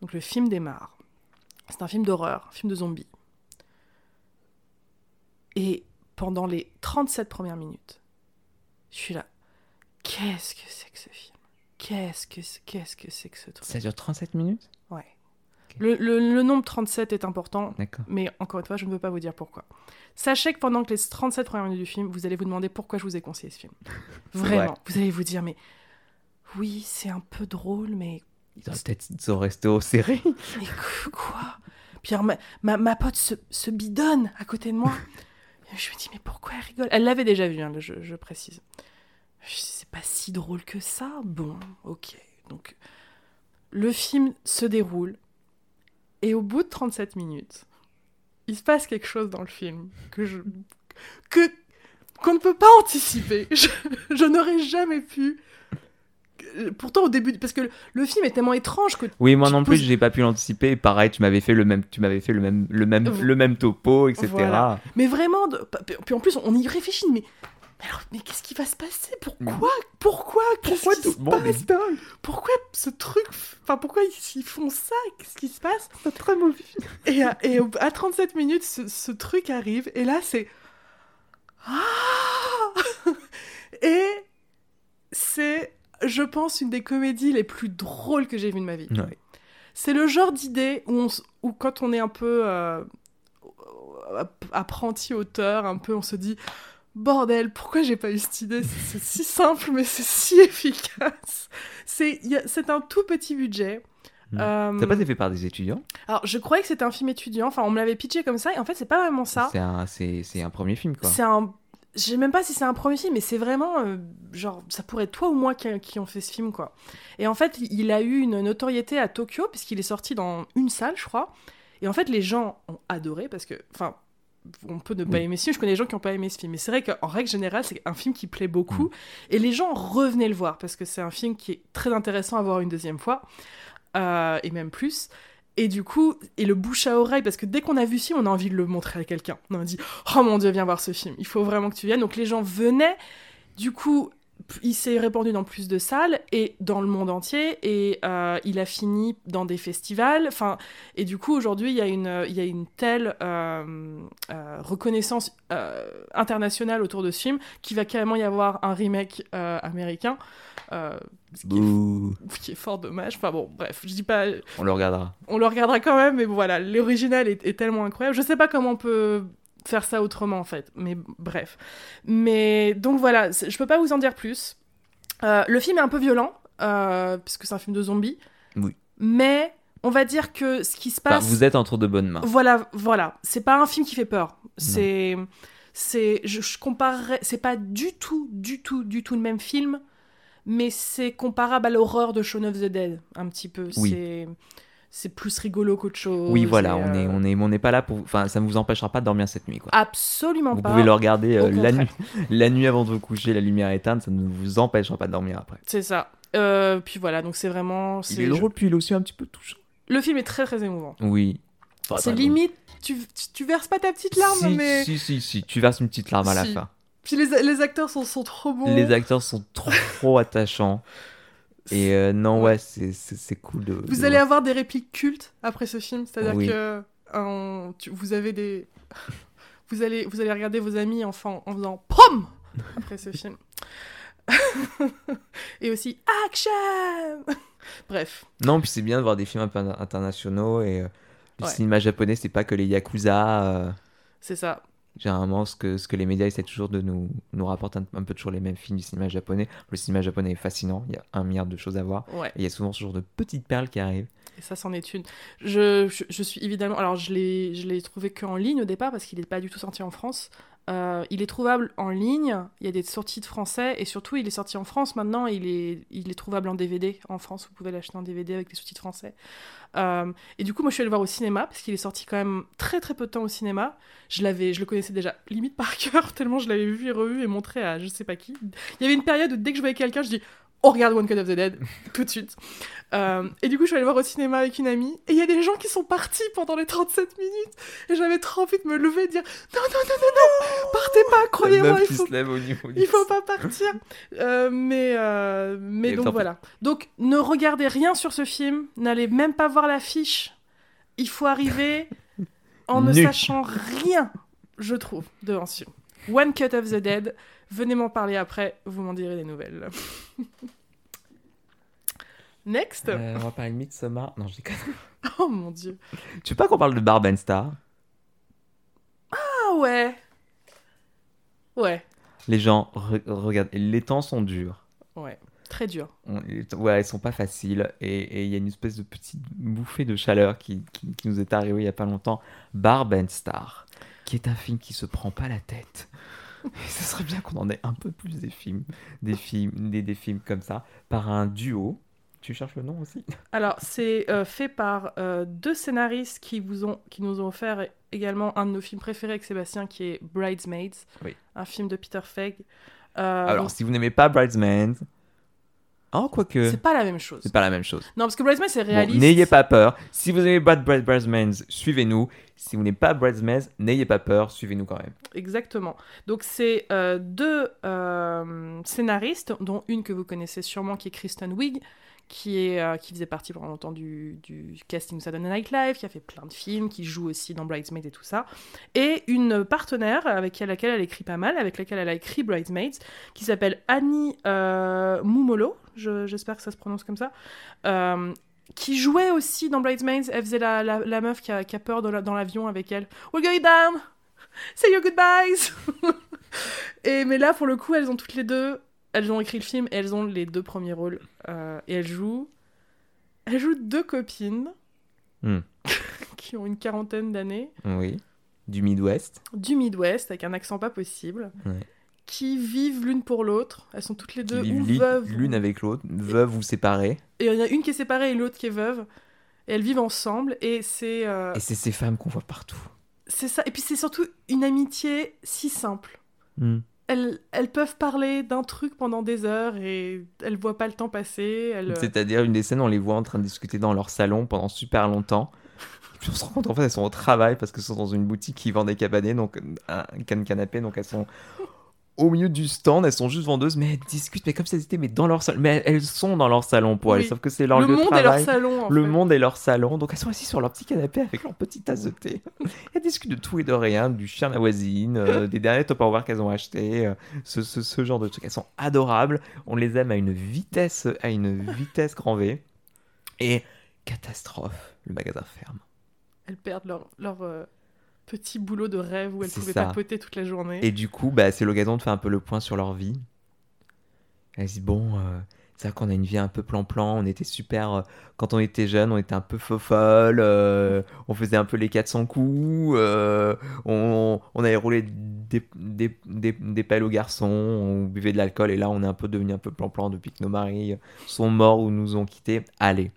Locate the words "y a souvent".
252.42-252.72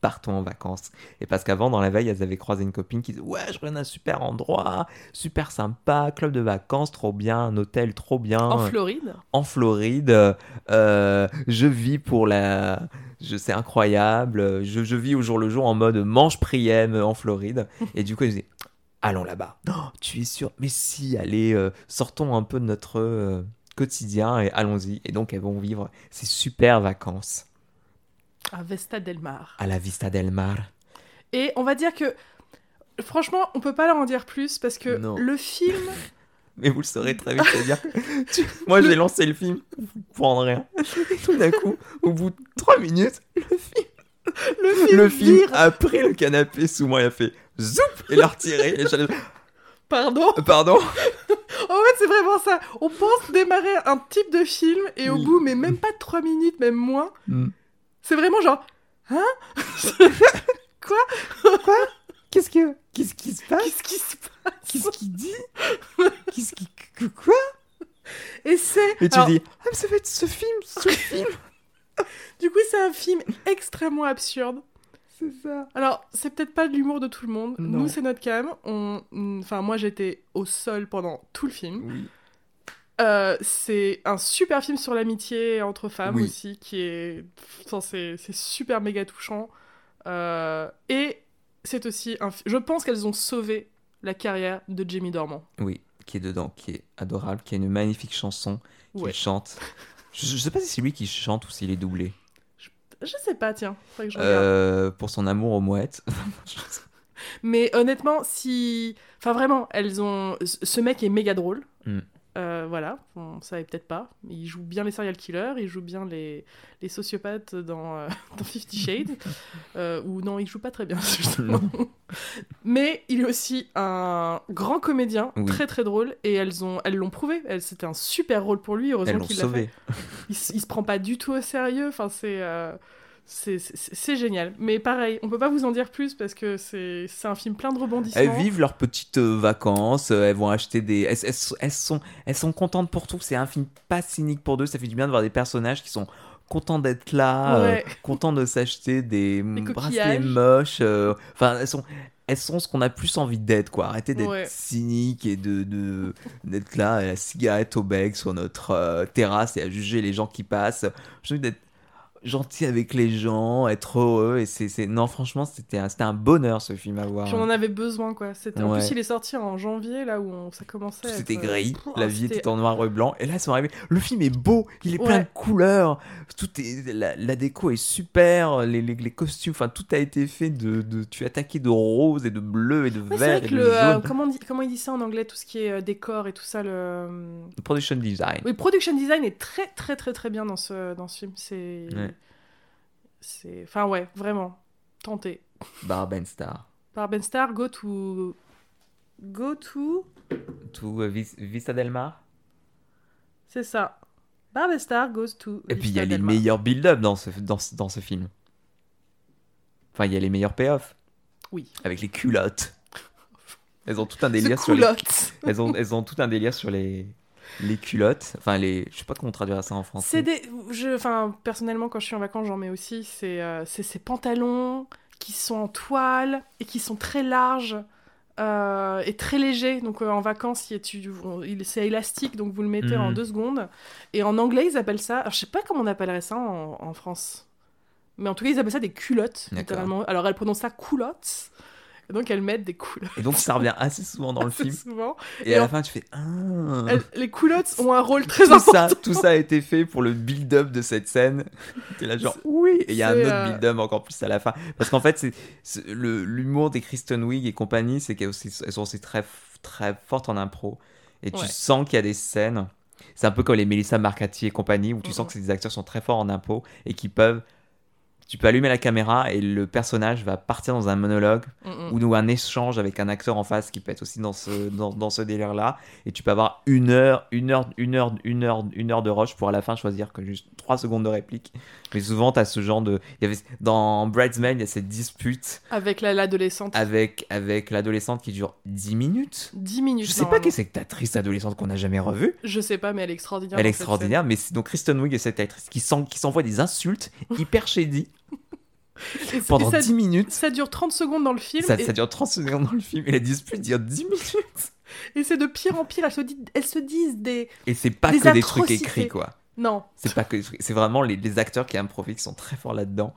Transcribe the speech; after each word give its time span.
partons 0.00 0.32
en 0.32 0.42
vacances. 0.42 0.90
Et 1.20 1.26
parce 1.26 1.44
qu'avant, 1.44 1.70
dans 1.70 1.80
la 1.80 1.90
veille, 1.90 2.08
elles 2.08 2.22
avaient 2.22 2.36
croisé 2.36 2.62
une 2.62 2.72
copine 2.72 3.02
qui 3.02 3.12
disait 3.12 3.24
Ouais, 3.24 3.40
je 3.52 3.58
reviens 3.58 3.72
d'un 3.72 3.84
super 3.84 4.22
endroit, 4.22 4.86
super 5.12 5.50
sympa, 5.50 6.10
club 6.14 6.32
de 6.32 6.40
vacances, 6.40 6.90
trop 6.92 7.12
bien, 7.12 7.38
un 7.38 7.56
hôtel 7.56 7.94
trop 7.94 8.18
bien, 8.18 8.40
En 8.40 8.58
Floride? 8.58 9.14
en 9.32 9.42
Floride. 9.42 10.36
euh, 10.70 11.28
je 11.46 11.66
vis 11.66 11.98
pour 11.98 12.26
la. 12.26 12.88
Je, 13.20 13.36
c'est 13.36 13.52
incroyable. 13.52 14.62
Je, 14.64 14.84
je 14.84 14.96
vis 14.96 15.14
au 15.14 15.22
jour 15.22 15.38
le 15.38 15.48
jour 15.48 15.66
en 15.66 15.74
mode 15.74 15.96
manche 15.96 16.38
priem 16.38 16.94
en 16.94 17.14
Floride. 17.14 17.66
Et 17.94 18.04
du 18.04 18.14
coup, 18.16 18.24
elle 18.24 18.30
disait 18.30 18.48
Allons 19.02 19.24
là-bas. 19.24 19.58
Oh, 19.68 19.72
tu 20.00 20.20
es 20.20 20.24
sûr? 20.24 20.50
Mais 20.58 20.68
si, 20.68 21.16
allez, 21.16 21.52
euh, 21.54 21.70
sortons 21.88 22.34
un 22.34 22.42
peu 22.42 22.58
de 22.60 22.64
notre 22.64 22.98
euh, 22.98 23.42
quotidien 23.76 24.40
et 24.40 24.50
allons-y. 24.50 25.00
Et 25.04 25.12
donc, 25.12 25.32
elles 25.32 25.40
vont 25.40 25.58
vivre 25.60 25.90
ces 26.10 26.26
super 26.26 26.80
vacances 26.80 27.46
À 28.52 28.62
Vesta 28.62 29.00
Del 29.00 29.18
Mar. 29.18 29.56
à 29.58 29.66
la 29.66 29.78
Vista 29.78 30.08
del 30.10 30.30
Mar. 30.30 30.56
Et 31.32 31.52
on 31.56 31.64
va 31.64 31.74
dire 31.74 31.94
que. 31.94 32.14
Franchement, 33.02 33.50
on 33.54 33.60
peut 33.60 33.74
pas 33.74 33.86
leur 33.86 33.96
en 33.96 34.04
dire 34.06 34.24
plus 34.24 34.58
parce 34.58 34.78
que 34.78 34.96
Non. 34.96 35.16
le 35.16 35.36
film. 35.36 35.76
Mais 36.58 36.70
vous 36.70 36.78
le 36.80 36.84
saurez 36.86 37.14
très 37.14 37.34
vite, 37.34 37.44
c'est-à-dire, 37.52 37.76
tu- 38.32 38.46
moi 38.66 38.80
j'ai 38.80 38.94
lancé 38.94 39.26
le 39.26 39.34
film 39.34 39.60
pour 40.14 40.40
rien. 40.40 40.64
Et 41.10 41.16
tout 41.24 41.36
d'un 41.36 41.50
coup, 41.50 41.76
au 42.00 42.12
bout 42.14 42.30
de 42.30 42.36
3 42.56 42.78
minutes, 42.78 43.20
le 43.34 43.42
film, 43.58 43.86
Le 44.62 44.70
film, 44.86 44.96
le 44.98 45.08
film 45.10 45.36
vire. 45.36 45.50
a 45.52 45.70
pris 45.70 45.98
le 45.98 46.14
canapé 46.14 46.66
sous 46.66 46.86
moi, 46.86 47.02
il 47.02 47.06
a 47.06 47.10
fait 47.10 47.34
zoup 47.60 47.82
et 48.08 48.16
l'a 48.16 48.28
retiré. 48.28 48.70
Et 48.80 48.86
j'allais, 48.88 49.06
Pardon. 49.90 50.32
pardon, 50.46 50.78
En 50.78 50.80
fait, 50.80 51.94
c'est 51.98 52.06
vraiment 52.06 52.38
ça. 52.38 52.58
On 52.80 52.88
pense 52.88 53.30
démarrer 53.32 53.76
un 53.84 53.98
type 54.08 54.32
de 54.32 54.44
film 54.44 54.80
et 54.96 55.10
au 55.10 55.16
Oui. 55.16 55.24
bout, 55.26 55.40
mais 55.40 55.54
même 55.54 55.76
pas 55.76 55.92
de 55.92 55.98
3 55.98 56.22
minutes, 56.22 56.58
même 56.58 56.74
moins, 56.74 57.10
Hmm. 57.28 57.48
C'est 58.06 58.14
vraiment 58.14 58.40
genre. 58.40 58.64
Hein? 59.10 59.24
Qu'est-ce 62.30 62.50
que, 62.50 62.76
qu'est-ce 62.92 63.14
qui 63.14 63.32
se 63.32 63.42
passe? 63.46 63.62
Qu'est-ce 63.64 63.82
qui 63.82 63.94
se 63.98 64.16
passe? 64.16 64.54
Qu'est-ce 64.68 64.90
qu'il 64.90 65.12
dit? 65.12 65.32
Qu'est-ce 66.32 66.54
qui, 66.54 66.68
que- 66.94 67.06
quoi? 67.06 67.34
Et 68.44 68.56
c'est. 68.56 68.96
Et 69.00 69.08
tu 69.08 69.14
alors, 69.16 69.26
dis, 69.28 69.40
ah 69.46 69.62
mais 69.66 69.76
ça 69.76 69.86
va 69.88 69.96
être 69.96 70.06
ce 70.06 70.26
film, 70.26 70.58
ce 70.64 70.88
film. 70.90 71.26
Du 72.38 72.50
coup, 72.50 72.58
c'est 72.70 72.80
un 72.80 72.92
film 72.92 73.20
extrêmement 73.46 74.04
absurde. 74.04 74.60
C'est 75.18 75.32
ça. 75.42 75.66
Alors, 75.74 76.04
c'est 76.12 76.30
peut-être 76.34 76.52
pas 76.52 76.68
de 76.68 76.74
l'humour 76.74 77.00
de 77.00 77.06
tout 77.06 77.26
le 77.26 77.32
monde. 77.32 77.54
Non. 77.58 77.78
Nous, 77.80 77.88
c'est 77.88 78.02
notre 78.02 78.20
cam. 78.20 78.54
On... 78.64 79.02
Enfin, 79.40 79.62
moi, 79.62 79.78
j'étais 79.78 80.22
au 80.34 80.44
sol 80.44 80.88
pendant 80.88 81.22
tout 81.32 81.46
le 81.46 81.52
film. 81.52 81.90
Oui. 81.90 82.08
Euh, 83.00 83.36
c'est 83.42 84.00
un 84.06 84.16
super 84.16 84.62
film 84.64 84.78
sur 84.78 84.94
l'amitié 84.94 85.60
entre 85.62 85.88
femmes 85.88 86.16
Oui. 86.16 86.24
aussi, 86.24 86.58
qui 86.58 86.80
est. 86.80 87.24
Enfin, 87.66 87.80
c'est 87.80 88.16
super 88.32 88.80
méga 88.80 89.04
touchant. 89.04 89.48
Euh, 90.06 90.70
Et 90.88 91.18
c'est 91.64 91.84
aussi 91.86 92.16
un. 92.20 92.30
Je 92.46 92.56
pense 92.56 92.84
qu'elles 92.84 93.06
ont 93.06 93.12
sauvé 93.12 93.68
la 94.02 94.14
carrière 94.14 94.60
de 94.68 94.88
Jamie 94.88 95.10
Dormand. 95.10 95.44
Oui, 95.58 95.80
qui 96.06 96.16
est 96.16 96.20
dedans, 96.20 96.52
qui 96.56 96.70
est 96.70 96.84
adorable, 96.96 97.42
qui 97.44 97.54
a 97.54 97.58
une 97.58 97.68
magnifique 97.68 98.14
chanson, 98.14 98.60
qui 98.96 99.02
Ouais. 99.02 99.12
chante. 99.12 99.58
Je, 100.12 100.24
je 100.26 100.36
sais 100.38 100.50
pas 100.50 100.60
si 100.60 100.66
c'est 100.66 100.80
lui 100.80 100.92
qui 100.92 101.06
chante 101.06 101.46
ou 101.46 101.50
s'il 101.50 101.70
est 101.70 101.76
doublé. 101.76 102.12
Je 103.02 103.12
sais 103.22 103.34
pas, 103.34 103.52
tiens. 103.52 103.76
Que 103.98 104.08
je. 104.08 104.16
Euh, 104.18 104.90
pour 104.90 105.10
son 105.10 105.26
amour 105.26 105.52
aux 105.52 105.60
mouettes. 105.60 106.02
Mais 107.42 107.74
honnêtement, 107.74 108.22
si. 108.24 108.94
Enfin, 109.18 109.32
vraiment, 109.32 109.68
elles 109.72 110.00
ont. 110.00 110.36
Ce 110.44 110.56
ce 110.62 110.80
mec 110.80 111.02
est 111.02 111.08
méga 111.08 111.34
drôle. 111.34 111.64
Mm. 111.84 111.98
Euh, 112.36 112.66
voilà, 112.68 112.98
on 113.16 113.40
savait 113.40 113.64
peut-être 113.64 113.88
pas. 113.88 114.10
Il 114.28 114.46
joue 114.46 114.62
bien 114.62 114.84
les 114.84 114.90
serial 114.90 115.16
killers, 115.16 115.54
il 115.56 115.68
joue 115.68 115.80
bien 115.80 116.04
les, 116.04 116.44
les 116.82 116.88
sociopathes 116.88 117.54
dans, 117.54 117.96
euh, 117.96 118.08
dans 118.36 118.44
Fifty 118.44 118.78
Shades. 118.78 119.10
Euh, 119.76 120.00
ou 120.06 120.22
non, 120.22 120.38
il 120.38 120.46
joue 120.46 120.58
pas 120.58 120.70
très 120.70 120.86
bien, 120.86 120.98
justement. 121.18 121.60
Mais 122.64 123.04
il 123.08 123.20
est 123.20 123.24
aussi 123.24 123.68
un 123.74 124.40
grand 124.50 124.80
comédien, 124.80 125.32
Oui. 125.36 125.44
très 125.44 125.66
très 125.66 125.84
drôle, 125.84 126.16
et 126.24 126.32
elles 126.34 126.64
ont 126.64 126.78
elles 126.84 126.96
l'ont 126.96 127.10
prouvé. 127.10 127.42
C'était 127.60 127.84
un 127.84 127.92
super 127.92 128.44
rôle 128.44 128.60
pour 128.60 128.76
lui, 128.76 128.92
heureusement 128.92 129.18
qu'il 129.18 129.36
l'a 129.38 129.48
fait. 129.48 129.70
Il, 130.30 130.36
il 130.54 130.60
se 130.60 130.66
prend 130.66 130.82
pas 130.82 130.98
du 130.98 131.18
tout 131.18 131.32
au 131.32 131.40
sérieux. 131.42 131.88
Enfin, 131.88 132.08
c'est. 132.08 132.40
C'est- 133.26 134.16
génial. 134.16 134.54
Mais 134.58 134.78
pareil, 134.78 135.18
on 135.22 135.28
peut 135.28 135.38
pas 135.38 135.48
vous 135.50 135.64
en 135.64 135.72
dire 135.72 135.90
plus 135.90 136.14
parce 136.14 136.32
que 136.34 136.56
c'est 136.56 137.06
un 137.24 137.34
film 137.34 137.54
plein 137.56 137.72
de 137.72 137.78
rebondissements. 137.78 138.20
Elles 138.22 138.30
vivent 138.42 138.60
leurs 138.60 138.74
petites 138.74 139.18
euh, 139.18 139.36
vacances, 139.38 140.10
euh, 140.10 140.30
elles 140.30 140.36
vont 140.36 140.48
acheter 140.48 140.80
des... 140.80 141.02
Elles, 141.02 141.16
elles 141.24 141.34
sont- 141.34 141.56
elles 141.60 141.72
sont, 141.72 142.00
elles 142.24 142.34
sont 142.36 142.52
contentes 142.52 142.90
pour 142.90 143.06
tout, 143.06 143.18
c'est 143.20 143.36
un 143.36 143.46
film 143.46 143.66
pas 143.88 144.00
cynique 144.02 144.42
pour 144.42 144.56
deux, 144.56 144.66
ça 144.66 144.78
fait 144.78 144.86
du 144.86 144.94
bien 144.96 145.06
de 145.06 145.10
voir 145.10 145.22
des 145.22 145.30
personnages 145.30 145.82
qui 145.82 145.90
sont 145.90 146.06
contents 146.48 146.78
d'être 146.78 147.10
là, 147.12 147.56
euh, 147.58 147.80
contents 148.02 148.32
de 148.32 148.46
s'acheter 148.46 149.02
des, 149.02 149.42
bracelets 149.42 149.72
coquillages. 149.74 150.24
moches, 150.24 150.78
euh, 150.80 151.14
enfin 151.34 151.58
elles 151.60 151.68
sont... 151.68 151.82
Elles 152.28 152.36
sont 152.36 152.58
ce 152.58 152.66
qu'on 152.66 152.80
a 152.80 152.90
plus 152.90 153.18
envie 153.18 153.38
d'être, 153.38 153.70
quoi. 153.70 153.86
Arrêtez 153.86 154.12
d'être 154.12 154.28
Ouais. 154.28 154.46
cynique 154.48 155.26
et 155.26 155.36
de 155.36 155.62
de- 155.62 156.12
d'être 156.44 156.74
là, 156.74 156.94
à 156.94 157.02
la 157.04 157.14
cigarette 157.14 157.76
au 157.76 157.84
bec 157.84 158.16
sur 158.16 158.34
notre 158.34 158.72
euh, 158.72 159.06
terrasse 159.06 159.56
et 159.56 159.62
à 159.62 159.70
juger 159.70 160.02
les 160.02 160.12
gens 160.12 160.26
qui 160.26 160.42
passent. 160.42 160.84
J'ai 161.22 161.34
envie 161.36 161.40
d'être 161.40 161.60
gentil 162.26 162.66
avec 162.66 162.92
les 162.94 163.10
gens, 163.10 163.68
être 163.68 163.98
heureux. 163.98 164.38
Et 164.38 164.46
c'est, 164.46 164.68
c'est- 164.68 164.86
non, 164.86 165.06
franchement, 165.06 165.44
c'était 165.44 165.78
un, 165.78 165.88
c'était 165.88 166.04
un 166.04 166.12
bonheur 166.14 166.60
ce 166.62 166.74
film 166.74 166.98
à 166.98 167.06
voir. 167.06 167.26
Puis 167.26 167.34
on 167.34 167.42
en 167.42 167.48
avait 167.50 167.68
besoin, 167.68 168.14
quoi. 168.14 168.34
C'était... 168.34 168.62
En 168.62 168.72
plus, 168.72 168.90
il 168.90 168.98
est 168.98 169.02
sorti 169.04 169.36
en 169.36 169.56
janvier, 169.58 170.04
là 170.04 170.20
où 170.20 170.30
on- 170.32 170.52
ça 170.52 170.64
commençait. 170.64 171.06
à 171.08 171.14
Tout 171.14 171.20
était 171.22 171.34
être, 171.34 171.40
gris, 171.42 171.72
Pouah, 171.82 171.94
la 171.96 172.06
vie 172.06 172.22
c'était- 172.22 172.36
était 172.38 172.48
en 172.48 172.56
noir 172.56 172.82
et 172.84 172.88
blanc, 172.88 173.14
et 173.20 173.26
là 173.26 173.34
ils 173.34 173.40
sont 173.40 173.52
arrivés. 173.52 173.70
Le 173.88 174.00
film 174.00 174.22
est 174.22 174.30
beau, 174.36 174.66
il 174.84 174.94
est 174.94 174.98
plein 174.98 175.20
de 175.20 175.26
couleurs, 175.34 175.98
tout 176.36 176.48
est, 176.58 176.92
la, 176.92 177.16
la 177.16 177.36
déco 177.36 177.70
est 177.70 177.76
super, 177.76 178.60
les, 178.66 178.82
les, 178.82 178.94
les 178.94 179.10
costumes, 179.10 179.52
enfin 179.52 179.68
tout 179.68 179.84
a 179.92 179.96
été 179.98 180.26
fait 180.26 180.50
de, 180.50 180.82
de, 180.82 181.04
tu 181.04 181.24
es 181.24 181.26
attaqué 181.26 181.58
de 181.58 181.68
rose 181.68 182.26
et 182.26 182.30
de 182.30 182.40
bleu 182.40 182.86
et 182.86 182.90
de 182.90 183.00
Ouais, 183.00 183.16
vert 183.16 183.18
vrai 183.18 183.38
et 183.38 183.48
que 183.48 183.54
de 183.54 183.56
le. 183.56 183.72
euh, 183.72 183.92
jaune. 183.94 184.02
comment, 184.06 184.22
on 184.24 184.26
dit, 184.28 184.38
comment 184.46 184.62
il 184.62 184.68
dit 184.68 184.76
ça 184.78 184.92
en 184.92 185.00
anglais 185.00 185.24
Tout 185.24 185.36
ce 185.36 185.46
qui 185.46 185.58
est 185.60 185.70
euh, 185.70 185.80
décor 185.80 186.26
et 186.28 186.32
tout 186.32 186.42
ça, 186.44 186.62
le. 186.62 186.70
euh, 186.72 187.42
Production 187.64 187.96
design. 187.96 188.40
Oui, 188.44 188.52
production 188.52 188.96
design 188.96 189.24
est 189.24 189.38
très, 189.38 189.66
très, 189.76 189.96
très, 189.96 190.12
très 190.12 190.30
bien 190.30 190.44
dans 190.46 190.56
ce, 190.56 190.94
dans 190.94 191.08
ce 191.08 191.18
film. 191.20 191.32
C'est. 191.36 191.86
Ouais. 191.94 192.14
C'est. 193.28 193.64
Enfin, 193.64 193.86
ouais, 193.86 194.08
vraiment. 194.14 194.56
Tenté. 195.02 195.42
Barben 195.82 196.24
Star. 196.24 196.68
Par 196.94 197.08
Ben 197.08 197.20
Star, 197.22 197.52
go 197.52 197.66
to. 197.66 198.36
Go 199.20 199.56
to. 199.56 200.06
Tout 200.72 201.00
euh, 201.00 201.08
Vis- 201.08 201.34
Vista 201.36 201.72
Del 201.72 201.90
Mar? 201.90 202.22
C'est 203.48 203.64
ça. 203.64 203.98
Barben 204.54 204.78
Star 204.78 205.10
goes 205.10 205.36
to. 205.38 205.62
Et 205.68 205.74
puis 205.74 205.88
il 205.88 205.96
y 205.96 206.00
a 206.00 206.04
les 206.04 206.18
meilleurs 206.18 206.60
build-up 206.60 207.00
dans 207.00 207.16
ce, 207.16 207.30
dans, 207.30 207.58
ce- 207.58 207.74
dans 207.74 207.88
ce 207.88 207.98
film. 207.98 208.28
Enfin, 209.92 210.06
il 210.06 210.12
y 210.12 210.16
a 210.16 210.20
les 210.20 210.30
meilleurs 210.30 210.54
payoffs. 210.54 210.94
Oui. 211.50 211.72
Avec 211.82 212.00
les 212.00 212.08
culottes. 212.08 212.74
Elles 213.86 214.00
ont 214.00 214.06
tout 214.06 214.24
un 214.24 214.30
délire 214.30 214.60
sur 214.62 214.74
les 214.74 214.84
elles 215.44 215.60
ont, 215.60 215.74
elles 215.74 215.94
ont 215.94 216.02
tout 216.04 216.16
un 216.18 216.28
délire 216.28 216.54
sur 216.54 216.70
les, 216.70 217.06
les 217.60 217.76
culottes. 217.78 218.34
Enfin, 218.38 218.58
les. 218.58 218.86
Je 218.92 218.98
sais 218.98 219.04
pas 219.04 219.14
comment 219.14 219.32
traduire 219.32 219.62
ça 219.64 219.74
en 219.74 219.82
français. 219.82 220.08
C'est 220.18 220.22
des. 220.22 220.42
Je... 220.70 220.94
Enfin, 220.94 221.34
personnellement, 221.44 221.88
quand 221.88 222.00
je 222.00 222.06
suis 222.06 222.16
en 222.16 222.20
vacances, 222.20 222.46
j'en 222.46 222.56
mets 222.56 222.70
aussi. 222.70 223.04
C'est 223.04 223.40
euh, 223.42 223.64
c'est 223.64 223.82
ces 223.82 223.98
pantalons 223.98 224.86
qui 225.18 225.32
sont 225.32 225.56
en 225.56 225.68
toile 225.68 226.42
et 226.60 226.64
qui 226.64 226.78
sont 226.78 226.96
très 226.96 227.22
larges. 227.22 227.76
euh, 228.38 229.02
et 229.06 229.16
très 229.16 229.38
légers. 229.38 229.80
Donc 229.80 230.02
euh, 230.02 230.10
en 230.10 230.20
vacances, 230.20 230.70
il, 230.70 231.64
c'est 231.64 231.86
élastique, 231.86 232.36
donc 232.36 232.52
vous 232.52 232.62
le 232.62 232.68
mettez 232.68 232.96
en 232.96 233.12
deux 233.12 233.24
secondes. 233.24 233.68
Et 234.12 234.22
en 234.22 234.36
anglais, 234.38 234.66
ils 234.70 234.76
appellent 234.76 235.00
ça. 235.00 235.20
Alors, 235.20 235.32
je 235.32 235.38
sais 235.38 235.46
pas 235.46 235.62
comment 235.66 235.80
on 235.80 235.86
appellerait 235.86 236.20
ça 236.20 236.36
en, 236.36 236.76
en 236.80 236.94
France. 236.94 237.48
Mais 238.18 238.28
en 238.30 238.34
tout 238.34 238.44
cas, 238.44 238.50
ils 238.50 238.58
appellent 238.58 238.72
ça 238.72 238.80
des 238.80 238.92
culottes, 238.92 239.48
D'accord. 239.52 239.58
littéralement. 239.60 240.04
Alors, 240.04 240.26
elles 240.26 240.34
prononcent 240.34 240.60
ça 240.60 240.70
culottes. 240.70 241.50
Et 242.08 242.12
donc, 242.12 242.30
elles 242.30 242.40
mettent 242.42 242.62
des 242.64 242.74
culottes. 242.74 243.10
Et 243.16 243.22
donc 243.22 243.36
ça 243.36 243.54
revient 243.54 243.74
assez 243.78 244.04
souvent 244.04 244.32
dans 244.32 244.44
le 244.44 244.50
film. 244.50 244.70
souvent. 244.72 245.16
Et, 245.44 245.50
Et 245.50 245.54
à 245.56 245.58
la 245.60 245.68
fin, 245.68 245.82
tu 245.82 245.90
fais 245.90 246.04
ah. 246.12 246.18
Elles- 246.88 247.02
les 247.16 247.30
culottes 247.30 247.74
ont 247.78 247.92
un 247.92 248.00
rôle 248.00 248.26
très 248.26 248.44
tout 248.44 248.52
important. 248.52 248.88
ça, 248.88 248.94
tout 248.94 249.14
ça 249.14 249.30
a 249.30 249.34
été 249.34 249.60
fait 249.60 249.84
pour 249.84 250.02
le 250.02 250.12
build-up 250.12 250.70
de 250.70 250.82
cette 250.82 251.08
scène. 251.08 251.44
T'es 251.98 252.06
là 252.06 252.16
genre 252.16 252.36
oui. 252.44 252.76
Et 252.86 252.92
il 252.92 252.96
y 252.96 253.02
a 253.02 253.08
un 253.08 253.18
autre 253.18 253.28
euh, 253.32 253.48
build-up 253.50 253.78
encore 253.78 254.04
plus 254.04 254.22
à 254.22 254.28
la 254.28 254.38
fin. 254.38 254.52
Parce 254.78 254.88
qu'en 254.90 255.00
fait, 255.00 255.18
c'est 255.62 255.86
l'humour 255.86 256.70
des 256.70 256.80
Kristen 256.80 257.22
Wiig 257.24 257.46
et 257.46 257.52
compagnie, 257.52 258.00
c'est 258.00 258.14
qu'elles 258.14 258.32
sont 258.34 258.82
aussi 258.82 259.00
très 259.00 259.24
très 259.62 259.96
fortes 260.06 260.28
en 260.28 260.36
impro. 260.36 260.78
Et 261.22 261.30
tu 261.30 261.40
Ouais. 261.40 261.48
sens 261.48 261.84
qu'il 261.88 261.96
y 261.96 261.98
a 261.98 262.02
des 262.02 262.14
scènes. 262.14 262.66
C'est 263.14 263.26
un 263.26 263.30
peu 263.30 263.42
comme 263.42 263.56
les 263.56 263.66
Melissa 263.66 263.98
Marcati 263.98 264.46
et 264.46 264.50
compagnie 264.50 264.92
où 264.94 265.00
tu 265.00 265.12
sens 265.12 265.26
que 265.26 265.32
ces 265.32 265.50
acteurs 265.50 265.72
sont 265.72 265.82
très 265.82 266.00
forts 266.00 266.18
en 266.18 266.28
impro 266.28 266.62
et 266.84 266.94
qui 266.94 267.08
peuvent. 267.08 267.42
Tu 268.28 268.38
peux 268.38 268.48
allumer 268.48 268.68
la 268.68 268.78
caméra 268.78 269.32
et 269.32 269.40
le 269.40 269.66
personnage 269.68 270.24
va 270.24 270.36
partir 270.36 270.74
dans 270.74 270.88
un 270.88 270.96
monologue 270.96 271.44
Mm, 271.64 271.70
mm. 271.96 272.02
ou 272.04 272.14
un 272.14 272.26
échange 272.28 272.78
avec 272.78 272.98
un 273.00 273.08
acteur 273.08 273.36
en 273.36 273.44
face 273.44 273.70
qui 273.70 273.80
peut 273.80 273.90
être 273.92 274.02
aussi 274.02 274.20
dans 274.20 274.32
ce, 274.32 274.68
dans, 274.68 274.90
dans 274.90 275.10
ce 275.10 275.22
délire 275.22 275.52
là 275.54 275.78
et 276.06 276.12
tu 276.12 276.22
peux 276.22 276.30
avoir 276.30 276.62
une 276.66 276.90
heure 276.90 277.26
une 277.32 277.50
heure 277.50 277.68
une 277.76 277.94
heure 277.96 278.14
une 278.24 278.44
heure 278.44 278.64
une 278.72 278.90
heure 278.92 279.02
de 279.02 279.10
rush 279.10 279.34
pour 279.36 279.48
à 279.48 279.52
la 279.52 279.62
fin 279.62 279.74
choisir 279.76 280.12
que 280.12 280.22
juste 280.24 280.46
3 280.58 280.78
secondes 280.78 281.02
de 281.04 281.08
réplique 281.08 281.52
mais 281.94 282.00
souvent 282.00 282.30
tu 282.32 282.38
as 282.38 282.44
ce 282.44 282.60
genre 282.60 282.82
de 282.82 283.00
il 283.20 283.24
y 283.28 283.32
avait 283.32 283.40
dans 283.60 284.06
Bridesmaid 284.06 284.58
il 284.58 284.60
y 284.60 284.64
a 284.64 284.66
cette 284.66 284.86
dispute 284.88 285.60
Avec 285.70 286.00
la- 286.00 286.14
l'adolescente. 286.14 286.74
avec 286.76 287.26
avec 287.30 287.70
l'adolescente 287.70 288.22
qui 288.22 288.32
dure 288.32 288.54
10 288.66 288.94
minutes 288.96 289.50
10 289.54 289.82
minutes. 289.82 290.06
je 290.06 290.12
sais 290.12 290.26
pas 290.26 290.38
qui 290.40 290.50
c'est 290.52 290.64
que 290.64 290.70
cette 290.74 290.82
actrice 290.82 291.16
adolescente 291.16 291.56
qu'on 291.56 291.66
n'a 291.66 291.76
jamais 291.76 292.00
revue 292.00 292.36
Je 292.44 292.60
sais 292.60 292.78
pas, 292.78 292.92
mais 292.92 293.02
elle 293.02 293.10
est 293.10 293.14
extraordinaire. 293.14 293.58
elle 293.58 293.66
est 293.66 293.70
extraordinaire 293.70 294.22
mais 294.24 294.36
donc 294.52 294.66
Kristen 294.66 295.00
Wiig 295.00 295.12
et 295.14 295.18
cette 295.18 295.40
actrice 295.40 295.68
qui 295.68 295.80
s'en- 295.80 296.04
qui 296.04 296.18
s'envoie 296.20 296.42
des 296.44 296.60
insultes 296.60 297.10
hyper 297.38 297.66
shady. 297.66 298.08
Et- 299.34 299.40
pendant 299.40 299.70
ça, 299.70 299.80
10 299.80 299.92
minutes 299.94 300.30
ça 300.32 300.50
dure 300.50 300.68
30 300.70 300.92
secondes 300.92 301.24
dans 301.24 301.32
le 301.32 301.38
film. 301.40 301.62
ça, 301.64 301.74
et 301.78 301.84
ça 301.84 301.92
dure 301.92 302.08
30 302.08 302.28
secondes 302.28 302.64
dans 302.64 302.72
le 302.72 302.80
film 302.80 303.04
et 303.06 303.12
la 303.12 303.18
dispute 303.18 303.60
dure 303.60 303.78
10 303.78 304.04
minutes 304.04 304.36
et 305.14 305.24
c'est 305.24 305.36
de 305.36 305.46
pire 305.46 305.78
en 305.78 305.84
pire. 305.84 306.04
Elles 306.04 306.12
se, 306.12 306.20
dit- 306.20 306.38
elles 306.54 306.64
se 306.64 306.78
disent 306.78 307.16
des. 307.16 307.48
Et 307.66 307.74
c'est 307.74 307.90
pas 307.90 308.10
Des 308.12 308.20
que 308.20 308.28
des 308.32 308.40
trucs 308.40 308.70
écrits, 308.70 309.08
quoi. 309.08 309.30
Non. 309.58 309.82
C'est 309.96 310.14
pas 310.14 310.22
que 310.24 310.36
des 310.36 310.42
trucs- 310.42 310.62
c'est 310.62 310.72
vraiment 310.74 311.02
les, 311.02 311.16
les 311.16 311.38
acteurs 311.38 311.66
qui 311.66 311.76
improvisent 311.78 312.16
qui 312.16 312.22
sont 312.22 312.34
très 312.34 312.56
forts 312.56 312.74
là-dedans. 312.74 313.12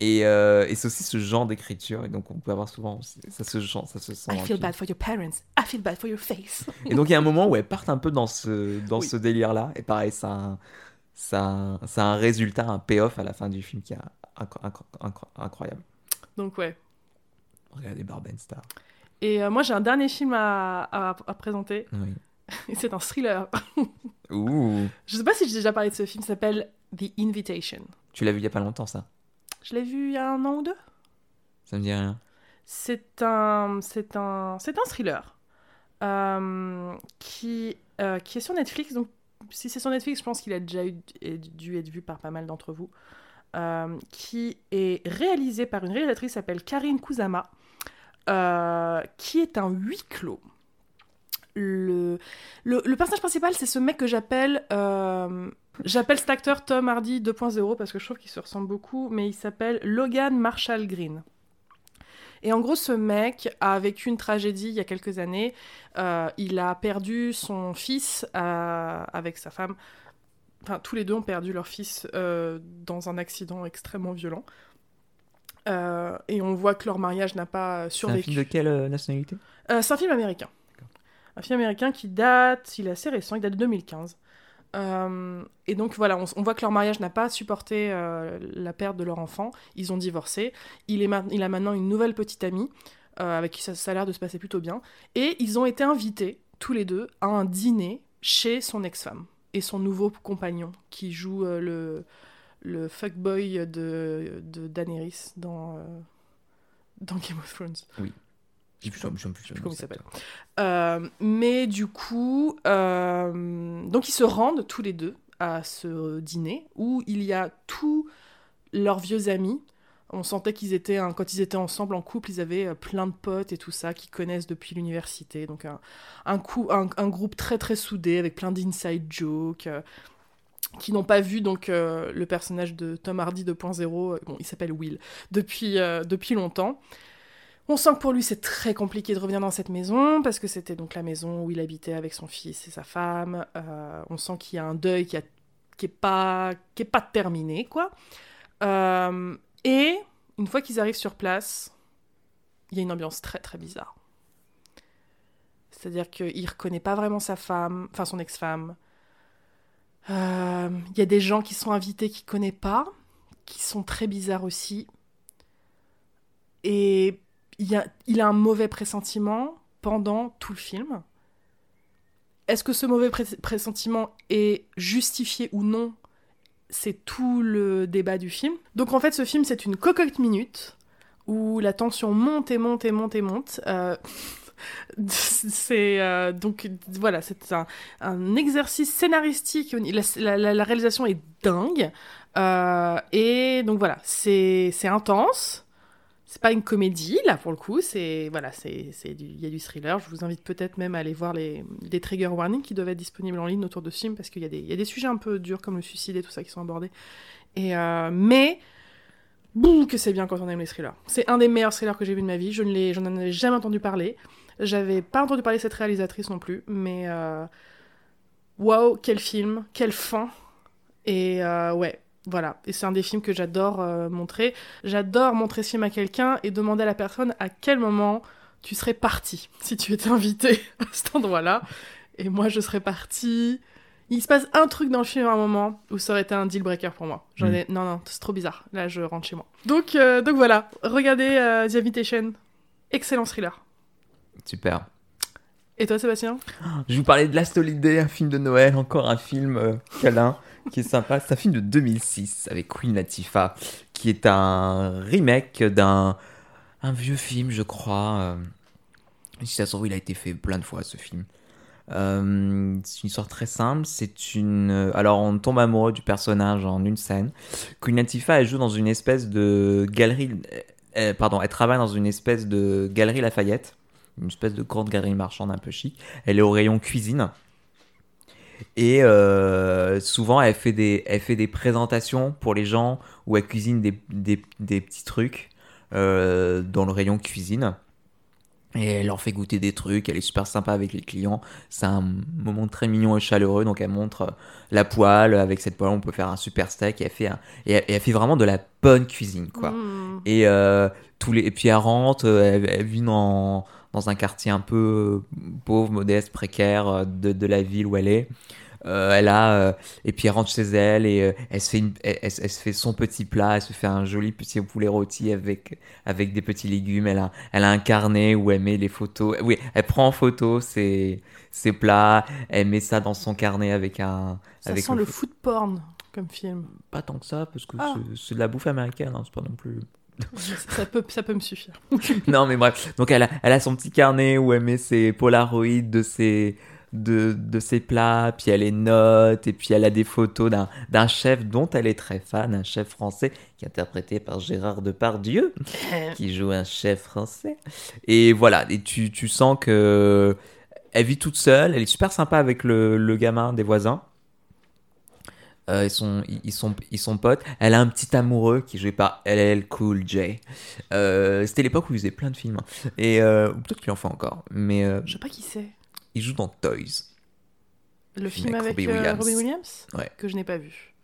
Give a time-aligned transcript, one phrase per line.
[0.00, 2.04] et euh, et c'est aussi ce genre d'écriture.
[2.04, 4.30] Et donc on peut avoir souvent ça se, sent- ça se sent.
[4.32, 4.58] I feel film.
[4.60, 5.36] bad for your parents.
[5.58, 6.64] I feel bad for your face.
[6.86, 9.00] Et donc il y a un moment où elles partent un peu dans ce, dans
[9.00, 9.06] Oui.
[9.08, 9.72] ce délire-là.
[9.76, 10.58] Et pareil, ça a, un,
[11.14, 13.94] ça, a un- ça a un résultat, un payoff à la fin du film qui
[13.94, 13.98] incro-
[15.36, 15.82] incroyable.
[16.36, 16.76] Donc ouais.
[17.72, 18.62] Regardez Barben Star.
[19.20, 21.86] Et euh, moi j'ai un dernier film à, à- à présenter.
[21.92, 22.14] Oui.
[22.74, 23.48] C'est un thriller.
[24.30, 24.86] Ouh.
[25.06, 26.22] Je sais pas si j'ai déjà parlé de ce film.
[26.24, 27.82] S'appelle The Invitation.
[28.12, 29.06] Tu l'as vu il y a pas longtemps, ça?
[29.62, 30.76] Je l'ai vu il y a un an ou deux?
[31.64, 32.18] Ça me dit rien.
[32.64, 35.34] C'est un, c'est un, c'est un thriller
[36.02, 38.92] euh, qui, euh, qui est sur Netflix.
[38.94, 39.08] Donc,
[39.50, 42.30] si c'est sur Netflix, je pense qu'il a déjà eu, dû être vu par pas
[42.30, 42.90] mal d'entre vous.
[43.56, 47.50] Euh, qui est réalisé par une réalisatrice qui s'appelle Karine Kusama,
[48.28, 50.38] euh, qui est un huis clos.
[51.54, 52.18] Le,
[52.64, 54.66] le, personnage principal, c'est ce mec que j'appelle.
[54.70, 55.50] euh,
[55.82, 59.26] j'appelle cet acteur Tom Hardy 2.0 parce que je trouve qu'il se ressemble beaucoup, mais
[59.26, 61.22] il s'appelle Logan Marshall Green.
[62.42, 65.54] Et en gros, ce mec a vécu une tragédie il y a quelques années.
[65.96, 69.74] Il a perdu son fils avec sa femme.
[70.62, 74.44] Enfin, tous les deux ont perdu leur fils euh, dans un accident extrêmement violent.
[75.68, 78.30] Euh, et on voit que leur mariage n'a pas C'est un survécu.
[78.30, 79.36] film de quelle euh, nationalité?
[79.68, 80.48] C'est un film américain.
[81.36, 84.16] Un film américain qui date, il est assez récent, il date de 2015.
[84.76, 88.96] Euh, et donc voilà, on, on voit que leur mariage n'a pas supporté la perte
[88.96, 89.50] de leur enfant.
[89.76, 90.52] Ils ont divorcé.
[90.88, 92.70] Il, est il a maintenant une nouvelle petite amie
[93.16, 94.80] avec qui ça, ça a l'air de se passer plutôt bien.
[95.14, 99.60] Et ils ont été invités tous les deux à un dîner chez son ex-femme et
[99.60, 102.04] son nouveau compagnon qui joue euh, le,
[102.60, 105.84] le fuckboy de, de Daenerys dans, euh,
[107.00, 107.76] dans Game of Thrones.
[107.98, 108.12] Oui.
[108.80, 110.00] Je sais plus, comment il s'appelle.
[110.60, 117.02] Euh, mais du coup, donc ils se rendent tous les deux à ce dîner où
[117.08, 118.08] il y a tous
[118.72, 119.60] leurs vieux amis.
[120.10, 123.12] On sentait qu'ils étaient, quand ils étaient ensemble en couple, ils avaient euh, plein de
[123.12, 125.46] potes et tout ça qu'ils connaissent depuis l'université.
[125.46, 125.80] Donc un,
[126.24, 129.66] un, coup, un, groupe très très soudé avec plein d'inside jokes.
[129.66, 129.82] euh,
[130.78, 134.44] qui n'ont pas vu donc euh, le personnage de Tom Hardy 2.0, euh, bon il
[134.44, 134.98] s'appelle Will,
[135.30, 136.78] depuis, depuis longtemps.
[137.68, 140.46] On sent que pour lui c'est très compliqué de revenir dans cette maison parce que
[140.46, 143.46] c'était donc la maison où il habitait avec son fils et sa femme.
[144.10, 145.16] On sent qu'il y a un deuil qui,
[145.76, 147.90] qui est pas qui est pas terminé quoi.
[149.64, 149.98] Et
[150.38, 151.72] une fois qu'ils arrivent sur place,
[152.70, 153.94] il y a une ambiance très très bizarre.
[155.70, 158.76] C'est-à-dire qu'il reconnaît pas vraiment sa femme, enfin son ex-femme.
[160.10, 162.86] Euh, Il y a des gens qui sont invités qu'il connaît pas,
[163.46, 164.86] qui sont très bizarres aussi.
[166.64, 167.20] Et
[167.74, 171.02] a, il a un mauvais pressentiment pendant tout le film.
[172.48, 175.94] Est-ce que ce mauvais pressentiment est justifié ou non
[176.70, 178.54] C'est tout le débat du film.
[178.76, 180.76] Donc en fait, ce film, c'est une cocotte minute
[181.26, 183.60] où la tension monte et monte et monte et monte.
[183.66, 183.96] Euh,
[185.08, 187.54] c'est euh, donc voilà, c'est
[188.00, 189.74] un, exercice scénaristique.
[190.16, 191.90] La, réalisation est dingue.
[192.36, 195.64] Euh, et donc voilà, c'est intense.
[196.30, 199.58] C'est pas une comédie là pour le coup, c'est voilà, c'est il y a du
[199.58, 199.98] thriller.
[199.98, 201.64] Je vous invite peut-être même à aller voir les
[202.02, 204.44] trigger warnings qui doivent être disponibles en ligne autour de ce film parce qu'il y
[204.44, 206.30] a des il y a des sujets un peu durs comme le suicide et tout
[206.30, 206.90] ça qui sont abordés.
[207.56, 208.58] Et euh, mais
[209.54, 210.94] Bouh, que c'est bien quand on aime les thrillers.
[211.06, 212.52] C'est un des meilleurs thrillers que j'ai vu de ma vie.
[212.52, 214.16] Je ne j'en avais jamais entendu parler.
[214.60, 217.46] J'avais pas entendu parler de cette réalisatrice non plus, mais euh,
[218.58, 220.28] waouh, quel film, quelle fin.
[221.06, 222.60] Et euh, ouais, voilà.
[222.66, 224.54] Et c'est un des films que j'adore euh, montrer.
[224.84, 228.22] J'adore montrer ce film à quelqu'un et demander à la personne à quel moment
[228.62, 231.62] tu serais parti si tu étais invité à cet endroit-là.
[232.18, 233.60] Et moi, je serais partie.
[234.10, 236.34] Il se passe un truc dans le film à un moment où ça aurait été
[236.34, 237.26] un deal breaker pour moi.
[237.36, 237.54] J'en Mm.
[237.54, 237.66] ai...
[237.68, 238.64] Non, non, c'est trop bizarre.
[238.72, 239.44] Là, je rentre chez moi.
[239.66, 242.32] Donc, euh, donc voilà, regardez euh, The Invitation.
[242.90, 243.60] Excellent thriller.
[244.44, 244.86] Super.
[245.78, 246.38] Et toi, Sébastien?
[246.88, 250.36] Je vous parlais de Last Holiday, un film de Noël, encore un film euh, câlin
[250.72, 251.20] qui est sympa.
[251.20, 253.54] C'est un film de 2006 avec Queen Latifah,
[253.92, 256.16] qui est un remake d'un
[256.82, 258.18] un vieux film, je crois.
[258.20, 258.36] euh,
[259.44, 261.24] Si ça se trouve, il a été fait plein de fois ce film.
[261.92, 263.86] Euh, c'est une histoire très simple.
[263.86, 264.70] C'est une.
[264.72, 267.30] euh, Alors, on tombe amoureux du personnage en une scène.
[267.80, 270.30] Queen Latifah, elle joue dans une espèce de galerie.
[271.18, 273.76] pardon, elle travaille dans une espèce de galerie Lafayette,
[274.20, 275.98] une espèce de grande galerie marchande un peu chic.
[276.26, 277.30] Elle est au rayon cuisine.
[278.76, 283.46] Et euh, souvent, elle fait, des, elle fait des présentations pour les gens où elle
[283.46, 285.50] cuisine des, des, des petits trucs
[285.94, 287.74] euh, dans le rayon cuisine.
[288.74, 291.40] Et elle leur fait goûter des trucs, elle est super sympa avec les clients.
[291.70, 292.04] C'est un
[292.36, 293.64] moment très mignon et chaleureux.
[293.64, 294.30] Donc elle montre euh,
[294.70, 295.34] la poêle.
[295.34, 297.00] Avec cette poêle, on peut faire un super steak.
[297.00, 299.70] Et elle fait, un- et elle, fait vraiment de la bonne cuisine, quoi.
[299.70, 300.20] Mm.
[300.26, 300.88] Et, euh,
[301.18, 301.40] tous les...
[301.40, 305.90] et puis elle rentre, elle, elle vit dans, dans un quartier un peu euh, pauvre,
[305.92, 308.28] modeste, précaire euh, de, de la ville où elle est.
[308.86, 309.72] Euh, elle a, euh,
[310.04, 312.50] et puis elle rentre chez elle et euh, elle, se fait une- elle, elle- elle
[312.50, 316.32] se fait son petit plat, elle se fait un joli petit poulet rôti avec, avec
[316.32, 317.08] des petits légumes.
[317.08, 319.36] Elle a, elle a un carnet où elle met les photos.
[319.42, 321.20] Oui, elle prend en photo ses,
[321.50, 324.38] ses plats, elle met ça dans son carnet avec un.
[324.60, 325.82] Ça avec sent le food porn
[326.12, 326.64] comme film.
[326.92, 327.94] Pas tant que ça, parce que Ah.
[327.96, 329.80] c'est- c'est de la bouffe américaine, hein, c'est pas non plus.
[330.68, 331.74] ça, peut, ça peut me suffire.
[332.26, 332.94] non, mais bref.
[332.96, 336.56] Donc, elle a, elle a son petit carnet où elle met ses polaroïdes de ses,
[336.92, 340.68] de, de ses plats, puis elle les note, et puis elle a des photos d'un,
[340.88, 344.82] d'un chef dont elle est très fan, un chef français, qui est interprété par Gérard
[344.82, 345.54] Depardieu,
[346.14, 347.56] qui joue un chef français.
[348.06, 350.36] Et voilà, et tu, tu sens que
[350.92, 354.02] elle vit toute seule, elle est super sympa avec le, le gamin des voisins.
[355.68, 357.42] Euh, ils, sont, ils, sont, ils sont potes.
[357.60, 360.40] Elle a un petit amoureux qui est joué par LL Cool J.
[360.92, 362.56] Euh, C'était l'époque où il faisait plein de films.
[362.60, 362.90] hein.
[362.98, 364.44] Et euh, ou peut-être qu'il en fait encore.
[364.50, 365.66] Mais euh, Je sais pas qui c'est.
[366.14, 367.04] il joue dans Toys.
[368.16, 369.18] Le film film avec Robbie Williams.
[369.20, 370.10] Robbie Williams Ouais.
[370.16, 370.94] Que je n'ai pas vu.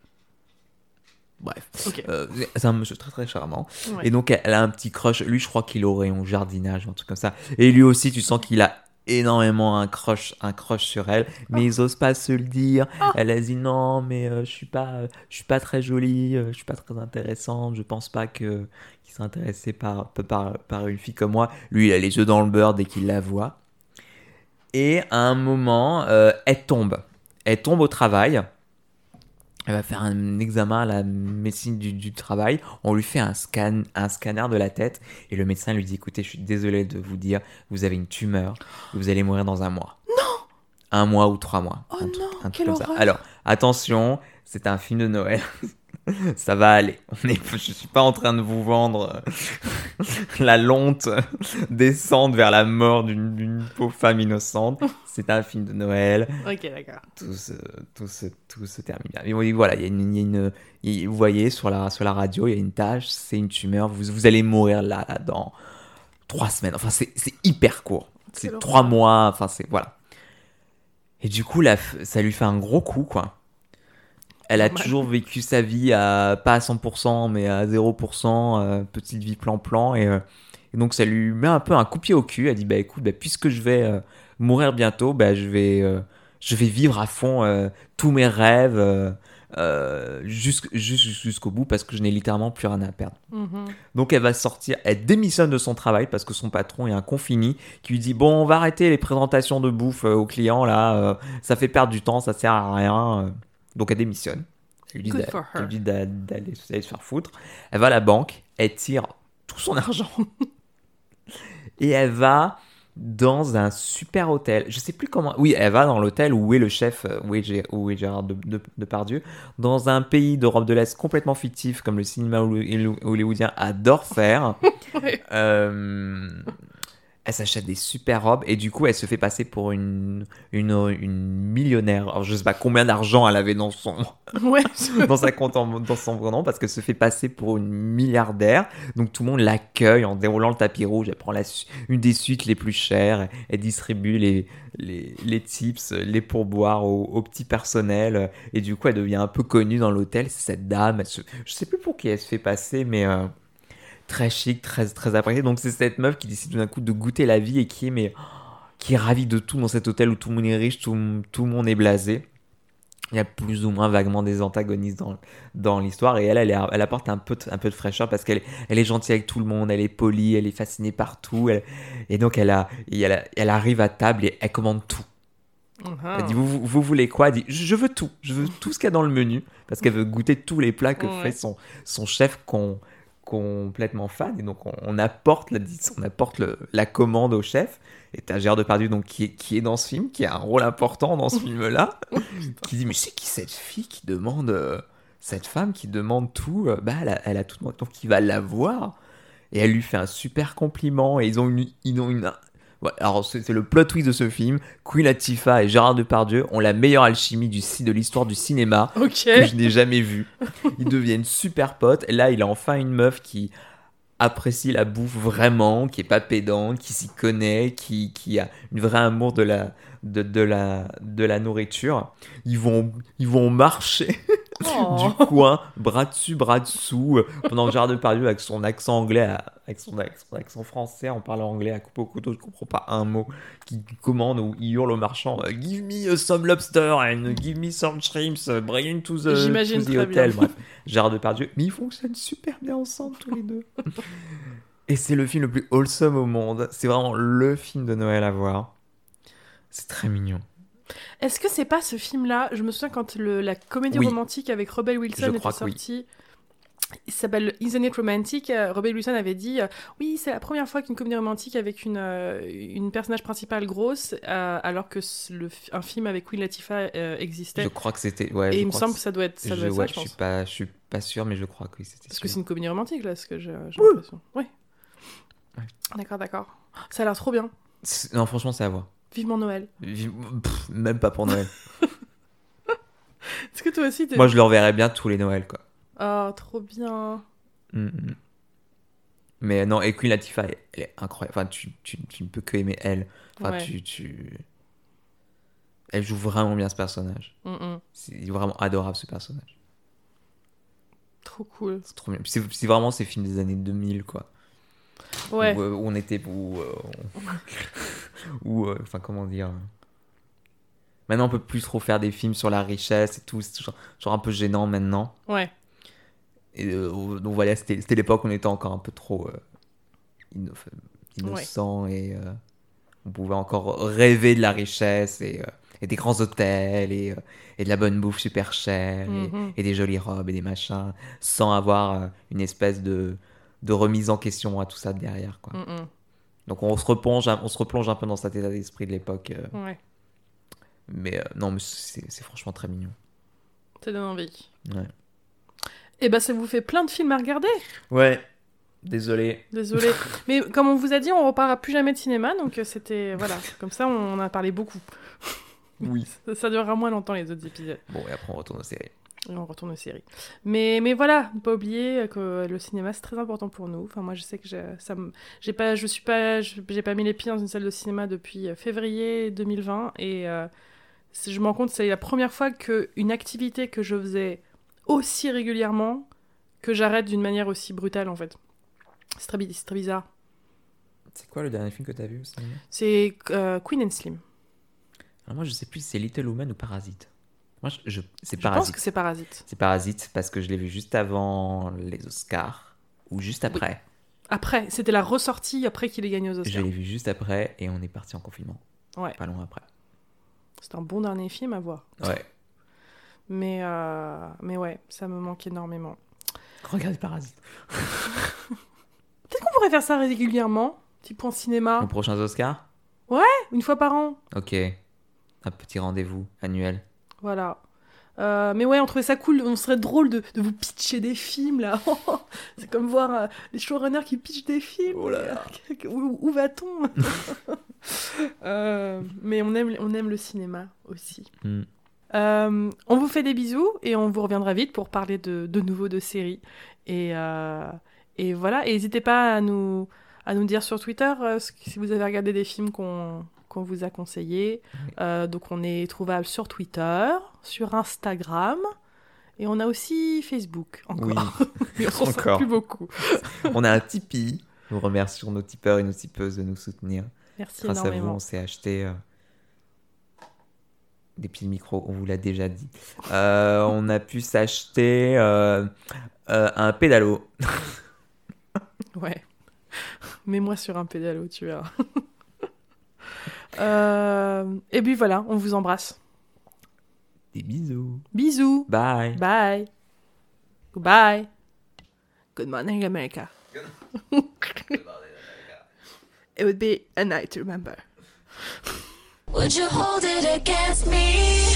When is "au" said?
5.85-5.95, 27.81-27.89, 82.15-82.23, 146.85-147.05, 147.05-147.23, 187.35-187.43, 232.03-232.07, 234.93-234.97, 246.17-246.27, 382.21-382.25